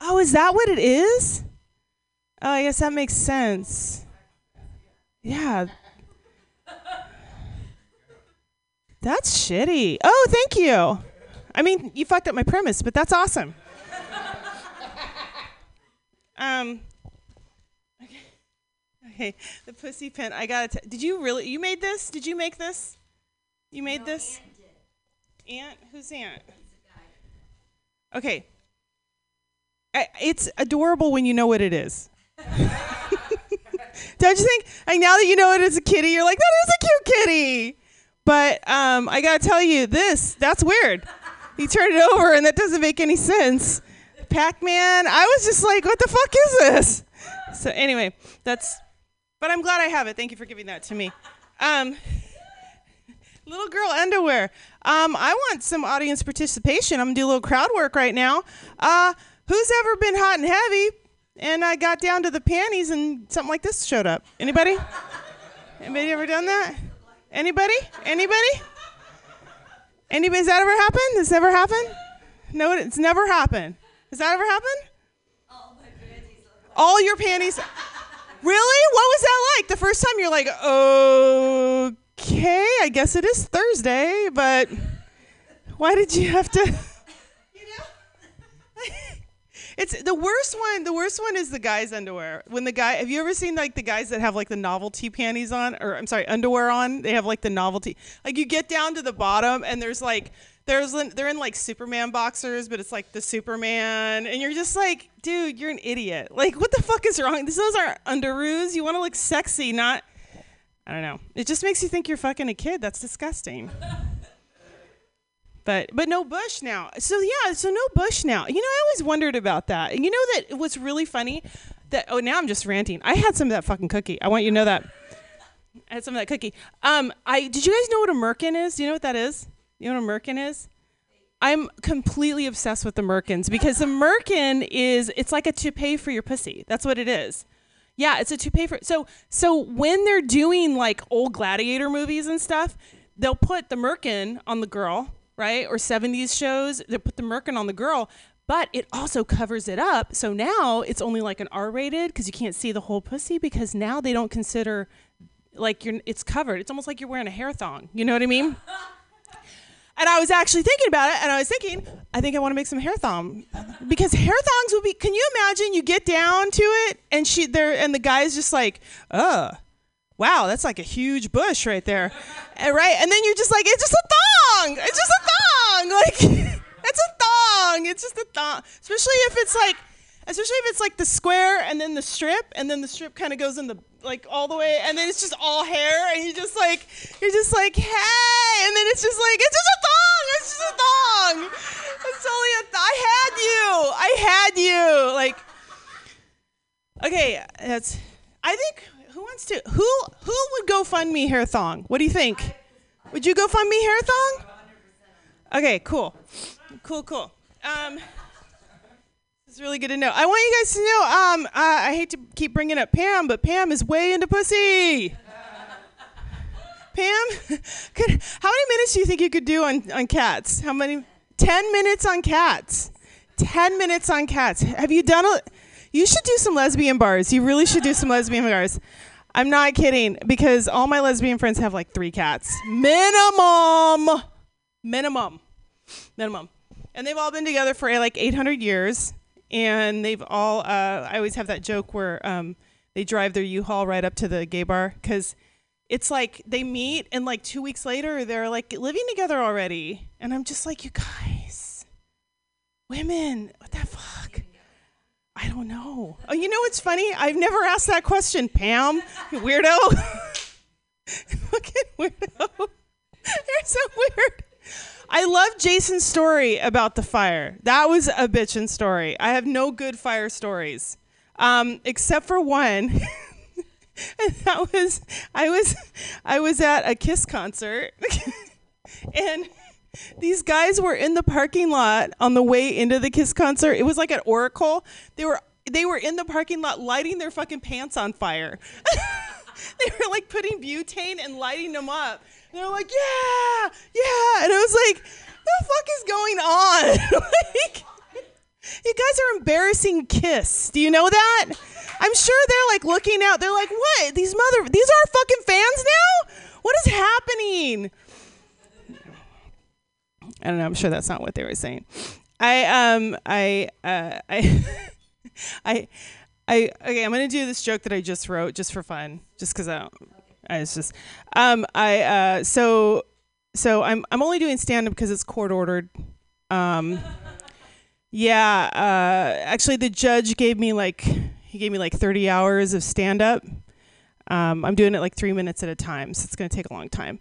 Oh, 0.00 0.18
is 0.18 0.32
that 0.32 0.54
what 0.54 0.68
it 0.68 0.78
is? 0.78 1.44
Oh, 2.42 2.50
I 2.50 2.62
guess 2.62 2.78
that 2.78 2.92
makes 2.92 3.14
sense. 3.14 4.04
Yeah. 5.22 5.66
That's 9.02 9.36
shitty. 9.36 9.98
Oh, 10.02 10.26
thank 10.30 10.56
you. 10.56 10.98
I 11.54 11.62
mean, 11.62 11.90
you 11.94 12.04
fucked 12.04 12.28
up 12.28 12.34
my 12.34 12.42
premise, 12.42 12.82
but 12.82 12.94
that's 12.94 13.12
awesome. 13.12 13.54
um. 16.38 16.80
Okay. 18.02 18.20
Okay, 19.14 19.34
the 19.66 19.72
pussy 19.72 20.10
pin. 20.10 20.32
I 20.32 20.46
gotta. 20.46 20.80
T- 20.80 20.88
did 20.88 21.02
you 21.02 21.22
really? 21.22 21.48
You 21.48 21.58
made 21.58 21.80
this? 21.80 22.10
Did 22.10 22.26
you 22.26 22.36
make 22.36 22.58
this? 22.58 22.96
You 23.70 23.82
made 23.82 24.04
this? 24.04 24.40
Ant? 25.48 25.78
Who's 25.92 26.12
Ant? 26.12 26.42
Okay. 28.14 28.46
It's 29.94 30.48
adorable 30.56 31.12
when 31.12 31.24
you 31.24 31.34
know 31.34 31.46
what 31.46 31.60
it 31.60 31.72
is. 31.72 32.10
Don't 34.18 34.38
you 34.38 34.44
think? 34.44 34.66
Like 34.86 35.00
now 35.00 35.16
that 35.16 35.26
you 35.26 35.36
know 35.36 35.52
it 35.52 35.60
is 35.60 35.76
a 35.76 35.80
kitty, 35.80 36.08
you're 36.08 36.24
like, 36.24 36.38
that 36.38 36.52
is 36.64 36.74
a 36.74 36.86
cute 36.86 37.04
kitty. 37.16 37.78
But 38.24 38.68
um, 38.68 39.08
I 39.08 39.20
gotta 39.20 39.46
tell 39.46 39.62
you, 39.62 39.86
this 39.86 40.34
that's 40.34 40.62
weird. 40.62 41.06
You 41.58 41.66
turn 41.66 41.92
it 41.92 42.12
over 42.12 42.32
and 42.32 42.46
that 42.46 42.56
doesn't 42.56 42.80
make 42.80 43.00
any 43.00 43.16
sense. 43.16 43.82
Pac-Man. 44.28 45.06
I 45.08 45.34
was 45.36 45.44
just 45.44 45.64
like, 45.64 45.84
what 45.84 45.98
the 45.98 46.08
fuck 46.08 46.34
is 46.46 46.58
this? 46.58 47.04
So 47.60 47.70
anyway, 47.70 48.14
that's. 48.44 48.76
But 49.40 49.50
I'm 49.50 49.62
glad 49.62 49.80
I 49.80 49.86
have 49.86 50.06
it. 50.06 50.16
Thank 50.16 50.30
you 50.30 50.36
for 50.36 50.44
giving 50.44 50.66
that 50.66 50.82
to 50.84 50.94
me. 50.94 51.10
Um, 51.60 51.96
little 53.46 53.68
girl 53.68 53.88
underwear. 53.88 54.44
Um, 54.82 55.16
I 55.16 55.34
want 55.34 55.62
some 55.62 55.84
audience 55.84 56.22
participation. 56.22 57.00
I'm 57.00 57.08
gonna 57.08 57.14
do 57.14 57.26
a 57.26 57.28
little 57.28 57.40
crowd 57.40 57.70
work 57.74 57.96
right 57.96 58.14
now. 58.14 58.44
Uh, 58.78 59.14
who's 59.50 59.70
ever 59.80 59.96
been 59.96 60.14
hot 60.16 60.38
and 60.38 60.48
heavy? 60.48 60.96
And 61.36 61.64
I 61.64 61.74
got 61.74 62.00
down 62.00 62.22
to 62.22 62.30
the 62.30 62.40
panties 62.40 62.90
and 62.90 63.30
something 63.32 63.48
like 63.48 63.62
this 63.62 63.84
showed 63.84 64.06
up. 64.06 64.24
Anybody? 64.38 64.76
Anybody 65.80 66.12
ever 66.12 66.24
done 66.26 66.46
that? 66.46 66.76
Anybody? 67.32 67.74
Anybody? 68.04 68.62
Anybody? 70.10 70.38
Has 70.38 70.46
that 70.46 70.60
ever 70.60 70.70
happened? 70.70 71.16
Has 71.16 71.30
never 71.30 71.50
happened? 71.50 71.96
No, 72.52 72.72
it's 72.72 72.98
never 72.98 73.26
happened. 73.26 73.74
Has 74.10 74.20
that 74.20 74.34
ever 74.34 74.44
happened? 74.44 74.90
All 75.50 75.76
my 75.80 75.88
panties. 75.98 76.44
All 76.76 77.00
your 77.00 77.16
panties. 77.16 77.58
Really? 78.42 78.84
What 78.92 79.06
was 79.08 79.20
that 79.22 79.42
like? 79.56 79.68
The 79.68 79.76
first 79.76 80.02
time 80.02 80.12
you're 80.18 80.30
like, 80.30 80.48
okay, 82.18 82.66
I 82.82 82.88
guess 82.92 83.16
it 83.16 83.24
is 83.24 83.44
Thursday, 83.46 84.28
but 84.32 84.68
why 85.76 85.94
did 85.94 86.14
you 86.14 86.28
have 86.28 86.48
to? 86.50 86.74
It's 89.80 90.02
the 90.02 90.14
worst 90.14 90.58
one. 90.58 90.84
The 90.84 90.92
worst 90.92 91.18
one 91.22 91.36
is 91.38 91.48
the 91.48 91.58
guy's 91.58 91.90
underwear. 91.90 92.42
When 92.48 92.64
the 92.64 92.72
guy, 92.72 92.92
have 92.96 93.08
you 93.08 93.18
ever 93.18 93.32
seen 93.32 93.54
like 93.54 93.74
the 93.74 93.82
guys 93.82 94.10
that 94.10 94.20
have 94.20 94.36
like 94.36 94.50
the 94.50 94.56
novelty 94.56 95.08
panties 95.08 95.52
on, 95.52 95.74
or 95.80 95.96
I'm 95.96 96.06
sorry, 96.06 96.28
underwear 96.28 96.68
on? 96.68 97.00
They 97.00 97.14
have 97.14 97.24
like 97.24 97.40
the 97.40 97.48
novelty. 97.48 97.96
Like 98.22 98.36
you 98.36 98.44
get 98.44 98.68
down 98.68 98.94
to 98.96 99.02
the 99.02 99.14
bottom 99.14 99.64
and 99.64 99.80
there's 99.80 100.02
like 100.02 100.32
there's 100.66 100.92
they're 100.92 101.28
in 101.28 101.38
like 101.38 101.56
Superman 101.56 102.10
boxers, 102.10 102.68
but 102.68 102.78
it's 102.78 102.92
like 102.92 103.12
the 103.12 103.22
Superman, 103.22 104.26
and 104.26 104.38
you're 104.42 104.52
just 104.52 104.76
like, 104.76 105.08
dude, 105.22 105.58
you're 105.58 105.70
an 105.70 105.80
idiot. 105.82 106.28
Like 106.30 106.60
what 106.60 106.72
the 106.72 106.82
fuck 106.82 107.06
is 107.06 107.18
wrong? 107.18 107.46
These 107.46 107.56
those 107.56 107.74
are 107.74 107.96
underoos. 108.06 108.74
You 108.74 108.84
want 108.84 108.96
to 108.96 109.00
look 109.00 109.14
sexy, 109.14 109.72
not. 109.72 110.04
I 110.86 110.92
don't 110.92 111.02
know. 111.02 111.20
It 111.34 111.46
just 111.46 111.62
makes 111.62 111.82
you 111.82 111.88
think 111.88 112.06
you're 112.06 112.18
fucking 112.18 112.50
a 112.50 112.54
kid. 112.54 112.82
That's 112.82 113.00
disgusting. 113.00 113.70
But 115.64 115.90
but 115.92 116.08
no 116.08 116.24
bush 116.24 116.62
now. 116.62 116.90
So 116.98 117.20
yeah, 117.20 117.52
so 117.52 117.70
no 117.70 117.80
bush 117.94 118.24
now. 118.24 118.46
You 118.46 118.54
know, 118.54 118.60
I 118.60 118.82
always 118.86 119.02
wondered 119.02 119.36
about 119.36 119.66
that. 119.68 119.98
You 119.98 120.10
know 120.10 120.18
that 120.34 120.58
what's 120.58 120.76
really 120.76 121.04
funny 121.04 121.42
that 121.90 122.06
oh 122.08 122.18
now 122.18 122.38
I'm 122.38 122.46
just 122.46 122.66
ranting. 122.66 123.00
I 123.02 123.14
had 123.14 123.36
some 123.36 123.48
of 123.48 123.50
that 123.50 123.64
fucking 123.64 123.88
cookie. 123.88 124.20
I 124.22 124.28
want 124.28 124.44
you 124.44 124.50
to 124.50 124.54
know 124.54 124.64
that. 124.64 124.86
I 125.90 125.94
had 125.94 126.04
some 126.04 126.14
of 126.14 126.20
that 126.20 126.26
cookie. 126.26 126.54
Um 126.82 127.12
I 127.26 127.48
did 127.48 127.66
you 127.66 127.72
guys 127.72 127.88
know 127.90 128.00
what 128.00 128.10
a 128.10 128.14
merkin 128.14 128.56
is? 128.66 128.76
Do 128.76 128.82
you 128.82 128.88
know 128.88 128.94
what 128.94 129.02
that 129.02 129.16
is? 129.16 129.48
You 129.78 129.92
know 129.92 130.00
what 130.00 130.16
a 130.16 130.20
merkin 130.20 130.48
is? 130.48 130.68
I'm 131.42 131.70
completely 131.82 132.46
obsessed 132.46 132.84
with 132.84 132.96
the 132.96 133.02
merkins 133.02 133.50
because 133.50 133.78
the 133.78 133.86
merkin 133.86 134.66
is 134.70 135.12
it's 135.16 135.32
like 135.32 135.46
a 135.46 135.52
toupee 135.52 135.96
for 135.96 136.10
your 136.10 136.22
pussy. 136.22 136.64
That's 136.68 136.84
what 136.84 136.98
it 136.98 137.08
is. 137.08 137.44
Yeah, 137.96 138.18
it's 138.20 138.30
a 138.30 138.36
toupee 138.36 138.66
for 138.66 138.78
so 138.82 139.06
so 139.28 139.56
when 139.56 140.04
they're 140.04 140.22
doing 140.22 140.76
like 140.76 141.02
old 141.10 141.32
gladiator 141.32 141.88
movies 141.88 142.26
and 142.26 142.40
stuff, 142.40 142.76
they'll 143.16 143.34
put 143.34 143.68
the 143.68 143.76
merkin 143.76 144.40
on 144.46 144.60
the 144.60 144.66
girl, 144.66 145.12
right? 145.40 145.66
Or 145.66 145.76
70s 145.76 146.36
shows, 146.36 146.82
they 146.88 146.98
put 146.98 147.16
the 147.16 147.22
merkin 147.24 147.56
on 147.56 147.66
the 147.66 147.72
girl, 147.72 148.08
but 148.46 148.68
it 148.72 148.86
also 148.92 149.24
covers 149.24 149.66
it 149.66 149.78
up. 149.78 150.14
So 150.14 150.32
now 150.32 150.82
it's 150.82 151.00
only 151.00 151.20
like 151.20 151.40
an 151.40 151.48
R-rated 151.50 152.08
because 152.10 152.26
you 152.26 152.32
can't 152.32 152.54
see 152.54 152.70
the 152.70 152.82
whole 152.82 153.00
pussy 153.00 153.38
because 153.38 153.74
now 153.74 154.00
they 154.00 154.12
don't 154.12 154.30
consider 154.30 154.88
like 155.54 155.84
you're 155.84 156.00
it's 156.06 156.22
covered. 156.22 156.60
It's 156.60 156.70
almost 156.70 156.86
like 156.86 157.00
you're 157.00 157.10
wearing 157.10 157.26
a 157.26 157.30
hair 157.30 157.52
thong. 157.52 157.88
You 157.94 158.04
know 158.04 158.12
what 158.12 158.22
I 158.22 158.26
mean? 158.26 158.56
And 160.00 160.08
I 160.08 160.18
was 160.18 160.30
actually 160.30 160.62
thinking 160.62 160.86
about 160.88 161.10
it, 161.10 161.22
and 161.22 161.30
I 161.30 161.38
was 161.40 161.48
thinking, 161.48 161.86
I 162.14 162.22
think 162.22 162.34
I 162.34 162.38
want 162.38 162.52
to 162.52 162.54
make 162.54 162.66
some 162.66 162.78
hair 162.78 162.96
thong 162.96 163.44
because 163.86 164.12
hair 164.12 164.32
thongs 164.34 164.72
would 164.72 164.82
be. 164.82 164.94
Can 164.94 165.12
you 165.12 165.30
imagine? 165.36 165.74
You 165.74 165.82
get 165.82 166.06
down 166.06 166.50
to 166.50 166.62
it, 166.62 167.00
and 167.12 167.26
she 167.26 167.46
there, 167.46 167.74
and 167.74 167.94
the 167.94 167.98
guy's 167.98 168.34
just 168.34 168.50
like, 168.50 168.80
"Uh, 169.10 169.52
wow, 170.16 170.46
that's 170.46 170.64
like 170.64 170.78
a 170.78 170.82
huge 170.82 171.30
bush 171.32 171.66
right 171.66 171.84
there, 171.84 172.12
and, 172.56 172.74
right?" 172.74 172.96
And 172.98 173.12
then 173.12 173.18
you're 173.24 173.34
just 173.34 173.50
like, 173.50 173.66
"It's 173.66 173.82
just 173.82 173.92
a 173.92 174.08
thong. 174.60 174.76
It's 174.78 174.98
just 174.98 175.10
a 175.10 175.22
thong. 175.22 175.30
Like, 175.90 176.22
it's 176.22 177.00
a 177.00 177.12
thong. 177.18 177.86
It's 177.86 178.02
just 178.02 178.16
a 178.18 178.26
thong." 178.34 178.62
Especially 178.80 179.14
if 179.28 179.36
it's 179.38 179.54
like, 179.54 179.76
especially 180.26 180.56
if 180.56 180.70
it's 180.70 180.80
like 180.80 180.96
the 180.96 181.06
square 181.06 181.60
and 181.62 181.80
then 181.80 181.94
the 181.94 182.02
strip, 182.02 182.52
and 182.54 182.68
then 182.68 182.80
the 182.80 182.88
strip 182.88 183.14
kind 183.14 183.32
of 183.32 183.38
goes 183.38 183.56
in 183.56 183.66
the 183.66 183.78
like 184.02 184.26
all 184.28 184.48
the 184.48 184.56
way, 184.56 184.78
and 184.82 184.96
then 184.96 185.08
it's 185.08 185.20
just 185.20 185.34
all 185.40 185.64
hair, 185.64 186.14
and 186.14 186.24
you 186.24 186.34
just 186.34 186.56
like, 186.56 186.86
you're 187.20 187.30
just 187.30 187.52
like, 187.52 187.76
hey, 187.76 188.66
and 188.66 188.76
then 188.76 188.84
it's 188.88 189.02
just 189.02 189.18
like, 189.18 189.38
it's 189.40 189.56
just 189.56 189.70
a 189.76 189.80
thong. 189.86 190.24
It's 190.36 190.50
just 190.50 190.62
a 190.62 190.74
thong. 190.82 191.50
It's 192.08 192.26
only 192.26 192.52
a. 192.58 192.62
Th- 192.62 192.74
I 192.74 192.94
had 193.08 193.32
you. 193.48 193.64
I 193.96 194.10
had 194.28 194.58
you. 194.58 195.14
Like, 195.14 195.38
okay, 197.04 197.44
that's. 197.58 197.98
I 198.42 198.56
think 198.56 198.88
who 199.12 199.20
wants 199.20 199.44
to 199.46 199.62
who 199.70 199.88
who 200.24 200.36
would 200.52 200.68
go 200.68 200.84
fund 200.84 201.12
me 201.12 201.26
hair 201.26 201.46
thong? 201.46 201.84
What 201.88 201.98
do 201.98 202.04
you 202.04 202.10
think? 202.10 202.54
Would 203.12 203.26
you 203.26 203.34
go 203.34 203.48
fund 203.48 203.68
me 203.68 203.82
hair 203.82 204.00
thong? 204.02 204.49
Okay, 205.52 205.80
cool, 205.80 206.14
cool, 206.82 207.02
cool. 207.02 207.30
Um, 207.64 207.98
it's 209.46 209.60
really 209.60 209.78
good 209.80 209.88
to 209.88 209.96
know. 209.96 210.12
I 210.14 210.26
want 210.26 210.40
you 210.40 210.60
guys 210.60 210.72
to 210.74 210.80
know. 210.80 211.02
Um, 211.04 211.46
uh, 211.46 211.88
I 211.88 211.94
hate 211.94 212.10
to 212.10 212.18
keep 212.36 212.54
bringing 212.54 212.78
up 212.78 212.92
Pam, 212.92 213.26
but 213.26 213.42
Pam 213.42 213.72
is 213.72 213.84
way 213.84 214.12
into 214.12 214.28
pussy. 214.28 215.14
Pam, 216.94 217.26
could, 217.94 218.22
how 218.40 218.48
many 218.48 218.64
minutes 218.68 218.94
do 218.94 219.00
you 219.00 219.06
think 219.06 219.20
you 219.20 219.30
could 219.30 219.44
do 219.44 219.64
on, 219.64 219.90
on 219.90 220.06
cats? 220.06 220.60
How 220.60 220.72
many? 220.72 221.04
Ten 221.36 221.72
minutes 221.72 222.06
on 222.06 222.22
cats. 222.22 222.92
Ten 223.36 223.78
minutes 223.78 224.08
on 224.10 224.26
cats. 224.26 224.62
Have 224.62 224.92
you 224.92 225.02
done 225.02 225.24
a? 225.24 225.40
You 225.92 226.06
should 226.06 226.22
do 226.22 226.34
some 226.36 226.54
lesbian 226.54 226.98
bars. 226.98 227.32
You 227.32 227.42
really 227.42 227.66
should 227.66 227.82
do 227.82 227.94
some 227.94 228.08
lesbian 228.08 228.44
bars. 228.44 228.78
I'm 229.34 229.50
not 229.50 229.74
kidding 229.74 230.18
because 230.26 230.68
all 230.68 230.86
my 230.86 231.00
lesbian 231.00 231.38
friends 231.38 231.58
have 231.58 231.74
like 231.74 231.92
three 231.92 232.10
cats 232.10 232.54
minimum, 232.68 234.22
minimum, 234.82 235.40
minimum, 236.16 236.48
and 236.94 237.06
they've 237.06 237.16
all 237.16 237.30
been 237.30 237.44
together 237.44 237.74
for 237.74 237.90
like 237.98 238.16
800 238.16 238.62
years. 238.62 239.12
And 239.52 240.04
they've 240.04 240.22
all. 240.28 240.60
Uh, 240.60 241.08
I 241.10 241.16
always 241.16 241.34
have 241.34 241.48
that 241.48 241.62
joke 241.62 241.92
where 241.92 242.24
um, 242.24 242.54
they 242.94 243.02
drive 243.04 243.32
their 243.32 243.42
U-Haul 243.42 243.86
right 243.86 244.04
up 244.04 244.14
to 244.16 244.28
the 244.28 244.46
gay 244.46 244.62
bar 244.62 244.94
because 245.00 245.34
it's 245.88 246.10
like 246.10 246.40
they 246.46 246.62
meet 246.62 247.08
and 247.12 247.24
like 247.24 247.42
two 247.42 247.60
weeks 247.60 247.84
later 247.84 248.24
they're 248.24 248.48
like 248.48 248.72
living 248.72 249.04
together 249.10 249.38
already. 249.38 250.08
And 250.20 250.32
i'm 250.32 250.44
just 250.44 250.64
like 250.64 250.84
you 250.84 250.90
guys 250.90 251.84
women 252.88 253.52
what 253.58 253.70
the 253.72 253.78
fuck? 253.78 254.42
I 255.36 255.48
don't 255.48 255.68
know. 255.68 256.18
Oh 256.28 256.34
you 256.34 256.48
know 256.48 256.60
what's 256.60 256.80
funny? 256.80 257.12
I've 257.16 257.36
never 257.36 257.62
asked 257.64 257.86
that 257.86 258.04
question. 258.04 258.48
Pam 258.48 259.00
weirdo. 259.32 259.76
Fucking 261.06 261.82
weirdo. 261.98 262.48
You're 263.26 263.64
so 263.64 263.80
weird 263.96 264.44
I 265.12 265.24
love 265.24 265.58
Jason's 265.58 266.04
story 266.04 266.58
about 266.58 266.94
the 266.94 267.02
fire. 267.02 267.58
That 267.64 267.88
was 267.88 268.06
a 268.06 268.28
bitchin' 268.28 268.68
story. 268.68 269.18
I 269.18 269.30
have 269.30 269.44
no 269.44 269.72
good 269.72 269.98
fire 269.98 270.28
stories, 270.28 270.98
um, 271.36 271.80
except 271.84 272.26
for 272.26 272.40
one. 272.40 272.90
and 274.20 274.34
that 274.44 274.72
was 274.72 275.00
I 275.34 275.48
was 275.48 275.74
I 276.24 276.38
was 276.38 276.60
at 276.60 276.88
a 276.88 276.94
Kiss 276.94 277.26
concert, 277.26 277.90
and 279.14 279.48
these 280.18 280.42
guys 280.42 280.80
were 280.80 280.94
in 280.94 281.14
the 281.14 281.24
parking 281.24 281.70
lot 281.70 282.10
on 282.20 282.34
the 282.34 282.42
way 282.42 282.76
into 282.76 283.00
the 283.00 283.10
Kiss 283.10 283.32
concert. 283.32 283.72
It 283.72 283.82
was 283.82 283.98
like 283.98 284.12
at 284.12 284.22
Oracle. 284.24 284.84
They 285.16 285.24
were 285.24 285.40
they 285.68 285.84
were 285.84 285.98
in 285.98 286.14
the 286.14 286.24
parking 286.24 286.62
lot 286.62 286.80
lighting 286.80 287.18
their 287.18 287.32
fucking 287.32 287.60
pants 287.60 287.96
on 287.96 288.12
fire. 288.12 288.60
they 289.78 289.92
were 289.98 290.10
like 290.10 290.28
putting 290.28 290.60
butane 290.60 291.22
and 291.22 291.36
lighting 291.36 291.72
them 291.72 291.88
up. 291.88 292.22
And 292.52 292.60
they're 292.60 292.68
like, 292.68 292.90
yeah, 292.90 293.68
yeah, 293.94 294.44
and 294.44 294.52
I 294.52 294.58
was 294.58 294.76
like, 294.86 295.04
the 295.04 295.64
fuck 295.64 295.86
is 295.98 296.04
going 296.08 296.38
on? 296.38 297.22
like, 297.64 297.84
you 298.84 298.94
guys 298.94 299.20
are 299.20 299.38
embarrassing 299.38 300.06
Kiss. 300.06 300.70
Do 300.70 300.80
you 300.80 300.90
know 300.90 301.08
that? 301.08 301.46
I'm 302.00 302.14
sure 302.14 302.36
they're 302.48 302.74
like 302.74 302.84
looking 302.84 303.20
out. 303.22 303.40
They're 303.40 303.52
like, 303.52 303.70
what? 303.70 304.14
These 304.14 304.34
mother, 304.34 304.68
these 304.70 304.88
are 304.88 305.00
our 305.02 305.12
fucking 305.12 305.44
fans 305.46 305.84
now? 305.84 306.34
What 306.62 306.74
is 306.84 306.92
happening? 306.92 307.90
I 310.42 310.48
don't 310.48 310.58
know. 310.58 310.64
I'm 310.64 310.74
sure 310.74 310.90
that's 310.90 311.08
not 311.08 311.20
what 311.20 311.34
they 311.34 311.44
were 311.44 311.54
saying. 311.54 311.84
I 312.38 312.94
um 312.94 313.16
I 313.26 313.68
uh 313.84 314.20
I 314.28 314.64
I 315.64 315.88
I 316.50 316.70
okay. 316.82 317.04
I'm 317.04 317.12
gonna 317.12 317.28
do 317.28 317.46
this 317.46 317.62
joke 317.62 317.82
that 317.82 317.92
I 317.92 318.00
just 318.00 318.28
wrote 318.28 318.54
just 318.54 318.72
for 318.72 318.82
fun, 318.82 319.20
just 319.38 319.52
because 319.52 319.68
I, 319.68 319.88
I 320.48 320.58
was 320.58 320.74
just, 320.74 320.92
um, 321.36 321.64
I 321.76 322.00
uh, 322.02 322.44
so 322.44 323.04
so 323.54 323.84
I'm 323.84 324.04
I'm 324.10 324.20
only 324.20 324.40
doing 324.40 324.56
stand 324.56 324.88
up 324.88 324.92
because 324.92 325.12
it's 325.12 325.22
court 325.22 325.52
ordered. 325.52 325.88
Um, 326.50 326.98
yeah. 328.10 328.68
Uh, 328.72 329.44
actually, 329.44 329.76
the 329.76 329.90
judge 329.90 330.36
gave 330.36 330.58
me 330.58 330.72
like 330.72 331.02
he 331.44 331.58
gave 331.58 331.70
me 331.70 331.78
like 331.78 331.92
30 331.92 332.28
hours 332.28 332.74
of 332.74 332.82
stand 332.82 333.22
up. 333.22 333.44
Um, 334.26 334.64
I'm 334.64 334.74
doing 334.74 334.96
it 334.96 335.00
like 335.00 335.14
three 335.14 335.32
minutes 335.32 335.62
at 335.62 335.68
a 335.68 335.76
time, 335.76 336.12
so 336.14 336.24
it's 336.24 336.34
gonna 336.34 336.48
take 336.48 336.68
a 336.68 336.74
long 336.74 336.88
time. 336.88 337.20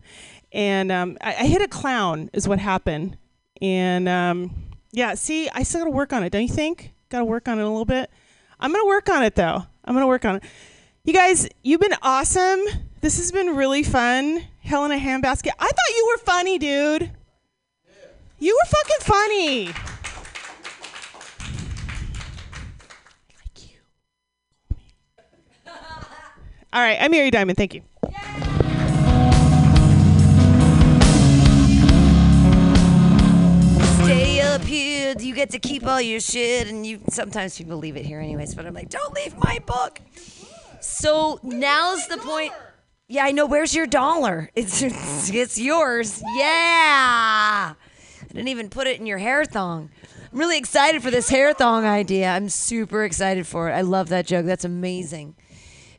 And 0.52 0.92
um, 0.92 1.20
I, 1.22 1.36
I 1.36 1.46
hit 1.46 1.62
a 1.62 1.68
clown, 1.68 2.32
is 2.34 2.48
what 2.48 2.58
happened. 2.58 3.16
And 3.62 4.10
um, 4.10 4.72
yeah, 4.92 5.14
see, 5.14 5.50
I 5.50 5.62
still 5.62 5.82
gotta 5.82 5.92
work 5.92 6.14
on 6.14 6.24
it, 6.24 6.32
don't 6.32 6.42
you 6.42 6.48
think? 6.48 6.94
Gotta 7.10 7.26
work 7.26 7.48
on 7.48 7.60
it 7.60 7.64
a 7.64 7.68
little 7.68 7.86
bit. 7.86 8.10
I'm 8.60 8.72
gonna 8.72 8.86
work 8.86 9.10
on 9.10 9.24
it 9.24 9.36
though. 9.36 9.64
I'm 9.86 9.94
gonna 9.94 10.08
work 10.08 10.26
on 10.26 10.38
it. 10.38 10.44
You 11.04 11.14
guys, 11.14 11.48
you've 11.64 11.80
been 11.80 11.96
awesome. 12.02 12.60
This 13.02 13.18
has 13.18 13.32
been 13.32 13.56
really 13.56 13.84
fun. 13.84 14.46
Hell 14.62 14.86
in 14.86 14.92
a 14.92 14.98
handbasket. 14.98 15.52
I 15.58 15.66
thought 15.66 15.96
you 15.96 16.08
were 16.14 16.18
funny, 16.26 16.58
dude. 16.58 17.12
You 18.38 18.58
were 18.62 18.70
fucking 18.70 19.02
funny. 19.02 19.72
All 26.72 26.82
right, 26.82 26.98
I'm 27.02 27.10
Mary 27.10 27.32
Diamond. 27.32 27.58
Thank 27.58 27.74
you. 27.74 27.82
Stay 28.06 28.39
You 35.18 35.34
get 35.34 35.52
to 35.52 35.60
keep 35.60 35.86
all 35.86 36.02
your 36.02 36.20
shit, 36.20 36.68
and 36.68 36.86
you 36.86 37.00
sometimes 37.10 37.58
people 37.58 37.78
leave 37.78 37.98
it 37.98 38.06
here 38.06 38.20
anyways. 38.20 38.56
But 38.56 38.66
I'm 38.66 38.74
like, 38.74 38.90
don't 38.90 39.14
leave 39.14 39.36
my 39.38 39.60
book. 39.66 40.02
So 40.82 41.40
now's 41.44 42.08
the 42.08 42.18
point. 42.18 42.54
Yeah, 43.08 43.26
I 43.26 43.32
know. 43.32 43.46
Where's 43.46 43.74
your 43.74 43.88
dollar? 43.88 44.50
It's 44.56 44.82
it's 44.84 45.58
yours. 45.58 46.22
Yeah. 46.36 47.74
I 47.76 48.34
didn't 48.34 48.50
even 48.50 48.70
put 48.70 48.88
it 48.88 49.00
in 49.00 49.06
your 49.06 49.18
hair 49.18 49.46
thong. 49.46 49.90
I'm 50.32 50.38
really 50.38 50.60
excited 50.60 51.02
for 51.02 51.10
this 51.10 51.30
hair 51.30 51.54
thong 51.54 51.86
idea. 51.86 52.30
I'm 52.30 52.50
super 52.50 53.04
excited 53.04 53.48
for 53.48 53.70
it. 53.70 53.74
I 53.74 53.82
love 53.82 54.10
that 54.10 54.28
joke. 54.28 54.46
That's 54.46 54.66
amazing. 54.66 55.36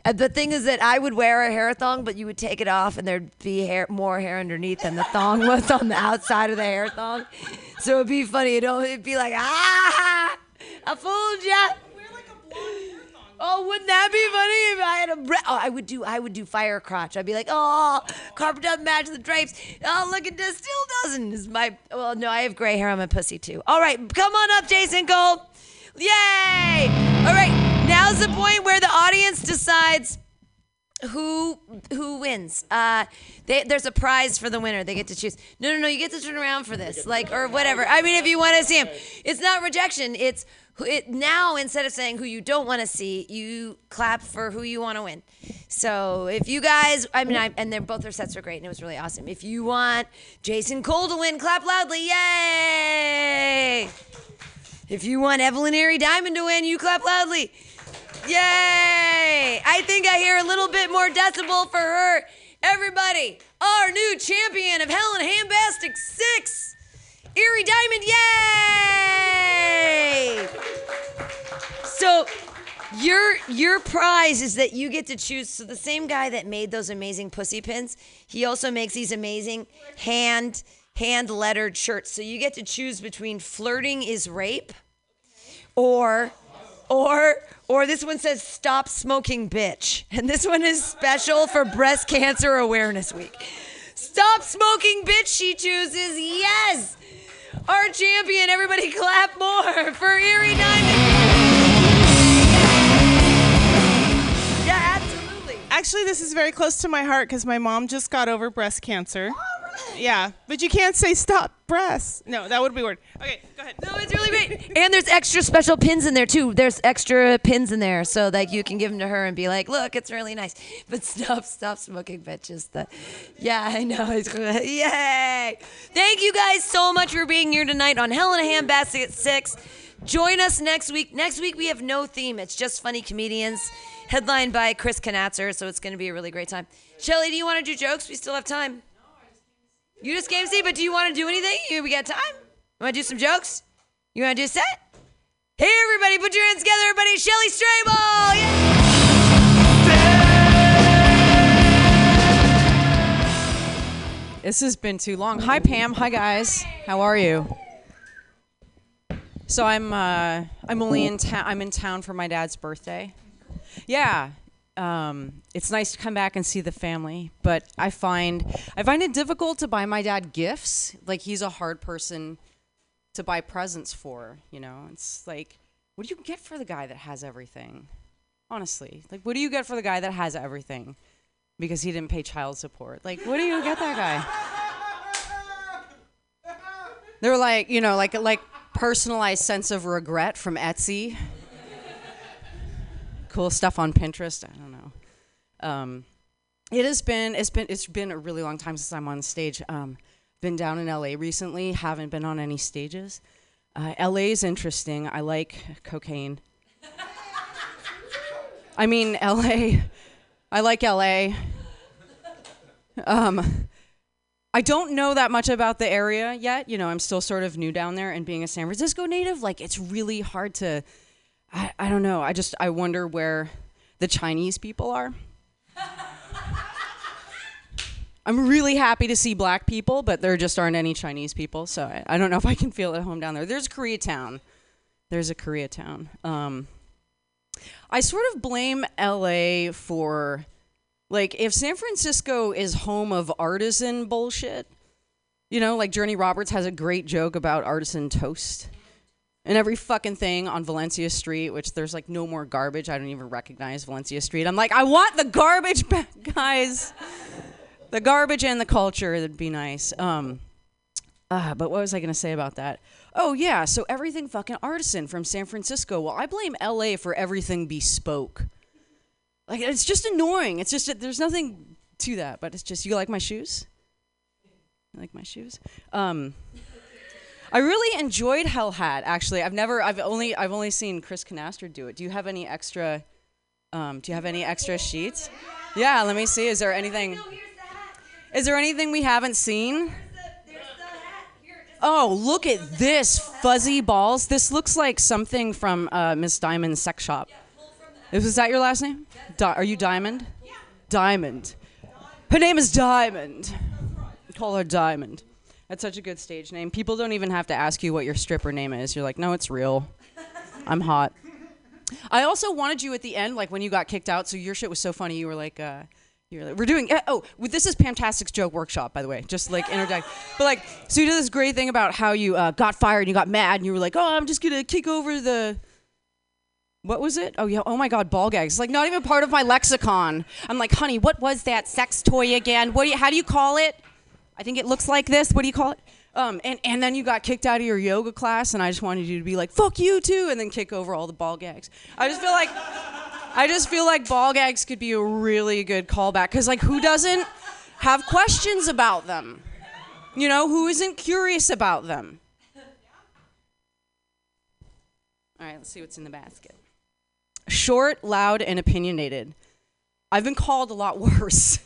And 0.05 0.19
the 0.19 0.29
thing 0.29 0.53
is 0.53 0.65
that 0.65 0.83
I 0.83 0.99
would 0.99 1.15
wear 1.15 1.43
a 1.43 1.51
hair 1.51 1.73
thong, 1.75 2.05
but 2.05 2.17
you 2.17 2.27
would 2.27 2.39
take 2.39 2.61
it 2.61 2.69
off, 2.69 2.97
and 2.97 3.07
there'd 3.07 3.31
be 3.41 3.67
hair, 3.67 3.87
more 3.91 4.19
hair 4.21 4.39
underneath 4.39 4.81
than 4.83 4.97
the 4.97 5.05
thong 5.05 5.41
was 5.47 5.71
on 5.71 5.89
the 5.89 5.95
outside 5.97 6.51
of 6.51 6.57
the 6.57 6.65
hair 6.65 6.89
thong. 6.89 7.27
So 7.81 7.97
it'd 7.97 8.07
be 8.09 8.25
funny. 8.25 8.57
It'd, 8.57 8.69
only- 8.69 8.93
it'd 8.93 9.03
be 9.05 9.17
like, 9.17 9.35
ah, 9.37 10.39
I 10.87 10.95
fooled 10.95 11.45
ya. 11.45 11.77
Oh, 13.43 13.67
wouldn't 13.67 13.87
that 13.87 14.09
be 14.13 14.27
funny 14.33 14.53
if 14.75 14.81
I 14.85 14.97
had 14.99 15.09
a 15.11 15.17
bre- 15.17 15.49
oh, 15.49 15.59
I 15.63 15.71
would 15.71 15.87
do 15.87 16.05
I 16.05 16.19
would 16.19 16.35
do 16.35 16.45
fire 16.45 16.79
crotch. 16.79 17.17
I'd 17.17 17.25
be 17.25 17.33
like, 17.33 17.47
oh, 17.49 18.03
carpet 18.35 18.63
doesn't 18.63 18.85
match 18.85 19.07
the 19.09 19.17
drapes. 19.17 19.55
Oh, 19.83 20.09
look 20.11 20.27
at 20.27 20.37
this, 20.37 20.59
still 20.59 20.75
doesn't. 21.05 21.33
Is 21.33 21.49
my 21.49 21.75
well, 21.91 22.15
no, 22.15 22.29
I 22.29 22.43
have 22.43 22.55
gray 22.55 22.77
hair 22.77 22.91
on 22.91 22.99
my 22.99 23.07
pussy 23.07 23.39
too. 23.39 23.63
All 23.67 23.81
right, 23.81 23.99
come 24.15 24.35
on 24.35 24.51
up, 24.63 24.69
Jason 24.69 25.07
Cole. 25.07 25.47
Yay! 25.97 26.89
All 27.27 27.33
right, 27.33 27.70
now's 27.91 28.21
the 28.21 28.29
point 28.29 28.65
where 28.65 28.79
the 28.79 28.89
audience 28.89 29.43
decides 29.43 30.19
who 31.11 31.59
who 31.93 32.21
wins. 32.21 32.65
Uh, 32.71 33.05
they, 33.47 33.65
there's 33.65 33.87
a 33.87 33.93
prize 33.93 34.39
for 34.39 34.49
the 34.49 34.61
winner. 34.61 34.85
They 34.85 34.95
get 34.95 35.09
to 35.09 35.17
choose. 35.17 35.37
No, 35.59 35.73
no, 35.73 35.79
no. 35.79 35.89
You 35.89 35.99
get 35.99 36.13
to 36.13 36.21
turn 36.21 36.37
around 36.37 36.65
for 36.65 36.77
this, 36.77 37.07
like 37.07 37.33
or 37.33 37.49
whatever. 37.49 37.85
I 37.87 38.03
mean, 38.03 38.17
if 38.17 38.27
you 38.27 38.39
want 38.39 38.57
to 38.59 38.65
see 38.65 38.79
him, 38.79 38.89
it's 39.25 39.41
not 39.41 39.63
rejection. 39.63 40.15
It's 40.15 40.45
it 40.79 41.09
now 41.09 41.57
instead 41.57 41.85
of 41.85 41.93
saying 41.93 42.19
who 42.19 42.25
you 42.25 42.41
don't 42.41 42.67
want 42.67 42.81
to 42.81 42.87
see, 42.87 43.27
you 43.29 43.79
clap 43.89 44.23
for 44.23 44.51
who 44.51 44.63
you 44.63 44.81
want 44.81 44.97
to 44.97 45.03
win. 45.03 45.23
So 45.69 46.27
if 46.27 46.49
you 46.49 46.61
guys, 46.61 47.07
I 47.13 47.25
mean, 47.25 47.37
I, 47.37 47.51
and 47.57 47.73
they're 47.73 47.81
both 47.81 48.03
their 48.03 48.13
sets 48.13 48.37
are 48.37 48.43
great, 48.43 48.59
and 48.59 48.67
it 48.67 48.69
was 48.69 48.83
really 48.83 48.99
awesome. 48.99 49.27
If 49.27 49.43
you 49.43 49.65
want 49.65 50.07
Jason 50.43 50.83
Cole 50.83 51.09
to 51.09 51.17
win, 51.17 51.39
clap 51.39 51.65
loudly, 51.65 52.07
yay! 52.07 53.89
If 54.89 55.05
you 55.05 55.21
want 55.21 55.41
Evelyn 55.41 55.73
Airy 55.73 55.99
Diamond 55.99 56.35
to 56.37 56.45
win, 56.45 56.65
you 56.65 56.77
clap 56.77 57.05
loudly. 57.05 57.53
Yay! 58.29 59.63
I 59.65 59.83
think 59.87 60.07
I 60.07 60.19
hear 60.19 60.37
a 60.39 60.45
little 60.45 60.69
bit 60.69 60.91
more 60.91 61.09
decibel 61.09 61.71
for 61.71 61.79
her. 61.79 62.23
Everybody, 62.63 63.39
our 63.61 63.91
new 63.91 64.19
champion 64.19 64.83
of 64.83 64.91
Hell 64.91 65.15
in 65.17 65.23
a 65.23 65.25
Hand 65.25 65.49
Basket 65.49 65.97
6, 65.97 66.77
Erie 67.37 67.65
Diamond, 67.65 68.05
yay! 68.05 68.11
So 71.85 72.27
your 72.99 73.37
your 73.49 73.81
prize 73.81 74.43
is 74.43 74.57
that 74.57 74.73
you 74.73 74.91
get 74.91 75.07
to 75.07 75.17
choose. 75.17 75.49
So 75.49 75.65
the 75.65 75.77
same 75.77 76.07
guy 76.07 76.31
that 76.31 76.47
made 76.47 76.71
those 76.71 76.91
amazing 76.91 77.31
pussy 77.31 77.61
pins, 77.61 77.97
he 78.27 78.45
also 78.45 78.71
makes 78.71 78.95
these 78.95 79.13
amazing 79.13 79.67
hand 79.97 80.63
hand 80.97 81.31
lettered 81.31 81.77
shirts. 81.77 82.11
So 82.11 82.21
you 82.21 82.39
get 82.39 82.55
to 82.55 82.63
choose 82.63 83.01
between 83.01 83.39
flirting 83.39 84.03
is 84.03 84.29
rape, 84.29 84.73
or 85.77 86.33
or 86.89 87.37
or 87.71 87.87
this 87.87 88.05
one 88.05 88.19
says 88.19 88.43
stop 88.43 88.89
smoking 88.89 89.49
bitch, 89.49 90.03
and 90.11 90.29
this 90.29 90.45
one 90.45 90.63
is 90.63 90.83
special 90.83 91.47
for 91.47 91.65
Breast 91.65 92.09
Cancer 92.09 92.57
Awareness 92.57 93.15
Week. 93.15 93.33
Stop 93.95 94.43
smoking 94.43 95.03
bitch. 95.05 95.29
She 95.29 95.55
chooses 95.55 96.19
yes. 96.19 96.97
Our 97.69 97.89
champion. 97.91 98.49
Everybody 98.49 98.91
clap 98.99 99.39
more 99.39 99.93
for 99.93 100.19
Erie 100.19 100.57
Diamond. 100.57 101.50
Actually, 105.81 106.05
this 106.05 106.21
is 106.21 106.35
very 106.35 106.53
close 106.53 106.77
to 106.77 106.89
my 106.89 107.05
heart 107.05 107.27
because 107.27 107.47
my 107.47 107.57
mom 107.57 107.89
just 107.89 108.11
got 108.11 108.29
over 108.29 108.51
breast 108.51 108.83
cancer. 108.83 109.31
Yeah, 109.97 110.33
but 110.47 110.61
you 110.61 110.69
can't 110.69 110.95
say 110.95 111.15
stop 111.15 111.55
breasts. 111.67 112.23
No, 112.27 112.47
that 112.47 112.61
would 112.61 112.75
be 112.75 112.83
weird. 112.83 112.99
Okay, 113.17 113.41
go 113.57 113.63
ahead. 113.63 113.77
No, 113.83 113.93
it's 113.95 114.13
really 114.13 114.29
great. 114.29 114.77
And 114.77 114.93
there's 114.93 115.09
extra 115.09 115.43
special 115.43 115.79
pins 115.79 116.05
in 116.05 116.13
there 116.13 116.27
too. 116.27 116.53
There's 116.53 116.83
extra 116.85 117.39
pins 117.39 117.73
in 117.73 117.81
there, 117.81 118.05
so 118.05 118.29
like 118.31 118.53
you 118.53 118.63
can 118.63 118.77
give 118.77 118.91
them 118.91 118.99
to 118.99 119.09
her 119.09 119.25
and 119.25 119.35
be 119.35 119.49
like, 119.49 119.71
"Look, 119.71 119.97
it's 119.97 120.11
really 120.11 120.35
nice." 120.35 120.55
But 120.91 121.03
stop, 121.03 121.47
stop 121.47 121.79
smoking, 121.79 122.21
bitches. 122.21 122.71
The, 122.73 122.87
yeah, 123.39 123.63
I 123.65 123.83
know. 123.83 124.07
It's 124.11 124.35
yay! 124.35 125.57
Thank 125.95 126.21
you 126.21 126.35
guys 126.35 126.63
so 126.63 126.93
much 126.93 127.15
for 127.15 127.25
being 127.25 127.53
here 127.53 127.65
tonight 127.65 127.97
on 127.97 128.11
Hell 128.11 128.35
in 128.35 128.41
a 128.41 128.45
Hand 128.45 128.69
Basket 128.69 129.15
Six. 129.15 129.57
Join 130.05 130.41
us 130.41 130.61
next 130.61 130.93
week. 130.93 131.15
Next 131.15 131.41
week 131.41 131.57
we 131.57 131.67
have 131.67 131.81
no 131.81 132.05
theme. 132.05 132.39
It's 132.39 132.57
just 132.57 132.83
funny 132.83 133.03
comedians, 133.03 133.71
headlined 134.11 134.53
by 134.53 134.75
Chris 134.75 134.99
Knatzer. 135.01 135.55
So 135.55 135.69
it's 135.69 135.81
going 135.81 135.93
to 135.93 135.97
be 135.97 136.09
a 136.09 136.13
really 136.13 136.31
great 136.33 136.49
time. 136.49 136.67
Shelly, 136.99 137.29
do 137.29 137.37
you 137.37 137.47
want 137.47 137.65
to 137.65 137.73
do 137.73 137.77
jokes? 137.77 138.09
We 138.09 138.17
still 138.17 138.35
have 138.35 138.45
time. 138.45 138.83
You 140.03 140.15
just 140.15 140.29
came 140.29 140.45
to 140.45 140.51
see, 140.51 140.63
but 140.63 140.75
do 140.75 140.83
you 140.83 140.93
want 140.93 141.15
to 141.15 141.15
do 141.15 141.29
anything? 141.29 141.83
We 141.83 141.91
got 141.91 142.07
time. 142.07 142.35
You 142.35 142.85
want 142.85 142.95
to 142.95 142.99
do 142.99 143.05
some 143.05 143.19
jokes? 143.19 143.63
You 144.15 144.25
want 144.25 144.37
to 144.37 144.43
do 144.43 144.45
a 144.45 144.49
set? 144.49 144.65
Hey, 145.57 145.71
everybody, 145.85 146.19
put 146.19 146.35
your 146.35 146.45
hands 146.47 146.61
together, 146.61 146.83
everybody. 146.89 147.17
Shelly 147.19 147.49
Strable. 147.51 148.35
Yeah. 148.37 148.81
This 154.43 154.61
has 154.61 154.75
been 154.75 154.97
too 154.97 155.19
long. 155.19 155.39
Hi, 155.41 155.61
Pam. 155.61 155.93
Hi, 155.93 156.09
guys. 156.09 156.63
How 156.87 157.03
are 157.03 157.17
you? 157.17 157.47
So 159.47 159.67
I'm 159.67 159.93
uh, 159.93 160.45
I'm 160.67 160.81
only 160.81 161.07
in 161.07 161.19
town. 161.19 161.45
I'm 161.47 161.61
in 161.61 161.71
town 161.71 162.01
for 162.01 162.15
my 162.15 162.27
dad's 162.27 162.57
birthday. 162.57 163.13
Yeah, 163.87 164.31
um, 164.77 165.43
it's 165.55 165.71
nice 165.71 165.93
to 165.93 165.99
come 165.99 166.15
back 166.15 166.37
and 166.37 166.47
see 166.47 166.61
the 166.61 166.73
family, 166.73 167.31
but 167.43 167.65
I 167.77 167.91
find 167.91 168.45
I 168.77 168.83
find 168.83 169.03
it 169.03 169.13
difficult 169.13 169.59
to 169.59 169.69
buy 169.69 169.85
my 169.85 170.01
dad 170.01 170.33
gifts. 170.33 170.97
Like 171.07 171.21
he's 171.23 171.43
a 171.43 171.51
hard 171.51 171.81
person 171.81 172.39
to 173.15 173.23
buy 173.23 173.41
presents 173.41 173.93
for. 173.93 174.39
You 174.51 174.61
know, 174.61 174.89
it's 174.93 175.27
like, 175.27 175.59
what 175.97 176.07
do 176.07 176.15
you 176.15 176.23
get 176.23 176.41
for 176.41 176.57
the 176.57 176.65
guy 176.65 176.87
that 176.87 176.97
has 176.97 177.23
everything? 177.23 177.89
Honestly, 178.49 179.05
like, 179.11 179.21
what 179.23 179.35
do 179.35 179.41
you 179.41 179.51
get 179.51 179.67
for 179.67 179.77
the 179.77 179.83
guy 179.83 180.01
that 180.01 180.13
has 180.13 180.35
everything? 180.35 180.97
Because 181.59 181.83
he 181.83 181.93
didn't 181.93 182.11
pay 182.11 182.23
child 182.23 182.57
support. 182.57 183.05
Like, 183.05 183.25
what 183.27 183.37
do 183.37 183.43
you 183.43 183.63
get 183.63 183.79
that 183.79 183.97
guy? 183.97 184.51
They're 187.21 187.37
like, 187.37 187.69
you 187.69 187.83
know, 187.83 187.97
like 187.97 188.15
like 188.15 188.41
personalized 188.73 189.45
sense 189.45 189.71
of 189.71 189.85
regret 189.85 190.39
from 190.39 190.57
Etsy. 190.57 191.17
Cool 193.31 193.51
stuff 193.51 193.79
on 193.79 193.93
Pinterest. 193.93 194.45
I 194.45 194.57
don't 194.57 194.73
know. 194.73 194.93
Um, 195.63 196.05
it 196.71 196.85
has 196.85 197.03
been 197.03 197.35
it's 197.35 197.51
been 197.51 197.67
it's 197.69 197.87
been 197.87 198.11
a 198.11 198.19
really 198.19 198.43
long 198.43 198.59
time 198.59 198.77
since 198.77 198.93
I'm 198.93 199.09
on 199.09 199.23
stage. 199.23 199.63
Um, 199.69 199.97
been 200.41 200.57
down 200.57 200.79
in 200.79 200.87
LA 200.87 201.15
recently. 201.17 201.73
Haven't 201.73 202.11
been 202.11 202.25
on 202.25 202.39
any 202.39 202.57
stages. 202.57 203.21
Uh, 203.75 203.95
LA 203.99 204.33
is 204.33 204.43
interesting. 204.43 205.09
I 205.09 205.21
like 205.21 205.65
cocaine. 205.85 206.41
I 208.77 208.87
mean 208.87 209.19
LA. 209.23 209.81
I 210.53 210.61
like 210.61 210.83
LA. 210.83 211.29
Um, 213.07 213.69
I 214.53 214.63
don't 214.63 214.95
know 214.97 215.15
that 215.15 215.31
much 215.31 215.49
about 215.49 215.79
the 215.79 215.89
area 215.89 216.35
yet. 216.35 216.69
You 216.69 216.77
know, 216.79 216.89
I'm 216.89 216.99
still 216.99 217.21
sort 217.21 217.45
of 217.45 217.57
new 217.57 217.71
down 217.71 217.95
there, 217.95 218.11
and 218.11 218.27
being 218.27 218.43
a 218.43 218.49
San 218.49 218.67
Francisco 218.67 219.07
native, 219.07 219.43
like 219.43 219.61
it's 219.61 219.79
really 219.79 220.21
hard 220.21 220.55
to 220.55 220.83
I, 221.53 221.73
I 221.79 221.89
don't 221.89 222.03
know. 222.03 222.23
I 222.23 222.33
just 222.33 222.55
I 222.61 222.71
wonder 222.71 223.07
where 223.07 223.51
the 223.99 224.09
Chinese 224.09 224.59
people 224.59 224.91
are. 224.91 225.15
I'm 228.27 228.49
really 228.49 228.77
happy 228.77 229.07
to 229.09 229.17
see 229.17 229.35
black 229.35 229.67
people, 229.67 230.03
but 230.03 230.21
there 230.21 230.37
just 230.37 230.59
aren't 230.59 230.77
any 230.77 230.95
Chinese 230.95 231.35
people, 231.35 231.67
so 231.67 231.85
I, 231.85 232.05
I 232.07 232.19
don't 232.19 232.31
know 232.31 232.37
if 232.37 232.47
I 232.47 232.55
can 232.55 232.71
feel 232.71 232.95
at 232.95 233.03
home 233.03 233.19
down 233.19 233.35
there. 233.35 233.47
There's 233.47 233.67
Koreatown. 233.67 234.41
There's 235.11 235.31
a 235.31 235.35
Koreatown. 235.35 236.07
Um, 236.23 236.69
I 237.91 238.01
sort 238.01 238.23
of 238.33 238.43
blame 238.43 238.85
LA 238.99 239.73
for, 239.73 240.45
like, 241.09 241.35
if 241.41 241.53
San 241.53 241.77
Francisco 241.77 242.53
is 242.53 242.75
home 242.75 243.11
of 243.11 243.33
artisan 243.39 244.05
bullshit, 244.05 244.69
you 245.51 245.59
know, 245.59 245.77
like 245.77 245.91
Journey 245.91 246.15
Roberts 246.15 246.53
has 246.53 246.67
a 246.67 246.71
great 246.71 247.07
joke 247.07 247.35
about 247.35 247.65
artisan 247.65 248.11
toast. 248.11 248.69
And 249.51 249.59
every 249.59 249.75
fucking 249.75 250.15
thing 250.15 250.47
on 250.47 250.63
Valencia 250.63 251.11
Street, 251.11 251.51
which 251.51 251.75
there's 251.75 251.93
like 251.93 252.09
no 252.09 252.25
more 252.25 252.45
garbage. 252.45 252.89
I 252.89 252.97
don't 252.97 253.09
even 253.09 253.29
recognize 253.29 253.83
Valencia 253.83 254.21
Street. 254.21 254.47
I'm 254.47 254.55
like, 254.55 254.71
I 254.71 254.85
want 254.85 255.17
the 255.17 255.25
garbage 255.25 255.89
back, 255.89 256.09
guys. 256.35 256.93
the 257.91 258.01
garbage 258.01 258.45
and 258.45 258.61
the 258.61 258.65
culture, 258.65 259.21
that'd 259.21 259.37
be 259.37 259.51
nice. 259.51 259.93
Um, 259.99 260.39
uh, 261.33 261.57
but 261.57 261.69
what 261.69 261.81
was 261.81 261.93
I 261.93 261.99
going 261.99 262.13
to 262.13 262.15
say 262.15 262.31
about 262.31 262.55
that? 262.55 262.79
Oh, 263.13 263.33
yeah. 263.33 263.65
So 263.65 263.85
everything 263.89 264.29
fucking 264.29 264.59
artisan 264.63 265.09
from 265.09 265.25
San 265.25 265.47
Francisco. 265.47 266.01
Well, 266.01 266.15
I 266.17 266.27
blame 266.27 266.55
LA 266.63 266.95
for 266.97 267.13
everything 267.15 267.67
bespoke. 267.67 268.45
Like, 269.49 269.63
it's 269.63 269.85
just 269.85 270.07
annoying. 270.07 270.61
It's 270.61 270.71
just, 270.71 271.01
there's 271.01 271.19
nothing 271.19 271.75
to 271.99 272.15
that, 272.15 272.41
but 272.41 272.55
it's 272.55 272.63
just, 272.63 272.87
you 272.87 272.95
like 272.95 273.09
my 273.09 273.19
shoes? 273.19 273.67
You 274.95 275.01
like 275.01 275.13
my 275.13 275.25
shoes? 275.25 275.59
Um, 275.93 276.35
I 277.53 277.59
really 277.59 278.01
enjoyed 278.01 278.47
Hell 278.47 278.71
Hat. 278.71 279.03
Actually, 279.07 279.43
I've 279.43 279.53
never, 279.53 279.83
I've 279.83 279.99
only, 279.99 280.37
I've 280.37 280.53
only 280.53 280.71
seen 280.71 281.01
Chris 281.01 281.25
Canaster 281.25 281.69
do 281.69 281.89
it. 281.89 281.97
Do 281.97 282.05
you 282.05 282.11
have 282.11 282.27
any 282.27 282.47
extra? 282.47 283.03
Um, 283.73 284.01
do 284.01 284.13
you 284.13 284.15
have 284.15 284.25
any 284.25 284.45
extra 284.45 284.79
sheets? 284.79 285.31
Yeah, 285.77 286.03
let 286.03 286.17
me 286.17 286.27
see. 286.27 286.47
Is 286.49 286.59
there 286.59 286.73
anything? 286.73 287.19
Is 288.35 288.45
there 288.47 288.57
anything 288.57 288.93
we 288.93 289.03
haven't 289.03 289.37
seen? 289.37 289.93
Oh, 291.83 292.17
look 292.21 292.47
at 292.47 292.79
this 292.79 293.19
fuzzy 293.19 293.81
balls. 293.81 294.27
This 294.27 294.53
looks 294.53 294.77
like 294.77 295.01
something 295.01 295.53
from 295.53 295.89
uh, 295.91 296.15
Miss 296.15 296.39
Diamond's 296.39 296.81
sex 296.83 297.03
shop. 297.03 297.31
Is 298.13 298.35
that 298.35 298.51
your 298.51 298.59
last 298.61 298.83
name? 298.83 299.07
Di- 299.37 299.55
are 299.55 299.65
you 299.65 299.77
Diamond? 299.77 300.27
Diamond. 300.89 301.55
Her 302.31 302.39
name 302.39 302.59
is 302.59 302.71
Diamond. 302.71 303.55
Call 304.35 304.57
her 304.57 304.65
Diamond. 304.65 305.23
That's 305.71 305.83
such 305.83 305.97
a 305.99 306.03
good 306.03 306.19
stage 306.19 306.51
name. 306.51 306.69
People 306.69 306.97
don't 306.97 307.13
even 307.13 307.31
have 307.31 307.47
to 307.47 307.55
ask 307.55 307.81
you 307.85 307.93
what 307.93 308.05
your 308.05 308.17
stripper 308.17 308.51
name 308.51 308.73
is. 308.73 308.97
You're 308.97 309.05
like, 309.05 309.19
no, 309.19 309.35
it's 309.35 309.51
real. 309.51 309.89
I'm 310.67 310.81
hot. 310.81 311.13
I 312.11 312.25
also 312.25 312.53
wanted 312.53 312.83
you 312.83 312.93
at 312.93 313.03
the 313.03 313.15
end, 313.15 313.37
like 313.37 313.53
when 313.53 313.63
you 313.63 313.71
got 313.71 313.87
kicked 313.87 314.09
out. 314.09 314.27
So 314.27 314.37
your 314.37 314.57
shit 314.57 314.69
was 314.69 314.81
so 314.81 314.93
funny. 314.93 315.17
You 315.17 315.29
were 315.29 315.37
like, 315.37 315.61
uh, 315.61 315.85
you 316.29 316.41
were 316.41 316.47
like, 316.47 316.57
we're 316.57 316.67
doing. 316.67 316.93
Uh, 316.93 317.03
oh, 317.07 317.23
this 317.39 317.67
is 317.67 317.77
Pamtastic's 317.77 318.33
joke 318.33 318.53
workshop, 318.53 318.93
by 318.93 319.01
the 319.01 319.07
way. 319.07 319.23
Just 319.29 319.53
like 319.53 319.69
interject. 319.71 320.09
But 320.39 320.45
like, 320.45 320.65
so 320.89 321.03
you 321.03 321.07
did 321.07 321.17
this 321.17 321.29
great 321.29 321.55
thing 321.55 321.69
about 321.69 321.95
how 321.95 322.13
you 322.13 322.35
uh, 322.35 322.51
got 322.51 322.75
fired 322.75 323.03
and 323.03 323.09
you 323.09 323.15
got 323.15 323.29
mad 323.29 323.61
and 323.61 323.67
you 323.67 323.73
were 323.73 323.79
like, 323.79 323.95
oh, 323.95 324.17
I'm 324.17 324.27
just 324.27 324.43
gonna 324.43 324.65
kick 324.65 324.89
over 324.89 325.21
the. 325.21 325.57
What 326.83 327.01
was 327.01 327.17
it? 327.17 327.37
Oh 327.39 327.47
yeah. 327.47 327.63
Oh 327.65 327.77
my 327.77 327.87
God, 327.87 328.11
ball 328.11 328.29
gags. 328.29 328.55
It's 328.55 328.59
like 328.59 328.71
not 328.71 328.89
even 328.89 329.03
part 329.03 329.23
of 329.23 329.31
my 329.31 329.43
lexicon. 329.43 330.25
I'm 330.49 330.59
like, 330.59 330.73
honey, 330.73 330.99
what 330.99 331.21
was 331.21 331.45
that 331.45 331.69
sex 331.69 332.03
toy 332.03 332.35
again? 332.35 332.73
What 332.73 332.85
do 332.85 332.91
you? 332.91 332.97
How 332.97 333.09
do 333.09 333.15
you 333.15 333.23
call 333.23 333.57
it? 333.57 333.77
I 334.41 334.43
think 334.43 334.57
it 334.57 334.65
looks 334.65 334.89
like 334.89 335.05
this. 335.05 335.33
What 335.33 335.43
do 335.43 335.49
you 335.49 335.53
call 335.53 335.73
it? 335.73 335.79
Um, 336.15 336.41
and, 336.45 336.59
and 336.65 336.83
then 336.83 336.95
you 336.95 337.05
got 337.05 337.23
kicked 337.23 337.45
out 337.45 337.61
of 337.61 337.67
your 337.67 337.77
yoga 337.77 338.11
class, 338.11 338.55
and 338.55 338.63
I 338.63 338.71
just 338.71 338.81
wanted 338.81 339.05
you 339.05 339.19
to 339.19 339.25
be 339.25 339.37
like, 339.37 339.51
fuck 339.51 339.79
you 339.79 340.01
too, 340.01 340.29
and 340.31 340.41
then 340.41 340.49
kick 340.49 340.73
over 340.73 340.95
all 340.95 341.07
the 341.07 341.13
ball 341.13 341.37
gags. 341.37 341.69
I 341.99 342.09
just 342.09 342.23
feel 342.23 342.31
like, 342.31 342.49
I 343.35 343.45
just 343.47 343.69
feel 343.69 343.85
like 343.85 344.09
ball 344.09 344.33
gags 344.33 344.65
could 344.65 344.79
be 344.79 344.93
a 344.93 345.03
really 345.03 345.63
good 345.63 345.89
callback, 345.89 346.31
because 346.31 346.49
like, 346.49 346.61
who 346.61 346.81
doesn't 346.81 347.27
have 347.81 348.07
questions 348.07 348.67
about 348.67 349.07
them? 349.07 349.43
You 350.17 350.31
know, 350.31 350.49
who 350.49 350.69
isn't 350.69 350.97
curious 350.97 351.51
about 351.51 351.87
them? 351.87 352.19
All 352.57 352.63
right, 355.47 355.57
let's 355.57 355.69
see 355.69 355.83
what's 355.83 355.99
in 355.99 356.05
the 356.05 356.11
basket. 356.11 356.57
Short, 357.47 358.03
loud, 358.03 358.41
and 358.41 358.59
opinionated. 358.59 359.35
I've 360.11 360.25
been 360.25 360.35
called 360.35 360.71
a 360.71 360.75
lot 360.75 360.99
worse, 361.21 361.59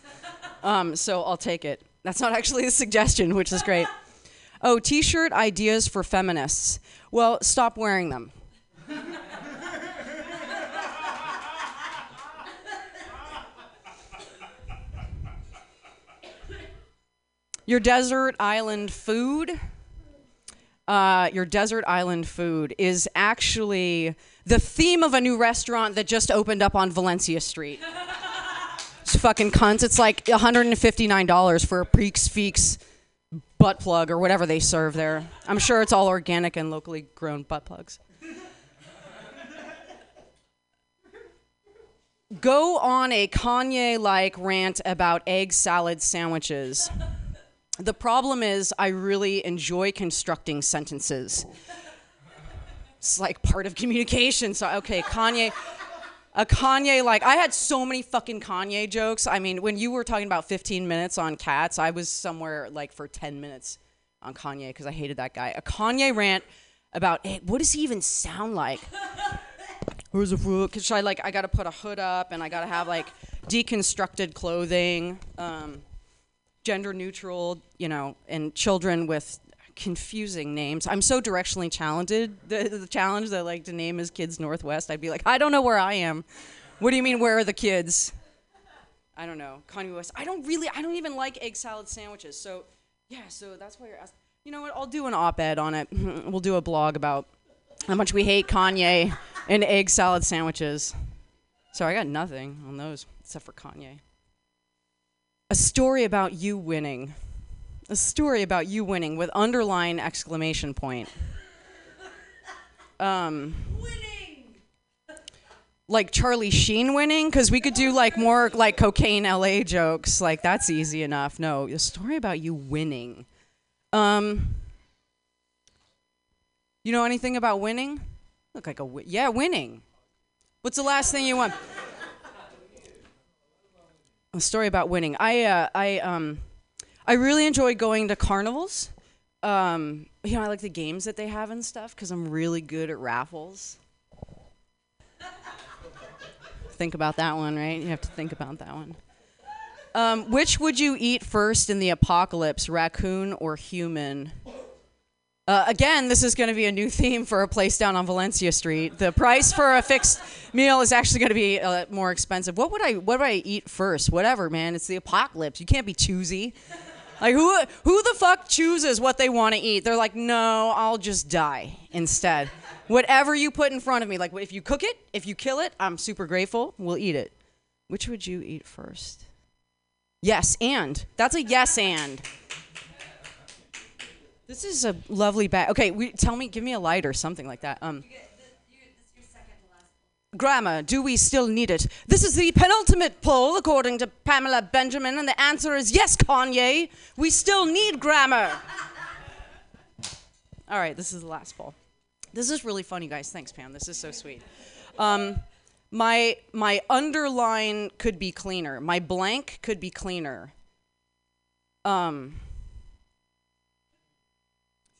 um, 0.65 0.97
so 0.97 1.23
I'll 1.23 1.37
take 1.37 1.65
it. 1.65 1.81
That's 2.05 2.21
not 2.21 2.35
actually 2.35 2.67
a 2.67 2.71
suggestion, 2.71 3.35
which 3.35 3.51
is 3.51 3.63
great. 3.63 3.87
Oh, 4.61 4.79
t 4.79 5.01
shirt 5.01 5.33
ideas 5.33 5.89
for 5.89 6.05
feminists. 6.05 6.79
Well, 7.11 7.39
stop 7.41 7.79
wearing 7.79 8.11
them. 8.11 8.31
Your 17.67 17.81
desert 17.81 18.37
island 18.39 18.93
food. 18.93 19.59
Uh, 20.87 21.31
your 21.33 21.47
desert 21.47 21.83
island 21.87 22.29
food 22.29 22.75
is 22.77 23.09
actually 23.15 24.15
the 24.45 24.59
theme 24.59 25.03
of 25.03 25.15
a 25.15 25.21
new 25.23 25.39
restaurant 25.39 25.95
that 25.95 26.07
just 26.07 26.31
opened 26.31 26.63
up 26.63 26.75
on 26.75 26.91
Valencia 26.91 27.41
Street. 27.41 27.81
Fucking 29.07 29.53
cunts. 29.53 29.83
It's 29.83 29.99
like 29.99 30.25
$159 30.25 31.67
for 31.67 31.81
a 31.81 31.87
prix 31.87 32.13
fixe 32.13 32.79
butt 33.59 33.81
plug 33.81 34.11
or 34.11 34.19
whatever 34.19 34.47
they 34.47 34.61
serve 34.61 34.95
there. 34.95 35.27
I'm 35.47 35.59
sure 35.59 35.81
it's 35.83 35.93
all 35.93 36.09
organic 36.09 36.57
and 36.57 36.71
locally 36.71 37.07
grown 37.15 37.43
butt 37.45 37.65
plugs. 37.65 37.99
Go 42.41 42.79
on 42.79 43.13
a 43.13 43.29
Kanye 43.29 43.99
like 43.99 44.37
rant 44.39 44.81
about 44.85 45.23
egg 45.27 45.53
salad 45.53 46.03
sandwiches. 46.03 46.91
The 47.79 47.95
problem 47.95 48.43
is, 48.43 48.73
I 48.79 48.89
really 48.89 49.45
enjoy 49.45 49.93
constructing 49.93 50.63
sentences. 50.63 51.47
It's 52.99 53.21
like 53.21 53.43
part 53.43 53.67
of 53.67 53.75
communication. 53.75 54.55
So, 54.55 54.69
okay, 54.77 55.03
Kanye 55.03 55.53
a 56.35 56.45
Kanye 56.45 57.05
like 57.05 57.23
I 57.23 57.37
had 57.37 57.55
so 57.55 57.87
many 57.87 58.03
fucking 58.03 58.41
Kanye 58.41 58.91
jokes. 58.91 59.27
I 59.27 59.39
mean, 59.39 59.63
when 59.63 59.77
you 59.77 59.93
were 59.93 60.05
talking 60.05 60.27
about 60.27 60.47
15 60.47 60.89
minutes 60.89 61.19
on 61.19 61.37
cats, 61.37 61.79
I 61.79 61.91
was 61.91 62.09
somewhere 62.09 62.69
like 62.71 62.93
for 62.93 63.07
10 63.07 63.41
minutes 63.41 63.79
on 64.21 64.35
Kanye 64.35 64.69
because 64.69 64.87
I 64.87 64.93
hated 64.93 65.19
that 65.19 65.35
guy. 65.35 65.55
A 65.57 65.63
Kanye 65.63 66.15
rant 66.15 66.45
about 66.93 67.25
hey, 67.25 67.41
what 67.47 67.59
does 67.59 67.73
he 67.73 67.83
even 67.83 68.01
sound 68.01 68.55
like? 68.55 68.81
Where's 70.11 70.31
the 70.31 70.39
food? 70.39 70.73
Cause 70.73 70.91
I 70.91 71.01
like 71.01 71.21
I 71.25 71.31
gotta 71.31 71.49
put 71.49 71.67
a 71.67 71.71
hood 71.71 71.99
up 71.99 72.33
and 72.33 72.43
I 72.43 72.49
gotta 72.49 72.67
have 72.67 72.89
like 72.89 73.07
deconstructed 73.47 74.35
clothing, 74.35 75.19
um, 75.39 75.83
gender 76.65 76.93
neutral, 76.93 77.61
you 77.79 77.89
know, 77.89 78.17
and 78.29 78.55
children 78.55 79.07
with 79.07 79.39
confusing 79.77 80.55
names. 80.55 80.87
I'm 80.87 81.03
so 81.03 81.21
directionally 81.21 81.71
challenged. 81.71 82.13
The, 82.49 82.69
the 82.69 82.87
challenge 82.89 83.31
that 83.31 83.45
like 83.45 83.65
to 83.65 83.73
name 83.73 83.99
his 83.99 84.11
kids 84.11 84.39
Northwest, 84.39 84.91
I'd 84.91 85.01
be 85.01 85.11
like, 85.11 85.23
I 85.27 85.39
don't 85.39 85.53
know 85.53 85.63
where 85.63 85.79
I 85.79 85.95
am. 85.95 86.25
What 86.79 86.91
do 86.91 86.97
you 86.97 87.03
mean? 87.03 87.21
Where 87.21 87.39
are 87.39 87.45
the 87.45 87.53
kids? 87.53 88.13
I 89.17 89.27
don't 89.27 89.39
know. 89.39 89.63
Kanye 89.69 89.95
West. 89.95 90.11
I 90.15 90.25
don't 90.25 90.47
really. 90.47 90.69
I 90.75 90.83
don't 90.83 90.97
even 90.97 91.17
like 91.17 91.39
egg 91.43 91.57
salad 91.57 91.89
sandwiches. 91.89 92.39
So 92.39 92.65
yeah. 93.09 93.29
So 93.29 93.57
that's 93.57 93.79
why 93.79 93.89
you're 93.89 93.97
asking. 93.97 94.19
You 94.45 94.53
know 94.53 94.61
what? 94.61 94.73
I'll 94.75 94.87
do 94.87 95.07
an 95.07 95.15
op-ed 95.15 95.59
on 95.59 95.75
it. 95.75 95.89
we'll 95.93 96.41
do 96.41 96.57
a 96.57 96.61
blog 96.61 96.97
about 96.97 97.27
how 97.87 97.95
much 97.95 98.13
we 98.13 98.25
hate 98.25 98.47
Kanye 98.47 99.17
and 99.49 99.65
egg 99.65 99.89
salad 99.89 100.25
sandwiches. 100.25 100.95
So 101.73 101.87
I 101.87 101.95
got 101.95 102.07
nothing 102.07 102.63
on 102.69 102.77
those 102.77 103.07
except 103.21 103.45
for 103.45 103.53
Kanye. 103.53 104.01
A 105.51 105.55
story 105.55 106.05
about 106.05 106.33
you 106.33 106.57
winning 106.57 107.15
a 107.89 107.97
story 107.97 108.43
about 108.43 108.67
you 108.67 108.85
winning 108.85 109.17
with 109.17 109.31
underline 109.35 109.99
exclamation 109.99 110.75
point. 110.75 111.09
Um, 112.99 113.55
winning. 113.77 114.55
Like 115.87 116.11
Charlie 116.11 116.51
Sheen 116.51 116.95
winning, 116.95 117.29
because 117.29 117.51
we 117.51 117.61
could 117.61 117.75
do 117.75 117.93
like 117.93 118.17
more 118.17 118.51
like 118.55 118.77
cocaine 118.77 119.25
LA 119.25 119.63
jokes. 119.63 120.21
Like 120.21 120.43
that's 120.43 120.71
easy 120.71 121.03
enough. 121.03 121.39
No, 121.39 121.67
a 121.67 121.79
story 121.79 122.17
about 122.17 122.41
you 122.41 122.55
winning. 122.55 123.27
Um, 123.93 124.55
you 126.85 126.93
know 126.93 127.05
anything 127.05 127.37
about 127.37 127.61
winning? 127.61 128.01
Look 128.55 128.67
like 128.67 128.81
a 128.81 128.85
wi- 128.85 129.05
yeah, 129.07 129.29
winning. 129.29 129.83
What's 130.63 130.77
the 130.77 130.83
last 130.83 131.13
thing 131.13 131.27
you 131.27 131.37
want? 131.37 131.53
a 134.33 134.41
story 134.41 134.67
about 134.67 134.89
winning. 134.89 135.17
I 135.21 135.45
uh, 135.45 135.69
I 135.75 135.99
um. 135.99 136.39
I 137.07 137.15
really 137.15 137.47
enjoy 137.47 137.75
going 137.75 138.09
to 138.09 138.17
carnivals. 138.17 138.91
Um, 139.43 140.07
you 140.23 140.37
know, 140.37 140.43
I 140.43 140.47
like 140.47 140.61
the 140.61 140.71
games 140.71 141.05
that 141.05 141.17
they 141.17 141.29
have 141.29 141.51
and 141.51 141.63
stuff 141.63 141.95
because 141.95 142.11
I'm 142.11 142.31
really 142.31 142.63
good 142.63 142.89
at 142.89 142.99
raffles. 142.99 143.79
think 146.71 146.95
about 146.95 147.17
that 147.17 147.37
one, 147.37 147.57
right? 147.57 147.81
You 147.81 147.89
have 147.89 148.01
to 148.01 148.09
think 148.09 148.33
about 148.33 148.59
that 148.59 148.75
one. 148.75 148.97
Um, 149.95 150.31
which 150.31 150.59
would 150.59 150.81
you 150.81 150.97
eat 150.99 151.23
first 151.23 151.71
in 151.71 151.79
the 151.79 151.91
apocalypse, 151.91 152.69
raccoon 152.69 153.35
or 153.35 153.55
human? 153.55 154.33
Uh, 155.47 155.65
again, 155.69 156.09
this 156.09 156.23
is 156.23 156.35
going 156.35 156.49
to 156.49 156.55
be 156.55 156.65
a 156.65 156.73
new 156.73 156.89
theme 156.89 157.27
for 157.27 157.43
a 157.43 157.49
place 157.49 157.77
down 157.77 157.97
on 157.97 158.07
Valencia 158.07 158.51
Street. 158.51 158.97
The 158.97 159.13
price 159.13 159.53
for 159.53 159.77
a 159.77 159.83
fixed 159.83 160.21
meal 160.55 160.81
is 160.81 160.91
actually 160.91 161.21
going 161.21 161.29
to 161.29 161.35
be 161.35 161.61
uh, 161.61 161.85
more 161.91 162.11
expensive. 162.11 162.57
What 162.57 162.73
would 162.73 162.83
I 162.83 162.95
What 162.95 163.21
would 163.21 163.27
I 163.27 163.43
eat 163.45 163.69
first? 163.69 164.11
Whatever, 164.11 164.49
man. 164.49 164.75
It's 164.75 164.87
the 164.87 164.97
apocalypse. 164.97 165.61
You 165.61 165.67
can't 165.67 165.87
be 165.87 165.93
choosy. 165.93 166.55
Like 167.21 167.35
who 167.35 167.59
Who 167.85 168.03
the 168.03 168.15
fuck 168.17 168.49
chooses 168.49 169.01
what 169.01 169.19
they 169.19 169.29
want 169.29 169.55
to 169.55 169.61
eat? 169.61 169.85
They're 169.85 169.97
like, 169.97 170.15
no, 170.15 170.73
I'll 170.77 170.99
just 170.99 171.29
die 171.29 171.77
instead. 171.91 172.51
Whatever 172.89 173.35
you 173.35 173.51
put 173.51 173.73
in 173.73 173.81
front 173.81 174.03
of 174.03 174.11
me, 174.11 174.19
like 174.19 174.33
if 174.35 174.53
you 174.53 174.61
cook 174.63 174.83
it, 174.83 174.99
if 175.13 175.27
you 175.27 175.35
kill 175.35 175.61
it, 175.61 175.73
I'm 175.81 175.97
super 175.99 176.27
grateful. 176.27 176.75
We'll 176.79 176.99
eat 176.99 177.17
it. 177.17 177.33
Which 177.89 178.09
would 178.09 178.27
you 178.27 178.41
eat 178.41 178.67
first? 178.67 179.25
Yes, 180.23 180.57
and 180.61 181.05
that's 181.17 181.35
a 181.35 181.43
yes 181.43 181.77
and. 181.79 182.21
This 184.47 184.65
is 184.65 184.85
a 184.85 184.95
lovely 185.09 185.49
bag. 185.49 185.71
Okay, 185.71 185.91
we, 185.91 186.13
tell 186.13 186.37
me, 186.37 186.49
give 186.49 186.63
me 186.63 186.73
a 186.73 186.79
light 186.79 187.07
or 187.07 187.13
something 187.13 187.47
like 187.47 187.63
that. 187.63 187.79
Um, 187.81 188.05
grammar, 190.37 190.83
do 190.83 191.03
we 191.03 191.17
still 191.17 191.49
need 191.49 191.71
it? 191.71 191.87
This 192.07 192.25
is 192.25 192.35
the 192.35 192.53
penultimate 192.53 193.21
poll, 193.23 193.57
according 193.57 193.99
to 193.99 194.07
Pamela 194.07 194.63
Benjamin, 194.63 195.19
and 195.19 195.29
the 195.29 195.41
answer 195.41 195.75
is 195.75 195.93
yes, 195.93 196.17
Kanye. 196.17 196.91
We 197.17 197.31
still 197.31 197.67
need 197.67 198.01
grammar. 198.01 198.53
All 200.69 200.79
right, 200.79 200.97
this 200.97 201.13
is 201.13 201.23
the 201.23 201.29
last 201.29 201.57
poll. 201.57 201.75
This 202.33 202.51
is 202.51 202.65
really 202.65 202.83
funny, 202.83 203.07
guys. 203.07 203.31
Thanks, 203.31 203.53
Pam. 203.53 203.73
This 203.73 203.89
is 203.89 203.97
so 203.97 204.11
sweet. 204.11 204.43
Um, 204.99 205.37
my 205.91 206.37
my 206.53 206.81
underline 206.91 207.91
could 207.99 208.19
be 208.19 208.33
cleaner. 208.33 208.81
My 208.81 208.99
blank 208.99 209.61
could 209.63 209.79
be 209.79 209.91
cleaner. 209.91 210.53
Um. 211.85 212.41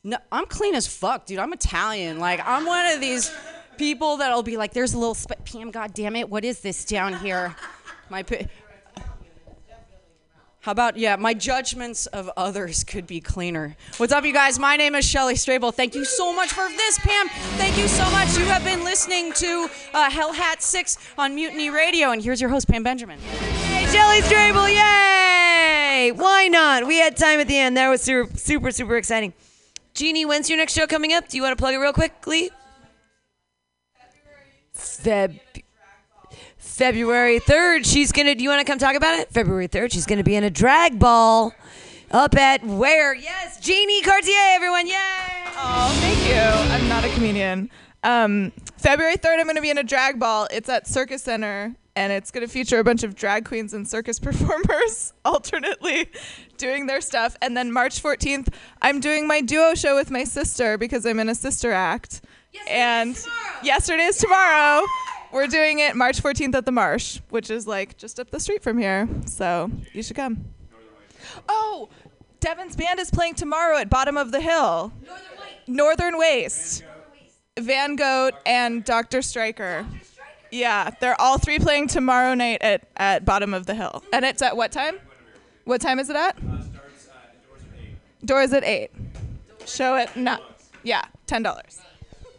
No, 0.03 0.17
I'm 0.31 0.45
clean 0.45 0.75
as 0.75 0.87
fuck, 0.87 1.25
dude. 1.25 1.39
I'm 1.39 1.51
Italian. 1.51 2.19
Like 2.19 2.39
I'm 2.45 2.65
one 2.65 2.85
of 2.87 3.01
these 3.01 3.35
people 3.77 4.17
that'll 4.17 4.43
be 4.43 4.57
like, 4.57 4.73
"There's 4.73 4.93
a 4.93 4.97
little 4.97 5.15
sp- 5.15 5.43
Pam. 5.45 5.71
God 5.71 5.93
damn 5.93 6.15
it, 6.15 6.29
what 6.29 6.43
is 6.45 6.59
this 6.59 6.85
down 6.85 7.13
here?" 7.15 7.55
My. 8.09 8.23
Pi- 8.23 8.47
how 10.65 10.71
about 10.71 10.97
yeah? 10.97 11.15
My 11.15 11.35
judgments 11.35 12.07
of 12.07 12.27
others 12.35 12.83
could 12.83 13.05
be 13.05 13.21
cleaner. 13.21 13.77
What's 13.97 14.11
up, 14.11 14.25
you 14.25 14.33
guys? 14.33 14.57
My 14.57 14.75
name 14.77 14.95
is 14.95 15.05
Shelly 15.05 15.35
Strable. 15.35 15.71
Thank 15.71 15.93
you 15.93 16.03
so 16.03 16.33
much 16.33 16.49
for 16.53 16.67
this, 16.69 16.97
Pam. 16.97 17.29
Thank 17.57 17.77
you 17.77 17.87
so 17.87 18.03
much. 18.09 18.35
You 18.35 18.45
have 18.45 18.63
been 18.63 18.83
listening 18.83 19.31
to 19.33 19.69
uh, 19.93 20.09
Hell 20.09 20.33
Hat 20.33 20.63
Six 20.63 20.97
on 21.19 21.35
Mutiny 21.35 21.69
Radio, 21.69 22.09
and 22.09 22.23
here's 22.23 22.41
your 22.41 22.49
host, 22.49 22.67
Pam 22.67 22.81
Benjamin. 22.81 23.19
Hey, 23.19 23.85
Shelly 23.93 24.21
Strable, 24.21 24.67
yay! 24.67 26.11
Why 26.11 26.47
not? 26.47 26.87
We 26.87 26.97
had 26.97 27.15
time 27.15 27.39
at 27.39 27.47
the 27.47 27.59
end. 27.59 27.77
That 27.77 27.89
was 27.89 28.01
super, 28.01 28.35
super, 28.35 28.71
super 28.71 28.97
exciting. 28.97 29.33
Jeannie, 29.93 30.25
when's 30.25 30.49
your 30.49 30.57
next 30.57 30.73
show 30.73 30.87
coming 30.87 31.13
up? 31.13 31.29
Do 31.29 31.37
you 31.37 31.43
want 31.43 31.55
to 31.55 31.61
plug 31.61 31.75
it 31.75 31.77
real 31.77 31.93
quickly? 31.93 32.49
Feb. 34.75 35.39
February 36.57 37.39
3rd, 37.39 37.85
she's 37.85 38.11
going 38.11 38.25
to. 38.27 38.35
Do 38.35 38.43
you 38.43 38.49
want 38.49 38.65
to 38.65 38.69
come 38.69 38.77
talk 38.77 38.95
about 38.95 39.17
it? 39.19 39.29
February 39.31 39.67
3rd, 39.67 39.91
she's 39.91 40.05
going 40.05 40.17
to 40.17 40.23
be 40.23 40.35
in 40.35 40.43
a 40.43 40.49
drag 40.49 40.99
ball 40.99 41.53
up 42.11 42.35
at 42.35 42.63
where? 42.65 43.15
Yes, 43.15 43.59
Jeannie 43.59 44.01
Cartier, 44.01 44.35
everyone. 44.49 44.87
Yay! 44.87 44.95
Oh, 45.57 45.97
thank 46.01 46.27
you. 46.27 46.73
I'm 46.73 46.87
not 46.89 47.05
a 47.05 47.09
comedian. 47.09 47.69
Um, 48.03 48.51
February 48.77 49.15
3rd, 49.15 49.39
I'm 49.39 49.45
going 49.45 49.55
to 49.55 49.61
be 49.61 49.69
in 49.69 49.77
a 49.77 49.83
drag 49.83 50.19
ball. 50.19 50.47
It's 50.51 50.69
at 50.69 50.87
Circus 50.87 51.23
Center, 51.23 51.75
and 51.95 52.11
it's 52.11 52.29
going 52.29 52.45
to 52.45 52.51
feature 52.51 52.79
a 52.79 52.83
bunch 52.83 53.03
of 53.03 53.15
drag 53.15 53.45
queens 53.45 53.73
and 53.73 53.87
circus 53.87 54.19
performers 54.21 55.13
alternately 55.25 56.09
doing 56.57 56.87
their 56.87 57.01
stuff. 57.01 57.35
And 57.41 57.55
then 57.55 57.71
March 57.71 58.01
14th, 58.01 58.53
I'm 58.81 58.99
doing 58.99 59.27
my 59.27 59.41
duo 59.41 59.75
show 59.75 59.95
with 59.95 60.11
my 60.11 60.23
sister 60.23 60.77
because 60.77 61.05
I'm 61.05 61.19
in 61.19 61.29
a 61.29 61.35
sister 61.35 61.71
act. 61.71 62.21
And 62.69 63.17
yesterday's 63.63 64.17
tomorrow. 64.17 64.85
We're 65.31 65.47
doing 65.47 65.79
it 65.79 65.95
March 65.95 66.21
14th 66.21 66.55
at 66.55 66.65
the 66.65 66.71
Marsh, 66.71 67.19
which 67.29 67.49
is 67.49 67.67
like 67.67 67.97
just 67.97 68.19
up 68.19 68.31
the 68.31 68.39
street 68.39 68.63
from 68.63 68.77
here. 68.77 69.07
So 69.25 69.69
you 69.93 70.01
should 70.01 70.15
come. 70.15 70.45
Oh, 71.49 71.89
Devin's 72.39 72.75
band 72.75 72.99
is 72.99 73.11
playing 73.11 73.35
tomorrow 73.35 73.77
at 73.77 73.89
Bottom 73.89 74.17
of 74.17 74.31
the 74.31 74.39
Hill. 74.39 74.93
Northern 75.67 76.17
Waste. 76.17 76.83
Van 77.59 77.95
Goat 77.95 78.33
and 78.45 78.83
Dr. 78.83 79.21
Striker. 79.21 79.85
Yeah, 80.51 80.91
they're 80.99 81.19
all 81.19 81.37
three 81.37 81.59
playing 81.59 81.87
tomorrow 81.87 82.33
night 82.33 82.61
at, 82.61 82.87
at 82.97 83.25
Bottom 83.25 83.53
of 83.53 83.65
the 83.65 83.75
Hill. 83.75 84.03
And 84.13 84.23
it's 84.23 84.41
at 84.41 84.55
what 84.55 84.71
time? 84.71 84.99
What 85.63 85.81
time 85.81 85.99
is 85.99 86.09
it 86.09 86.15
at? 86.15 86.37
Uh, 86.37 86.51
uh, 86.51 86.61
doors 88.23 88.53
at 88.53 88.63
8. 88.63 88.91
Show 89.65 89.95
at 89.95 90.15
not. 90.15 90.41
Yeah, 90.83 91.03
$10. 91.27 91.81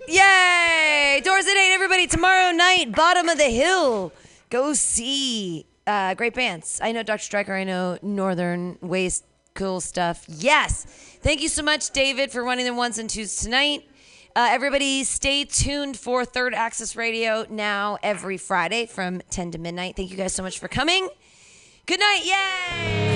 Yay! 0.08 1.20
Doors 1.24 1.46
at 1.46 1.56
8, 1.56 1.72
everybody. 1.74 2.06
Tomorrow 2.06 2.52
night, 2.52 2.92
bottom 2.94 3.28
of 3.28 3.38
the 3.38 3.50
hill. 3.50 4.12
Go 4.50 4.72
see 4.72 5.66
uh, 5.86 6.14
great 6.14 6.34
bands. 6.34 6.80
I 6.82 6.92
know 6.92 7.02
Dr. 7.02 7.22
Striker. 7.22 7.54
I 7.54 7.64
know 7.64 7.98
Northern 8.02 8.78
Waste. 8.80 9.24
Cool 9.54 9.80
stuff. 9.80 10.24
Yes. 10.28 10.84
Thank 11.22 11.40
you 11.40 11.48
so 11.48 11.62
much, 11.62 11.90
David, 11.90 12.30
for 12.30 12.44
running 12.44 12.66
the 12.66 12.74
ones 12.74 12.98
and 12.98 13.08
twos 13.08 13.36
tonight. 13.36 13.88
Uh, 14.36 14.48
everybody, 14.50 15.02
stay 15.02 15.44
tuned 15.44 15.96
for 15.96 16.26
Third 16.26 16.54
Axis 16.54 16.94
Radio 16.94 17.46
now 17.48 17.96
every 18.02 18.36
Friday 18.36 18.84
from 18.84 19.22
10 19.30 19.52
to 19.52 19.58
midnight. 19.58 19.96
Thank 19.96 20.10
you 20.10 20.16
guys 20.16 20.34
so 20.34 20.42
much 20.42 20.58
for 20.58 20.68
coming. 20.68 21.08
Good 21.86 22.00
night. 22.00 22.20
Yay! 22.24 23.15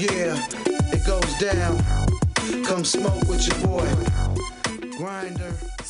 Yeah, 0.00 0.34
it 0.92 1.04
goes 1.06 1.38
down. 1.38 1.76
Come 2.64 2.84
smoke 2.84 3.28
with 3.28 3.46
your 3.46 3.58
boy. 3.66 3.86
Grinder. 4.96 5.52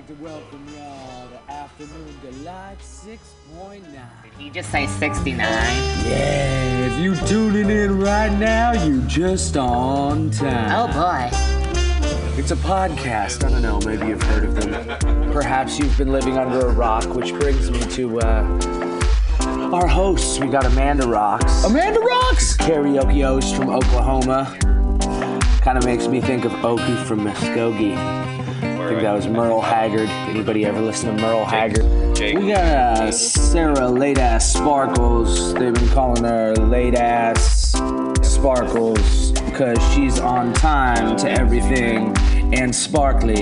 Like 0.00 0.16
to 0.16 0.24
welcome 0.24 0.66
y'all 0.74 1.28
to 1.28 1.52
Afternoon 1.52 2.14
Delight 2.22 2.78
6.9. 2.78 3.82
Did 3.82 4.32
he 4.38 4.48
just 4.48 4.70
say 4.70 4.86
69? 4.86 5.38
Yeah, 5.46 6.86
if 6.86 6.98
you 6.98 7.14
tuning 7.26 7.68
in 7.68 8.00
right 8.00 8.32
now, 8.38 8.72
you 8.72 9.02
just 9.02 9.58
on 9.58 10.30
time. 10.30 10.70
Oh 10.72 10.86
boy. 10.86 11.28
It's 12.38 12.50
a 12.50 12.56
podcast. 12.56 13.44
I 13.44 13.50
don't 13.50 13.60
know, 13.60 13.78
maybe 13.80 14.06
you've 14.06 14.22
heard 14.22 14.44
of 14.44 14.54
them. 14.54 15.32
Perhaps 15.32 15.78
you've 15.78 15.98
been 15.98 16.12
living 16.12 16.38
under 16.38 16.68
a 16.68 16.72
rock, 16.72 17.14
which 17.14 17.34
brings 17.34 17.70
me 17.70 17.80
to 17.80 18.20
uh, 18.20 19.70
our 19.74 19.86
hosts. 19.86 20.38
We 20.38 20.48
got 20.48 20.64
Amanda 20.64 21.06
Rocks. 21.06 21.64
Amanda 21.64 22.00
Rocks! 22.00 22.56
Karaoke 22.56 23.22
host 23.22 23.54
from 23.54 23.68
Oklahoma. 23.68 24.56
Kind 25.60 25.76
of 25.76 25.84
makes 25.84 26.06
me 26.06 26.22
think 26.22 26.46
of 26.46 26.52
Okie 26.52 27.04
from 27.04 27.20
Muskogee. 27.20 28.19
I 28.90 28.92
think 28.92 29.04
that 29.04 29.12
was 29.12 29.28
Merle 29.28 29.60
Haggard. 29.60 30.08
Anybody 30.08 30.66
ever 30.66 30.80
listen 30.80 31.14
to 31.14 31.22
Merle 31.22 31.44
Haggard? 31.44 31.84
We 32.18 32.48
got 32.48 32.98
uh, 32.98 33.12
Sarah 33.12 33.88
Late 33.88 34.18
Ass 34.18 34.52
Sparkles. 34.52 35.54
They've 35.54 35.72
been 35.72 35.88
calling 35.90 36.24
her 36.24 36.56
Late 36.56 36.96
Ass 36.96 37.70
Sparkles 38.20 39.30
because 39.42 39.78
she's 39.94 40.18
on 40.18 40.52
time 40.54 41.16
to 41.18 41.30
everything 41.30 42.16
and 42.52 42.74
sparkly. 42.74 43.36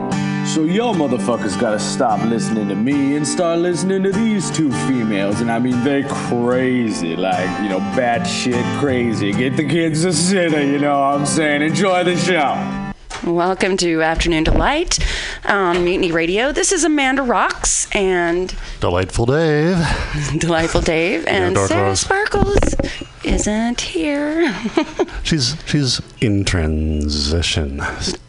So 0.44 0.64
y'all 0.64 0.94
motherfuckers 0.94 1.58
gotta 1.58 1.78
stop 1.78 2.22
listening 2.26 2.68
to 2.68 2.74
me 2.74 3.16
and 3.16 3.26
start 3.26 3.60
listening 3.60 4.02
to 4.02 4.12
these 4.12 4.50
two 4.50 4.70
females. 4.86 5.40
And 5.40 5.50
I 5.50 5.60
mean, 5.60 5.82
they 5.82 6.02
crazy, 6.02 7.16
like, 7.16 7.48
you 7.62 7.70
know, 7.70 7.78
bad 7.96 8.24
shit 8.24 8.62
crazy. 8.80 9.32
Get 9.32 9.56
the 9.56 9.66
kids 9.66 10.02
to 10.02 10.12
sit, 10.12 10.52
you 10.66 10.78
know 10.78 11.00
what 11.00 11.20
I'm 11.20 11.24
saying? 11.24 11.62
Enjoy 11.62 12.04
the 12.04 12.18
show. 12.18 12.84
Welcome 13.24 13.76
to 13.78 14.02
Afternoon 14.02 14.44
Delight 14.44 14.98
on 15.44 15.84
Mutiny 15.84 16.12
Radio. 16.12 16.52
This 16.52 16.72
is 16.72 16.84
Amanda 16.84 17.22
Rocks 17.22 17.88
and 17.94 18.54
Delightful 18.80 19.26
Dave. 19.26 19.76
Delightful 20.38 20.80
Dave 20.80 21.26
and 21.26 21.54
Dark 21.54 21.68
Sarah 21.68 21.88
Rose. 21.88 22.00
Sparkles 22.00 22.58
isn't 23.24 23.80
here. 23.80 24.54
She's 25.22 25.56
she's 25.66 26.00
in 26.20 26.44
transition 26.44 27.82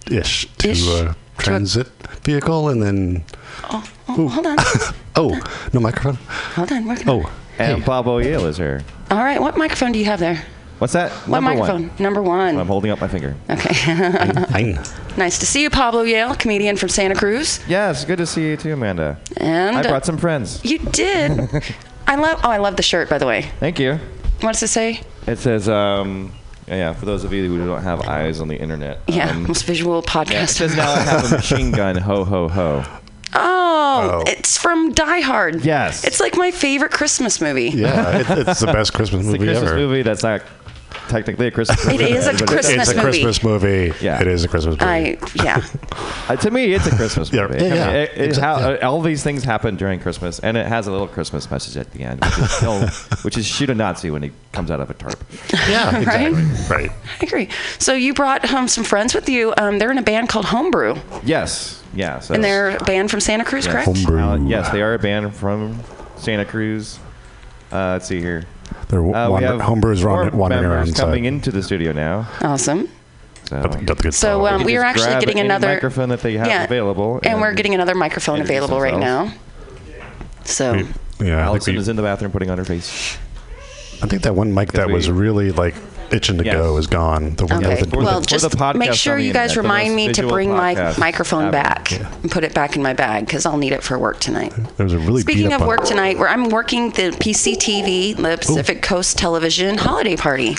ish 0.09 0.45
uh, 0.45 0.49
to 0.57 0.71
a 1.09 1.41
transit 1.41 1.87
vehicle, 2.23 2.69
and 2.69 2.81
then 2.83 3.23
oh, 3.65 3.83
oh, 4.09 4.27
hold 4.27 4.47
on. 4.47 4.57
oh 5.15 5.69
no 5.73 5.79
microphone. 5.79 6.17
Hold 6.55 6.71
on. 6.71 6.85
Working 6.85 7.09
on 7.09 7.15
oh, 7.15 7.19
it. 7.21 7.27
Oh, 7.27 7.63
and 7.63 7.83
Pablo 7.83 8.17
Yale 8.19 8.45
is 8.45 8.57
here. 8.57 8.83
All 9.11 9.23
right. 9.23 9.41
What 9.41 9.57
microphone 9.57 9.91
do 9.91 9.99
you 9.99 10.05
have 10.05 10.19
there? 10.19 10.45
What's 10.79 10.93
that? 10.93 11.11
What 11.11 11.41
Number 11.41 11.51
microphone? 11.51 11.89
One. 11.89 11.97
Number 11.99 12.21
one. 12.21 12.57
I'm 12.57 12.67
holding 12.67 12.89
up 12.89 13.01
my 13.01 13.09
finger. 13.09 13.35
Okay. 13.49 14.73
nice 15.17 15.37
to 15.39 15.45
see 15.45 15.61
you, 15.61 15.69
Pablo 15.69 16.03
Yale, 16.03 16.35
comedian 16.35 16.77
from 16.77 16.87
Santa 16.87 17.15
Cruz. 17.15 17.59
Yeah, 17.67 17.91
it's 17.91 18.05
good 18.05 18.17
to 18.19 18.25
see 18.25 18.47
you 18.47 18.57
too, 18.57 18.73
Amanda. 18.73 19.19
And 19.37 19.75
I 19.75 19.81
uh, 19.81 19.89
brought 19.89 20.05
some 20.05 20.17
friends. 20.17 20.63
You 20.63 20.79
did. 20.79 21.31
I 22.07 22.15
love. 22.15 22.39
Oh, 22.45 22.49
I 22.49 22.57
love 22.57 22.77
the 22.77 22.83
shirt, 22.83 23.09
by 23.09 23.17
the 23.17 23.25
way. 23.25 23.51
Thank 23.59 23.77
you. 23.77 23.99
What 24.39 24.53
does 24.53 24.63
it 24.63 24.69
say? 24.69 25.01
It 25.27 25.37
says, 25.37 25.67
um, 25.67 26.33
yeah, 26.65 26.75
yeah, 26.75 26.93
for 26.93 27.05
those 27.05 27.25
of 27.25 27.33
you 27.33 27.45
who 27.47 27.65
don't 27.67 27.83
have 27.83 28.07
eyes 28.07 28.39
on 28.39 28.47
the 28.47 28.55
internet. 28.55 29.01
Yeah, 29.07 29.31
um, 29.31 29.43
most 29.47 29.65
visual 29.65 30.01
podcast. 30.01 30.31
yeah, 30.31 30.43
it 30.43 30.47
says 30.47 30.75
now 30.77 30.91
I 30.91 30.99
have 30.99 31.25
a 31.25 31.35
machine 31.35 31.71
gun. 31.71 31.97
Ho 31.97 32.23
ho 32.23 32.47
ho. 32.47 32.85
Oh, 33.33 34.23
it's 34.27 34.57
from 34.57 34.91
Die 34.93 35.21
Hard. 35.21 35.63
Yes. 35.63 36.03
It's 36.03 36.19
like 36.19 36.35
my 36.37 36.51
favorite 36.51 36.91
Christmas 36.91 37.41
movie. 37.41 37.69
Yeah, 37.69 38.19
it, 38.19 38.47
it's 38.47 38.59
the 38.59 38.67
best 38.67 38.93
Christmas 38.93 39.21
It's 39.21 39.31
the 39.31 39.39
movie 39.39 39.45
Christmas 39.51 39.71
ever. 39.71 39.79
movie 39.79 40.01
that's 40.03 40.23
not 40.23 40.41
technically 41.07 41.47
a 41.47 41.51
Christmas 41.51 41.85
It 41.85 41.91
movie. 41.93 42.03
is 42.11 42.27
a 42.27 42.31
but 42.33 42.47
Christmas 42.47 42.89
it's 42.89 42.91
a 42.91 42.95
movie. 42.95 43.21
Christmas 43.21 43.43
movie. 43.43 43.93
Yeah. 44.01 44.21
It 44.21 44.27
is 44.27 44.43
a 44.43 44.47
Christmas 44.47 44.73
movie. 44.79 44.85
I 44.85 45.17
yeah. 45.35 45.61
Uh, 46.29 46.35
to 46.35 46.51
me, 46.51 46.73
it's 46.73 46.85
a 46.85 46.95
Christmas 46.95 47.33
Yeah, 47.33 47.47
movie. 47.47 47.65
yeah, 47.65 47.83
I 47.83 47.87
mean, 47.87 47.95
it- 47.95 48.11
it 48.15 48.31
Exa- 48.35 48.39
how- 48.39 48.69
yeah. 48.69 48.85
all 48.87 49.01
these 49.01 49.23
things 49.23 49.43
happen 49.43 49.75
during 49.77 49.99
Christmas, 49.99 50.37
and 50.37 50.55
it 50.55 50.67
has 50.67 50.85
a 50.85 50.91
little 50.91 51.07
Christmas 51.07 51.49
message 51.49 51.75
at 51.75 51.91
the 51.91 52.03
end, 52.03 52.23
which 52.23 52.37
is, 52.37 52.51
still, 52.51 52.87
which 53.23 53.35
is 53.35 53.47
shoot 53.47 53.71
a 53.71 53.73
Nazi 53.73 54.11
when 54.11 54.21
he 54.21 54.31
comes 54.51 54.69
out 54.69 54.79
of 54.79 54.91
a 54.91 54.93
tarp. 54.93 55.17
Yeah, 55.67 56.03
Right? 56.05 56.31
Right. 56.69 56.91
I 56.91 57.23
agree. 57.25 57.49
So 57.79 57.93
you 57.95 58.13
brought 58.13 58.45
home 58.45 58.67
some 58.67 58.83
friends 58.83 59.15
with 59.15 59.27
you. 59.27 59.55
Um, 59.57 59.79
they're 59.79 59.89
in 59.89 59.97
a 59.97 60.03
band 60.03 60.29
called 60.29 60.45
Homebrew, 60.45 60.97
Yes, 61.23 61.81
yeah. 61.95 62.19
So 62.19 62.35
and 62.35 62.43
they're 62.43 62.77
a 62.77 62.83
band 62.83 63.09
from 63.09 63.21
Santa 63.21 63.43
Cruz, 63.43 63.65
yes. 63.65 63.73
correct? 63.73 64.07
Uh, 64.07 64.37
yes, 64.45 64.69
they 64.69 64.83
are 64.83 64.93
a 64.93 64.99
band 64.99 65.33
from 65.35 65.79
Santa 66.17 66.45
Cruz. 66.45 66.99
Uh, 67.71 67.93
let's 67.93 68.07
see 68.07 68.19
here. 68.19 68.43
They're 68.89 68.99
Uh, 68.99 69.03
we 69.03 69.11
wander- 69.11 69.47
have 69.47 69.61
homebrewers 69.61 70.01
four 70.01 70.09
wander- 70.11 70.35
wandering 70.37 70.61
members 70.63 70.89
around 70.89 70.95
coming 70.97 71.25
into 71.25 71.51
the 71.51 71.63
studio 71.63 71.91
now. 71.93 72.27
Awesome. 72.41 72.89
So, 73.45 73.61
Got 73.61 73.71
the- 73.85 73.95
good 73.95 74.13
So 74.13 74.45
um, 74.47 74.57
can 74.57 74.65
we 74.65 74.77
are 74.77 74.83
actually 74.83 75.05
grab 75.07 75.19
getting 75.21 75.39
another 75.39 75.67
microphone 75.69 76.09
that 76.09 76.21
they 76.21 76.33
have 76.37 76.47
yeah, 76.47 76.63
available, 76.65 77.19
and, 77.23 77.39
we're 77.41 77.53
getting 77.53 77.73
another 77.73 77.95
microphone 77.95 78.39
introduce 78.39 78.57
available 78.63 78.81
right 78.81 78.97
now. 78.99 79.31
themselves. 80.43 80.51
So 80.51 80.73
Yeah, 80.73 80.81
I 80.81 80.83
think 81.17 81.29
Allison 81.31 81.73
we- 81.75 81.79
is 81.81 81.87
in 81.87 81.95
the 81.95 82.01
bathroom 82.03 82.31
putting 82.31 82.49
on 82.49 82.57
her 82.57 82.65
face. 82.65 83.17
I 84.03 84.07
think 84.07 84.21
that 84.23 84.35
one 84.35 84.53
mic 84.53 84.71
that 84.73 84.87
we- 84.87 84.93
was 84.93 85.09
really 85.09 85.51
like 85.51 85.75
itching 86.11 86.37
to 86.37 86.45
Yes. 86.45 86.55
go 86.55 86.77
is 86.77 86.87
gone. 86.87 87.35
The 87.35 87.45
one 87.45 87.65
Okay. 87.65 87.81
with 87.81 87.91
the, 87.91 87.97
Well, 87.97 88.21
the 88.21 88.25
just 88.27 88.45
podcast 88.51 88.75
make 88.75 88.93
sure 88.93 89.17
you 89.17 89.33
guys 89.33 89.51
internet, 89.51 89.63
remind 89.63 89.95
me 89.95 90.07
to 90.07 90.13
visual 90.13 90.31
bring 90.31 90.49
my 90.51 90.93
microphone 90.97 91.43
ever. 91.43 91.51
back 91.51 91.91
and 91.91 92.31
put 92.31 92.43
it 92.43 92.53
back 92.53 92.75
in 92.75 92.81
my 92.83 92.93
bag 92.93 93.25
because 93.25 93.45
I'll 93.45 93.57
need 93.57 93.73
it 93.73 93.83
for 93.83 93.97
work 93.99 94.19
tonight. 94.19 94.53
there 94.77 94.85
was 94.85 94.93
a 94.93 94.99
really 94.99 95.21
Speaking 95.21 95.53
of 95.53 95.61
work 95.65 95.83
tonight, 95.85 96.17
where 96.17 96.29
I'm 96.29 96.49
working 96.49 96.91
the 96.91 97.11
PCTV, 97.19 98.13
the 98.15 98.37
Pacific 98.37 98.81
Coast 98.81 99.17
Television 99.17 99.77
holiday 99.77 100.15
party. 100.15 100.57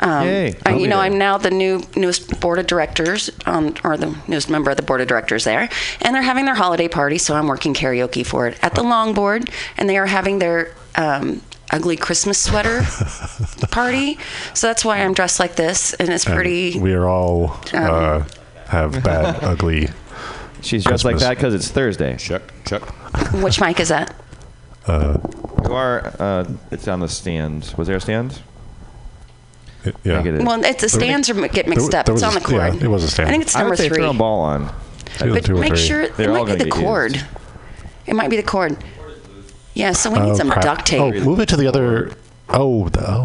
Um, 0.00 0.26
Yay. 0.26 0.54
I, 0.64 0.74
you 0.74 0.88
know, 0.88 0.96
there. 0.96 1.04
I'm 1.04 1.18
now 1.18 1.38
the 1.38 1.50
new 1.50 1.82
newest 1.96 2.40
board 2.40 2.58
of 2.58 2.66
directors, 2.66 3.30
um, 3.46 3.74
or 3.84 3.96
the 3.96 4.14
newest 4.28 4.50
member 4.50 4.70
of 4.70 4.76
the 4.76 4.82
board 4.82 5.00
of 5.00 5.08
directors 5.08 5.44
there, 5.44 5.68
and 6.02 6.14
they're 6.14 6.22
having 6.22 6.44
their 6.44 6.54
holiday 6.54 6.88
party. 6.88 7.18
So 7.18 7.34
I'm 7.34 7.46
working 7.46 7.74
karaoke 7.74 8.24
for 8.24 8.46
it 8.46 8.58
at 8.62 8.74
the 8.74 8.82
Longboard, 8.82 9.50
and 9.76 9.88
they 9.88 9.96
are 9.98 10.06
having 10.06 10.38
their 10.38 10.72
um, 10.96 11.40
ugly 11.70 11.96
Christmas 11.96 12.38
sweater 12.40 12.82
party. 13.70 14.18
So 14.54 14.66
that's 14.68 14.84
why 14.84 14.98
I'm 14.98 15.14
dressed 15.14 15.40
like 15.40 15.56
this, 15.56 15.94
and 15.94 16.08
it's 16.10 16.26
And 16.26 16.34
pretty. 16.34 16.78
We 16.78 16.92
are 16.94 17.06
all 17.08 17.58
uh, 17.72 18.24
have 18.68 19.02
bad, 19.02 19.38
ugly. 19.42 19.88
She's 20.62 20.84
dressed 20.84 21.04
like 21.04 21.18
that 21.18 21.36
because 21.36 21.54
it's 21.54 21.68
Thursday. 21.70 22.16
Chuck, 22.16 22.42
Chuck. 22.64 22.82
Which 23.34 23.60
mic 23.60 23.78
is 23.80 23.88
that? 23.90 24.14
Uh, 24.86 25.18
You 25.64 25.72
are. 25.72 26.12
Uh, 26.18 26.44
it's 26.70 26.88
on 26.88 27.00
the 27.00 27.08
stand. 27.08 27.72
Was 27.76 27.88
there 27.88 27.96
a 27.96 28.00
stand? 28.00 28.40
yeah. 29.84 29.92
I 30.18 30.22
think 30.22 30.26
it 30.26 30.34
is. 30.36 30.44
Well, 30.44 30.64
it's 30.64 30.82
the 30.82 30.88
stands 30.88 31.30
are 31.30 31.48
get 31.48 31.68
mixed 31.68 31.90
there 31.92 32.00
up. 32.00 32.08
was 32.08 32.22
It's 32.22 32.30
on 32.30 32.36
a- 32.36 32.40
the 32.40 32.46
cord. 32.46 32.74
yeah, 32.74 32.84
it 32.84 32.88
was 32.88 33.04
a 33.04 33.08
stand. 33.08 33.28
I 33.28 33.32
think 33.32 33.44
it's 33.44 33.54
I 33.54 33.60
number 33.60 33.70
would 33.70 33.78
say 33.78 33.88
three. 33.88 33.98
throw 33.98 34.10
a 34.10 34.14
ball 34.14 34.40
on. 34.40 34.72
Either 35.20 35.30
But 35.40 35.48
make 35.50 35.68
three. 35.74 35.78
sure 35.78 36.08
They're 36.08 36.30
it 36.30 36.32
might 36.32 36.46
be 36.46 36.52
the 36.52 36.58
get 36.58 36.66
used. 36.66 36.76
cord. 36.76 37.24
It 38.06 38.14
might 38.14 38.30
be 38.30 38.36
the 38.36 38.42
cord. 38.42 38.76
Yeah, 39.76 39.92
so 39.92 40.10
we 40.10 40.18
need 40.20 40.36
some 40.36 40.50
uh, 40.50 40.54
crap. 40.54 40.64
duct 40.64 40.86
tape. 40.86 41.00
Oh, 41.02 41.12
move 41.12 41.38
it 41.38 41.50
to 41.50 41.56
the 41.56 41.66
other. 41.66 42.10
Oh, 42.48 42.88
the, 42.88 43.04
oh 43.06 43.14